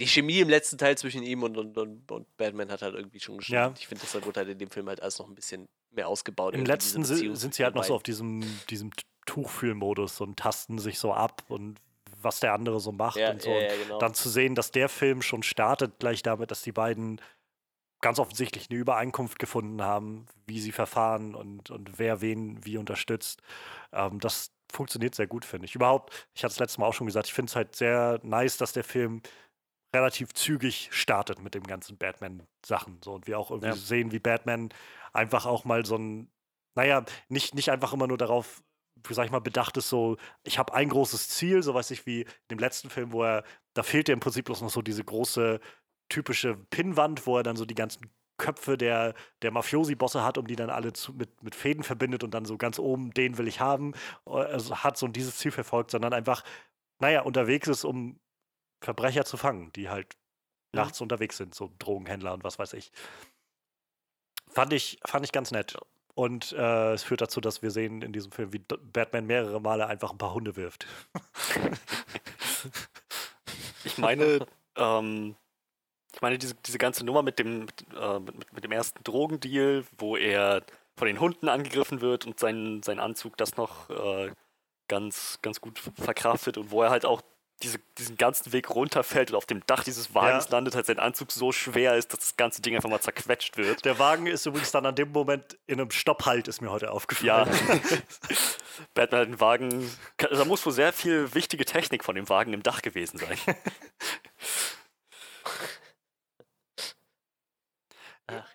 die 0.01 0.07
Chemie 0.07 0.41
im 0.41 0.49
letzten 0.49 0.79
Teil 0.79 0.99
zwischen 0.99 1.23
ihm 1.23 1.43
und, 1.43 1.57
und, 1.57 1.77
und, 1.79 2.11
und 2.11 2.37
Batman 2.37 2.71
hat 2.71 2.83
halt 2.83 2.95
irgendwie 2.95 3.21
schon 3.21 3.39
gestimmt. 3.39 3.55
Ja. 3.55 3.75
Ich 3.79 3.87
finde, 3.87 4.03
das 4.03 4.15
wurde 4.25 4.41
halt 4.41 4.49
in 4.49 4.59
dem 4.59 4.71
Film 4.71 4.89
halt 4.89 5.01
alles 5.01 5.19
noch 5.19 5.29
ein 5.29 5.35
bisschen 5.35 5.69
mehr 5.91 6.09
ausgebaut. 6.09 6.55
Im 6.55 6.65
letzten 6.65 7.05
sind 7.05 7.55
sie 7.55 7.65
halt 7.65 7.75
noch 7.75 7.85
so 7.85 7.95
auf 7.95 8.03
diesem, 8.03 8.43
diesem 8.69 8.91
Tuchfühlmodus 9.27 10.21
und 10.21 10.39
tasten 10.39 10.79
sich 10.79 10.99
so 10.99 11.13
ab 11.13 11.45
und 11.49 11.81
was 12.25 12.41
der 12.41 12.55
andere 12.55 12.81
so 12.81 12.93
macht 12.93 13.17
ja, 13.17 13.31
und 13.31 13.43
so. 13.43 13.51
Ja, 13.51 13.75
genau. 13.77 13.99
Dann 13.99 14.15
zu 14.15 14.29
sehen, 14.29 14.55
dass 14.55 14.71
der 14.71 14.89
Film 14.89 15.23
schon 15.23 15.43
startet, 15.43 15.99
gleich 15.99 16.23
damit, 16.23 16.51
dass 16.51 16.63
die 16.63 16.73
beiden 16.73 17.21
ganz 18.01 18.19
offensichtlich 18.19 18.69
eine 18.69 18.79
Übereinkunft 18.79 19.39
gefunden 19.39 19.83
haben, 19.83 20.27
wie 20.47 20.61
sie 20.61 20.73
verfahren 20.73 21.35
und, 21.35 21.71
und 21.71 21.99
wer 21.99 22.21
wen 22.21 22.65
wie 22.65 22.77
unterstützt. 22.77 23.41
Ähm, 23.93 24.21
das 24.21 24.51
funktioniert 24.71 25.15
sehr 25.15 25.27
gut, 25.27 25.45
finde 25.45 25.67
ich. 25.67 25.75
Überhaupt, 25.75 26.29
ich 26.35 26.43
hatte 26.43 26.53
es 26.53 26.59
letztes 26.59 26.79
Mal 26.79 26.87
auch 26.87 26.95
schon 26.95 27.07
gesagt, 27.07 27.29
ich 27.29 27.33
finde 27.35 27.51
es 27.51 27.57
halt 27.57 27.77
sehr 27.77 28.19
nice, 28.23 28.57
dass 28.57 28.73
der 28.73 28.85
Film 28.85 29.23
relativ 29.95 30.33
zügig 30.33 30.89
startet 30.91 31.41
mit 31.43 31.55
dem 31.55 31.65
ganzen 31.65 31.97
Batman-Sachen. 31.97 33.01
So, 33.05 33.13
und 33.15 33.27
wir 33.27 33.39
auch 33.39 33.51
irgendwie 33.51 33.69
ja. 33.69 33.77
sehen, 33.77 34.11
wie 34.11 34.19
Batman 34.19 34.71
einfach 35.13 35.47
auch 35.47 35.65
mal 35.65 35.85
so 35.85 35.97
ein, 35.97 36.31
naja, 36.75 37.05
nicht, 37.29 37.55
nicht 37.55 37.71
einfach 37.71 37.93
immer 37.93 38.07
nur 38.07 38.19
darauf, 38.19 38.63
sag 39.11 39.27
ich 39.27 39.33
mal, 39.33 39.41
bedacht 39.41 39.77
ist, 39.77 39.89
so, 39.89 40.17
ich 40.45 40.59
habe 40.59 40.75
ein 40.75 40.89
großes 40.89 41.29
Ziel, 41.29 41.63
so 41.63 41.75
weiß 41.75 41.91
ich 41.91 42.07
wie 42.07 42.23
in 42.23 42.29
dem 42.53 42.59
letzten 42.59 42.91
Film, 42.91 43.13
wo 43.13 43.25
er, 43.25 43.45
da 43.75 43.83
fehlt 43.83 44.09
ja 44.09 44.15
im 44.15 44.21
Prinzip 44.21 44.45
bloß 44.45 44.63
noch 44.63 44.71
so 44.71 44.83
diese 44.83 45.05
große, 45.05 45.61
typische 46.13 46.57
Pinnwand, 46.71 47.27
wo 47.27 47.39
er 47.39 47.43
dann 47.43 47.57
so 47.57 47.65
die 47.65 47.75
ganzen 47.75 48.11
Köpfe 48.37 48.77
der, 48.77 49.15
der 49.41 49.51
Mafiosi-Bosse 49.51 50.23
hat, 50.23 50.37
um 50.37 50.47
die 50.47 50.57
dann 50.57 50.69
alle 50.69 50.93
zu, 50.93 51.15
mit, 51.15 51.43
mit 51.43 51.55
Fäden 51.55 51.85
verbindet 51.85 52.23
und 52.25 52.33
dann 52.33 52.45
so 52.45 52.59
ganz 52.59 52.79
oben, 52.79 53.13
den 53.13 53.39
will 53.39 53.49
ich 53.49 53.61
haben. 53.61 53.95
Also 54.25 54.79
hat 54.79 54.97
so 54.97 55.09
dieses 55.09 55.39
Ziel 55.39 55.53
verfolgt, 55.53 55.91
sondern 55.91 56.13
einfach, 56.13 56.45
naja, 56.99 57.23
unterwegs 57.23 57.69
ist, 57.69 57.85
um 57.85 58.21
Verbrecher 58.83 59.25
zu 59.25 59.37
fangen, 59.37 59.73
die 59.73 59.89
halt 59.89 60.17
ja. 60.75 60.83
nachts 60.83 61.01
unterwegs 61.01 61.37
sind, 61.37 61.55
so 61.55 61.73
Drogenhändler 61.79 62.35
und 62.35 62.45
was 62.45 62.59
weiß 62.59 62.75
ich. 62.75 62.93
Fand 64.49 64.73
ich, 64.73 64.99
fand 65.07 65.25
ich 65.25 65.33
ganz 65.33 65.51
nett. 65.51 65.79
Und 66.15 66.53
äh, 66.53 66.93
es 66.93 67.05
führt 67.05 67.23
dazu, 67.23 67.41
dass 67.41 67.63
wir 67.63 67.71
sehen 67.71 68.03
in 68.03 68.13
diesem 68.13 68.33
Film, 68.33 68.53
wie 68.53 68.59
Batman 68.59 69.27
mehrere 69.27 69.61
Male 69.61 69.87
einfach 69.87 70.13
ein 70.13 70.19
paar 70.19 70.35
Hunde 70.35 70.57
wirft. 70.57 70.87
ich 73.85 73.97
meine, 73.97 74.47
ähm, 74.77 75.37
ich 76.15 76.21
meine, 76.21 76.37
diese, 76.37 76.55
diese 76.55 76.79
ganze 76.79 77.07
Nummer 77.07 77.23
mit 77.23 77.39
dem, 77.39 77.67
äh, 77.99 78.19
mit, 78.19 78.53
mit, 78.53 78.65
dem 78.65 78.73
ersten 78.73 79.03
Drogendeal, 79.05 79.85
wo 79.97 80.17
er 80.17 80.63
von 80.97 81.07
den 81.07 81.19
Hunden 81.19 81.49
angegriffen 81.49 82.03
wird 82.03 82.27
und 82.27 82.39
sein, 82.39 82.83
sein 82.83 83.01
Anzug 83.01 83.39
das 83.39 83.57
noch 83.57 83.89
äh, 83.89 84.31
ganz, 84.89 85.39
ganz 85.41 85.63
gut 85.63 85.79
verkraftet 85.79 86.59
und 86.59 86.71
wo 86.71 86.83
er 86.83 86.91
halt 86.91 87.07
auch 87.07 87.23
diese, 87.63 87.79
diesen 87.99 88.17
ganzen 88.17 88.53
Weg 88.53 88.71
runterfällt 88.71 89.31
und 89.31 89.37
auf 89.37 89.47
dem 89.47 89.65
Dach 89.67 89.85
dieses 89.85 90.15
Wagens 90.15 90.47
ja. 90.47 90.51
landet, 90.53 90.75
halt 90.75 90.87
sein 90.87 90.99
Anzug 90.99 91.33
so 91.33 91.53
schwer 91.53 91.97
ist, 91.97 92.13
dass 92.13 92.21
das 92.21 92.37
ganze 92.37 92.63
Ding 92.63 92.75
einfach 92.75 92.91
mal 92.91 93.01
zerquetscht 93.01 93.57
wird. 93.57 93.85
Der 93.85 93.99
Wagen 93.99 94.27
ist 94.27 94.47
übrigens 94.47 94.73
dann 94.73 94.87
an 94.87 94.95
dem 94.95 95.13
Moment 95.13 95.59
in 95.67 95.81
einem 95.81 95.91
Stopphalt, 95.91 96.49
ist 96.49 96.61
mir 96.61 96.71
heute 96.71 96.91
aufgefallen. 96.91 97.49
Ja. 97.49 97.89
Batman 98.95 99.21
hat 99.21 99.29
den 99.29 99.41
Wagen. 99.41 99.91
Da 100.17 100.45
muss 100.45 100.65
wohl 100.67 100.73
sehr 100.73 100.93
viel 100.93 101.35
wichtige 101.35 101.65
Technik 101.65 102.05
von 102.05 102.15
dem 102.15 102.29
Wagen 102.29 102.53
im 102.53 102.63
Dach 102.63 102.83
gewesen 102.83 103.19
sein. 103.19 103.39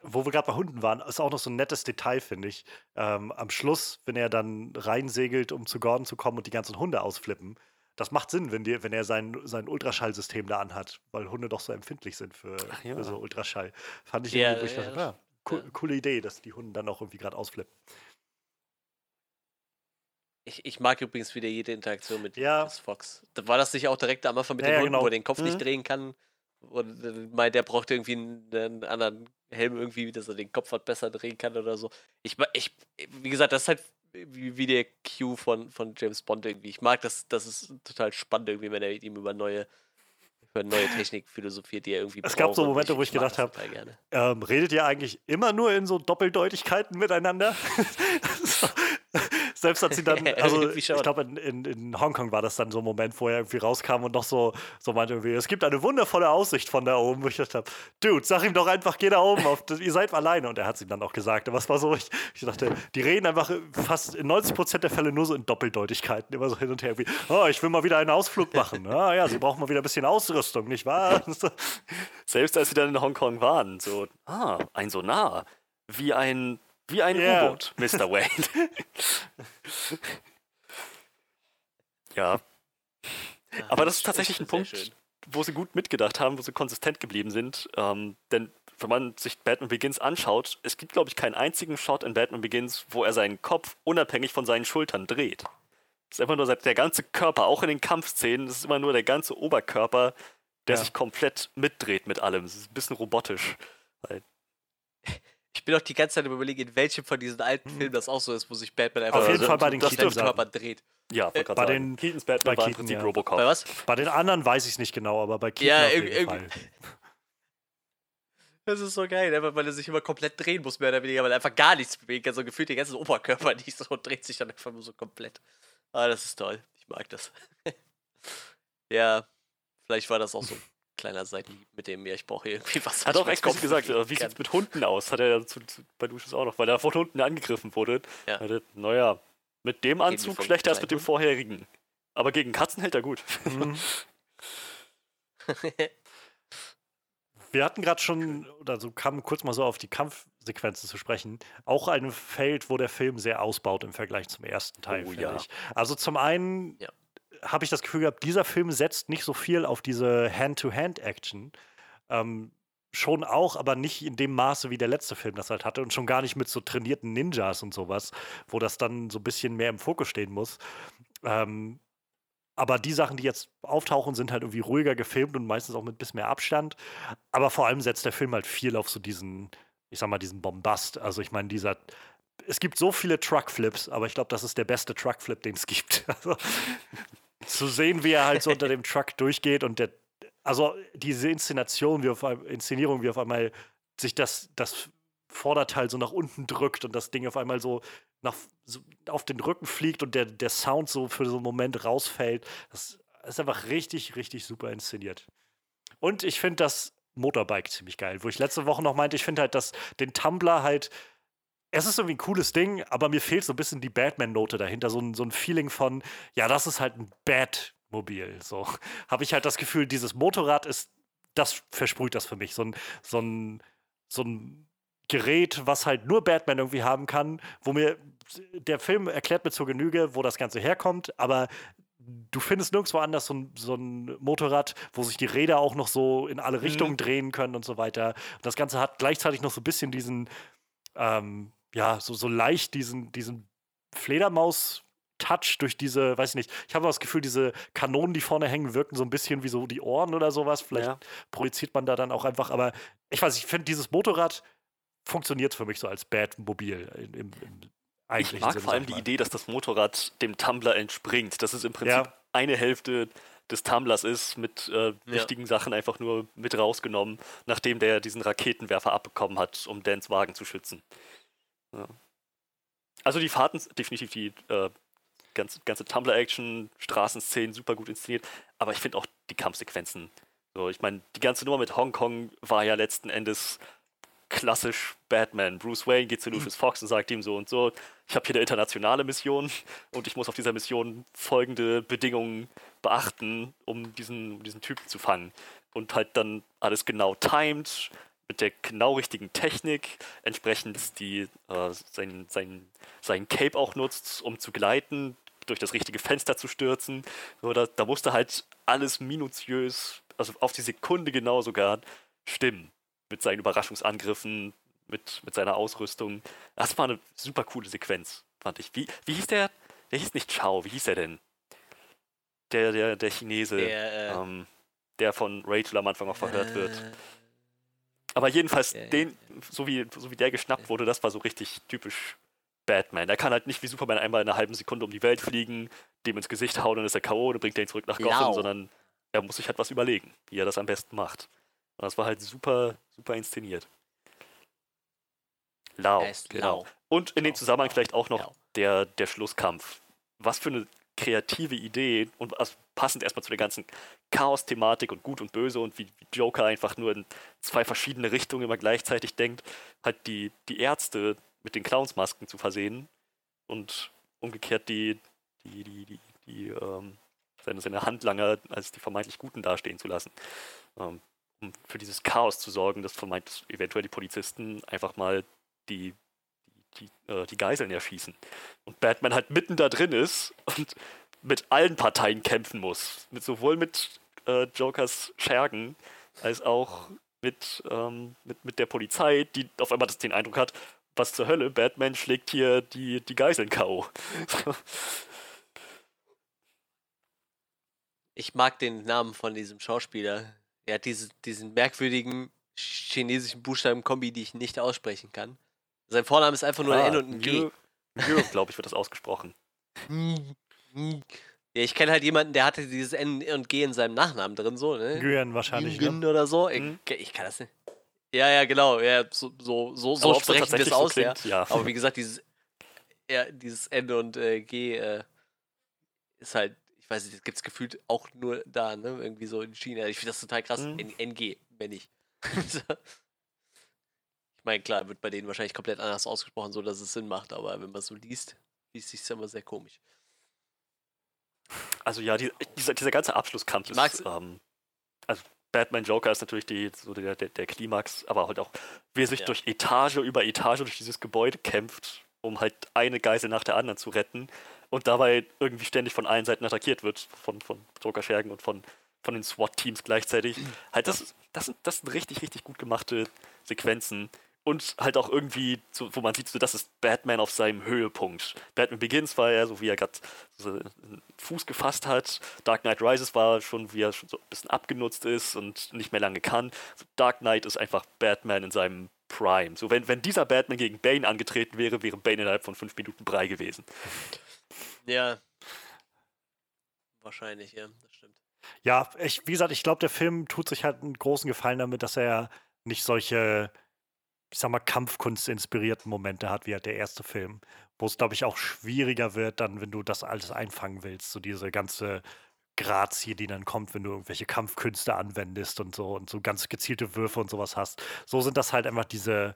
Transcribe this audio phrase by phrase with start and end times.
[0.01, 2.65] Wo wir gerade bei Hunden waren, ist auch noch so ein nettes Detail, finde ich.
[2.95, 6.79] Ähm, am Schluss, wenn er dann reinsegelt, um zu Gordon zu kommen und die ganzen
[6.79, 7.59] Hunde ausflippen,
[7.97, 11.59] das macht Sinn, wenn, die, wenn er sein, sein Ultraschallsystem da anhat, weil Hunde doch
[11.59, 12.95] so empfindlich sind für, ja.
[12.95, 13.73] für so Ultraschall.
[14.05, 15.19] Fand ich ja, irgendwie, ja, dachte, ja,
[15.51, 17.73] cool, coole Idee, dass die Hunde dann auch irgendwie gerade ausflippen.
[20.45, 22.69] Ich, ich, mag übrigens wieder jede Interaktion mit ja.
[22.69, 23.25] Fox.
[23.35, 25.01] War das nicht auch direkt am Anfang mit ja, dem Hund, genau.
[25.01, 25.45] wo er den Kopf mhm.
[25.45, 26.13] nicht drehen kann?
[26.69, 30.71] Und äh, meint, der braucht irgendwie einen, einen, anderen Helm irgendwie, dass er den Kopf
[30.71, 31.89] halt besser drehen kann oder so.
[32.23, 32.73] Ich, ich,
[33.09, 36.69] wie gesagt, das ist halt wie, wie der Q von, von James Bond irgendwie.
[36.69, 39.67] Ich mag das, das ist total spannend irgendwie, wenn er mit ihm über neue,
[40.51, 43.13] über neue Technik philosophiert, die er irgendwie Es gab so Momente, ich, wo ich, ich
[43.13, 43.51] gedacht habe,
[44.11, 47.55] ähm, redet ihr eigentlich immer nur in so Doppeldeutigkeiten miteinander?
[49.59, 52.79] Selbst hat sie dann, also ich glaube, in, in, in, Hongkong war das dann so
[52.79, 55.81] ein Moment, wo er irgendwie rauskam und noch so, so meinte irgendwie, es gibt eine
[55.81, 57.23] wundervolle Aussicht von da oben.
[57.23, 57.63] Wo ich dachte,
[57.99, 60.49] Dude, sag ihm doch einfach, geh da oben, auf, ihr seid alleine.
[60.49, 61.47] Und er hat es ihm dann auch gesagt.
[61.47, 65.11] Aber es war so, ich, ich dachte, die reden einfach fast in 90% der Fälle
[65.11, 67.97] nur so in Doppeldeutigkeiten, immer so hin und her, wie, oh, ich will mal wieder
[67.97, 68.87] einen Ausflug machen.
[68.97, 71.21] Ah ja, sie brauchen mal wieder ein bisschen Ausrüstung, nicht wahr?
[72.25, 75.45] Selbst als sie dann in Hongkong waren, so, ah, ein Sonar,
[75.87, 77.45] wie ein wie ein yeah.
[77.45, 78.09] U-Boot, Mr.
[78.11, 78.69] Wayne.
[82.15, 82.39] ja.
[83.69, 84.91] Aber das ist tatsächlich ein Punkt,
[85.27, 87.67] wo sie gut mitgedacht haben, wo sie konsistent geblieben sind.
[87.75, 92.03] Ähm, denn wenn man sich Batman Begins anschaut, es gibt, glaube ich, keinen einzigen Shot
[92.03, 95.43] in Batman Begins, wo er seinen Kopf unabhängig von seinen Schultern dreht.
[96.09, 98.93] Es ist einfach nur der ganze Körper, auch in den Kampfszenen, es ist immer nur
[98.93, 100.13] der ganze Oberkörper,
[100.67, 100.81] der ja.
[100.81, 102.45] sich komplett mitdreht mit allem.
[102.45, 103.57] Es ist ein bisschen robotisch.
[105.57, 107.77] Ich bin auch die ganze Zeit überlegen, in welchem von diesen alten mhm.
[107.77, 110.15] Filmen das auch so ist, wo sich Batman einfach Auf jeden Fall bei den Keatons
[110.15, 110.83] Körper dreht.
[111.11, 113.01] Ja, äh, bei den Keatons Batman bei Keaton, ja.
[113.01, 113.39] Robocop.
[113.39, 113.65] Bei was?
[113.87, 116.47] Bei den anderen weiß ich es nicht genau, aber bei Keaton ja, auf jeden Fall.
[118.65, 121.31] Das ist so geil, weil er sich immer komplett drehen muss, mehr oder weniger, weil
[121.31, 122.33] er einfach gar nichts bewegen kann.
[122.35, 125.41] So gefühlt den ganzen Oberkörper nicht so und dreht sich dann einfach nur so komplett.
[125.91, 126.61] Ah, das ist toll.
[126.75, 127.31] Ich mag das.
[128.91, 129.25] ja,
[129.85, 130.55] vielleicht war das auch so
[130.97, 133.05] kleiner Seitenhieb mit dem, ja, ich brauche irgendwie was.
[133.05, 135.11] Hat auch explizit gesagt, wie sieht es mit Hunden aus?
[135.11, 138.01] Hat er zu, zu, bei Duschus auch noch, weil er von Hunden angegriffen wurde.
[138.27, 138.39] Ja.
[138.39, 139.19] Hatte, naja,
[139.63, 141.67] mit dem Anzug schlechter als mit dem vorherigen.
[142.13, 143.23] Aber gegen Katzen hält er gut.
[143.45, 143.77] Mhm.
[147.51, 151.39] Wir hatten gerade schon, oder so kamen kurz mal so auf die Kampfsequenzen zu sprechen,
[151.63, 155.35] auch ein Feld, wo der Film sehr ausbaut im Vergleich zum ersten Teil, oh, ja.
[155.35, 155.47] ich.
[155.73, 156.89] Also zum einen ja
[157.43, 161.51] habe ich das Gefühl gehabt, dieser Film setzt nicht so viel auf diese Hand-to-Hand-Action.
[162.09, 162.51] Ähm,
[162.93, 165.93] schon auch, aber nicht in dem Maße, wie der letzte Film das halt hatte und
[165.93, 168.11] schon gar nicht mit so trainierten Ninjas und sowas,
[168.47, 170.57] wo das dann so ein bisschen mehr im Fokus stehen muss.
[171.23, 171.79] Ähm,
[172.55, 175.95] aber die Sachen, die jetzt auftauchen, sind halt irgendwie ruhiger gefilmt und meistens auch mit
[175.95, 176.75] ein bisschen mehr Abstand.
[177.31, 179.51] Aber vor allem setzt der Film halt viel auf so diesen,
[179.91, 180.97] ich sag mal, diesen Bombast.
[180.97, 181.77] Also ich meine, dieser
[182.47, 185.65] es gibt so viele Truckflips, aber ich glaube, das ist der beste Truckflip, den es
[185.65, 186.05] gibt.
[186.17, 186.35] Also,
[187.45, 189.91] zu sehen, wie er halt so unter dem Truck durchgeht und der,
[190.43, 193.51] also diese Inszenation, wie auf Inszenierung, wie auf einmal
[193.99, 194.89] sich das, das
[195.27, 197.81] Vorderteil so nach unten drückt und das Ding auf einmal so,
[198.21, 198.35] nach,
[198.65, 202.45] so auf den Rücken fliegt und der, der Sound so für so einen Moment rausfällt.
[202.71, 205.27] Das ist einfach richtig, richtig super inszeniert.
[205.99, 208.23] Und ich finde, dass Motorbike ziemlich geil.
[208.23, 210.89] Wo ich letzte Woche noch meinte, ich finde halt, dass den Tumblr halt
[211.71, 214.89] es ist irgendwie ein cooles Ding, aber mir fehlt so ein bisschen die Batman-Note dahinter.
[214.89, 216.01] So ein, so ein Feeling von,
[216.33, 218.39] ja, das ist halt ein Batmobil.
[218.41, 218.67] So
[219.07, 220.89] habe ich halt das Gefühl, dieses Motorrad ist,
[221.33, 222.53] das versprüht das für mich.
[222.55, 223.61] So ein, so ein,
[224.07, 224.67] so ein
[225.09, 227.97] Gerät, was halt nur Batman irgendwie haben kann, wo mir
[228.53, 231.47] der Film erklärt mir zur Genüge, wo das Ganze herkommt, aber
[232.31, 235.87] du findest nirgendwo anders so ein, so ein, Motorrad, wo sich die Räder auch noch
[235.87, 236.63] so in alle mhm.
[236.63, 236.97] Richtungen mhm.
[236.97, 238.15] drehen können und so weiter.
[238.35, 240.29] Und das Ganze hat gleichzeitig noch so ein bisschen diesen,
[240.95, 243.47] ähm, ja, so, so leicht diesen, diesen
[243.95, 244.83] Fledermaus-
[245.19, 248.75] Touch durch diese, weiß ich nicht, ich habe das Gefühl, diese Kanonen, die vorne hängen,
[248.75, 250.61] wirken so ein bisschen wie so die Ohren oder sowas.
[250.61, 250.99] Vielleicht ja.
[251.31, 252.71] projiziert man da dann auch einfach, aber
[253.09, 254.43] ich weiß, ich finde dieses Motorrad
[255.07, 257.61] funktioniert für mich so als Batmobil im, im,
[258.19, 261.41] ich mag Sinn vor allem die Idee, dass das Motorrad dem Tumblr entspringt.
[261.41, 262.13] Dass es im Prinzip ja.
[262.31, 263.09] eine Hälfte
[263.51, 265.47] des Tumblers ist, mit äh, wichtigen ja.
[265.47, 270.45] Sachen einfach nur mit rausgenommen, nachdem der diesen Raketenwerfer abbekommen hat, um Dans Wagen zu
[270.45, 270.83] schützen.
[271.73, 271.87] Ja.
[273.03, 274.69] Also die Fahrten, definitiv die äh,
[275.33, 278.27] ganze, ganze Tumblr-Action, Straßenszenen super gut inszeniert,
[278.57, 280.11] aber ich finde auch die Kampfsequenzen.
[280.53, 283.59] So, ich meine, die ganze Nummer mit Hongkong war ja letzten Endes
[284.29, 285.57] klassisch Batman.
[285.57, 287.71] Bruce Wayne geht zu Lucius Fox und sagt ihm so und so,
[288.07, 289.49] ich habe hier eine internationale Mission
[289.93, 292.49] und ich muss auf dieser Mission folgende Bedingungen
[292.81, 295.31] beachten, um diesen, diesen Typen zu fangen.
[295.73, 297.91] Und halt dann alles genau timed,
[298.27, 302.67] mit der genau richtigen Technik, entsprechend die äh, sein, sein,
[303.01, 307.03] sein Cape auch nutzt, um zu gleiten, durch das richtige Fenster zu stürzen.
[307.41, 311.79] So, da, da musste halt alles minutiös, also auf die Sekunde genau sogar
[312.25, 312.71] stimmen
[313.09, 314.53] mit seinen Überraschungsangriffen,
[314.87, 316.21] mit, mit seiner Ausrüstung.
[316.55, 318.71] Das war eine super coole Sequenz, fand ich.
[318.73, 319.49] Wie, wie hieß der?
[319.91, 321.19] Der hieß nicht Chao, wie hieß der denn?
[322.51, 324.47] Der, der, der Chinese, der, äh, ähm,
[324.99, 326.83] der von Rachel am Anfang auch verhört äh, wird.
[328.17, 329.15] Aber jedenfalls, äh, den,
[329.51, 332.17] so wie, so wie der geschnappt wurde, das war so richtig typisch
[332.65, 333.07] Batman.
[333.07, 335.69] Er kann halt nicht wie Superman einmal in einer halben Sekunde um die Welt fliegen,
[336.07, 337.29] dem ins Gesicht hauen und ist er K.O.
[337.29, 338.33] und bringt er ihn zurück nach Gotham, genau.
[338.33, 338.69] sondern
[339.11, 341.29] er muss sich halt was überlegen, wie er das am besten macht.
[341.77, 343.67] Und das war halt super, super inszeniert.
[345.75, 346.65] Lau, genau.
[346.89, 349.81] Und in dem Zusammenhang vielleicht auch noch der, der Schlusskampf.
[350.17, 350.67] Was für eine
[350.97, 353.65] kreative Idee und also passend erstmal zu der ganzen
[354.11, 357.05] Chaos-Thematik und Gut und Böse und wie, Joker einfach nur in
[357.39, 359.43] zwei verschiedene Richtungen immer gleichzeitig denkt,
[359.83, 362.89] halt die, die Ärzte mit den Clownsmasken zu versehen
[363.47, 364.99] und umgekehrt die,
[365.43, 366.97] die, die, die, die ähm,
[367.43, 370.11] seine, seine Handlanger als die vermeintlich Guten dastehen zu lassen.
[370.77, 371.01] Ähm,
[371.41, 375.23] um für dieses Chaos zu sorgen, dass vermeint eventuell die Polizisten einfach mal
[375.69, 375.93] die,
[376.79, 378.15] die, äh, die Geiseln erschießen.
[378.65, 380.75] Und Batman halt mitten da drin ist und
[381.21, 383.07] mit allen Parteien kämpfen muss.
[383.11, 385.75] Mit, sowohl mit äh, Jokers Schergen
[386.21, 386.89] als auch
[387.21, 390.53] mit, ähm, mit, mit der Polizei, die auf einmal den Eindruck hat,
[390.95, 393.85] was zur Hölle, Batman schlägt hier die, die Geiseln K.O.
[398.15, 400.33] ich mag den Namen von diesem Schauspieler.
[400.65, 405.37] Er hat diese, diesen merkwürdigen chinesischen Buchstaben-Kombi, die ich nicht aussprechen kann.
[405.87, 407.49] Sein Vorname ist einfach nur ah, ein N und ein G.
[407.95, 409.33] G, glaube ich, wird das ausgesprochen.
[411.55, 414.57] Ja, ich kenne halt jemanden, der hatte dieses N und G in seinem Nachnamen drin,
[414.57, 414.99] so, ne?
[414.99, 415.79] Güren wahrscheinlich.
[415.79, 416.09] Gün ne?
[416.09, 416.49] oder so.
[416.49, 416.77] Ich, hm?
[416.87, 417.51] ich, kann das nicht.
[418.13, 418.79] Ja, ja, genau.
[418.79, 421.39] Ja, so so, so, so sprechen wir es aus, so klingt, ja.
[421.39, 421.49] ja.
[421.49, 422.21] Aber wie gesagt, dieses,
[423.09, 425.01] ja, dieses N und äh, G äh,
[426.19, 426.55] ist halt
[426.87, 428.97] ich weiß nicht, das gibt es gefühlt auch nur da, ne?
[429.01, 429.87] Irgendwie so in China.
[429.87, 430.61] Ich finde das total krass.
[430.61, 430.93] Mhm.
[430.97, 431.89] NG, wenn ich.
[434.47, 437.33] ich meine, klar, wird bei denen wahrscheinlich komplett anders ausgesprochen, so dass es Sinn macht,
[437.33, 438.37] aber wenn man es so liest,
[438.73, 439.81] liest sich es immer sehr komisch.
[441.83, 444.03] Also ja, die, dieser, dieser ganze Abschlusskampf ist.
[444.05, 444.39] Ähm,
[445.05, 445.21] also
[445.51, 448.49] Batman Joker ist natürlich die, so der, der, der Klimax, aber halt auch,
[448.93, 449.25] wie er sich ja.
[449.25, 453.75] durch Etage über Etage durch dieses Gebäude kämpft, um halt eine Geisel nach der anderen
[453.75, 454.29] zu retten
[454.69, 458.63] und dabei irgendwie ständig von allen Seiten attackiert wird, von, von Joker-Schergen und von,
[459.03, 460.37] von den SWAT-Teams gleichzeitig.
[460.71, 463.05] Halt, das, das, sind, das sind richtig, richtig gut gemachte
[463.43, 464.09] Sequenzen.
[464.47, 468.33] Und halt auch irgendwie, so, wo man sieht, so, das ist Batman auf seinem Höhepunkt.
[468.55, 469.91] Batman Begins war ja so, wie er gerade
[470.37, 472.21] so einen Fuß gefasst hat.
[472.45, 475.91] Dark Knight Rises war schon, wie er schon so ein bisschen abgenutzt ist und nicht
[475.91, 476.51] mehr lange kann.
[476.77, 479.57] So, Dark Knight ist einfach Batman in seinem Prime.
[479.57, 483.03] So, wenn, wenn dieser Batman gegen Bane angetreten wäre, wäre Bane innerhalb von fünf Minuten
[483.03, 483.65] Brei gewesen.
[484.85, 485.19] Ja.
[487.01, 488.15] Wahrscheinlich, ja, das stimmt.
[488.63, 491.83] Ja, ich, wie gesagt, ich glaube, der Film tut sich halt einen großen Gefallen damit,
[491.83, 492.29] dass er
[492.63, 493.51] nicht solche,
[494.31, 497.41] ich sag mal, Kampfkunst-inspirierten Momente hat, wie halt der erste Film.
[497.79, 501.19] Wo es, glaube ich, auch schwieriger wird, dann, wenn du das alles einfangen willst, so
[501.19, 502.01] diese ganze
[502.57, 506.95] Grazie, die dann kommt, wenn du irgendwelche Kampfkünste anwendest und so und so ganz gezielte
[506.95, 507.83] Würfe und sowas hast.
[508.07, 509.35] So sind das halt einfach diese,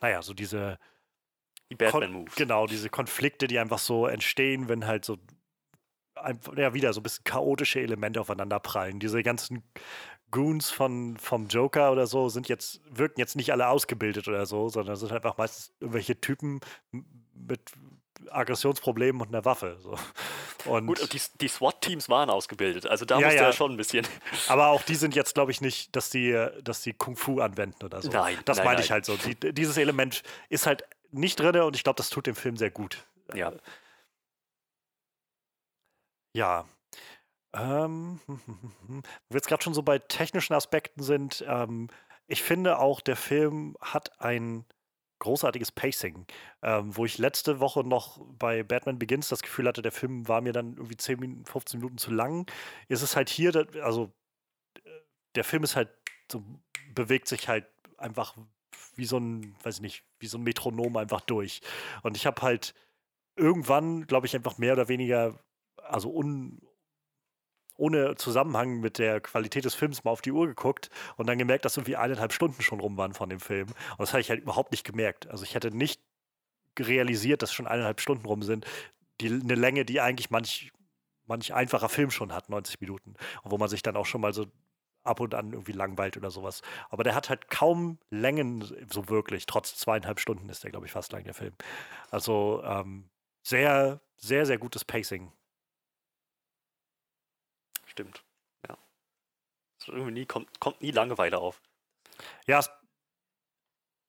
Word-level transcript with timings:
naja, 0.00 0.22
so 0.22 0.32
diese 0.32 0.78
die 1.70 1.76
Batman-Moves. 1.76 2.36
Genau, 2.36 2.66
diese 2.66 2.88
Konflikte, 2.88 3.48
die 3.48 3.58
einfach 3.58 3.80
so 3.80 4.06
entstehen, 4.06 4.68
wenn 4.68 4.86
halt 4.86 5.04
so 5.04 5.18
ja, 6.56 6.74
wieder 6.74 6.92
so 6.92 7.00
ein 7.00 7.02
bisschen 7.02 7.24
chaotische 7.24 7.80
Elemente 7.80 8.20
aufeinander 8.20 8.60
prallen. 8.60 9.00
Diese 9.00 9.22
ganzen 9.22 9.62
Goons 10.32 10.70
von, 10.70 11.16
vom 11.18 11.46
Joker 11.46 11.92
oder 11.92 12.08
so 12.08 12.28
sind 12.28 12.48
jetzt, 12.48 12.80
wirken 12.90 13.20
jetzt 13.20 13.36
nicht 13.36 13.52
alle 13.52 13.68
ausgebildet 13.68 14.26
oder 14.26 14.46
so, 14.46 14.68
sondern 14.68 14.96
sind 14.96 15.12
einfach 15.12 15.38
meistens 15.38 15.72
irgendwelche 15.78 16.20
Typen 16.20 16.60
mit 17.34 17.60
Aggressionsproblemen 18.30 19.22
und 19.22 19.28
einer 19.28 19.44
Waffe. 19.44 19.76
So. 19.80 19.96
Und 20.70 20.86
Gut, 20.86 21.12
die, 21.12 21.20
die 21.40 21.48
SWAT-Teams 21.48 22.08
waren 22.08 22.30
ausgebildet, 22.30 22.86
also 22.86 23.04
da 23.04 23.18
ja, 23.18 23.26
musste 23.26 23.40
ja. 23.40 23.46
er 23.46 23.52
schon 23.52 23.72
ein 23.72 23.76
bisschen. 23.76 24.06
Aber 24.48 24.68
auch 24.68 24.82
die 24.82 24.94
sind 24.94 25.14
jetzt, 25.14 25.34
glaube 25.34 25.52
ich, 25.52 25.60
nicht, 25.60 25.94
dass 25.94 26.10
die, 26.10 26.48
dass 26.62 26.82
die 26.82 26.92
Kung 26.92 27.16
Fu 27.16 27.40
anwenden 27.40 27.84
oder 27.84 28.02
so. 28.02 28.10
Nein. 28.10 28.38
Das 28.44 28.56
nein, 28.58 28.66
meine 28.66 28.76
nein. 28.76 28.84
ich 28.84 28.90
halt 28.90 29.04
so. 29.04 29.16
Die, 29.16 29.52
dieses 29.52 29.76
Element 29.76 30.22
ist 30.48 30.66
halt 30.66 30.84
nicht 31.10 31.38
drin 31.38 31.56
und 31.60 31.76
ich 31.76 31.84
glaube, 31.84 31.96
das 31.96 32.10
tut 32.10 32.26
dem 32.26 32.34
Film 32.34 32.56
sehr 32.56 32.70
gut. 32.70 33.04
Ja. 33.34 33.52
Ja. 36.34 36.64
Ähm, 37.54 38.20
wo 38.26 39.02
wir 39.28 39.36
jetzt 39.36 39.48
gerade 39.48 39.62
schon 39.62 39.74
so 39.74 39.82
bei 39.82 39.98
technischen 39.98 40.54
Aspekten 40.54 41.02
sind, 41.02 41.44
ähm, 41.46 41.88
ich 42.26 42.42
finde 42.42 42.78
auch, 42.78 43.00
der 43.00 43.16
Film 43.16 43.76
hat 43.80 44.20
ein 44.20 44.64
großartiges 45.18 45.70
Pacing, 45.70 46.26
ähm, 46.62 46.96
wo 46.96 47.04
ich 47.04 47.18
letzte 47.18 47.60
Woche 47.60 47.84
noch 47.84 48.20
bei 48.38 48.62
Batman 48.64 48.98
Begins 48.98 49.28
das 49.28 49.42
Gefühl 49.42 49.68
hatte, 49.68 49.82
der 49.82 49.92
Film 49.92 50.26
war 50.26 50.40
mir 50.40 50.52
dann 50.52 50.76
irgendwie 50.76 50.96
10 50.96 51.20
Minuten, 51.20 51.44
15 51.44 51.78
Minuten 51.78 51.98
zu 51.98 52.10
lang. 52.10 52.50
Ist 52.88 53.02
es 53.02 53.14
halt 53.14 53.28
hier, 53.28 53.68
also 53.82 54.12
der 55.34 55.44
Film 55.44 55.62
ist 55.62 55.76
halt 55.76 55.90
so, 56.30 56.42
bewegt 56.94 57.28
sich 57.28 57.48
halt 57.48 57.66
einfach 57.98 58.36
wie 58.96 59.04
so 59.04 59.18
ein, 59.18 59.54
weiß 59.62 59.76
ich 59.76 59.82
nicht, 59.82 60.04
wie 60.18 60.26
so 60.26 60.38
ein 60.38 60.42
Metronom 60.42 60.96
einfach 60.96 61.20
durch. 61.20 61.60
Und 62.02 62.16
ich 62.16 62.26
habe 62.26 62.42
halt 62.42 62.74
irgendwann, 63.36 64.06
glaube 64.06 64.26
ich, 64.26 64.34
einfach 64.34 64.58
mehr 64.58 64.72
oder 64.72 64.88
weniger, 64.88 65.38
also 65.76 66.10
un, 66.12 66.60
ohne 67.82 68.14
Zusammenhang 68.14 68.78
mit 68.78 68.98
der 68.98 69.20
Qualität 69.20 69.64
des 69.64 69.74
Films 69.74 70.04
mal 70.04 70.12
auf 70.12 70.22
die 70.22 70.30
Uhr 70.30 70.46
geguckt 70.46 70.88
und 71.16 71.26
dann 71.26 71.36
gemerkt, 71.36 71.64
dass 71.64 71.76
irgendwie 71.76 71.96
eineinhalb 71.96 72.32
Stunden 72.32 72.62
schon 72.62 72.78
rum 72.78 72.96
waren 72.96 73.12
von 73.12 73.28
dem 73.28 73.40
Film. 73.40 73.66
Und 73.66 73.98
das 73.98 74.12
habe 74.12 74.20
ich 74.20 74.30
halt 74.30 74.40
überhaupt 74.40 74.70
nicht 74.70 74.84
gemerkt. 74.84 75.28
Also 75.28 75.42
ich 75.42 75.56
hätte 75.56 75.76
nicht 75.76 76.00
realisiert, 76.78 77.42
dass 77.42 77.52
schon 77.52 77.66
eineinhalb 77.66 78.00
Stunden 78.00 78.24
rum 78.24 78.42
sind. 78.42 78.66
Die, 79.20 79.26
eine 79.26 79.56
Länge, 79.56 79.84
die 79.84 80.00
eigentlich 80.00 80.30
manch, 80.30 80.70
manch 81.26 81.52
einfacher 81.52 81.88
Film 81.88 82.12
schon 82.12 82.32
hat, 82.32 82.48
90 82.48 82.80
Minuten. 82.80 83.16
Und 83.42 83.50
wo 83.50 83.58
man 83.58 83.68
sich 83.68 83.82
dann 83.82 83.96
auch 83.96 84.06
schon 84.06 84.20
mal 84.20 84.32
so 84.32 84.46
ab 85.02 85.18
und 85.18 85.34
an 85.34 85.52
irgendwie 85.52 85.72
langweilt 85.72 86.16
oder 86.16 86.30
sowas. 86.30 86.62
Aber 86.88 87.02
der 87.02 87.16
hat 87.16 87.30
halt 87.30 87.48
kaum 87.50 87.98
Längen 88.10 88.62
so 88.92 89.08
wirklich. 89.08 89.46
Trotz 89.46 89.74
zweieinhalb 89.74 90.20
Stunden 90.20 90.48
ist 90.48 90.62
der, 90.62 90.70
glaube 90.70 90.86
ich, 90.86 90.92
fast 90.92 91.10
lang, 91.10 91.24
der 91.24 91.34
Film. 91.34 91.54
Also 92.12 92.62
ähm, 92.64 93.10
sehr, 93.42 94.00
sehr, 94.16 94.46
sehr 94.46 94.58
gutes 94.58 94.84
Pacing. 94.84 95.32
Stimmt. 97.92 98.24
Ja. 98.66 98.78
irgendwie 99.86 100.12
nie, 100.12 100.26
kommt, 100.26 100.60
kommt 100.60 100.80
nie 100.80 100.92
Langeweile 100.92 101.38
auf. 101.38 101.60
Ja, 102.46 102.58
es 102.58 102.70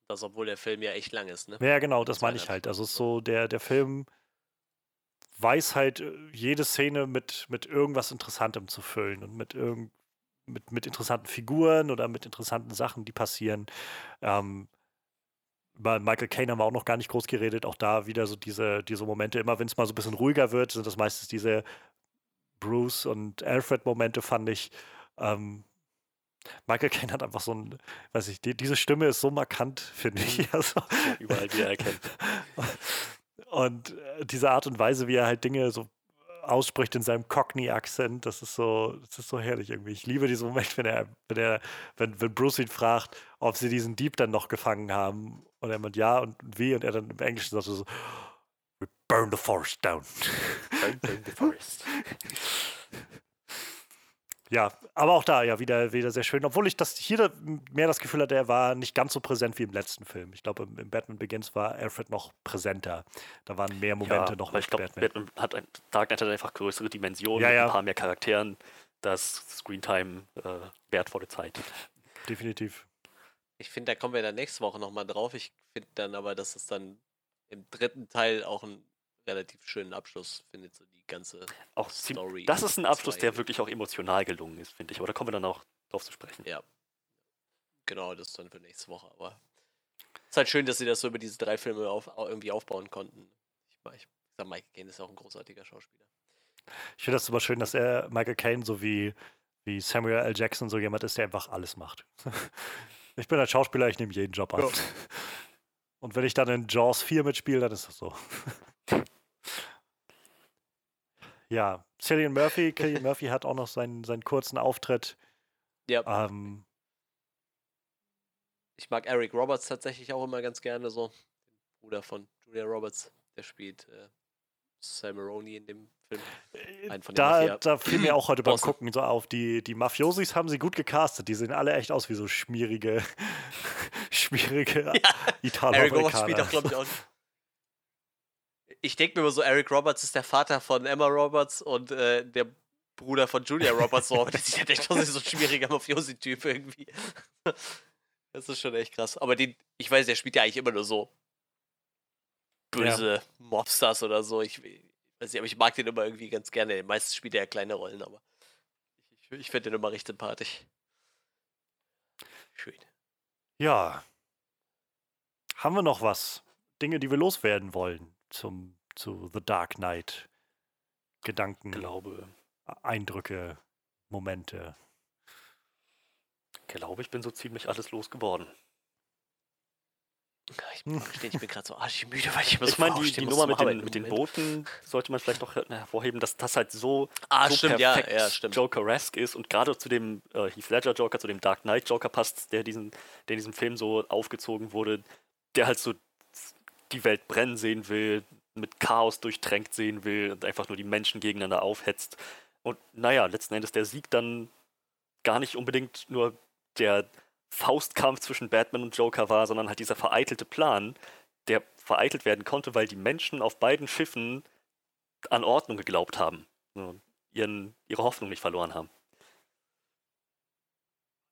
das, 0.08 0.22
obwohl 0.22 0.46
der 0.46 0.56
Film 0.56 0.82
ja 0.82 0.92
echt 0.92 1.12
lang 1.12 1.28
ist, 1.28 1.48
ne? 1.48 1.58
Ja, 1.60 1.78
genau, 1.78 2.04
das 2.04 2.20
meine 2.20 2.36
ich 2.36 2.48
halt. 2.48 2.66
Also 2.66 2.84
so, 2.84 3.20
der, 3.20 3.48
der 3.48 3.60
Film 3.60 4.06
weiß 5.38 5.74
halt, 5.76 6.00
äh, 6.00 6.12
jede 6.32 6.64
Szene 6.64 7.06
mit, 7.06 7.46
mit 7.48 7.66
irgendwas 7.66 8.10
Interessantem 8.10 8.68
zu 8.68 8.82
füllen 8.82 9.22
und 9.22 9.34
mit, 9.34 9.54
irgend, 9.54 9.92
mit, 10.46 10.72
mit 10.72 10.86
interessanten 10.86 11.26
Figuren 11.26 11.90
oder 11.90 12.08
mit 12.08 12.24
interessanten 12.26 12.74
Sachen, 12.74 13.04
die 13.04 13.12
passieren. 13.12 13.66
Ähm, 14.22 14.68
über 15.74 16.00
Michael 16.00 16.28
Caine 16.28 16.52
haben 16.52 16.58
wir 16.58 16.64
auch 16.64 16.70
noch 16.70 16.84
gar 16.84 16.96
nicht 16.96 17.08
groß 17.08 17.26
geredet. 17.26 17.66
Auch 17.66 17.74
da 17.74 18.06
wieder 18.06 18.26
so 18.26 18.36
diese, 18.36 18.82
diese 18.84 19.04
Momente, 19.04 19.40
immer 19.40 19.58
wenn 19.58 19.66
es 19.66 19.76
mal 19.76 19.86
so 19.86 19.92
ein 19.92 19.96
bisschen 19.96 20.14
ruhiger 20.14 20.52
wird, 20.52 20.72
sind 20.72 20.86
das 20.86 20.96
meistens 20.96 21.28
diese 21.28 21.64
Bruce 22.64 23.06
und 23.06 23.42
Alfred-Momente, 23.42 24.22
fand 24.22 24.48
ich. 24.48 24.70
Ähm, 25.18 25.64
Michael 26.66 26.90
Caine 26.90 27.12
hat 27.12 27.22
einfach 27.22 27.40
so 27.40 27.54
ein, 27.54 27.78
weiß 28.12 28.28
ich, 28.28 28.40
die, 28.40 28.56
diese 28.56 28.76
Stimme 28.76 29.06
ist 29.06 29.20
so 29.20 29.30
markant, 29.30 29.80
finde 29.80 30.22
ich. 30.22 30.38
Mhm. 30.38 30.46
Also, 30.52 30.82
Überall 31.18 31.52
wieder 31.52 31.70
erkennt. 31.70 32.00
Und 33.50 33.90
äh, 33.90 34.24
diese 34.26 34.50
Art 34.50 34.66
und 34.66 34.78
Weise, 34.78 35.06
wie 35.06 35.14
er 35.14 35.26
halt 35.26 35.44
Dinge 35.44 35.70
so 35.70 35.88
ausspricht 36.42 36.94
in 36.94 37.02
seinem 37.02 37.28
Cockney-Akzent, 37.28 38.26
das 38.26 38.42
ist 38.42 38.54
so, 38.54 38.96
das 39.06 39.18
ist 39.18 39.28
so 39.28 39.38
herrlich 39.38 39.70
irgendwie. 39.70 39.92
Ich 39.92 40.06
liebe 40.06 40.26
diesen 40.26 40.48
Moment, 40.48 40.76
wenn 40.76 40.86
er, 40.86 41.06
wenn 41.28 41.36
er, 41.38 41.60
wenn, 41.96 42.20
wenn 42.20 42.34
Bruce 42.34 42.58
ihn 42.58 42.68
fragt, 42.68 43.16
ob 43.38 43.56
sie 43.56 43.68
diesen 43.68 43.96
Dieb 43.96 44.16
dann 44.16 44.30
noch 44.30 44.48
gefangen 44.48 44.92
haben. 44.92 45.44
Und 45.60 45.70
er 45.70 45.78
meint 45.78 45.96
ja 45.96 46.18
und 46.18 46.36
wie, 46.56 46.74
und 46.74 46.84
er 46.84 46.92
dann 46.92 47.10
im 47.10 47.18
Englischen 47.18 47.54
sagt 47.54 47.64
so, 47.64 47.84
We 48.80 48.88
burn 49.08 49.30
the 49.30 49.36
forest 49.36 49.84
down. 49.84 50.02
Burn, 50.80 50.98
burn 51.00 51.22
the 51.24 51.30
forest. 51.30 51.84
Ja, 54.50 54.70
aber 54.94 55.12
auch 55.12 55.24
da 55.24 55.42
ja 55.42 55.58
wieder, 55.58 55.92
wieder 55.92 56.10
sehr 56.10 56.22
schön. 56.22 56.44
Obwohl 56.44 56.66
ich 56.66 56.76
das 56.76 56.96
hier 56.96 57.32
mehr 57.72 57.86
das 57.86 57.98
Gefühl 57.98 58.22
hatte, 58.22 58.34
er 58.34 58.46
war 58.46 58.74
nicht 58.74 58.94
ganz 58.94 59.12
so 59.12 59.20
präsent 59.20 59.58
wie 59.58 59.64
im 59.64 59.72
letzten 59.72 60.04
Film. 60.04 60.32
Ich 60.32 60.42
glaube, 60.42 60.64
im, 60.64 60.90
Batman 60.90 61.18
Begins 61.18 61.54
war 61.54 61.74
Alfred 61.74 62.10
noch 62.10 62.32
präsenter. 62.44 63.04
Da 63.46 63.56
waren 63.56 63.80
mehr 63.80 63.96
Momente 63.96 64.32
ja, 64.32 64.36
noch 64.36 64.52
mit 64.52 64.62
ich 64.62 64.70
glaube, 64.70 64.84
Batman. 64.84 65.08
Batman 65.08 65.30
hat 65.36 65.54
ein, 65.54 65.66
Dark 65.90 66.08
Knight 66.10 66.20
hat 66.20 66.28
einfach 66.28 66.54
größere 66.54 66.88
Dimensionen, 66.90 67.42
ja, 67.42 67.52
ja. 67.52 67.64
ein 67.64 67.70
paar 67.72 67.82
mehr 67.82 67.94
Charakteren. 67.94 68.56
Das 69.00 69.44
Screentime 69.48 70.22
äh, 70.36 70.60
wertvolle 70.90 71.28
Zeit. 71.28 71.58
Definitiv. 72.28 72.86
Ich 73.58 73.70
finde, 73.70 73.92
da 73.92 73.98
kommen 73.98 74.14
wir 74.14 74.22
dann 74.22 74.34
nächste 74.34 74.60
Woche 74.60 74.78
nochmal 74.78 75.06
drauf. 75.06 75.34
Ich 75.34 75.52
finde 75.72 75.88
dann 75.94 76.14
aber, 76.14 76.34
dass 76.34 76.54
es 76.54 76.66
dann 76.66 76.98
im 77.48 77.68
dritten 77.70 78.08
Teil 78.08 78.44
auch 78.44 78.62
ein 78.62 78.84
relativ 79.26 79.66
schönen 79.66 79.92
Abschluss 79.92 80.44
findet, 80.50 80.74
so 80.74 80.84
die 80.84 81.06
ganze 81.06 81.46
auch 81.74 81.90
Story. 81.90 82.44
Das 82.44 82.62
ist 82.62 82.78
ein 82.78 82.86
Abschluss, 82.86 83.16
der 83.18 83.36
wirklich 83.36 83.60
auch 83.60 83.68
emotional 83.68 84.24
gelungen 84.24 84.58
ist, 84.58 84.72
finde 84.72 84.92
ich. 84.92 84.98
Aber 84.98 85.06
da 85.06 85.12
kommen 85.12 85.28
wir 85.28 85.32
dann 85.32 85.44
auch 85.44 85.64
drauf 85.88 86.04
zu 86.04 86.12
sprechen. 86.12 86.44
Ja. 86.46 86.62
Genau, 87.86 88.14
das 88.14 88.28
ist 88.28 88.38
dann 88.38 88.50
für 88.50 88.60
nächste 88.60 88.88
Woche. 88.88 89.10
Aber 89.10 89.40
es 90.24 90.30
ist 90.30 90.36
halt 90.36 90.48
schön, 90.48 90.66
dass 90.66 90.78
sie 90.78 90.86
das 90.86 91.00
so 91.00 91.08
über 91.08 91.18
diese 91.18 91.38
drei 91.38 91.56
Filme 91.58 91.88
auf, 91.88 92.10
irgendwie 92.16 92.50
aufbauen 92.50 92.90
konnten. 92.90 93.30
Ich, 93.68 93.94
ich 93.94 94.08
sag, 94.36 94.46
Michael 94.46 94.64
Caine 94.74 94.90
ist 94.90 95.00
auch 95.00 95.10
ein 95.10 95.16
großartiger 95.16 95.64
Schauspieler. 95.64 96.04
Ich 96.96 97.04
finde 97.04 97.16
das 97.16 97.26
super 97.26 97.40
schön, 97.40 97.58
dass 97.58 97.74
er 97.74 98.08
Michael 98.08 98.36
Caine 98.36 98.64
so 98.64 98.80
wie, 98.80 99.14
wie 99.64 99.80
Samuel 99.80 100.16
L. 100.16 100.32
Jackson 100.34 100.70
so 100.70 100.78
jemand 100.78 101.04
ist, 101.04 101.18
der 101.18 101.24
einfach 101.24 101.48
alles 101.48 101.76
macht. 101.76 102.06
ich 103.16 103.28
bin 103.28 103.38
ein 103.38 103.46
Schauspieler, 103.46 103.88
ich 103.88 103.98
nehme 103.98 104.12
jeden 104.12 104.32
Job 104.32 104.54
an. 104.54 104.60
Ja. 104.60 104.68
Und 106.04 106.14
wenn 106.16 106.24
ich 106.26 106.34
dann 106.34 106.48
in 106.48 106.66
Jaws 106.68 107.00
4 107.02 107.24
mitspiele, 107.24 107.60
dann 107.60 107.72
ist 107.72 107.88
das 107.88 107.96
so. 107.96 108.14
Ja, 111.50 111.84
Cillian 112.00 112.32
Murphy, 112.32 112.74
Cillian 112.74 113.02
Murphy 113.02 113.26
hat 113.26 113.44
auch 113.44 113.54
noch 113.54 113.68
seinen, 113.68 114.02
seinen 114.02 114.24
kurzen 114.24 114.58
Auftritt. 114.58 115.16
Ja. 115.88 116.24
Ähm, 116.26 116.64
ich 118.76 118.90
mag 118.90 119.06
Eric 119.06 119.32
Roberts 119.34 119.68
tatsächlich 119.68 120.12
auch 120.12 120.24
immer 120.24 120.42
ganz 120.42 120.62
gerne 120.62 120.90
so. 120.90 121.08
Den 121.08 121.80
Bruder 121.80 122.02
von 122.02 122.26
Julia 122.44 122.64
Roberts, 122.64 123.12
der 123.36 123.42
spielt 123.42 123.86
äh, 123.88 124.08
Sam 124.80 125.16
Maroney 125.16 125.56
in 125.56 125.66
dem 125.66 125.90
Film. 126.08 126.20
Äh, 126.52 126.98
da, 127.14 127.56
da 127.56 127.78
fiel 127.78 127.98
mir 127.98 128.14
auch 128.14 128.28
heute 128.28 128.42
beim 128.42 128.56
Gucken 128.56 128.92
so 128.92 129.00
auf, 129.00 129.26
die, 129.26 129.62
die 129.62 129.74
Mafiosis 129.74 130.34
haben 130.34 130.48
sie 130.48 130.58
gut 130.58 130.76
gecastet. 130.76 131.28
Die 131.28 131.34
sehen 131.34 131.52
alle 131.52 131.72
echt 131.74 131.92
aus 131.92 132.08
wie 132.08 132.14
so 132.14 132.26
schmierige, 132.26 133.02
schmierige 134.14 134.80
ja. 134.94 135.14
Italo-Amerikaner. 135.42 135.76
Eric 135.76 135.92
Roberts 135.92 136.20
spielt 136.20 136.40
auch, 136.40 136.50
glaube 136.50 136.68
ich, 136.68 136.74
auch 136.74 136.86
ich 138.84 138.96
denke 138.96 139.18
mir 139.18 139.22
immer 139.22 139.32
so, 139.32 139.40
Eric 139.40 139.70
Roberts 139.70 140.04
ist 140.04 140.14
der 140.14 140.22
Vater 140.22 140.60
von 140.60 140.84
Emma 140.84 141.06
Roberts 141.06 141.62
und 141.62 141.90
äh, 141.90 142.24
der 142.24 142.46
Bruder 142.96 143.26
von 143.26 143.42
Julia 143.44 143.72
Roberts. 143.72 144.08
So, 144.08 144.24
das 144.30 144.48
ist 144.48 144.58
ja 144.58 144.64
echt 144.64 144.84
so 144.84 144.94
ein 144.94 145.04
schwieriger 145.04 145.68
Mafiosi-Typ 145.68 146.44
irgendwie. 146.44 146.86
Das 148.32 148.48
ist 148.48 148.60
schon 148.60 148.74
echt 148.74 148.92
krass. 148.92 149.16
Aber 149.16 149.36
den, 149.36 149.54
ich 149.78 149.88
weiß, 149.88 150.06
der 150.06 150.16
spielt 150.16 150.34
ja 150.34 150.42
eigentlich 150.42 150.56
immer 150.56 150.72
nur 150.72 150.82
so 150.82 151.08
böse 152.72 153.14
ja. 153.14 153.22
Mobsters 153.38 154.02
oder 154.02 154.24
so. 154.24 154.42
Ich 154.42 154.60
weiß 154.60 155.32
nicht, 155.32 155.36
aber 155.36 155.46
ich 155.46 155.56
mag 155.56 155.72
den 155.76 155.86
immer 155.86 156.04
irgendwie 156.04 156.30
ganz 156.30 156.50
gerne. 156.50 156.82
Meistens 156.82 157.14
spielt 157.14 157.36
er 157.36 157.42
ja 157.42 157.46
kleine 157.46 157.74
Rollen, 157.74 158.02
aber 158.02 158.20
ich, 159.20 159.30
ich 159.30 159.50
finde 159.52 159.70
den 159.70 159.74
immer 159.74 159.92
recht 159.92 160.08
sympathisch. 160.08 160.66
Schön. 162.54 162.74
Ja. 163.58 164.04
Haben 165.56 165.74
wir 165.76 165.82
noch 165.82 166.02
was? 166.02 166.42
Dinge, 166.82 166.98
die 166.98 167.10
wir 167.10 167.16
loswerden 167.16 167.74
wollen? 167.74 168.14
zum, 168.34 168.76
zu 168.94 169.30
The 169.32 169.40
Dark 169.40 169.76
Knight. 169.76 170.28
Gedanken, 171.22 171.70
glaube, 171.70 172.28
Eindrücke, 172.82 173.56
Momente. 174.10 174.76
Ich 176.52 176.66
glaube, 176.66 177.00
ich 177.00 177.10
bin 177.10 177.22
so 177.22 177.30
ziemlich 177.30 177.68
alles 177.68 177.92
losgeworden. 177.92 178.46
Ich 180.50 181.24
ich 181.24 181.38
bin 181.38 181.48
gerade 181.48 181.66
so 181.66 181.76
arschig-müde, 181.76 182.34
weil 182.34 182.42
ich 182.42 182.60
immer 182.60 182.68
Ich 182.68 182.78
meine, 182.78 183.00
die, 183.00 183.12
die 183.12 183.24
Nummer 183.24 183.46
mit 183.46 183.58
den, 183.60 183.78
mit 183.78 183.94
den 183.94 184.04
Booten 184.04 184.66
sollte 184.84 185.10
man 185.10 185.18
vielleicht 185.18 185.40
noch 185.40 185.54
hervorheben, 185.54 186.20
dass 186.20 186.36
das 186.36 186.56
halt 186.56 186.70
so, 186.70 187.08
ah, 187.30 187.48
so 187.48 187.56
stimmt, 187.56 187.78
perfekt 187.78 188.10
ja, 188.10 188.18
ja, 188.18 188.30
stimmt. 188.30 188.54
Joker-esque 188.54 189.16
ist 189.16 189.36
und 189.36 189.48
gerade 189.48 189.76
zu 189.78 189.88
dem 189.88 190.20
äh, 190.34 190.50
Heath 190.50 190.68
Ledger-Joker, 190.68 191.18
zu 191.18 191.26
dem 191.26 191.40
Dark 191.40 191.62
Knight-Joker 191.62 192.10
passt, 192.10 192.52
der, 192.52 192.62
diesen, 192.62 192.90
der 193.28 193.34
in 193.34 193.38
diesem 193.38 193.52
Film 193.54 193.78
so 193.78 194.06
aufgezogen 194.08 194.72
wurde, 194.72 195.02
der 195.56 195.66
halt 195.66 195.78
so 195.78 195.94
die 196.92 197.04
Welt 197.04 197.26
brennen 197.26 197.56
sehen 197.56 197.88
will, 197.88 198.22
mit 198.54 198.78
Chaos 198.80 199.20
durchtränkt 199.20 199.72
sehen 199.74 200.04
will 200.04 200.32
und 200.32 200.44
einfach 200.44 200.68
nur 200.68 200.76
die 200.76 200.84
Menschen 200.84 201.20
gegeneinander 201.20 201.62
aufhetzt. 201.62 202.18
Und 202.62 202.78
naja, 202.92 203.26
letzten 203.26 203.54
Endes 203.54 203.72
der 203.72 203.84
Sieg 203.84 204.10
dann 204.10 204.48
gar 205.22 205.40
nicht 205.40 205.56
unbedingt 205.56 206.04
nur 206.08 206.36
der 206.78 207.08
Faustkampf 207.54 208.20
zwischen 208.20 208.48
Batman 208.48 208.82
und 208.82 208.96
Joker 208.96 209.28
war, 209.28 209.46
sondern 209.46 209.68
halt 209.68 209.78
dieser 209.78 209.96
vereitelte 209.96 210.44
Plan, 210.44 210.94
der 211.48 211.62
vereitelt 211.76 212.24
werden 212.24 212.44
konnte, 212.44 212.74
weil 212.74 212.88
die 212.88 212.96
Menschen 212.96 213.42
auf 213.42 213.58
beiden 213.58 213.86
Schiffen 213.86 214.42
an 215.30 215.44
Ordnung 215.44 215.76
geglaubt 215.76 216.18
haben. 216.18 216.46
Und 216.74 217.00
ihren, 217.32 217.74
ihre 217.88 218.02
Hoffnung 218.02 218.30
nicht 218.30 218.40
verloren 218.40 218.74
haben. 218.74 218.90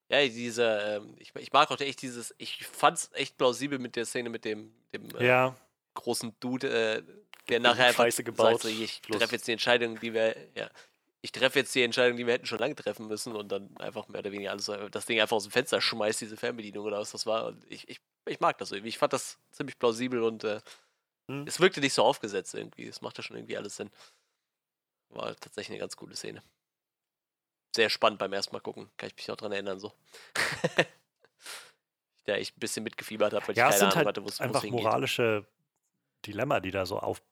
Ja, 0.09 0.20
dieser, 0.27 0.97
ähm, 0.97 1.15
ich, 1.19 1.35
ich, 1.36 1.53
mag 1.53 1.70
auch 1.70 1.81
echt 1.81 2.03
dieses, 2.03 2.35
ich 2.36 2.66
fand 2.66 2.99
es 2.99 3.11
echt 3.15 3.39
plausibel 3.39 3.78
mit 3.78 3.97
der 3.97 4.05
Szene 4.05 4.28
mit 4.28 4.44
dem, 4.44 4.74
dem 4.93 5.09
äh, 5.16 5.27
ja. 5.27 5.57
großen 5.94 6.36
Dude, 6.39 6.69
äh, 6.69 7.03
der 7.49 7.61
nachher 7.61 7.86
einfach 7.86 8.05
Scheiße 8.05 8.23
gebaut. 8.23 8.62
sagt, 8.62 8.62
so, 8.62 8.69
ich 8.69 9.01
treffe 9.01 9.36
jetzt 9.36 9.49
die 9.49 9.53
Entscheidung, 9.53 9.99
die 9.99 10.12
wir, 10.12 10.36
ja, 10.55 10.69
ich 11.24 11.31
treffe 11.31 11.61
jetzt 11.61 11.74
die 11.74 11.82
Entscheidung, 11.82 12.16
die 12.16 12.27
wir 12.27 12.35
hätten 12.35 12.47
schon 12.47 12.59
lange 12.59 12.74
treffen 12.74 13.07
müssen 13.07 13.35
und 13.36 13.51
dann 13.51 13.74
einfach 13.78 14.09
mehr 14.09 14.19
oder 14.19 14.32
weniger 14.32 14.51
alles, 14.51 14.70
das 14.90 15.07
Ding 15.07 15.20
einfach 15.20 15.36
aus 15.36 15.44
dem 15.44 15.53
Fenster 15.53 15.81
schmeißt, 15.81 16.20
diese 16.20 16.36
Fernbedienung 16.36 16.85
oder 16.85 16.99
was 16.99 17.12
das 17.12 17.27
war. 17.27 17.47
Und 17.47 17.65
ich, 17.70 17.89
ich, 17.89 18.01
ich 18.27 18.40
mag 18.40 18.59
das 18.59 18.73
irgendwie. 18.73 18.89
Ich 18.89 18.99
fand 18.99 19.12
das 19.12 19.39
ziemlich 19.53 19.78
plausibel 19.78 20.20
und 20.24 20.43
äh, 20.43 20.61
hm. 21.28 21.47
es 21.47 21.61
wirkte 21.61 21.81
nicht 21.81 21.94
so 21.94 22.03
aufgesetzt 22.03 22.55
irgendwie. 22.55 22.89
Es 22.89 23.03
machte 23.03 23.23
schon 23.23 23.36
irgendwie 23.36 23.57
alles 23.57 23.77
Sinn. 23.77 23.90
War 25.11 25.36
tatsächlich 25.36 25.70
eine 25.70 25.78
ganz 25.78 25.97
coole 25.97 26.16
Szene. 26.16 26.43
Sehr 27.74 27.89
spannend 27.89 28.19
beim 28.19 28.32
ersten 28.32 28.53
Mal 28.53 28.61
gucken. 28.61 28.90
Kann 28.97 29.09
ich 29.09 29.16
mich 29.16 29.28
noch 29.28 29.36
dran 29.36 29.53
erinnern, 29.53 29.78
so. 29.78 29.93
ich 30.77 32.24
da 32.24 32.35
echt 32.35 32.57
ein 32.57 32.61
bisschen 32.61 32.82
mitgefiebert 32.82 33.32
habe, 33.32 33.47
weil 33.47 33.57
ja, 33.57 33.69
ich 33.69 33.77
keine 33.77 33.85
Ahnung 33.85 33.97
halt 33.97 34.09
hatte, 34.09 34.24
wo 34.24 34.28
es 34.28 34.40
einfach 34.40 34.65
moralische 34.65 35.47
Dilemma, 36.27 36.59
die 36.59 36.73
da 36.73 36.85
so 36.85 36.99
auf, 36.99 37.23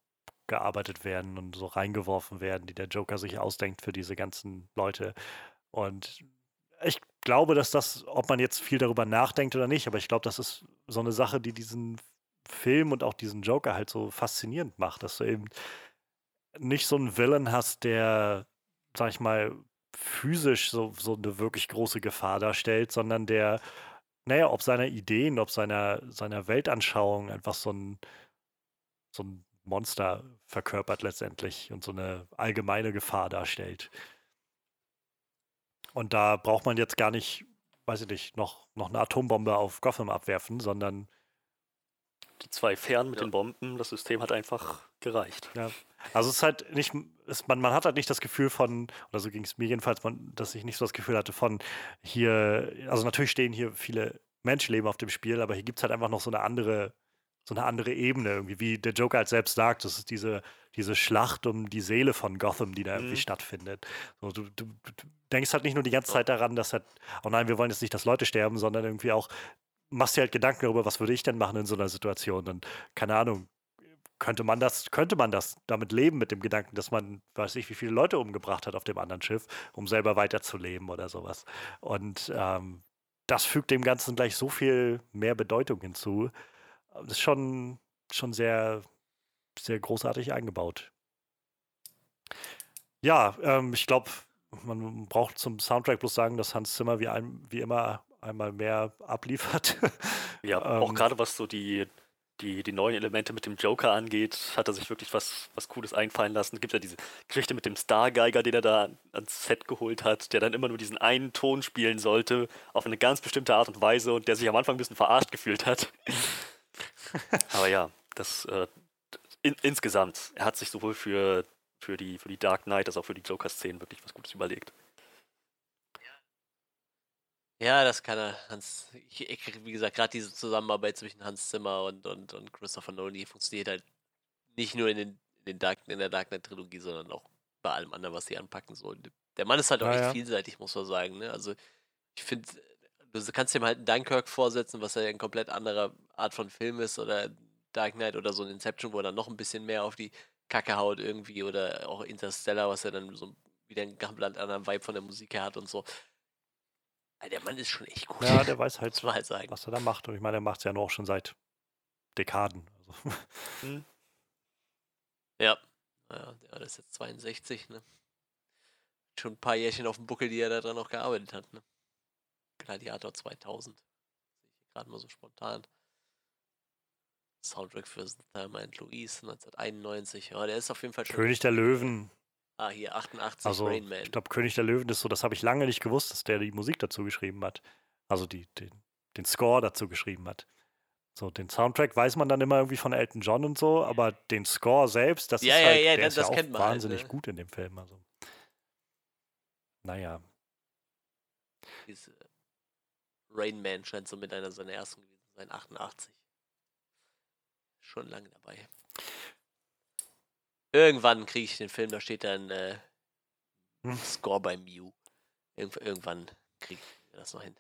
gearbeitet 0.50 1.04
werden 1.04 1.38
und 1.38 1.56
so 1.56 1.66
reingeworfen 1.66 2.40
werden, 2.40 2.66
die 2.66 2.74
der 2.74 2.88
Joker 2.88 3.16
sich 3.16 3.38
ausdenkt 3.38 3.82
für 3.82 3.92
diese 3.92 4.16
ganzen 4.16 4.68
Leute. 4.74 5.14
Und 5.70 6.22
ich 6.82 7.00
glaube, 7.22 7.54
dass 7.54 7.70
das, 7.70 8.04
ob 8.06 8.28
man 8.28 8.40
jetzt 8.40 8.60
viel 8.60 8.78
darüber 8.78 9.06
nachdenkt 9.06 9.56
oder 9.56 9.68
nicht, 9.68 9.86
aber 9.86 9.98
ich 9.98 10.08
glaube, 10.08 10.24
das 10.24 10.38
ist 10.38 10.66
so 10.88 11.00
eine 11.00 11.12
Sache, 11.12 11.40
die 11.40 11.52
diesen 11.52 12.00
Film 12.48 12.92
und 12.92 13.04
auch 13.04 13.14
diesen 13.14 13.42
Joker 13.42 13.74
halt 13.74 13.90
so 13.90 14.10
faszinierend 14.10 14.78
macht, 14.78 15.02
dass 15.02 15.18
du 15.18 15.24
eben 15.24 15.46
nicht 16.58 16.86
so 16.86 16.96
einen 16.96 17.16
Villain 17.16 17.52
hast, 17.52 17.84
der, 17.84 18.46
sag 18.96 19.10
ich 19.10 19.20
mal, 19.20 19.52
physisch 19.96 20.70
so, 20.70 20.92
so 20.98 21.16
eine 21.16 21.38
wirklich 21.38 21.68
große 21.68 22.00
Gefahr 22.00 22.40
darstellt, 22.40 22.92
sondern 22.92 23.26
der, 23.26 23.60
naja, 24.26 24.50
ob 24.50 24.62
seiner 24.62 24.86
Ideen, 24.86 25.38
ob 25.38 25.50
seiner, 25.50 26.02
seiner 26.12 26.48
Weltanschauung 26.48 27.30
einfach 27.30 27.54
so 27.54 27.72
ein, 27.72 27.98
so 29.12 29.24
ein 29.24 29.44
Monster 29.64 30.24
verkörpert 30.50 31.02
letztendlich 31.02 31.70
und 31.72 31.84
so 31.84 31.92
eine 31.92 32.26
allgemeine 32.36 32.92
Gefahr 32.92 33.28
darstellt. 33.28 33.88
Und 35.94 36.12
da 36.12 36.36
braucht 36.36 36.66
man 36.66 36.76
jetzt 36.76 36.96
gar 36.96 37.12
nicht, 37.12 37.44
weiß 37.86 38.02
ich 38.02 38.08
nicht, 38.08 38.36
noch, 38.36 38.66
noch 38.74 38.88
eine 38.88 38.98
Atombombe 38.98 39.56
auf 39.56 39.80
Gotham 39.80 40.10
abwerfen, 40.10 40.58
sondern 40.58 41.08
die 42.42 42.50
zwei 42.50 42.74
Fern 42.74 43.10
mit 43.10 43.20
ja. 43.20 43.26
den 43.26 43.30
Bomben, 43.30 43.78
das 43.78 43.90
System 43.90 44.22
hat 44.22 44.32
einfach 44.32 44.80
gereicht. 44.98 45.50
Ja. 45.54 45.70
Also 46.14 46.30
es 46.30 46.36
ist 46.36 46.42
halt 46.42 46.74
nicht, 46.74 46.92
es, 47.26 47.46
man, 47.46 47.60
man 47.60 47.72
hat 47.72 47.84
halt 47.84 47.96
nicht 47.96 48.10
das 48.10 48.20
Gefühl 48.20 48.50
von, 48.50 48.88
oder 49.10 49.20
so 49.20 49.30
ging 49.30 49.44
es 49.44 49.56
mir 49.56 49.68
jedenfalls, 49.68 50.02
man, 50.02 50.32
dass 50.34 50.54
ich 50.54 50.64
nicht 50.64 50.78
so 50.78 50.84
das 50.84 50.92
Gefühl 50.92 51.16
hatte 51.16 51.32
von 51.32 51.60
hier, 52.02 52.72
also 52.88 53.04
natürlich 53.04 53.30
stehen 53.30 53.52
hier 53.52 53.72
viele 53.72 54.20
Menschenleben 54.42 54.88
auf 54.88 54.96
dem 54.96 55.10
Spiel, 55.10 55.40
aber 55.40 55.54
hier 55.54 55.62
gibt 55.62 55.78
es 55.78 55.82
halt 55.84 55.92
einfach 55.92 56.08
noch 56.08 56.20
so 56.20 56.30
eine 56.30 56.40
andere 56.40 56.94
so 57.44 57.54
eine 57.54 57.64
andere 57.64 57.92
Ebene 57.92 58.30
irgendwie, 58.30 58.60
wie 58.60 58.78
der 58.78 58.92
Joker 58.92 59.18
halt 59.18 59.28
selbst 59.28 59.54
sagt, 59.54 59.84
das 59.84 59.98
ist 59.98 60.10
diese, 60.10 60.42
diese 60.76 60.94
Schlacht 60.94 61.46
um 61.46 61.68
die 61.68 61.80
Seele 61.80 62.14
von 62.14 62.38
Gotham, 62.38 62.74
die 62.74 62.84
da 62.84 62.96
irgendwie 62.96 63.14
mhm. 63.14 63.20
stattfindet. 63.20 63.86
So, 64.20 64.30
du, 64.30 64.44
du, 64.56 64.64
du, 64.66 65.06
denkst 65.32 65.52
halt 65.52 65.64
nicht 65.64 65.74
nur 65.74 65.82
die 65.82 65.90
ganze 65.90 66.12
Zeit 66.12 66.28
daran, 66.28 66.56
dass 66.56 66.72
halt, 66.72 66.84
oh 67.22 67.28
nein, 67.28 67.48
wir 67.48 67.56
wollen 67.58 67.70
jetzt 67.70 67.82
nicht, 67.82 67.94
dass 67.94 68.04
Leute 68.04 68.26
sterben, 68.26 68.58
sondern 68.58 68.84
irgendwie 68.84 69.12
auch, 69.12 69.28
machst 69.90 70.16
dir 70.16 70.22
halt 70.22 70.32
Gedanken 70.32 70.62
darüber, 70.62 70.84
was 70.84 71.00
würde 71.00 71.12
ich 71.12 71.22
denn 71.22 71.38
machen 71.38 71.56
in 71.56 71.66
so 71.66 71.74
einer 71.74 71.88
Situation. 71.88 72.48
Und 72.48 72.66
keine 72.94 73.16
Ahnung, 73.16 73.48
könnte 74.18 74.44
man 74.44 74.60
das, 74.60 74.90
könnte 74.90 75.16
man 75.16 75.32
das 75.32 75.56
damit 75.66 75.92
leben 75.92 76.18
mit 76.18 76.30
dem 76.30 76.40
Gedanken, 76.40 76.76
dass 76.76 76.90
man, 76.90 77.22
weiß 77.34 77.56
ich, 77.56 77.68
wie 77.70 77.74
viele 77.74 77.92
Leute 77.92 78.18
umgebracht 78.18 78.66
hat 78.66 78.76
auf 78.76 78.84
dem 78.84 78.98
anderen 78.98 79.22
Schiff, 79.22 79.46
um 79.72 79.88
selber 79.88 80.14
weiterzuleben 80.14 80.90
oder 80.90 81.08
sowas. 81.08 81.44
Und 81.80 82.30
ähm, 82.34 82.82
das 83.26 83.44
fügt 83.46 83.70
dem 83.70 83.82
Ganzen 83.82 84.16
gleich 84.16 84.36
so 84.36 84.48
viel 84.48 85.00
mehr 85.12 85.34
Bedeutung 85.34 85.80
hinzu, 85.80 86.30
das 86.92 87.12
ist 87.12 87.20
schon, 87.20 87.78
schon 88.12 88.32
sehr, 88.32 88.82
sehr 89.58 89.78
großartig 89.78 90.32
eingebaut. 90.32 90.90
Ja, 93.02 93.36
ähm, 93.42 93.72
ich 93.72 93.86
glaube, 93.86 94.10
man 94.62 95.06
braucht 95.06 95.38
zum 95.38 95.58
Soundtrack 95.58 96.00
bloß 96.00 96.14
sagen, 96.14 96.36
dass 96.36 96.54
Hans 96.54 96.74
Zimmer 96.74 97.00
wie, 97.00 97.08
ein, 97.08 97.44
wie 97.48 97.60
immer 97.60 98.04
einmal 98.20 98.52
mehr 98.52 98.92
abliefert. 99.06 99.78
Ja, 100.42 100.56
ähm, 100.64 100.82
auch 100.82 100.94
gerade 100.94 101.18
was 101.18 101.36
so 101.36 101.46
die, 101.46 101.86
die, 102.40 102.62
die 102.62 102.72
neuen 102.72 102.94
Elemente 102.94 103.34
mit 103.34 103.44
dem 103.44 103.56
Joker 103.56 103.92
angeht, 103.92 104.54
hat 104.56 104.68
er 104.68 104.72
sich 104.72 104.88
wirklich 104.88 105.12
was, 105.12 105.50
was 105.54 105.68
Cooles 105.68 105.92
einfallen 105.92 106.32
lassen. 106.32 106.56
Es 106.56 106.60
gibt 106.62 106.72
ja 106.72 106.78
diese 106.78 106.96
Geschichte 107.28 107.52
mit 107.52 107.66
dem 107.66 107.76
Stargeiger, 107.76 108.42
den 108.42 108.54
er 108.54 108.62
da 108.62 108.88
ans 109.12 109.44
Set 109.44 109.68
geholt 109.68 110.02
hat, 110.02 110.32
der 110.32 110.40
dann 110.40 110.54
immer 110.54 110.68
nur 110.68 110.78
diesen 110.78 110.96
einen 110.96 111.34
Ton 111.34 111.62
spielen 111.62 111.98
sollte, 111.98 112.48
auf 112.72 112.86
eine 112.86 112.96
ganz 112.96 113.20
bestimmte 113.20 113.54
Art 113.54 113.68
und 113.68 113.82
Weise 113.82 114.14
und 114.14 114.28
der 114.28 114.36
sich 114.36 114.48
am 114.48 114.56
Anfang 114.56 114.76
ein 114.76 114.78
bisschen 114.78 114.96
verarscht 114.96 115.30
gefühlt 115.30 115.66
hat. 115.66 115.92
Aber 117.52 117.68
ja, 117.68 117.90
das 118.14 118.44
äh, 118.46 118.66
in, 119.42 119.56
insgesamt, 119.62 120.32
er 120.34 120.44
hat 120.44 120.56
sich 120.56 120.70
sowohl 120.70 120.94
für, 120.94 121.44
für, 121.78 121.96
die, 121.96 122.18
für 122.18 122.28
die 122.28 122.38
Dark 122.38 122.64
Knight 122.64 122.88
als 122.88 122.96
auch 122.96 123.04
für 123.04 123.14
die 123.14 123.22
Joker-Szenen 123.22 123.80
wirklich 123.80 124.02
was 124.04 124.14
Gutes 124.14 124.34
überlegt. 124.34 124.72
Ja, 127.62 127.84
das 127.84 128.02
kann 128.02 128.16
er. 128.16 128.48
Hans, 128.48 128.88
ich, 129.10 129.28
ich, 129.28 129.64
wie 129.64 129.72
gesagt, 129.72 129.94
gerade 129.94 130.10
diese 130.10 130.32
Zusammenarbeit 130.32 130.96
zwischen 130.96 131.22
Hans 131.22 131.50
Zimmer 131.50 131.84
und, 131.84 132.06
und, 132.06 132.32
und 132.32 132.52
Christopher 132.54 132.92
Nolan, 132.92 133.12
die 133.12 133.26
funktioniert 133.26 133.68
halt 133.68 133.84
nicht 134.56 134.74
nur 134.74 134.88
in, 134.88 134.96
den, 134.96 135.08
in, 135.40 135.44
den 135.44 135.58
Dark, 135.58 135.78
in 135.86 135.98
der 135.98 136.08
Dark 136.08 136.28
Knight-Trilogie, 136.28 136.78
sondern 136.78 137.12
auch 137.12 137.28
bei 137.60 137.70
allem 137.70 137.92
anderen, 137.92 138.14
was 138.14 138.24
sie 138.24 138.38
anpacken. 138.38 138.74
So. 138.74 138.94
Der 139.36 139.44
Mann 139.44 139.60
ist 139.60 139.70
halt 139.70 139.82
auch 139.82 139.88
ja, 139.88 139.94
echt 139.94 140.02
ja. 140.04 140.12
vielseitig, 140.12 140.58
muss 140.58 140.74
man 140.74 140.86
sagen. 140.86 141.18
Ne? 141.18 141.30
Also, 141.30 141.54
ich 142.14 142.22
finde, 142.22 142.48
du 143.12 143.32
kannst 143.32 143.54
ihm 143.54 143.64
halt 143.64 143.76
einen 143.76 143.86
Dunkirk 143.86 144.28
vorsetzen, 144.28 144.80
was 144.80 144.94
ja 144.94 145.02
eine 145.02 145.18
komplett 145.18 145.50
andere 145.50 145.94
Art 146.20 146.34
von 146.34 146.50
Film 146.50 146.80
ist, 146.80 146.98
oder 146.98 147.30
Dark 147.72 147.94
Knight 147.94 148.16
oder 148.16 148.32
so 148.32 148.44
ein 148.44 148.50
Inception, 148.50 148.92
wo 148.92 148.98
er 148.98 149.04
dann 149.04 149.14
noch 149.14 149.28
ein 149.28 149.36
bisschen 149.36 149.64
mehr 149.64 149.84
auf 149.84 149.96
die 149.96 150.10
Kacke 150.48 150.76
haut 150.76 151.00
irgendwie, 151.00 151.42
oder 151.42 151.88
auch 151.88 152.02
Interstellar, 152.02 152.68
was 152.68 152.84
er 152.84 152.92
dann 152.92 153.14
so 153.14 153.34
wieder 153.68 153.82
einen 153.82 153.98
komplett 153.98 154.36
anderen 154.36 154.66
Vibe 154.66 154.84
von 154.84 154.94
der 154.94 155.02
Musik 155.02 155.32
her 155.34 155.44
hat 155.44 155.56
und 155.56 155.68
so. 155.68 155.84
Der 157.30 157.40
Mann 157.42 157.58
ist 157.58 157.68
schon 157.68 157.86
echt 157.86 158.06
gut. 158.06 158.22
Ja, 158.22 158.42
der 158.42 158.58
weiß 158.58 158.80
halt, 158.80 159.00
halt 159.02 159.26
sagen. 159.26 159.50
was 159.50 159.66
er 159.66 159.72
da 159.72 159.80
macht. 159.80 160.08
Und 160.08 160.14
ich 160.14 160.20
meine, 160.20 160.38
er 160.38 160.40
macht 160.40 160.58
es 160.58 160.64
ja 160.64 160.72
nur 160.72 160.84
auch 160.84 160.90
schon 160.90 161.06
seit 161.06 161.36
Dekaden. 162.18 162.68
Also. 162.86 163.16
Hm. 163.60 163.84
Ja. 165.40 165.58
ja, 166.10 166.32
der 166.52 166.60
ist 166.62 166.78
jetzt 166.78 166.94
62, 166.94 167.68
ne? 167.70 167.82
Schon 169.18 169.32
ein 169.32 169.38
paar 169.38 169.54
Jährchen 169.54 169.86
auf 169.86 169.96
dem 169.96 170.06
Buckel, 170.06 170.28
die 170.28 170.40
er 170.40 170.50
da 170.50 170.60
dran 170.60 170.76
noch 170.76 170.90
gearbeitet 170.90 171.32
hat, 171.32 171.52
ne? 171.52 171.62
Gladiator 172.58 173.14
2000. 173.14 173.76
Sehe 173.76 173.84
ich 173.84 174.74
gerade 174.74 174.90
mal 174.90 174.98
so 174.98 175.08
spontan. 175.08 175.66
Soundtrack 177.42 177.88
für 177.88 178.04
Thelma 178.34 178.60
and 178.60 178.76
Louise 178.78 179.20
1991. 179.22 180.30
Ja, 180.30 180.46
der 180.46 180.56
ist 180.56 180.70
auf 180.70 180.82
jeden 180.82 180.94
Fall 180.94 181.06
schon. 181.06 181.16
König 181.16 181.38
der 181.40 181.50
Löwen. 181.50 182.10
Ah, 182.58 182.68
hier 182.68 182.94
88 182.94 183.46
also, 183.46 183.66
Rain 183.66 183.88
Man. 183.88 184.02
Ich 184.02 184.12
glaube, 184.12 184.28
König 184.28 184.54
der 184.54 184.64
Löwen 184.64 184.88
ist 184.90 185.00
so, 185.00 185.08
das 185.08 185.24
habe 185.24 185.34
ich 185.34 185.40
lange 185.40 185.64
nicht 185.64 185.80
gewusst, 185.80 186.10
dass 186.10 186.24
der 186.24 186.38
die 186.38 186.52
Musik 186.52 186.78
dazu 186.78 187.04
geschrieben 187.04 187.42
hat. 187.44 187.62
Also 188.08 188.26
die, 188.26 188.46
den, 188.58 188.70
den 189.16 189.24
Score 189.24 189.62
dazu 189.62 189.88
geschrieben 189.88 190.28
hat. 190.28 190.46
So, 191.18 191.30
den 191.30 191.48
Soundtrack 191.48 191.96
weiß 191.96 192.16
man 192.16 192.28
dann 192.28 192.40
immer 192.40 192.56
irgendwie 192.56 192.76
von 192.76 192.92
Elton 192.92 193.20
John 193.20 193.44
und 193.44 193.58
so, 193.58 193.84
aber 193.84 194.12
den 194.30 194.44
Score 194.44 194.88
selbst, 194.88 195.32
das 195.32 195.42
ja, 195.42 195.56
ist 195.56 195.60
ja, 195.60 195.66
halt, 195.68 195.84
ja, 195.84 195.96
der 195.96 196.04
das, 196.06 196.16
ist 196.16 196.30
ja 196.30 196.44
auch 196.44 196.52
wahnsinnig 196.52 196.98
halt, 196.98 197.06
ne? 197.06 197.10
gut 197.10 197.28
in 197.28 197.36
dem 197.36 197.48
Film. 197.48 197.78
Also. 197.78 198.00
Naja. 199.82 200.22
Diese 201.86 202.14
Rain 203.32 203.62
Man 203.62 203.84
scheint 203.84 204.08
so 204.08 204.16
mit 204.16 204.32
einer 204.32 204.50
seiner 204.50 204.72
ersten 204.72 205.02
gewesen 205.02 205.24
zu 205.24 205.34
sein, 205.36 205.50
88. 205.50 206.12
Schon 207.90 208.08
lange 208.08 208.28
dabei. 208.28 208.56
Irgendwann 210.70 211.26
kriege 211.26 211.46
ich 211.46 211.56
den 211.56 211.68
Film, 211.68 211.90
da 211.90 212.00
steht 212.00 212.22
dann 212.22 212.48
äh, 212.48 212.78
hm. 213.84 213.96
Score 213.96 214.38
bei 214.38 214.56
Mew. 214.56 214.92
Irgendw 215.56 215.80
irgendwann 215.80 216.30
kriege 216.60 216.80
ich 216.80 217.18
das 217.18 217.34
noch 217.34 217.42
hin. 217.42 217.56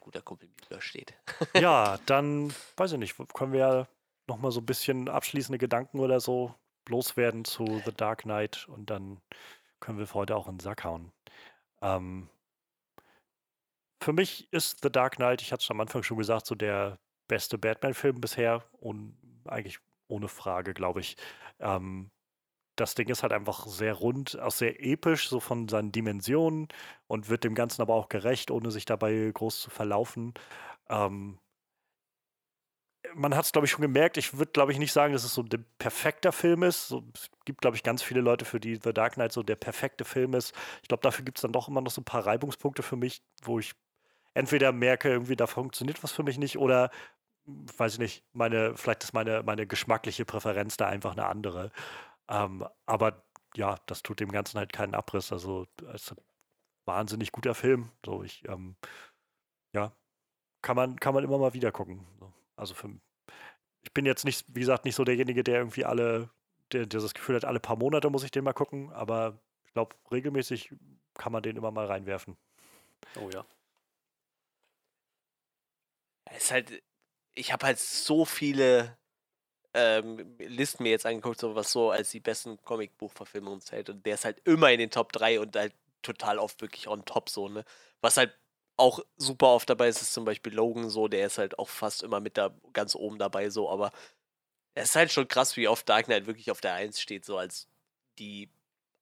guter 0.00 0.20
Kumpel 0.20 0.50
mir 0.68 0.82
steht. 0.82 1.14
ja, 1.54 1.98
dann, 2.04 2.52
weiß 2.76 2.92
ich 2.92 2.98
nicht, 2.98 3.16
können 3.32 3.54
wir 3.54 3.60
ja 3.60 3.88
nochmal 4.26 4.52
so 4.52 4.60
ein 4.60 4.66
bisschen 4.66 5.08
abschließende 5.08 5.56
Gedanken 5.56 5.98
oder 6.00 6.20
so 6.20 6.54
loswerden 6.86 7.46
zu 7.46 7.64
The 7.86 7.92
Dark 7.92 8.24
Knight 8.24 8.68
und 8.68 8.90
dann 8.90 9.22
können 9.80 9.98
wir 9.98 10.06
für 10.06 10.14
heute 10.14 10.36
auch 10.36 10.46
in 10.46 10.56
den 10.56 10.60
Sack 10.60 10.84
hauen. 10.84 11.10
Ähm, 11.80 12.28
für 14.02 14.12
mich 14.12 14.52
ist 14.52 14.82
The 14.82 14.92
Dark 14.92 15.16
Knight, 15.16 15.40
ich 15.40 15.52
hatte 15.52 15.62
es 15.62 15.70
am 15.70 15.80
Anfang 15.80 16.02
schon 16.02 16.18
gesagt, 16.18 16.44
so 16.44 16.54
der 16.54 16.98
beste 17.28 17.58
Batman-Film 17.58 18.20
bisher 18.20 18.64
und 18.72 19.16
eigentlich 19.46 19.78
ohne 20.08 20.28
Frage, 20.28 20.74
glaube 20.74 21.00
ich. 21.00 21.16
Ähm, 21.60 22.10
das 22.76 22.94
Ding 22.94 23.08
ist 23.08 23.22
halt 23.22 23.32
einfach 23.32 23.66
sehr 23.66 23.94
rund, 23.94 24.38
auch 24.38 24.50
sehr 24.50 24.84
episch, 24.84 25.28
so 25.28 25.40
von 25.40 25.68
seinen 25.68 25.92
Dimensionen 25.92 26.68
und 27.06 27.28
wird 27.28 27.44
dem 27.44 27.54
Ganzen 27.54 27.82
aber 27.82 27.94
auch 27.94 28.08
gerecht, 28.08 28.50
ohne 28.50 28.70
sich 28.70 28.84
dabei 28.84 29.30
groß 29.32 29.60
zu 29.60 29.70
verlaufen. 29.70 30.34
Ähm, 30.90 31.38
man 33.14 33.34
hat 33.34 33.44
es, 33.44 33.52
glaube 33.52 33.66
ich, 33.66 33.70
schon 33.70 33.82
gemerkt. 33.82 34.16
Ich 34.16 34.36
würde, 34.36 34.52
glaube 34.52 34.72
ich, 34.72 34.78
nicht 34.78 34.92
sagen, 34.92 35.12
dass 35.12 35.24
es 35.24 35.34
so 35.34 35.42
ein 35.42 35.66
perfekter 35.78 36.32
Film 36.32 36.62
ist. 36.62 36.88
So, 36.88 37.04
es 37.14 37.30
gibt, 37.44 37.60
glaube 37.60 37.76
ich, 37.76 37.82
ganz 37.82 38.02
viele 38.02 38.20
Leute, 38.20 38.44
für 38.44 38.60
die 38.60 38.78
The 38.82 38.92
Dark 38.92 39.14
Knight 39.14 39.32
so 39.32 39.42
der 39.42 39.56
perfekte 39.56 40.04
Film 40.04 40.34
ist. 40.34 40.54
Ich 40.82 40.88
glaube, 40.88 41.02
dafür 41.02 41.24
gibt 41.24 41.38
es 41.38 41.42
dann 41.42 41.52
doch 41.52 41.68
immer 41.68 41.80
noch 41.80 41.90
so 41.90 42.00
ein 42.00 42.04
paar 42.04 42.26
Reibungspunkte 42.26 42.82
für 42.82 42.96
mich, 42.96 43.22
wo 43.42 43.58
ich 43.58 43.72
entweder 44.34 44.72
merke, 44.72 45.08
irgendwie 45.08 45.36
da 45.36 45.46
funktioniert 45.46 46.02
was 46.02 46.12
für 46.12 46.22
mich 46.22 46.36
nicht 46.38 46.58
oder 46.58 46.90
weiß 47.46 47.94
ich 47.94 47.98
nicht, 47.98 48.24
meine, 48.32 48.76
vielleicht 48.76 49.04
ist 49.04 49.12
meine, 49.12 49.42
meine 49.42 49.66
geschmackliche 49.66 50.24
Präferenz 50.24 50.76
da 50.76 50.88
einfach 50.88 51.12
eine 51.12 51.26
andere. 51.26 51.70
Ähm, 52.28 52.66
aber 52.86 53.24
ja, 53.54 53.76
das 53.86 54.02
tut 54.02 54.20
dem 54.20 54.32
Ganzen 54.32 54.58
halt 54.58 54.72
keinen 54.72 54.94
Abriss. 54.94 55.32
Also 55.32 55.66
es 55.94 56.02
ist 56.02 56.12
ein 56.12 56.24
wahnsinnig 56.84 57.32
guter 57.32 57.54
Film. 57.54 57.90
So, 58.04 58.22
ich, 58.22 58.46
ähm, 58.48 58.76
ja, 59.72 59.92
kann 60.62 60.76
man, 60.76 60.98
kann 60.98 61.14
man 61.14 61.24
immer 61.24 61.38
mal 61.38 61.54
wieder 61.54 61.72
gucken. 61.72 62.06
So. 62.18 62.32
Also 62.56 62.74
für, 62.74 62.90
ich 63.82 63.92
bin 63.94 64.06
jetzt 64.06 64.24
nicht, 64.24 64.44
wie 64.54 64.60
gesagt, 64.60 64.84
nicht 64.84 64.96
so 64.96 65.04
derjenige, 65.04 65.44
der 65.44 65.58
irgendwie 65.58 65.84
alle, 65.84 66.30
der, 66.72 66.86
der 66.86 67.00
das 67.00 67.14
Gefühl 67.14 67.36
hat, 67.36 67.44
alle 67.44 67.60
paar 67.60 67.76
Monate 67.76 68.10
muss 68.10 68.24
ich 68.24 68.30
den 68.30 68.44
mal 68.44 68.52
gucken, 68.52 68.92
aber 68.92 69.38
ich 69.64 69.72
glaube, 69.72 69.94
regelmäßig 70.10 70.74
kann 71.14 71.32
man 71.32 71.42
den 71.42 71.56
immer 71.56 71.70
mal 71.70 71.86
reinwerfen. 71.86 72.36
Oh 73.16 73.30
ja. 73.32 73.46
Es 76.24 76.44
ist 76.44 76.50
halt, 76.50 76.82
ich 77.36 77.52
habe 77.52 77.66
halt 77.66 77.78
so 77.80 78.26
viele 78.26 78.98
ähm, 79.74 80.36
Listen 80.38 80.84
mir 80.84 80.90
jetzt 80.90 81.06
angeguckt, 81.06 81.40
so 81.40 81.54
was 81.56 81.72
so 81.72 81.90
als 81.90 82.10
die 82.10 82.20
besten 82.20 82.60
Comicbuchverfilmungen 82.62 83.60
zählt. 83.62 83.90
Und 83.90 84.06
der 84.06 84.14
ist 84.14 84.24
halt 84.26 84.40
immer 84.46 84.70
in 84.72 84.78
den 84.80 84.90
Top 84.90 85.12
3 85.12 85.40
und 85.40 85.56
halt 85.56 85.74
total 86.02 86.38
oft 86.38 86.60
wirklich 86.62 86.88
on 86.88 87.04
top 87.06 87.30
so, 87.30 87.48
ne? 87.48 87.64
Was 88.02 88.16
halt 88.18 88.34
auch 88.78 89.00
super 89.18 89.48
oft 89.48 89.70
dabei 89.70 89.88
ist, 89.88 90.02
ist 90.02 90.14
zum 90.14 90.24
Beispiel 90.24 90.54
Logan 90.54 90.90
so, 90.90 91.08
der 91.08 91.26
ist 91.26 91.38
halt 91.38 91.58
auch 91.58 91.68
fast 91.70 92.02
immer 92.02 92.20
mit 92.20 92.38
da 92.38 92.54
ganz 92.74 92.94
oben 92.96 93.18
dabei 93.18 93.50
so, 93.50 93.70
aber 93.70 93.92
es 94.74 94.90
ist 94.90 94.96
halt 94.96 95.12
schon 95.12 95.28
krass, 95.28 95.56
wie 95.56 95.68
oft 95.68 95.88
Dark 95.88 96.06
Knight 96.06 96.26
wirklich 96.26 96.50
auf 96.50 96.60
der 96.60 96.74
1 96.74 97.00
steht, 97.00 97.24
so 97.24 97.38
als 97.38 97.68
die 98.18 98.50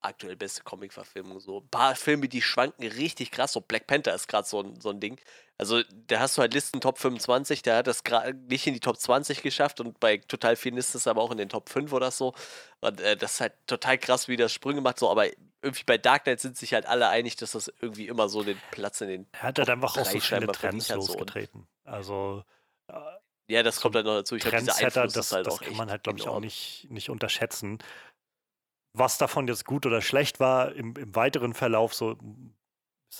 aktuell 0.04 0.36
beste 0.36 0.62
Comic-Verfilmung. 0.62 1.40
So 1.40 1.60
ein 1.60 1.68
paar 1.68 1.94
Filme, 1.94 2.28
die 2.28 2.42
schwanken 2.42 2.86
richtig 2.86 3.30
krass. 3.30 3.52
So 3.52 3.60
Black 3.60 3.86
Panther 3.86 4.14
ist 4.14 4.28
gerade 4.28 4.46
so, 4.46 4.60
ein, 4.60 4.80
so 4.80 4.90
ein 4.90 5.00
Ding. 5.00 5.18
Also, 5.56 5.82
da 6.08 6.20
hast 6.20 6.36
du 6.36 6.42
halt 6.42 6.52
Listen 6.52 6.80
Top 6.80 6.98
25, 6.98 7.62
der 7.62 7.76
hat 7.76 7.86
das 7.86 8.02
gerade 8.02 8.34
nicht 8.34 8.66
in 8.66 8.74
die 8.74 8.80
Top 8.80 8.98
20 8.98 9.40
geschafft 9.42 9.80
und 9.80 10.00
bei 10.00 10.16
Total 10.16 10.56
Film 10.56 10.76
ist 10.76 10.94
es 10.96 11.06
aber 11.06 11.22
auch 11.22 11.30
in 11.30 11.38
den 11.38 11.48
Top 11.48 11.68
5 11.68 11.92
oder 11.92 12.10
so. 12.10 12.34
Und 12.80 13.00
äh, 13.00 13.16
das 13.16 13.34
ist 13.34 13.40
halt 13.40 13.52
total 13.66 13.98
krass, 13.98 14.26
wie 14.26 14.36
das 14.36 14.52
Sprünge 14.52 14.80
macht. 14.80 14.98
So, 14.98 15.10
aber 15.10 15.26
irgendwie 15.62 15.84
bei 15.86 15.96
Dark 15.96 16.24
Knight 16.24 16.40
sind 16.40 16.56
sich 16.56 16.74
halt 16.74 16.86
alle 16.86 17.08
einig, 17.08 17.36
dass 17.36 17.52
das 17.52 17.72
irgendwie 17.80 18.08
immer 18.08 18.28
so 18.28 18.42
den 18.42 18.60
Platz 18.72 19.00
in 19.00 19.08
den. 19.08 19.26
Er 19.32 19.42
hat 19.42 19.58
halt 19.58 19.70
einfach 19.70 19.96
auch 19.96 20.04
so 20.04 20.18
viele 20.18 20.46
Trends 20.48 20.88
losgetreten. 20.88 21.68
Also. 21.84 22.44
Äh, 22.88 22.94
ja, 23.46 23.62
das 23.62 23.80
kommt 23.80 23.94
halt 23.94 24.06
noch 24.06 24.14
dazu. 24.14 24.36
Ich 24.36 24.42
glaube, 24.42 24.58
dieser 24.58 24.76
Einfluss 24.76 25.12
das, 25.12 25.32
halt 25.32 25.46
das 25.46 25.60
kann 25.60 25.76
man 25.76 25.90
halt, 25.90 26.02
glaube 26.02 26.18
ich, 26.18 26.26
auch 26.26 26.40
nicht, 26.40 26.86
nicht 26.90 27.10
unterschätzen 27.10 27.78
was 28.94 29.18
davon 29.18 29.48
jetzt 29.48 29.64
gut 29.66 29.84
oder 29.86 30.00
schlecht 30.00 30.40
war 30.40 30.72
im, 30.72 30.94
im 30.96 31.14
weiteren 31.14 31.52
Verlauf, 31.52 31.94
so 31.94 32.16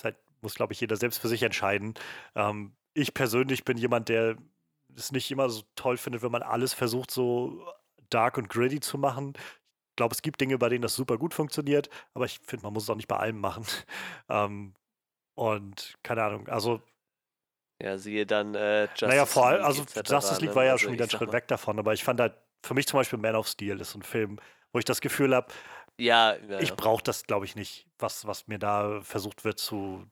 halt, 0.03 0.17
muss, 0.41 0.55
glaube 0.55 0.73
ich, 0.73 0.81
jeder 0.81 0.95
selbst 0.95 1.19
für 1.19 1.27
sich 1.27 1.43
entscheiden. 1.43 1.93
Ähm, 2.33 2.75
ich 2.93 3.13
persönlich 3.13 3.65
bin 3.65 3.77
jemand, 3.77 4.09
der 4.09 4.37
es 4.95 5.11
nicht 5.11 5.29
immer 5.31 5.49
so 5.49 5.63
toll 5.75 5.97
findet, 5.97 6.21
wenn 6.23 6.31
man 6.31 6.43
alles 6.43 6.73
versucht, 6.73 7.11
so 7.11 7.65
dark 8.09 8.37
und 8.37 8.49
gritty 8.49 8.79
zu 8.79 8.97
machen. 8.97 9.33
Ich 9.35 9.95
glaube, 9.97 10.13
es 10.13 10.21
gibt 10.21 10.41
Dinge, 10.41 10.57
bei 10.57 10.69
denen 10.69 10.81
das 10.81 10.95
super 10.95 11.17
gut 11.17 11.33
funktioniert, 11.33 11.89
aber 12.13 12.25
ich 12.25 12.39
finde, 12.39 12.63
man 12.63 12.73
muss 12.73 12.83
es 12.83 12.89
auch 12.89 12.95
nicht 12.95 13.07
bei 13.07 13.17
allem 13.17 13.39
machen. 13.39 13.65
ähm, 14.29 14.73
und 15.35 15.97
keine 16.03 16.23
Ahnung, 16.23 16.47
also 16.47 16.81
ja, 17.81 17.97
siehe 17.97 18.25
dann 18.25 18.55
äh, 18.55 18.83
Justice 18.85 19.07
Naja, 19.07 19.25
vor 19.25 19.47
allem, 19.47 19.63
also 19.63 19.83
Justice 19.83 20.39
League 20.39 20.51
ne? 20.51 20.55
war 20.55 20.65
ja 20.65 20.71
also 20.73 20.85
schon 20.85 20.93
wieder 20.93 21.05
ein 21.05 21.09
Schritt 21.09 21.31
weg 21.31 21.47
davon, 21.47 21.77
aber 21.79 21.93
ich 21.93 22.03
fand 22.03 22.19
halt, 22.19 22.33
für 22.63 22.73
mich 22.73 22.87
zum 22.87 22.99
Beispiel 22.99 23.19
Man 23.19 23.35
of 23.35 23.47
Steel 23.47 23.79
ist 23.79 23.95
ein 23.95 24.01
Film, 24.01 24.39
wo 24.71 24.79
ich 24.79 24.85
das 24.85 25.01
Gefühl 25.01 25.35
habe, 25.35 25.47
ja, 25.97 26.35
ja, 26.35 26.59
ich 26.59 26.73
brauche 26.73 27.03
das, 27.03 27.23
glaube 27.23 27.45
ich, 27.45 27.55
nicht, 27.55 27.87
was, 27.99 28.27
was 28.27 28.47
mir 28.47 28.59
da 28.59 28.99
versucht 29.01 29.45
wird 29.45 29.59
zu 29.59 30.05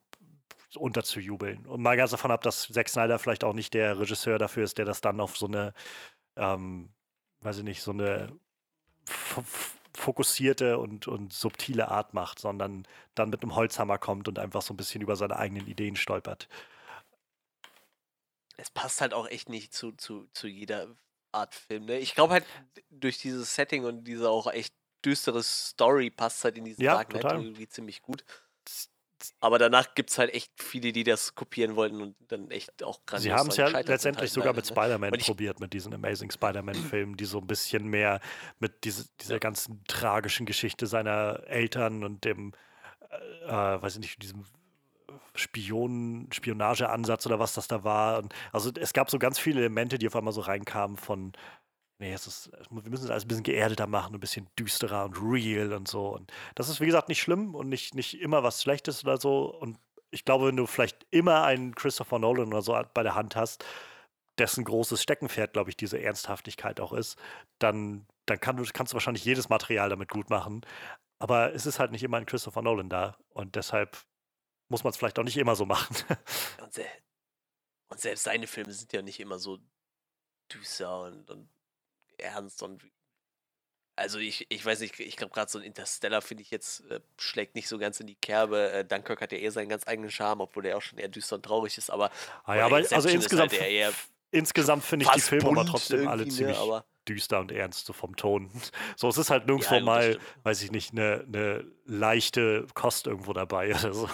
unterzujubeln. 0.75 1.65
Und 1.65 1.81
mal 1.81 1.97
ganz 1.97 2.11
davon 2.11 2.31
ab, 2.31 2.41
dass 2.41 2.67
Zack 2.67 2.89
Snyder 2.89 3.19
vielleicht 3.19 3.43
auch 3.43 3.53
nicht 3.53 3.73
der 3.73 3.99
Regisseur 3.99 4.39
dafür 4.39 4.63
ist, 4.63 4.77
der 4.77 4.85
das 4.85 5.01
dann 5.01 5.19
auf 5.19 5.37
so 5.37 5.47
eine, 5.47 5.73
ähm, 6.35 6.89
weiß 7.41 7.59
ich 7.59 7.63
nicht, 7.63 7.81
so 7.81 7.91
eine 7.91 8.31
fokussierte 9.93 10.79
und, 10.79 11.07
und 11.07 11.33
subtile 11.33 11.89
Art 11.89 12.13
macht, 12.13 12.39
sondern 12.39 12.87
dann 13.15 13.29
mit 13.29 13.43
einem 13.43 13.55
Holzhammer 13.55 13.97
kommt 13.97 14.27
und 14.27 14.39
einfach 14.39 14.61
so 14.61 14.73
ein 14.73 14.77
bisschen 14.77 15.01
über 15.01 15.15
seine 15.15 15.35
eigenen 15.35 15.67
Ideen 15.67 15.95
stolpert. 15.95 16.47
Es 18.57 18.69
passt 18.69 19.01
halt 19.01 19.13
auch 19.13 19.27
echt 19.27 19.49
nicht 19.49 19.73
zu, 19.73 19.91
zu, 19.93 20.27
zu 20.33 20.47
jeder 20.47 20.87
Art 21.31 21.55
Film. 21.55 21.85
Ne? 21.85 21.99
Ich 21.99 22.15
glaube 22.15 22.33
halt, 22.33 22.45
durch 22.89 23.17
dieses 23.17 23.55
Setting 23.55 23.85
und 23.85 24.03
diese 24.03 24.29
auch 24.29 24.47
echt 24.47 24.73
düstere 25.03 25.43
Story 25.43 26.09
passt 26.09 26.43
halt 26.43 26.57
in 26.57 26.65
diesen 26.65 26.81
ja, 26.81 26.93
Dark 26.93 27.09
Knight 27.09 27.25
irgendwie 27.25 27.67
ziemlich 27.67 28.01
gut. 28.01 28.23
Aber 29.39 29.57
danach 29.57 29.95
gibt 29.95 30.09
es 30.09 30.17
halt 30.17 30.33
echt 30.33 30.51
viele, 30.61 30.91
die 30.91 31.05
das 31.05 31.33
kopieren 31.33 31.77
wollten 31.77 32.01
und 32.01 32.15
dann 32.27 32.51
echt 32.51 32.83
auch 32.83 33.05
gerade. 33.05 33.23
Sie 33.23 33.31
haben 33.31 33.49
es 33.49 33.55
ja 33.57 33.67
letztendlich 33.67 34.21
halt 34.21 34.31
sogar 34.31 34.53
mit 34.53 34.65
ne? 34.65 34.71
Spider-Man 34.71 35.11
probiert, 35.11 35.59
mit 35.61 35.71
diesen 35.71 35.93
Amazing 35.93 36.29
Spider-Man-Filmen, 36.29 37.15
die 37.15 37.25
so 37.25 37.39
ein 37.39 37.47
bisschen 37.47 37.87
mehr 37.87 38.19
mit 38.59 38.83
diese, 38.83 39.05
dieser 39.21 39.39
ganzen 39.39 39.81
tragischen 39.87 40.45
Geschichte 40.45 40.87
seiner 40.87 41.41
Eltern 41.45 42.03
und 42.03 42.25
dem, 42.25 42.51
äh, 43.09 43.45
äh 43.45 43.81
weiß 43.81 43.93
ich 43.93 44.01
nicht, 44.01 44.21
diesem 44.21 44.45
Spion, 45.35 46.27
Spionageansatz 46.31 47.25
oder 47.25 47.39
was 47.39 47.53
das 47.53 47.67
da 47.67 47.83
war. 47.83 48.19
Und 48.19 48.33
also 48.51 48.71
es 48.79 48.93
gab 48.93 49.09
so 49.09 49.19
ganz 49.19 49.39
viele 49.39 49.59
Elemente, 49.59 49.97
die 49.97 50.07
auf 50.07 50.15
einmal 50.15 50.33
so 50.33 50.41
reinkamen 50.41 50.97
von, 50.97 51.33
nee, 51.99 52.13
es 52.13 52.27
ist, 52.27 52.51
wir 52.69 52.89
müssen 52.89 53.05
es 53.05 53.09
alles 53.09 53.25
ein 53.25 53.27
bisschen 53.29 53.43
geerdeter 53.43 53.87
machen, 53.87 54.15
ein 54.15 54.19
bisschen 54.19 54.47
düsterer 54.59 55.05
und 55.05 55.17
real 55.21 55.73
und 55.73 55.87
so. 55.87 56.07
Und 56.07 56.31
das 56.55 56.69
ist, 56.69 56.81
wie 56.81 56.85
gesagt, 56.85 57.09
nicht 57.09 57.21
schlimm 57.21 57.55
und 57.55 57.69
nicht, 57.69 57.95
nicht 57.95 58.19
immer 58.21 58.43
was 58.43 58.61
Schlechtes 58.61 59.03
oder 59.03 59.17
so. 59.17 59.45
Und 59.45 59.77
ich 60.11 60.25
glaube, 60.25 60.47
wenn 60.47 60.57
du 60.57 60.67
vielleicht 60.67 61.05
immer 61.11 61.43
einen 61.43 61.75
Christopher 61.75 62.19
Nolan 62.19 62.47
oder 62.47 62.61
so 62.61 62.79
bei 62.93 63.03
der 63.03 63.15
Hand 63.15 63.35
hast, 63.35 63.65
dessen 64.37 64.63
großes 64.63 65.01
Steckenpferd, 65.01 65.53
glaube 65.53 65.69
ich, 65.69 65.77
diese 65.77 66.01
Ernsthaftigkeit 66.01 66.79
auch 66.79 66.93
ist, 66.93 67.17
dann, 67.59 68.05
dann 68.25 68.39
kann 68.39 68.63
kannst 68.73 68.93
du 68.93 68.95
wahrscheinlich 68.95 69.25
jedes 69.25 69.49
Material 69.49 69.89
damit 69.89 70.09
gut 70.09 70.29
machen. 70.29 70.61
Aber 71.19 71.53
es 71.53 71.65
ist 71.65 71.79
halt 71.79 71.91
nicht 71.91 72.03
immer 72.03 72.17
ein 72.17 72.25
Christopher 72.25 72.61
Nolan 72.61 72.89
da. 72.89 73.15
Und 73.29 73.55
deshalb 73.55 73.97
muss 74.69 74.83
man 74.83 74.91
es 74.91 74.97
vielleicht 74.97 75.19
auch 75.19 75.23
nicht 75.23 75.37
immer 75.37 75.55
so 75.55 75.65
machen. 75.65 75.95
und, 76.61 76.73
se 76.73 76.85
und, 77.89 77.99
selbst 77.99 78.23
seine 78.23 78.47
Filme 78.47 78.71
sind 78.73 78.91
ja 78.93 79.01
nicht 79.01 79.19
immer 79.19 79.39
so 79.39 79.59
düster 80.51 81.03
und, 81.03 81.29
und 81.29 81.49
ernst 82.17 82.63
und 82.63 82.83
also 83.95 84.17
ich, 84.17 84.47
ich 84.49 84.65
weiß 84.65 84.79
nicht, 84.79 84.99
ich 84.99 85.17
glaube 85.17 85.33
gerade 85.33 85.51
so 85.51 85.59
ein 85.59 85.63
Interstellar 85.63 86.21
finde 86.21 86.41
ich 86.41 86.49
jetzt 86.49 86.81
äh, 86.89 86.99
schlägt 87.17 87.53
nicht 87.53 87.67
so 87.67 87.77
ganz 87.77 87.99
in 87.99 88.07
die 88.07 88.15
Kerbe. 88.15 88.71
Äh, 88.71 88.85
Dunkirk 88.85 89.21
hat 89.21 89.31
ja 89.31 89.37
eher 89.37 89.51
seinen 89.51 89.69
ganz 89.69 89.87
eigenen 89.87 90.09
Charme, 90.09 90.41
obwohl 90.41 90.65
er 90.65 90.77
auch 90.77 90.81
schon 90.81 90.97
eher 90.97 91.09
düster 91.09 91.35
und 91.35 91.43
traurig 91.43 91.77
ist, 91.77 91.91
aber, 91.91 92.09
ah 92.43 92.55
ja, 92.55 92.65
aber 92.65 92.77
also 92.77 93.07
insgesamt, 93.07 93.51
halt 93.51 93.93
insgesamt 94.33 94.83
finde 94.83 95.05
ich 95.05 95.11
die 95.11 95.21
Filme 95.21 95.49
aber 95.49 95.65
trotzdem 95.65 96.07
alle 96.07 96.25
ne, 96.25 96.31
ziemlich 96.31 96.59
ne, 96.59 96.83
düster 97.07 97.39
und 97.39 97.51
ernst, 97.51 97.85
so 97.85 97.93
vom 97.93 98.15
Ton. 98.15 98.49
So, 98.95 99.07
es 99.07 99.17
ist 99.17 99.29
halt 99.29 99.45
nirgendwo 99.47 99.75
ja, 99.75 99.81
mal, 99.81 100.19
weiß 100.43 100.61
ich 100.63 100.71
nicht, 100.71 100.91
eine, 100.91 101.25
eine 101.27 101.65
leichte 101.85 102.67
Kost 102.73 103.07
irgendwo 103.07 103.33
dabei 103.33 103.69
oder 103.79 103.93
so. 103.93 104.09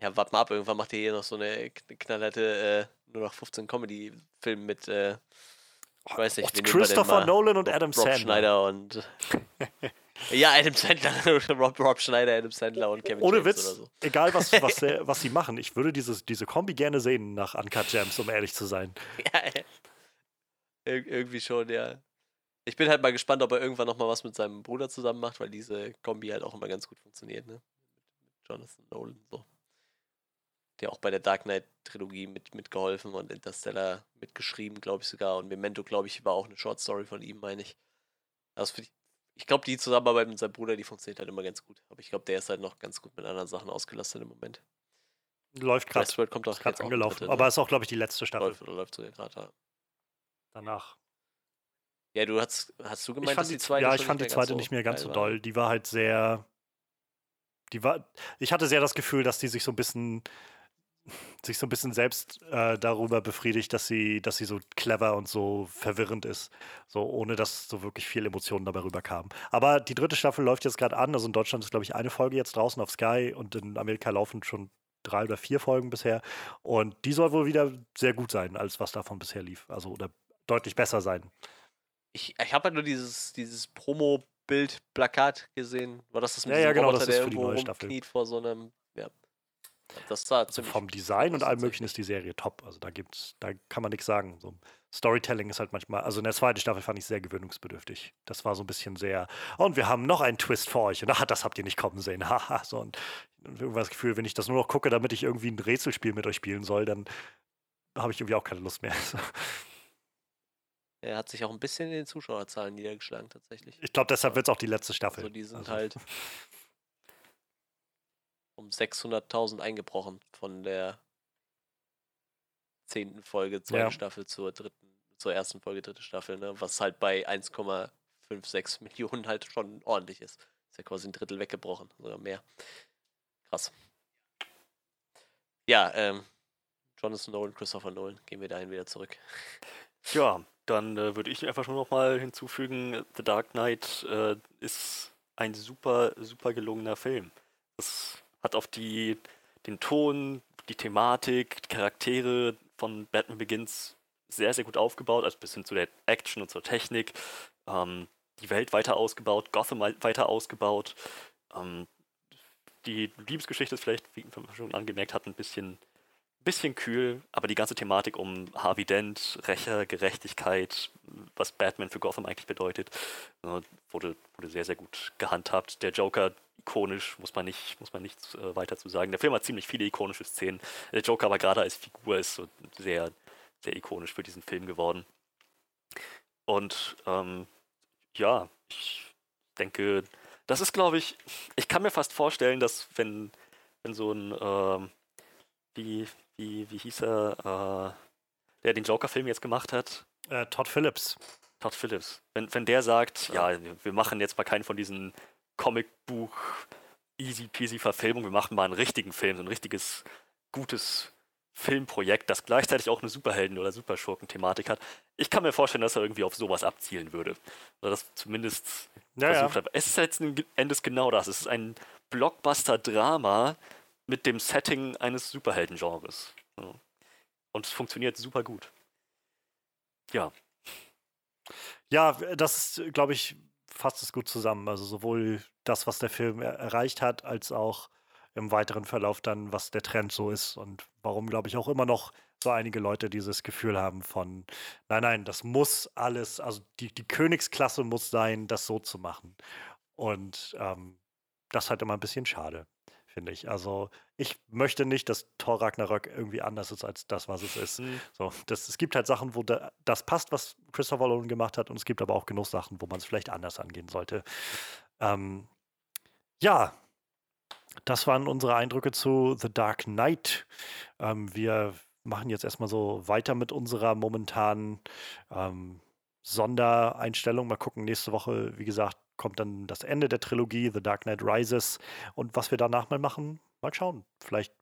Ja, 0.00 0.16
warte 0.16 0.32
mal 0.32 0.40
ab, 0.40 0.50
irgendwann 0.50 0.76
macht 0.76 0.92
ihr 0.92 0.98
hier 0.98 1.12
noch 1.12 1.22
so 1.22 1.36
eine 1.36 1.70
knallharte 1.70 2.88
äh, 2.88 3.12
nur 3.12 3.24
noch 3.24 3.32
15 3.32 3.66
Comedy-Film 3.66 4.66
mit, 4.66 4.88
äh, 4.88 5.12
ich 6.08 6.18
weiß 6.18 6.38
nicht, 6.38 6.56
wen 6.56 6.64
Christopher 6.64 7.24
Nolan 7.24 7.56
und 7.56 7.68
Adam 7.68 7.90
Rob 7.90 7.94
Sandler. 7.94 8.18
Schneider 8.18 8.64
und. 8.64 9.08
ja, 10.30 10.52
Adam 10.52 10.74
Sandler, 10.74 11.12
Rob, 11.58 11.78
Rob 11.78 12.00
Schneider, 12.00 12.36
Adam 12.36 12.50
Sandler 12.50 12.90
und 12.90 13.04
Kevin 13.04 13.22
Ohne 13.22 13.38
James 13.38 13.46
Witz, 13.46 13.76
so. 13.76 13.88
egal 14.00 14.32
was, 14.34 14.52
was, 14.62 14.82
was 14.82 15.20
sie 15.20 15.30
machen, 15.30 15.56
ich 15.58 15.76
würde 15.76 15.92
dieses, 15.92 16.24
diese 16.24 16.46
Kombi 16.46 16.74
gerne 16.74 17.00
sehen 17.00 17.34
nach 17.34 17.54
Uncut 17.54 17.88
Gems, 17.88 18.18
um 18.18 18.30
ehrlich 18.30 18.54
zu 18.54 18.66
sein. 18.66 18.94
Ja, 19.32 19.62
Ir 20.84 21.06
irgendwie 21.06 21.40
schon, 21.40 21.68
ja. 21.68 22.02
Ich 22.64 22.76
bin 22.76 22.88
halt 22.88 23.02
mal 23.02 23.12
gespannt, 23.12 23.42
ob 23.42 23.52
er 23.52 23.60
irgendwann 23.60 23.86
nochmal 23.86 24.08
was 24.08 24.24
mit 24.24 24.34
seinem 24.34 24.62
Bruder 24.62 24.88
zusammen 24.88 25.20
macht, 25.20 25.40
weil 25.40 25.50
diese 25.50 25.94
Kombi 26.02 26.28
halt 26.28 26.42
auch 26.42 26.54
immer 26.54 26.68
ganz 26.68 26.88
gut 26.88 26.98
funktioniert, 26.98 27.46
ne? 27.46 27.60
Mit 28.20 28.48
Jonathan 28.48 28.86
Nolan 28.90 29.24
so. 29.30 29.44
ja 30.80 30.88
auch 30.88 30.98
bei 30.98 31.10
der 31.10 31.20
Dark 31.20 31.42
Knight-Trilogie 31.42 32.26
mit, 32.26 32.54
mitgeholfen 32.54 33.14
und 33.14 33.32
Interstellar 33.32 34.04
mitgeschrieben, 34.20 34.80
glaube 34.80 35.02
ich 35.02 35.08
sogar. 35.08 35.36
Und 35.38 35.48
Memento, 35.48 35.84
glaube 35.84 36.08
ich, 36.08 36.24
war 36.24 36.32
auch 36.32 36.46
eine 36.46 36.56
Short 36.56 36.80
Story 36.80 37.04
von 37.04 37.22
ihm, 37.22 37.38
meine 37.38 37.62
ich. 37.62 37.76
Also 38.54 38.82
ich, 38.82 38.92
ich 39.34 39.46
glaube, 39.46 39.64
die 39.64 39.78
Zusammenarbeit 39.78 40.28
mit 40.28 40.38
seinem 40.38 40.52
Bruder, 40.52 40.76
die 40.76 40.84
funktioniert 40.84 41.18
halt 41.18 41.28
immer 41.28 41.42
ganz 41.42 41.64
gut. 41.64 41.82
Aber 41.88 42.00
ich 42.00 42.10
glaube, 42.10 42.24
der 42.24 42.38
ist 42.38 42.50
halt 42.50 42.60
noch 42.60 42.78
ganz 42.78 43.00
gut 43.00 43.16
mit 43.16 43.24
anderen 43.26 43.48
Sachen 43.48 43.70
ausgelastet 43.70 44.22
im 44.22 44.28
Moment. 44.28 44.62
Läuft 45.54 45.88
gerade. 45.88 46.06
Westworld 46.06 46.30
kommt 46.30 46.46
doch 46.46 46.58
gerade 46.58 46.82
angelaufen. 46.82 47.18
Dritte, 47.18 47.32
aber 47.32 47.44
ne? 47.44 47.48
ist 47.48 47.58
auch, 47.58 47.68
glaube 47.68 47.84
ich, 47.84 47.88
die 47.88 47.94
letzte 47.94 48.26
Staffel. 48.26 48.48
Läuft 48.48 48.62
oder 48.62 48.72
läuft 48.72 48.94
sogar 48.94 49.10
gerade, 49.10 49.40
ja. 49.40 49.52
Danach. 50.54 50.96
Ja, 52.14 52.26
du 52.26 52.40
hast, 52.40 52.74
hast 52.82 53.08
du 53.08 53.14
gemeint, 53.14 53.36
fand 53.36 53.50
die 53.50 53.58
zweite 53.58 53.82
Ja, 53.82 53.94
ich 53.94 54.04
fand 54.04 54.20
die 54.20 54.26
zweite 54.26 54.54
nicht 54.54 54.70
mehr 54.70 54.82
ganz 54.82 55.02
so 55.02 55.10
doll. 55.10 55.40
Die 55.40 55.56
war 55.56 55.68
halt 55.68 55.86
sehr. 55.86 56.46
Die 57.72 57.82
war. 57.82 58.06
Ich 58.38 58.52
hatte 58.52 58.66
sehr 58.66 58.80
das 58.80 58.94
Gefühl, 58.94 59.22
dass 59.22 59.38
die 59.38 59.48
sich 59.48 59.64
so 59.64 59.72
ein 59.72 59.76
bisschen 59.76 60.22
sich 61.44 61.58
so 61.58 61.66
ein 61.66 61.68
bisschen 61.68 61.92
selbst 61.92 62.40
äh, 62.50 62.78
darüber 62.78 63.20
befriedigt, 63.20 63.72
dass 63.72 63.86
sie, 63.86 64.20
dass 64.20 64.36
sie 64.36 64.44
so 64.44 64.60
clever 64.76 65.16
und 65.16 65.28
so 65.28 65.66
verwirrend 65.70 66.24
ist, 66.24 66.52
so 66.86 67.02
ohne 67.02 67.36
dass 67.36 67.68
so 67.68 67.82
wirklich 67.82 68.06
viel 68.06 68.26
Emotionen 68.26 68.64
dabei 68.64 68.80
rüberkamen. 68.80 69.28
Aber 69.50 69.80
die 69.80 69.94
dritte 69.94 70.16
Staffel 70.16 70.44
läuft 70.44 70.64
jetzt 70.64 70.78
gerade 70.78 70.96
an, 70.96 71.14
also 71.14 71.26
in 71.26 71.32
Deutschland 71.32 71.64
ist 71.64 71.70
glaube 71.70 71.84
ich 71.84 71.94
eine 71.94 72.10
Folge 72.10 72.36
jetzt 72.36 72.56
draußen 72.56 72.80
auf 72.80 72.90
Sky 72.90 73.34
und 73.36 73.54
in 73.56 73.76
Amerika 73.76 74.10
laufen 74.10 74.42
schon 74.44 74.70
drei 75.02 75.24
oder 75.24 75.36
vier 75.36 75.58
Folgen 75.58 75.90
bisher 75.90 76.22
und 76.62 76.96
die 77.04 77.12
soll 77.12 77.32
wohl 77.32 77.46
wieder 77.46 77.72
sehr 77.98 78.14
gut 78.14 78.30
sein, 78.30 78.56
als 78.56 78.78
was 78.78 78.92
davon 78.92 79.18
bisher 79.18 79.42
lief, 79.42 79.64
also 79.68 79.90
oder 79.90 80.10
deutlich 80.46 80.76
besser 80.76 81.00
sein. 81.00 81.28
Ich, 82.12 82.34
ich 82.40 82.52
habe 82.52 82.64
halt 82.64 82.74
nur 82.74 82.82
dieses, 82.82 83.32
dieses 83.32 83.66
Promo-Bild, 83.66 84.78
Plakat 84.94 85.48
gesehen. 85.56 86.02
War 86.10 86.20
das 86.20 86.34
das 86.34 86.46
mit 86.46 86.54
ja, 86.54 86.62
ja, 86.62 86.72
genau, 86.72 86.88
Roboter, 86.88 87.06
das 87.06 87.16
ist 87.16 87.24
für 87.24 87.30
die 87.30 87.38
neue 87.38 87.58
Staffel. 87.58 88.02
vor 88.02 88.26
so 88.26 88.38
einem 88.38 88.70
das 90.08 90.22
sah 90.22 90.42
also 90.42 90.62
vom 90.62 90.88
Design 90.88 91.34
und 91.34 91.42
allem 91.42 91.60
möglichen 91.60 91.84
ist 91.84 91.96
die 91.96 92.02
Serie 92.02 92.34
top. 92.34 92.62
Also 92.64 92.78
da 92.78 92.90
gibt's, 92.90 93.36
da 93.40 93.52
kann 93.68 93.82
man 93.82 93.90
nichts 93.90 94.06
sagen. 94.06 94.38
So, 94.40 94.54
Storytelling 94.92 95.48
ist 95.48 95.58
halt 95.58 95.72
manchmal, 95.72 96.02
also 96.02 96.20
in 96.20 96.24
der 96.24 96.34
zweiten 96.34 96.60
Staffel 96.60 96.82
fand 96.82 96.98
ich 96.98 97.06
sehr 97.06 97.20
gewöhnungsbedürftig. 97.20 98.12
Das 98.26 98.44
war 98.44 98.54
so 98.54 98.62
ein 98.62 98.66
bisschen 98.66 98.96
sehr, 98.96 99.26
oh, 99.58 99.64
und 99.64 99.76
wir 99.76 99.88
haben 99.88 100.04
noch 100.04 100.20
einen 100.20 100.36
Twist 100.36 100.68
für 100.68 100.80
euch. 100.80 101.02
Und 101.02 101.10
ach, 101.10 101.24
das 101.24 101.44
habt 101.44 101.56
ihr 101.56 101.64
nicht 101.64 101.78
kommen 101.78 102.00
sehen. 102.00 102.28
Haha, 102.28 102.62
so 102.64 102.78
und 102.78 102.98
irgendwas 103.44 103.88
Gefühl, 103.88 104.16
wenn 104.16 104.24
ich 104.24 104.34
das 104.34 104.48
nur 104.48 104.58
noch 104.58 104.68
gucke, 104.68 104.90
damit 104.90 105.12
ich 105.12 105.22
irgendwie 105.22 105.50
ein 105.50 105.58
Rätselspiel 105.58 106.12
mit 106.12 106.26
euch 106.26 106.36
spielen 106.36 106.64
soll, 106.64 106.84
dann 106.84 107.06
habe 107.96 108.12
ich 108.12 108.20
irgendwie 108.20 108.34
auch 108.34 108.44
keine 108.44 108.60
Lust 108.60 108.82
mehr. 108.82 108.94
Er 111.04 111.16
hat 111.16 111.28
sich 111.28 111.44
auch 111.44 111.50
ein 111.50 111.58
bisschen 111.58 111.88
in 111.88 111.94
den 111.94 112.06
Zuschauerzahlen 112.06 112.76
niedergeschlagen, 112.76 113.28
tatsächlich. 113.28 113.76
Ich 113.82 113.92
glaube, 113.92 114.06
deshalb 114.06 114.36
wird 114.36 114.46
es 114.46 114.52
auch 114.52 114.56
die 114.56 114.66
letzte 114.66 114.94
Staffel. 114.94 115.24
Also 115.24 115.30
die 115.30 115.42
sind 115.42 115.58
also. 115.58 115.72
halt 115.72 115.96
um 118.62 118.70
600.000 118.70 119.60
eingebrochen 119.60 120.20
von 120.32 120.62
der 120.62 120.98
zehnten 122.86 123.22
Folge, 123.22 123.62
zweite 123.62 123.84
ja. 123.84 123.90
Staffel 123.90 124.26
zur 124.26 124.52
dritten, 124.52 124.94
zur 125.16 125.34
ersten 125.34 125.60
Folge, 125.60 125.82
dritte 125.82 126.02
Staffel, 126.02 126.38
ne? 126.38 126.60
was 126.60 126.80
halt 126.80 126.98
bei 126.98 127.28
1,56 127.28 128.82
Millionen 128.82 129.26
halt 129.26 129.44
schon 129.46 129.82
ordentlich 129.84 130.20
ist. 130.20 130.40
Ist 130.70 130.78
ja 130.78 130.84
quasi 130.84 131.08
ein 131.08 131.12
Drittel 131.12 131.38
weggebrochen 131.38 131.90
oder 131.98 132.18
mehr. 132.18 132.42
Krass. 133.48 133.72
Ja, 135.68 135.92
ähm, 135.94 136.24
Jonathan 137.02 137.32
Nolan, 137.32 137.54
Christopher 137.54 137.90
Nolan, 137.90 138.20
gehen 138.26 138.40
wir 138.40 138.48
dahin 138.48 138.70
wieder 138.70 138.86
zurück. 138.86 139.16
Ja, 140.14 140.44
dann 140.66 140.96
äh, 140.96 141.14
würde 141.14 141.30
ich 141.30 141.46
einfach 141.46 141.68
nur 141.68 141.76
noch 141.76 141.90
mal 141.92 142.18
hinzufügen, 142.18 143.04
The 143.16 143.22
Dark 143.22 143.50
Knight 143.52 144.04
äh, 144.10 144.34
ist 144.58 145.12
ein 145.36 145.54
super, 145.54 146.12
super 146.16 146.52
gelungener 146.52 146.96
Film. 146.96 147.30
Es 147.76 148.21
hat 148.42 148.54
auf 148.54 148.66
die, 148.66 149.18
den 149.66 149.80
Ton, 149.80 150.42
die 150.68 150.74
Thematik, 150.74 151.62
die 151.62 151.68
Charaktere 151.68 152.56
von 152.76 153.06
Batman 153.06 153.38
Begins 153.38 153.96
sehr, 154.28 154.52
sehr 154.54 154.64
gut 154.64 154.76
aufgebaut, 154.76 155.24
also 155.24 155.38
bis 155.38 155.54
hin 155.54 155.64
zu 155.64 155.74
der 155.74 155.88
Action 156.06 156.42
und 156.42 156.50
zur 156.50 156.62
Technik. 156.62 157.12
Ähm, 157.66 158.08
die 158.40 158.50
Welt 158.50 158.72
weiter 158.72 158.96
ausgebaut, 158.96 159.52
Gotham 159.52 159.80
weiter 159.80 160.28
ausgebaut. 160.28 160.94
Ähm, 161.54 161.86
die 162.86 163.12
Liebesgeschichte 163.28 163.74
ist 163.74 163.84
vielleicht, 163.84 164.08
wie 164.16 164.24
wir 164.24 164.54
schon 164.54 164.74
angemerkt 164.74 165.14
hatten, 165.14 165.30
ein 165.30 165.34
bisschen, 165.34 165.78
bisschen 166.42 166.74
kühl, 166.74 167.22
aber 167.32 167.48
die 167.48 167.54
ganze 167.54 167.74
Thematik 167.74 168.16
um 168.18 168.46
Harvey 168.54 168.84
Dent, 168.84 169.38
Rächer, 169.46 169.86
Gerechtigkeit, 169.86 170.90
was 171.36 171.52
Batman 171.52 171.90
für 171.90 172.00
Gotham 172.00 172.26
eigentlich 172.26 172.46
bedeutet, 172.46 172.90
äh, 173.42 173.60
wurde, 173.90 174.16
wurde 174.36 174.48
sehr, 174.48 174.64
sehr 174.64 174.76
gut 174.76 175.12
gehandhabt. 175.18 175.82
Der 175.82 175.90
Joker 175.90 176.34
ikonisch, 176.58 177.18
muss 177.18 177.34
man 177.34 177.44
nicht, 177.44 177.78
muss 177.80 177.92
man 177.92 178.02
nichts 178.02 178.34
äh, 178.34 178.56
weiter 178.56 178.76
zu 178.76 178.88
sagen. 178.88 179.10
Der 179.10 179.18
Film 179.18 179.32
hat 179.32 179.44
ziemlich 179.44 179.66
viele 179.66 179.84
ikonische 179.84 180.24
Szenen. 180.24 180.60
Der 180.92 181.02
Joker 181.02 181.26
aber 181.26 181.38
gerade 181.38 181.60
als 181.60 181.76
Figur 181.76 182.18
ist 182.18 182.34
so 182.34 182.48
sehr, 182.78 183.10
sehr 183.60 183.76
ikonisch 183.76 184.12
für 184.12 184.22
diesen 184.22 184.42
Film 184.42 184.66
geworden. 184.66 185.04
Und 186.44 186.96
ähm, 187.06 187.46
ja, 188.16 188.48
ich 188.68 189.12
denke, 189.58 190.04
das 190.46 190.60
ist, 190.60 190.72
glaube 190.72 190.98
ich, 190.98 191.16
ich 191.56 191.68
kann 191.68 191.82
mir 191.82 191.90
fast 191.90 192.12
vorstellen, 192.12 192.60
dass 192.60 192.88
wenn, 192.96 193.30
wenn 193.82 193.94
so 193.94 194.12
ein, 194.12 194.34
ähm, 194.40 194.90
wie, 195.74 196.06
wie, 196.42 196.70
wie 196.70 196.78
hieß 196.78 197.02
er, 197.02 197.94
äh, 197.94 198.64
der 198.64 198.74
den 198.74 198.84
Joker-Film 198.84 199.26
jetzt 199.26 199.42
gemacht 199.42 199.72
hat? 199.72 200.04
Äh, 200.28 200.46
Todd 200.46 200.68
Phillips. 200.68 201.16
Todd 201.60 201.74
Phillips. 201.74 202.20
Wenn, 202.34 202.52
wenn 202.52 202.64
der 202.64 202.82
sagt, 202.82 203.28
ja. 203.28 203.56
wir 203.82 203.92
machen 203.92 204.20
jetzt 204.20 204.36
mal 204.36 204.44
keinen 204.44 204.64
von 204.64 204.76
diesen 204.76 205.12
Comicbuch 205.56 206.36
easy 207.18 207.46
peasy 207.46 207.78
Verfilmung, 207.78 208.24
wir 208.24 208.30
machen 208.30 208.56
mal 208.56 208.64
einen 208.64 208.74
richtigen 208.74 209.12
Film, 209.12 209.36
so 209.36 209.42
ein 209.42 209.48
richtiges, 209.48 210.02
gutes 210.50 211.12
Filmprojekt, 211.54 212.30
das 212.30 212.44
gleichzeitig 212.44 212.88
auch 212.88 213.02
eine 213.02 213.10
Superhelden- 213.10 213.58
oder 213.58 213.70
Superschurken-Thematik 213.70 214.70
hat. 214.70 214.80
Ich 215.16 215.30
kann 215.30 215.42
mir 215.42 215.52
vorstellen, 215.52 215.82
dass 215.82 215.94
er 215.94 216.02
irgendwie 216.02 216.24
auf 216.24 216.34
sowas 216.34 216.64
abzielen 216.64 217.12
würde. 217.12 217.36
Oder 217.80 217.90
das 217.90 218.12
zumindest 218.14 218.88
ja, 219.16 219.34
versucht 219.34 219.56
hat. 219.56 219.68
Es 219.72 219.86
ist 219.86 219.96
letzten 219.96 220.34
Endes 220.56 220.82
genau 220.82 221.10
das. 221.10 221.28
Es 221.28 221.42
ist 221.42 221.46
ein 221.46 221.74
Blockbuster-Drama 222.10 223.56
mit 224.06 224.26
dem 224.26 224.38
Setting 224.38 224.96
eines 224.96 225.30
Superhelden-Genres. 225.30 226.34
Und 227.52 227.66
es 227.66 227.72
funktioniert 227.72 228.16
super 228.16 228.42
gut. 228.42 228.72
Ja. 230.12 230.32
Ja, 231.90 232.12
das 232.36 232.78
ist, 232.78 232.94
glaube 232.94 233.12
ich, 233.12 233.36
fasst 233.66 234.02
es 234.02 234.12
gut 234.12 234.28
zusammen. 234.28 234.68
Also 234.68 234.84
sowohl 234.84 235.42
das, 235.64 235.86
was 235.86 235.98
der 235.98 236.10
Film 236.10 236.40
er 236.40 236.54
erreicht 236.54 237.02
hat, 237.02 237.24
als 237.24 237.52
auch 237.52 237.90
im 238.34 238.50
weiteren 238.50 238.84
Verlauf 238.84 239.20
dann, 239.20 239.52
was 239.52 239.70
der 239.70 239.82
Trend 239.82 240.12
so 240.12 240.30
ist 240.30 240.56
und 240.56 240.86
warum, 241.02 241.28
glaube 241.28 241.48
ich, 241.48 241.56
auch 241.56 241.68
immer 241.68 241.84
noch 241.86 242.12
so 242.42 242.50
einige 242.50 242.80
Leute 242.80 243.10
dieses 243.10 243.42
Gefühl 243.42 243.78
haben 243.78 244.02
von, 244.02 244.46
nein, 244.88 245.02
nein, 245.02 245.24
das 245.24 245.44
muss 245.44 245.90
alles, 245.94 246.40
also 246.40 246.62
die, 246.80 246.92
die 246.92 247.06
Königsklasse 247.06 247.84
muss 247.84 248.10
sein, 248.10 248.46
das 248.48 248.66
so 248.66 248.78
zu 248.78 248.98
machen. 248.98 249.36
Und 249.96 250.56
ähm, 250.58 250.98
das 251.50 251.64
ist 251.64 251.70
halt 251.70 251.82
immer 251.82 251.94
ein 251.94 252.00
bisschen 252.00 252.26
schade 252.26 252.66
finde 253.12 253.32
ich. 253.32 253.48
Also 253.48 253.90
ich 254.16 254.40
möchte 254.48 254.84
nicht, 254.86 255.08
dass 255.08 255.26
Thor 255.38 255.60
Ragnarök 255.60 256.06
irgendwie 256.06 256.42
anders 256.42 256.72
ist 256.72 256.84
als 256.84 257.06
das, 257.06 257.28
was 257.28 257.42
es 257.42 257.56
ist. 257.56 257.80
Mhm. 257.80 258.00
So, 258.12 258.32
das, 258.46 258.68
es 258.68 258.78
gibt 258.78 258.94
halt 258.96 259.06
Sachen, 259.06 259.34
wo 259.34 259.42
da, 259.42 259.72
das 259.84 260.04
passt, 260.04 260.32
was 260.32 260.56
Christopher 260.72 261.08
Nolan 261.08 261.28
gemacht 261.28 261.58
hat, 261.58 261.70
und 261.70 261.76
es 261.76 261.84
gibt 261.84 262.02
aber 262.02 262.14
auch 262.14 262.26
genug 262.26 262.46
Sachen, 262.46 262.80
wo 262.80 262.86
man 262.86 262.98
es 262.98 263.04
vielleicht 263.04 263.30
anders 263.30 263.60
angehen 263.60 263.88
sollte. 263.88 264.24
Ähm, 265.00 265.48
ja, 266.42 266.72
das 267.84 268.06
waren 268.06 268.28
unsere 268.28 268.54
Eindrücke 268.54 268.90
zu 268.90 269.36
The 269.38 269.52
Dark 269.52 269.84
Knight. 269.84 270.46
Ähm, 270.98 271.34
wir 271.34 271.74
machen 272.04 272.30
jetzt 272.30 272.44
erstmal 272.44 272.68
so 272.68 273.06
weiter 273.06 273.34
mit 273.34 273.52
unserer 273.52 273.94
momentanen 273.94 274.80
ähm, 275.30 275.80
Sondereinstellung. 276.22 277.46
Mal 277.46 277.56
gucken, 277.56 277.84
nächste 277.84 278.12
Woche, 278.12 278.56
wie 278.58 278.64
gesagt, 278.64 278.96
kommt 279.16 279.40
dann 279.40 279.66
das 279.66 279.82
Ende 279.82 280.08
der 280.08 280.20
Trilogie, 280.20 280.70
The 280.72 280.82
Dark 280.82 281.02
Knight 281.02 281.22
Rises. 281.22 281.78
Und 282.14 282.36
was 282.36 282.50
wir 282.50 282.58
danach 282.58 282.90
mal 282.90 282.98
machen, 282.98 283.40
mal 283.60 283.72
schauen. 283.72 284.04
Vielleicht 284.20 284.52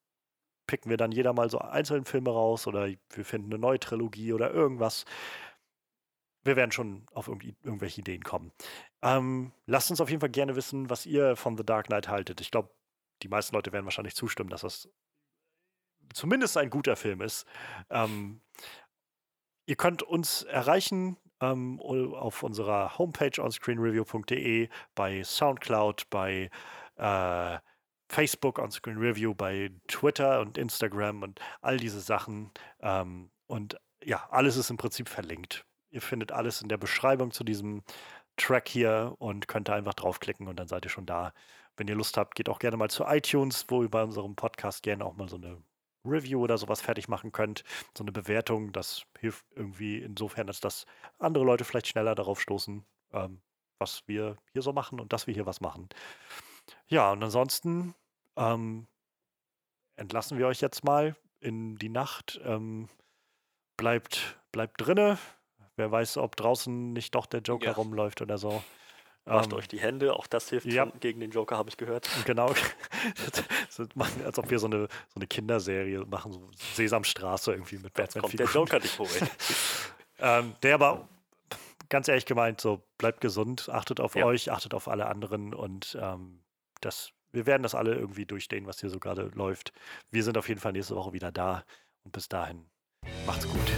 picken 0.66 0.90
wir 0.90 0.96
dann 0.96 1.12
jeder 1.12 1.32
mal 1.32 1.50
so 1.50 1.58
einzelne 1.58 2.04
Filme 2.04 2.30
raus 2.30 2.66
oder 2.66 2.86
wir 2.86 3.24
finden 3.24 3.50
eine 3.50 3.58
neue 3.58 3.80
Trilogie 3.80 4.32
oder 4.32 4.52
irgendwas. 4.52 5.04
Wir 6.44 6.56
werden 6.56 6.72
schon 6.72 7.06
auf 7.12 7.28
irgendwelche 7.28 8.00
Ideen 8.00 8.22
kommen. 8.22 8.52
Ähm, 9.02 9.52
lasst 9.66 9.90
uns 9.90 10.00
auf 10.00 10.08
jeden 10.08 10.20
Fall 10.20 10.30
gerne 10.30 10.56
wissen, 10.56 10.88
was 10.88 11.06
ihr 11.06 11.36
von 11.36 11.56
The 11.56 11.64
Dark 11.64 11.86
Knight 11.86 12.08
haltet. 12.08 12.40
Ich 12.40 12.50
glaube, 12.50 12.70
die 13.22 13.28
meisten 13.28 13.54
Leute 13.54 13.72
werden 13.72 13.84
wahrscheinlich 13.84 14.14
zustimmen, 14.14 14.48
dass 14.48 14.62
das 14.62 14.88
zumindest 16.14 16.56
ein 16.56 16.70
guter 16.70 16.96
Film 16.96 17.20
ist. 17.20 17.46
Ähm, 17.90 18.40
ihr 19.66 19.76
könnt 19.76 20.02
uns 20.02 20.42
erreichen 20.44 21.16
ähm, 21.40 21.80
auf 21.80 22.42
unserer 22.42 22.98
Homepage 22.98 23.42
onscreenreview.de, 23.42 24.68
bei 24.94 25.24
Soundcloud, 25.24 26.08
bei 26.10 26.50
äh, 26.96 27.58
Facebook 28.10 28.58
Onscreen 28.58 28.98
Review, 28.98 29.34
bei 29.34 29.70
Twitter 29.86 30.40
und 30.40 30.58
Instagram 30.58 31.22
und 31.22 31.40
all 31.62 31.76
diese 31.76 32.00
Sachen. 32.00 32.50
Ähm, 32.80 33.30
und 33.46 33.78
ja, 34.02 34.28
alles 34.30 34.56
ist 34.56 34.70
im 34.70 34.76
Prinzip 34.76 35.08
verlinkt. 35.08 35.64
Ihr 35.90 36.02
findet 36.02 36.32
alles 36.32 36.60
in 36.62 36.68
der 36.68 36.76
Beschreibung 36.76 37.30
zu 37.30 37.44
diesem 37.44 37.82
Track 38.36 38.68
hier 38.68 39.14
und 39.18 39.48
könnt 39.48 39.68
da 39.68 39.74
einfach 39.74 39.94
draufklicken 39.94 40.48
und 40.48 40.58
dann 40.58 40.68
seid 40.68 40.84
ihr 40.84 40.90
schon 40.90 41.06
da. 41.06 41.32
Wenn 41.76 41.88
ihr 41.88 41.94
Lust 41.94 42.16
habt, 42.16 42.34
geht 42.34 42.48
auch 42.48 42.58
gerne 42.58 42.76
mal 42.76 42.90
zu 42.90 43.04
iTunes, 43.04 43.66
wo 43.68 43.82
ihr 43.82 43.90
bei 43.90 44.02
unserem 44.02 44.34
Podcast 44.36 44.82
gerne 44.82 45.04
auch 45.04 45.14
mal 45.16 45.28
so 45.28 45.36
eine 45.36 45.62
Review 46.04 46.42
oder 46.42 46.58
sowas 46.58 46.80
fertig 46.80 47.08
machen 47.08 47.32
könnt. 47.32 47.64
So 47.96 48.04
eine 48.04 48.12
Bewertung, 48.12 48.72
das 48.72 49.04
hilft 49.18 49.44
irgendwie 49.54 49.98
insofern, 49.98 50.46
dass 50.46 50.60
das 50.60 50.86
andere 51.18 51.44
Leute 51.44 51.64
vielleicht 51.64 51.88
schneller 51.88 52.14
darauf 52.14 52.40
stoßen, 52.40 52.84
ähm, 53.12 53.40
was 53.78 54.02
wir 54.06 54.36
hier 54.52 54.62
so 54.62 54.72
machen 54.72 55.00
und 55.00 55.12
dass 55.12 55.26
wir 55.26 55.34
hier 55.34 55.46
was 55.46 55.60
machen. 55.60 55.88
Ja, 56.88 57.12
und 57.12 57.22
ansonsten 57.22 57.94
ähm, 58.36 58.86
entlassen 59.96 60.38
wir 60.38 60.46
euch 60.46 60.60
jetzt 60.60 60.84
mal 60.84 61.16
in 61.40 61.76
die 61.76 61.88
Nacht. 61.88 62.40
Ähm, 62.44 62.88
bleibt, 63.76 64.38
bleibt 64.52 64.80
drinne. 64.80 65.18
Wer 65.76 65.90
weiß, 65.90 66.18
ob 66.18 66.36
draußen 66.36 66.92
nicht 66.92 67.14
doch 67.14 67.26
der 67.26 67.40
Joker 67.40 67.66
ja. 67.66 67.72
rumläuft 67.72 68.20
oder 68.20 68.38
so. 68.38 68.62
Macht 69.26 69.52
ähm, 69.52 69.58
euch 69.58 69.68
die 69.68 69.78
Hände, 69.78 70.14
auch 70.14 70.26
das 70.26 70.48
hilft 70.48 70.66
ja. 70.66 70.86
gegen 71.00 71.20
den 71.20 71.30
Joker, 71.30 71.56
habe 71.56 71.68
ich 71.68 71.76
gehört. 71.76 72.08
Genau. 72.24 72.52
als 74.24 74.38
ob 74.38 74.50
wir 74.50 74.58
so 74.58 74.66
eine, 74.66 74.88
so 75.08 75.16
eine 75.16 75.26
Kinderserie 75.26 76.04
machen, 76.06 76.32
so 76.32 76.48
Sesamstraße 76.74 77.52
irgendwie 77.52 77.78
mit 77.78 77.92
Batman. 77.94 78.22
Kommt 78.22 78.38
der 78.38 78.46
Joker 78.46 78.80
dich 78.80 78.98
holen. 78.98 79.30
ähm, 80.18 80.54
der 80.62 80.74
aber 80.74 81.08
ganz 81.88 82.08
ehrlich 82.08 82.26
gemeint, 82.26 82.60
so 82.60 82.82
bleibt 82.98 83.20
gesund, 83.20 83.68
achtet 83.68 84.00
auf 84.00 84.14
ja. 84.14 84.24
euch, 84.24 84.50
achtet 84.50 84.74
auf 84.74 84.88
alle 84.88 85.06
anderen 85.06 85.54
und 85.54 85.98
ähm, 86.00 86.40
das, 86.80 87.12
wir 87.32 87.46
werden 87.46 87.62
das 87.62 87.74
alle 87.74 87.94
irgendwie 87.94 88.26
durchstehen, 88.26 88.66
was 88.66 88.80
hier 88.80 88.90
so 88.90 88.98
gerade 88.98 89.30
läuft. 89.34 89.72
Wir 90.10 90.24
sind 90.24 90.38
auf 90.38 90.48
jeden 90.48 90.60
Fall 90.60 90.72
nächste 90.72 90.96
Woche 90.96 91.12
wieder 91.12 91.32
da 91.32 91.64
und 92.04 92.12
bis 92.12 92.28
dahin 92.28 92.64
macht's 93.26 93.46
gut. 93.46 93.72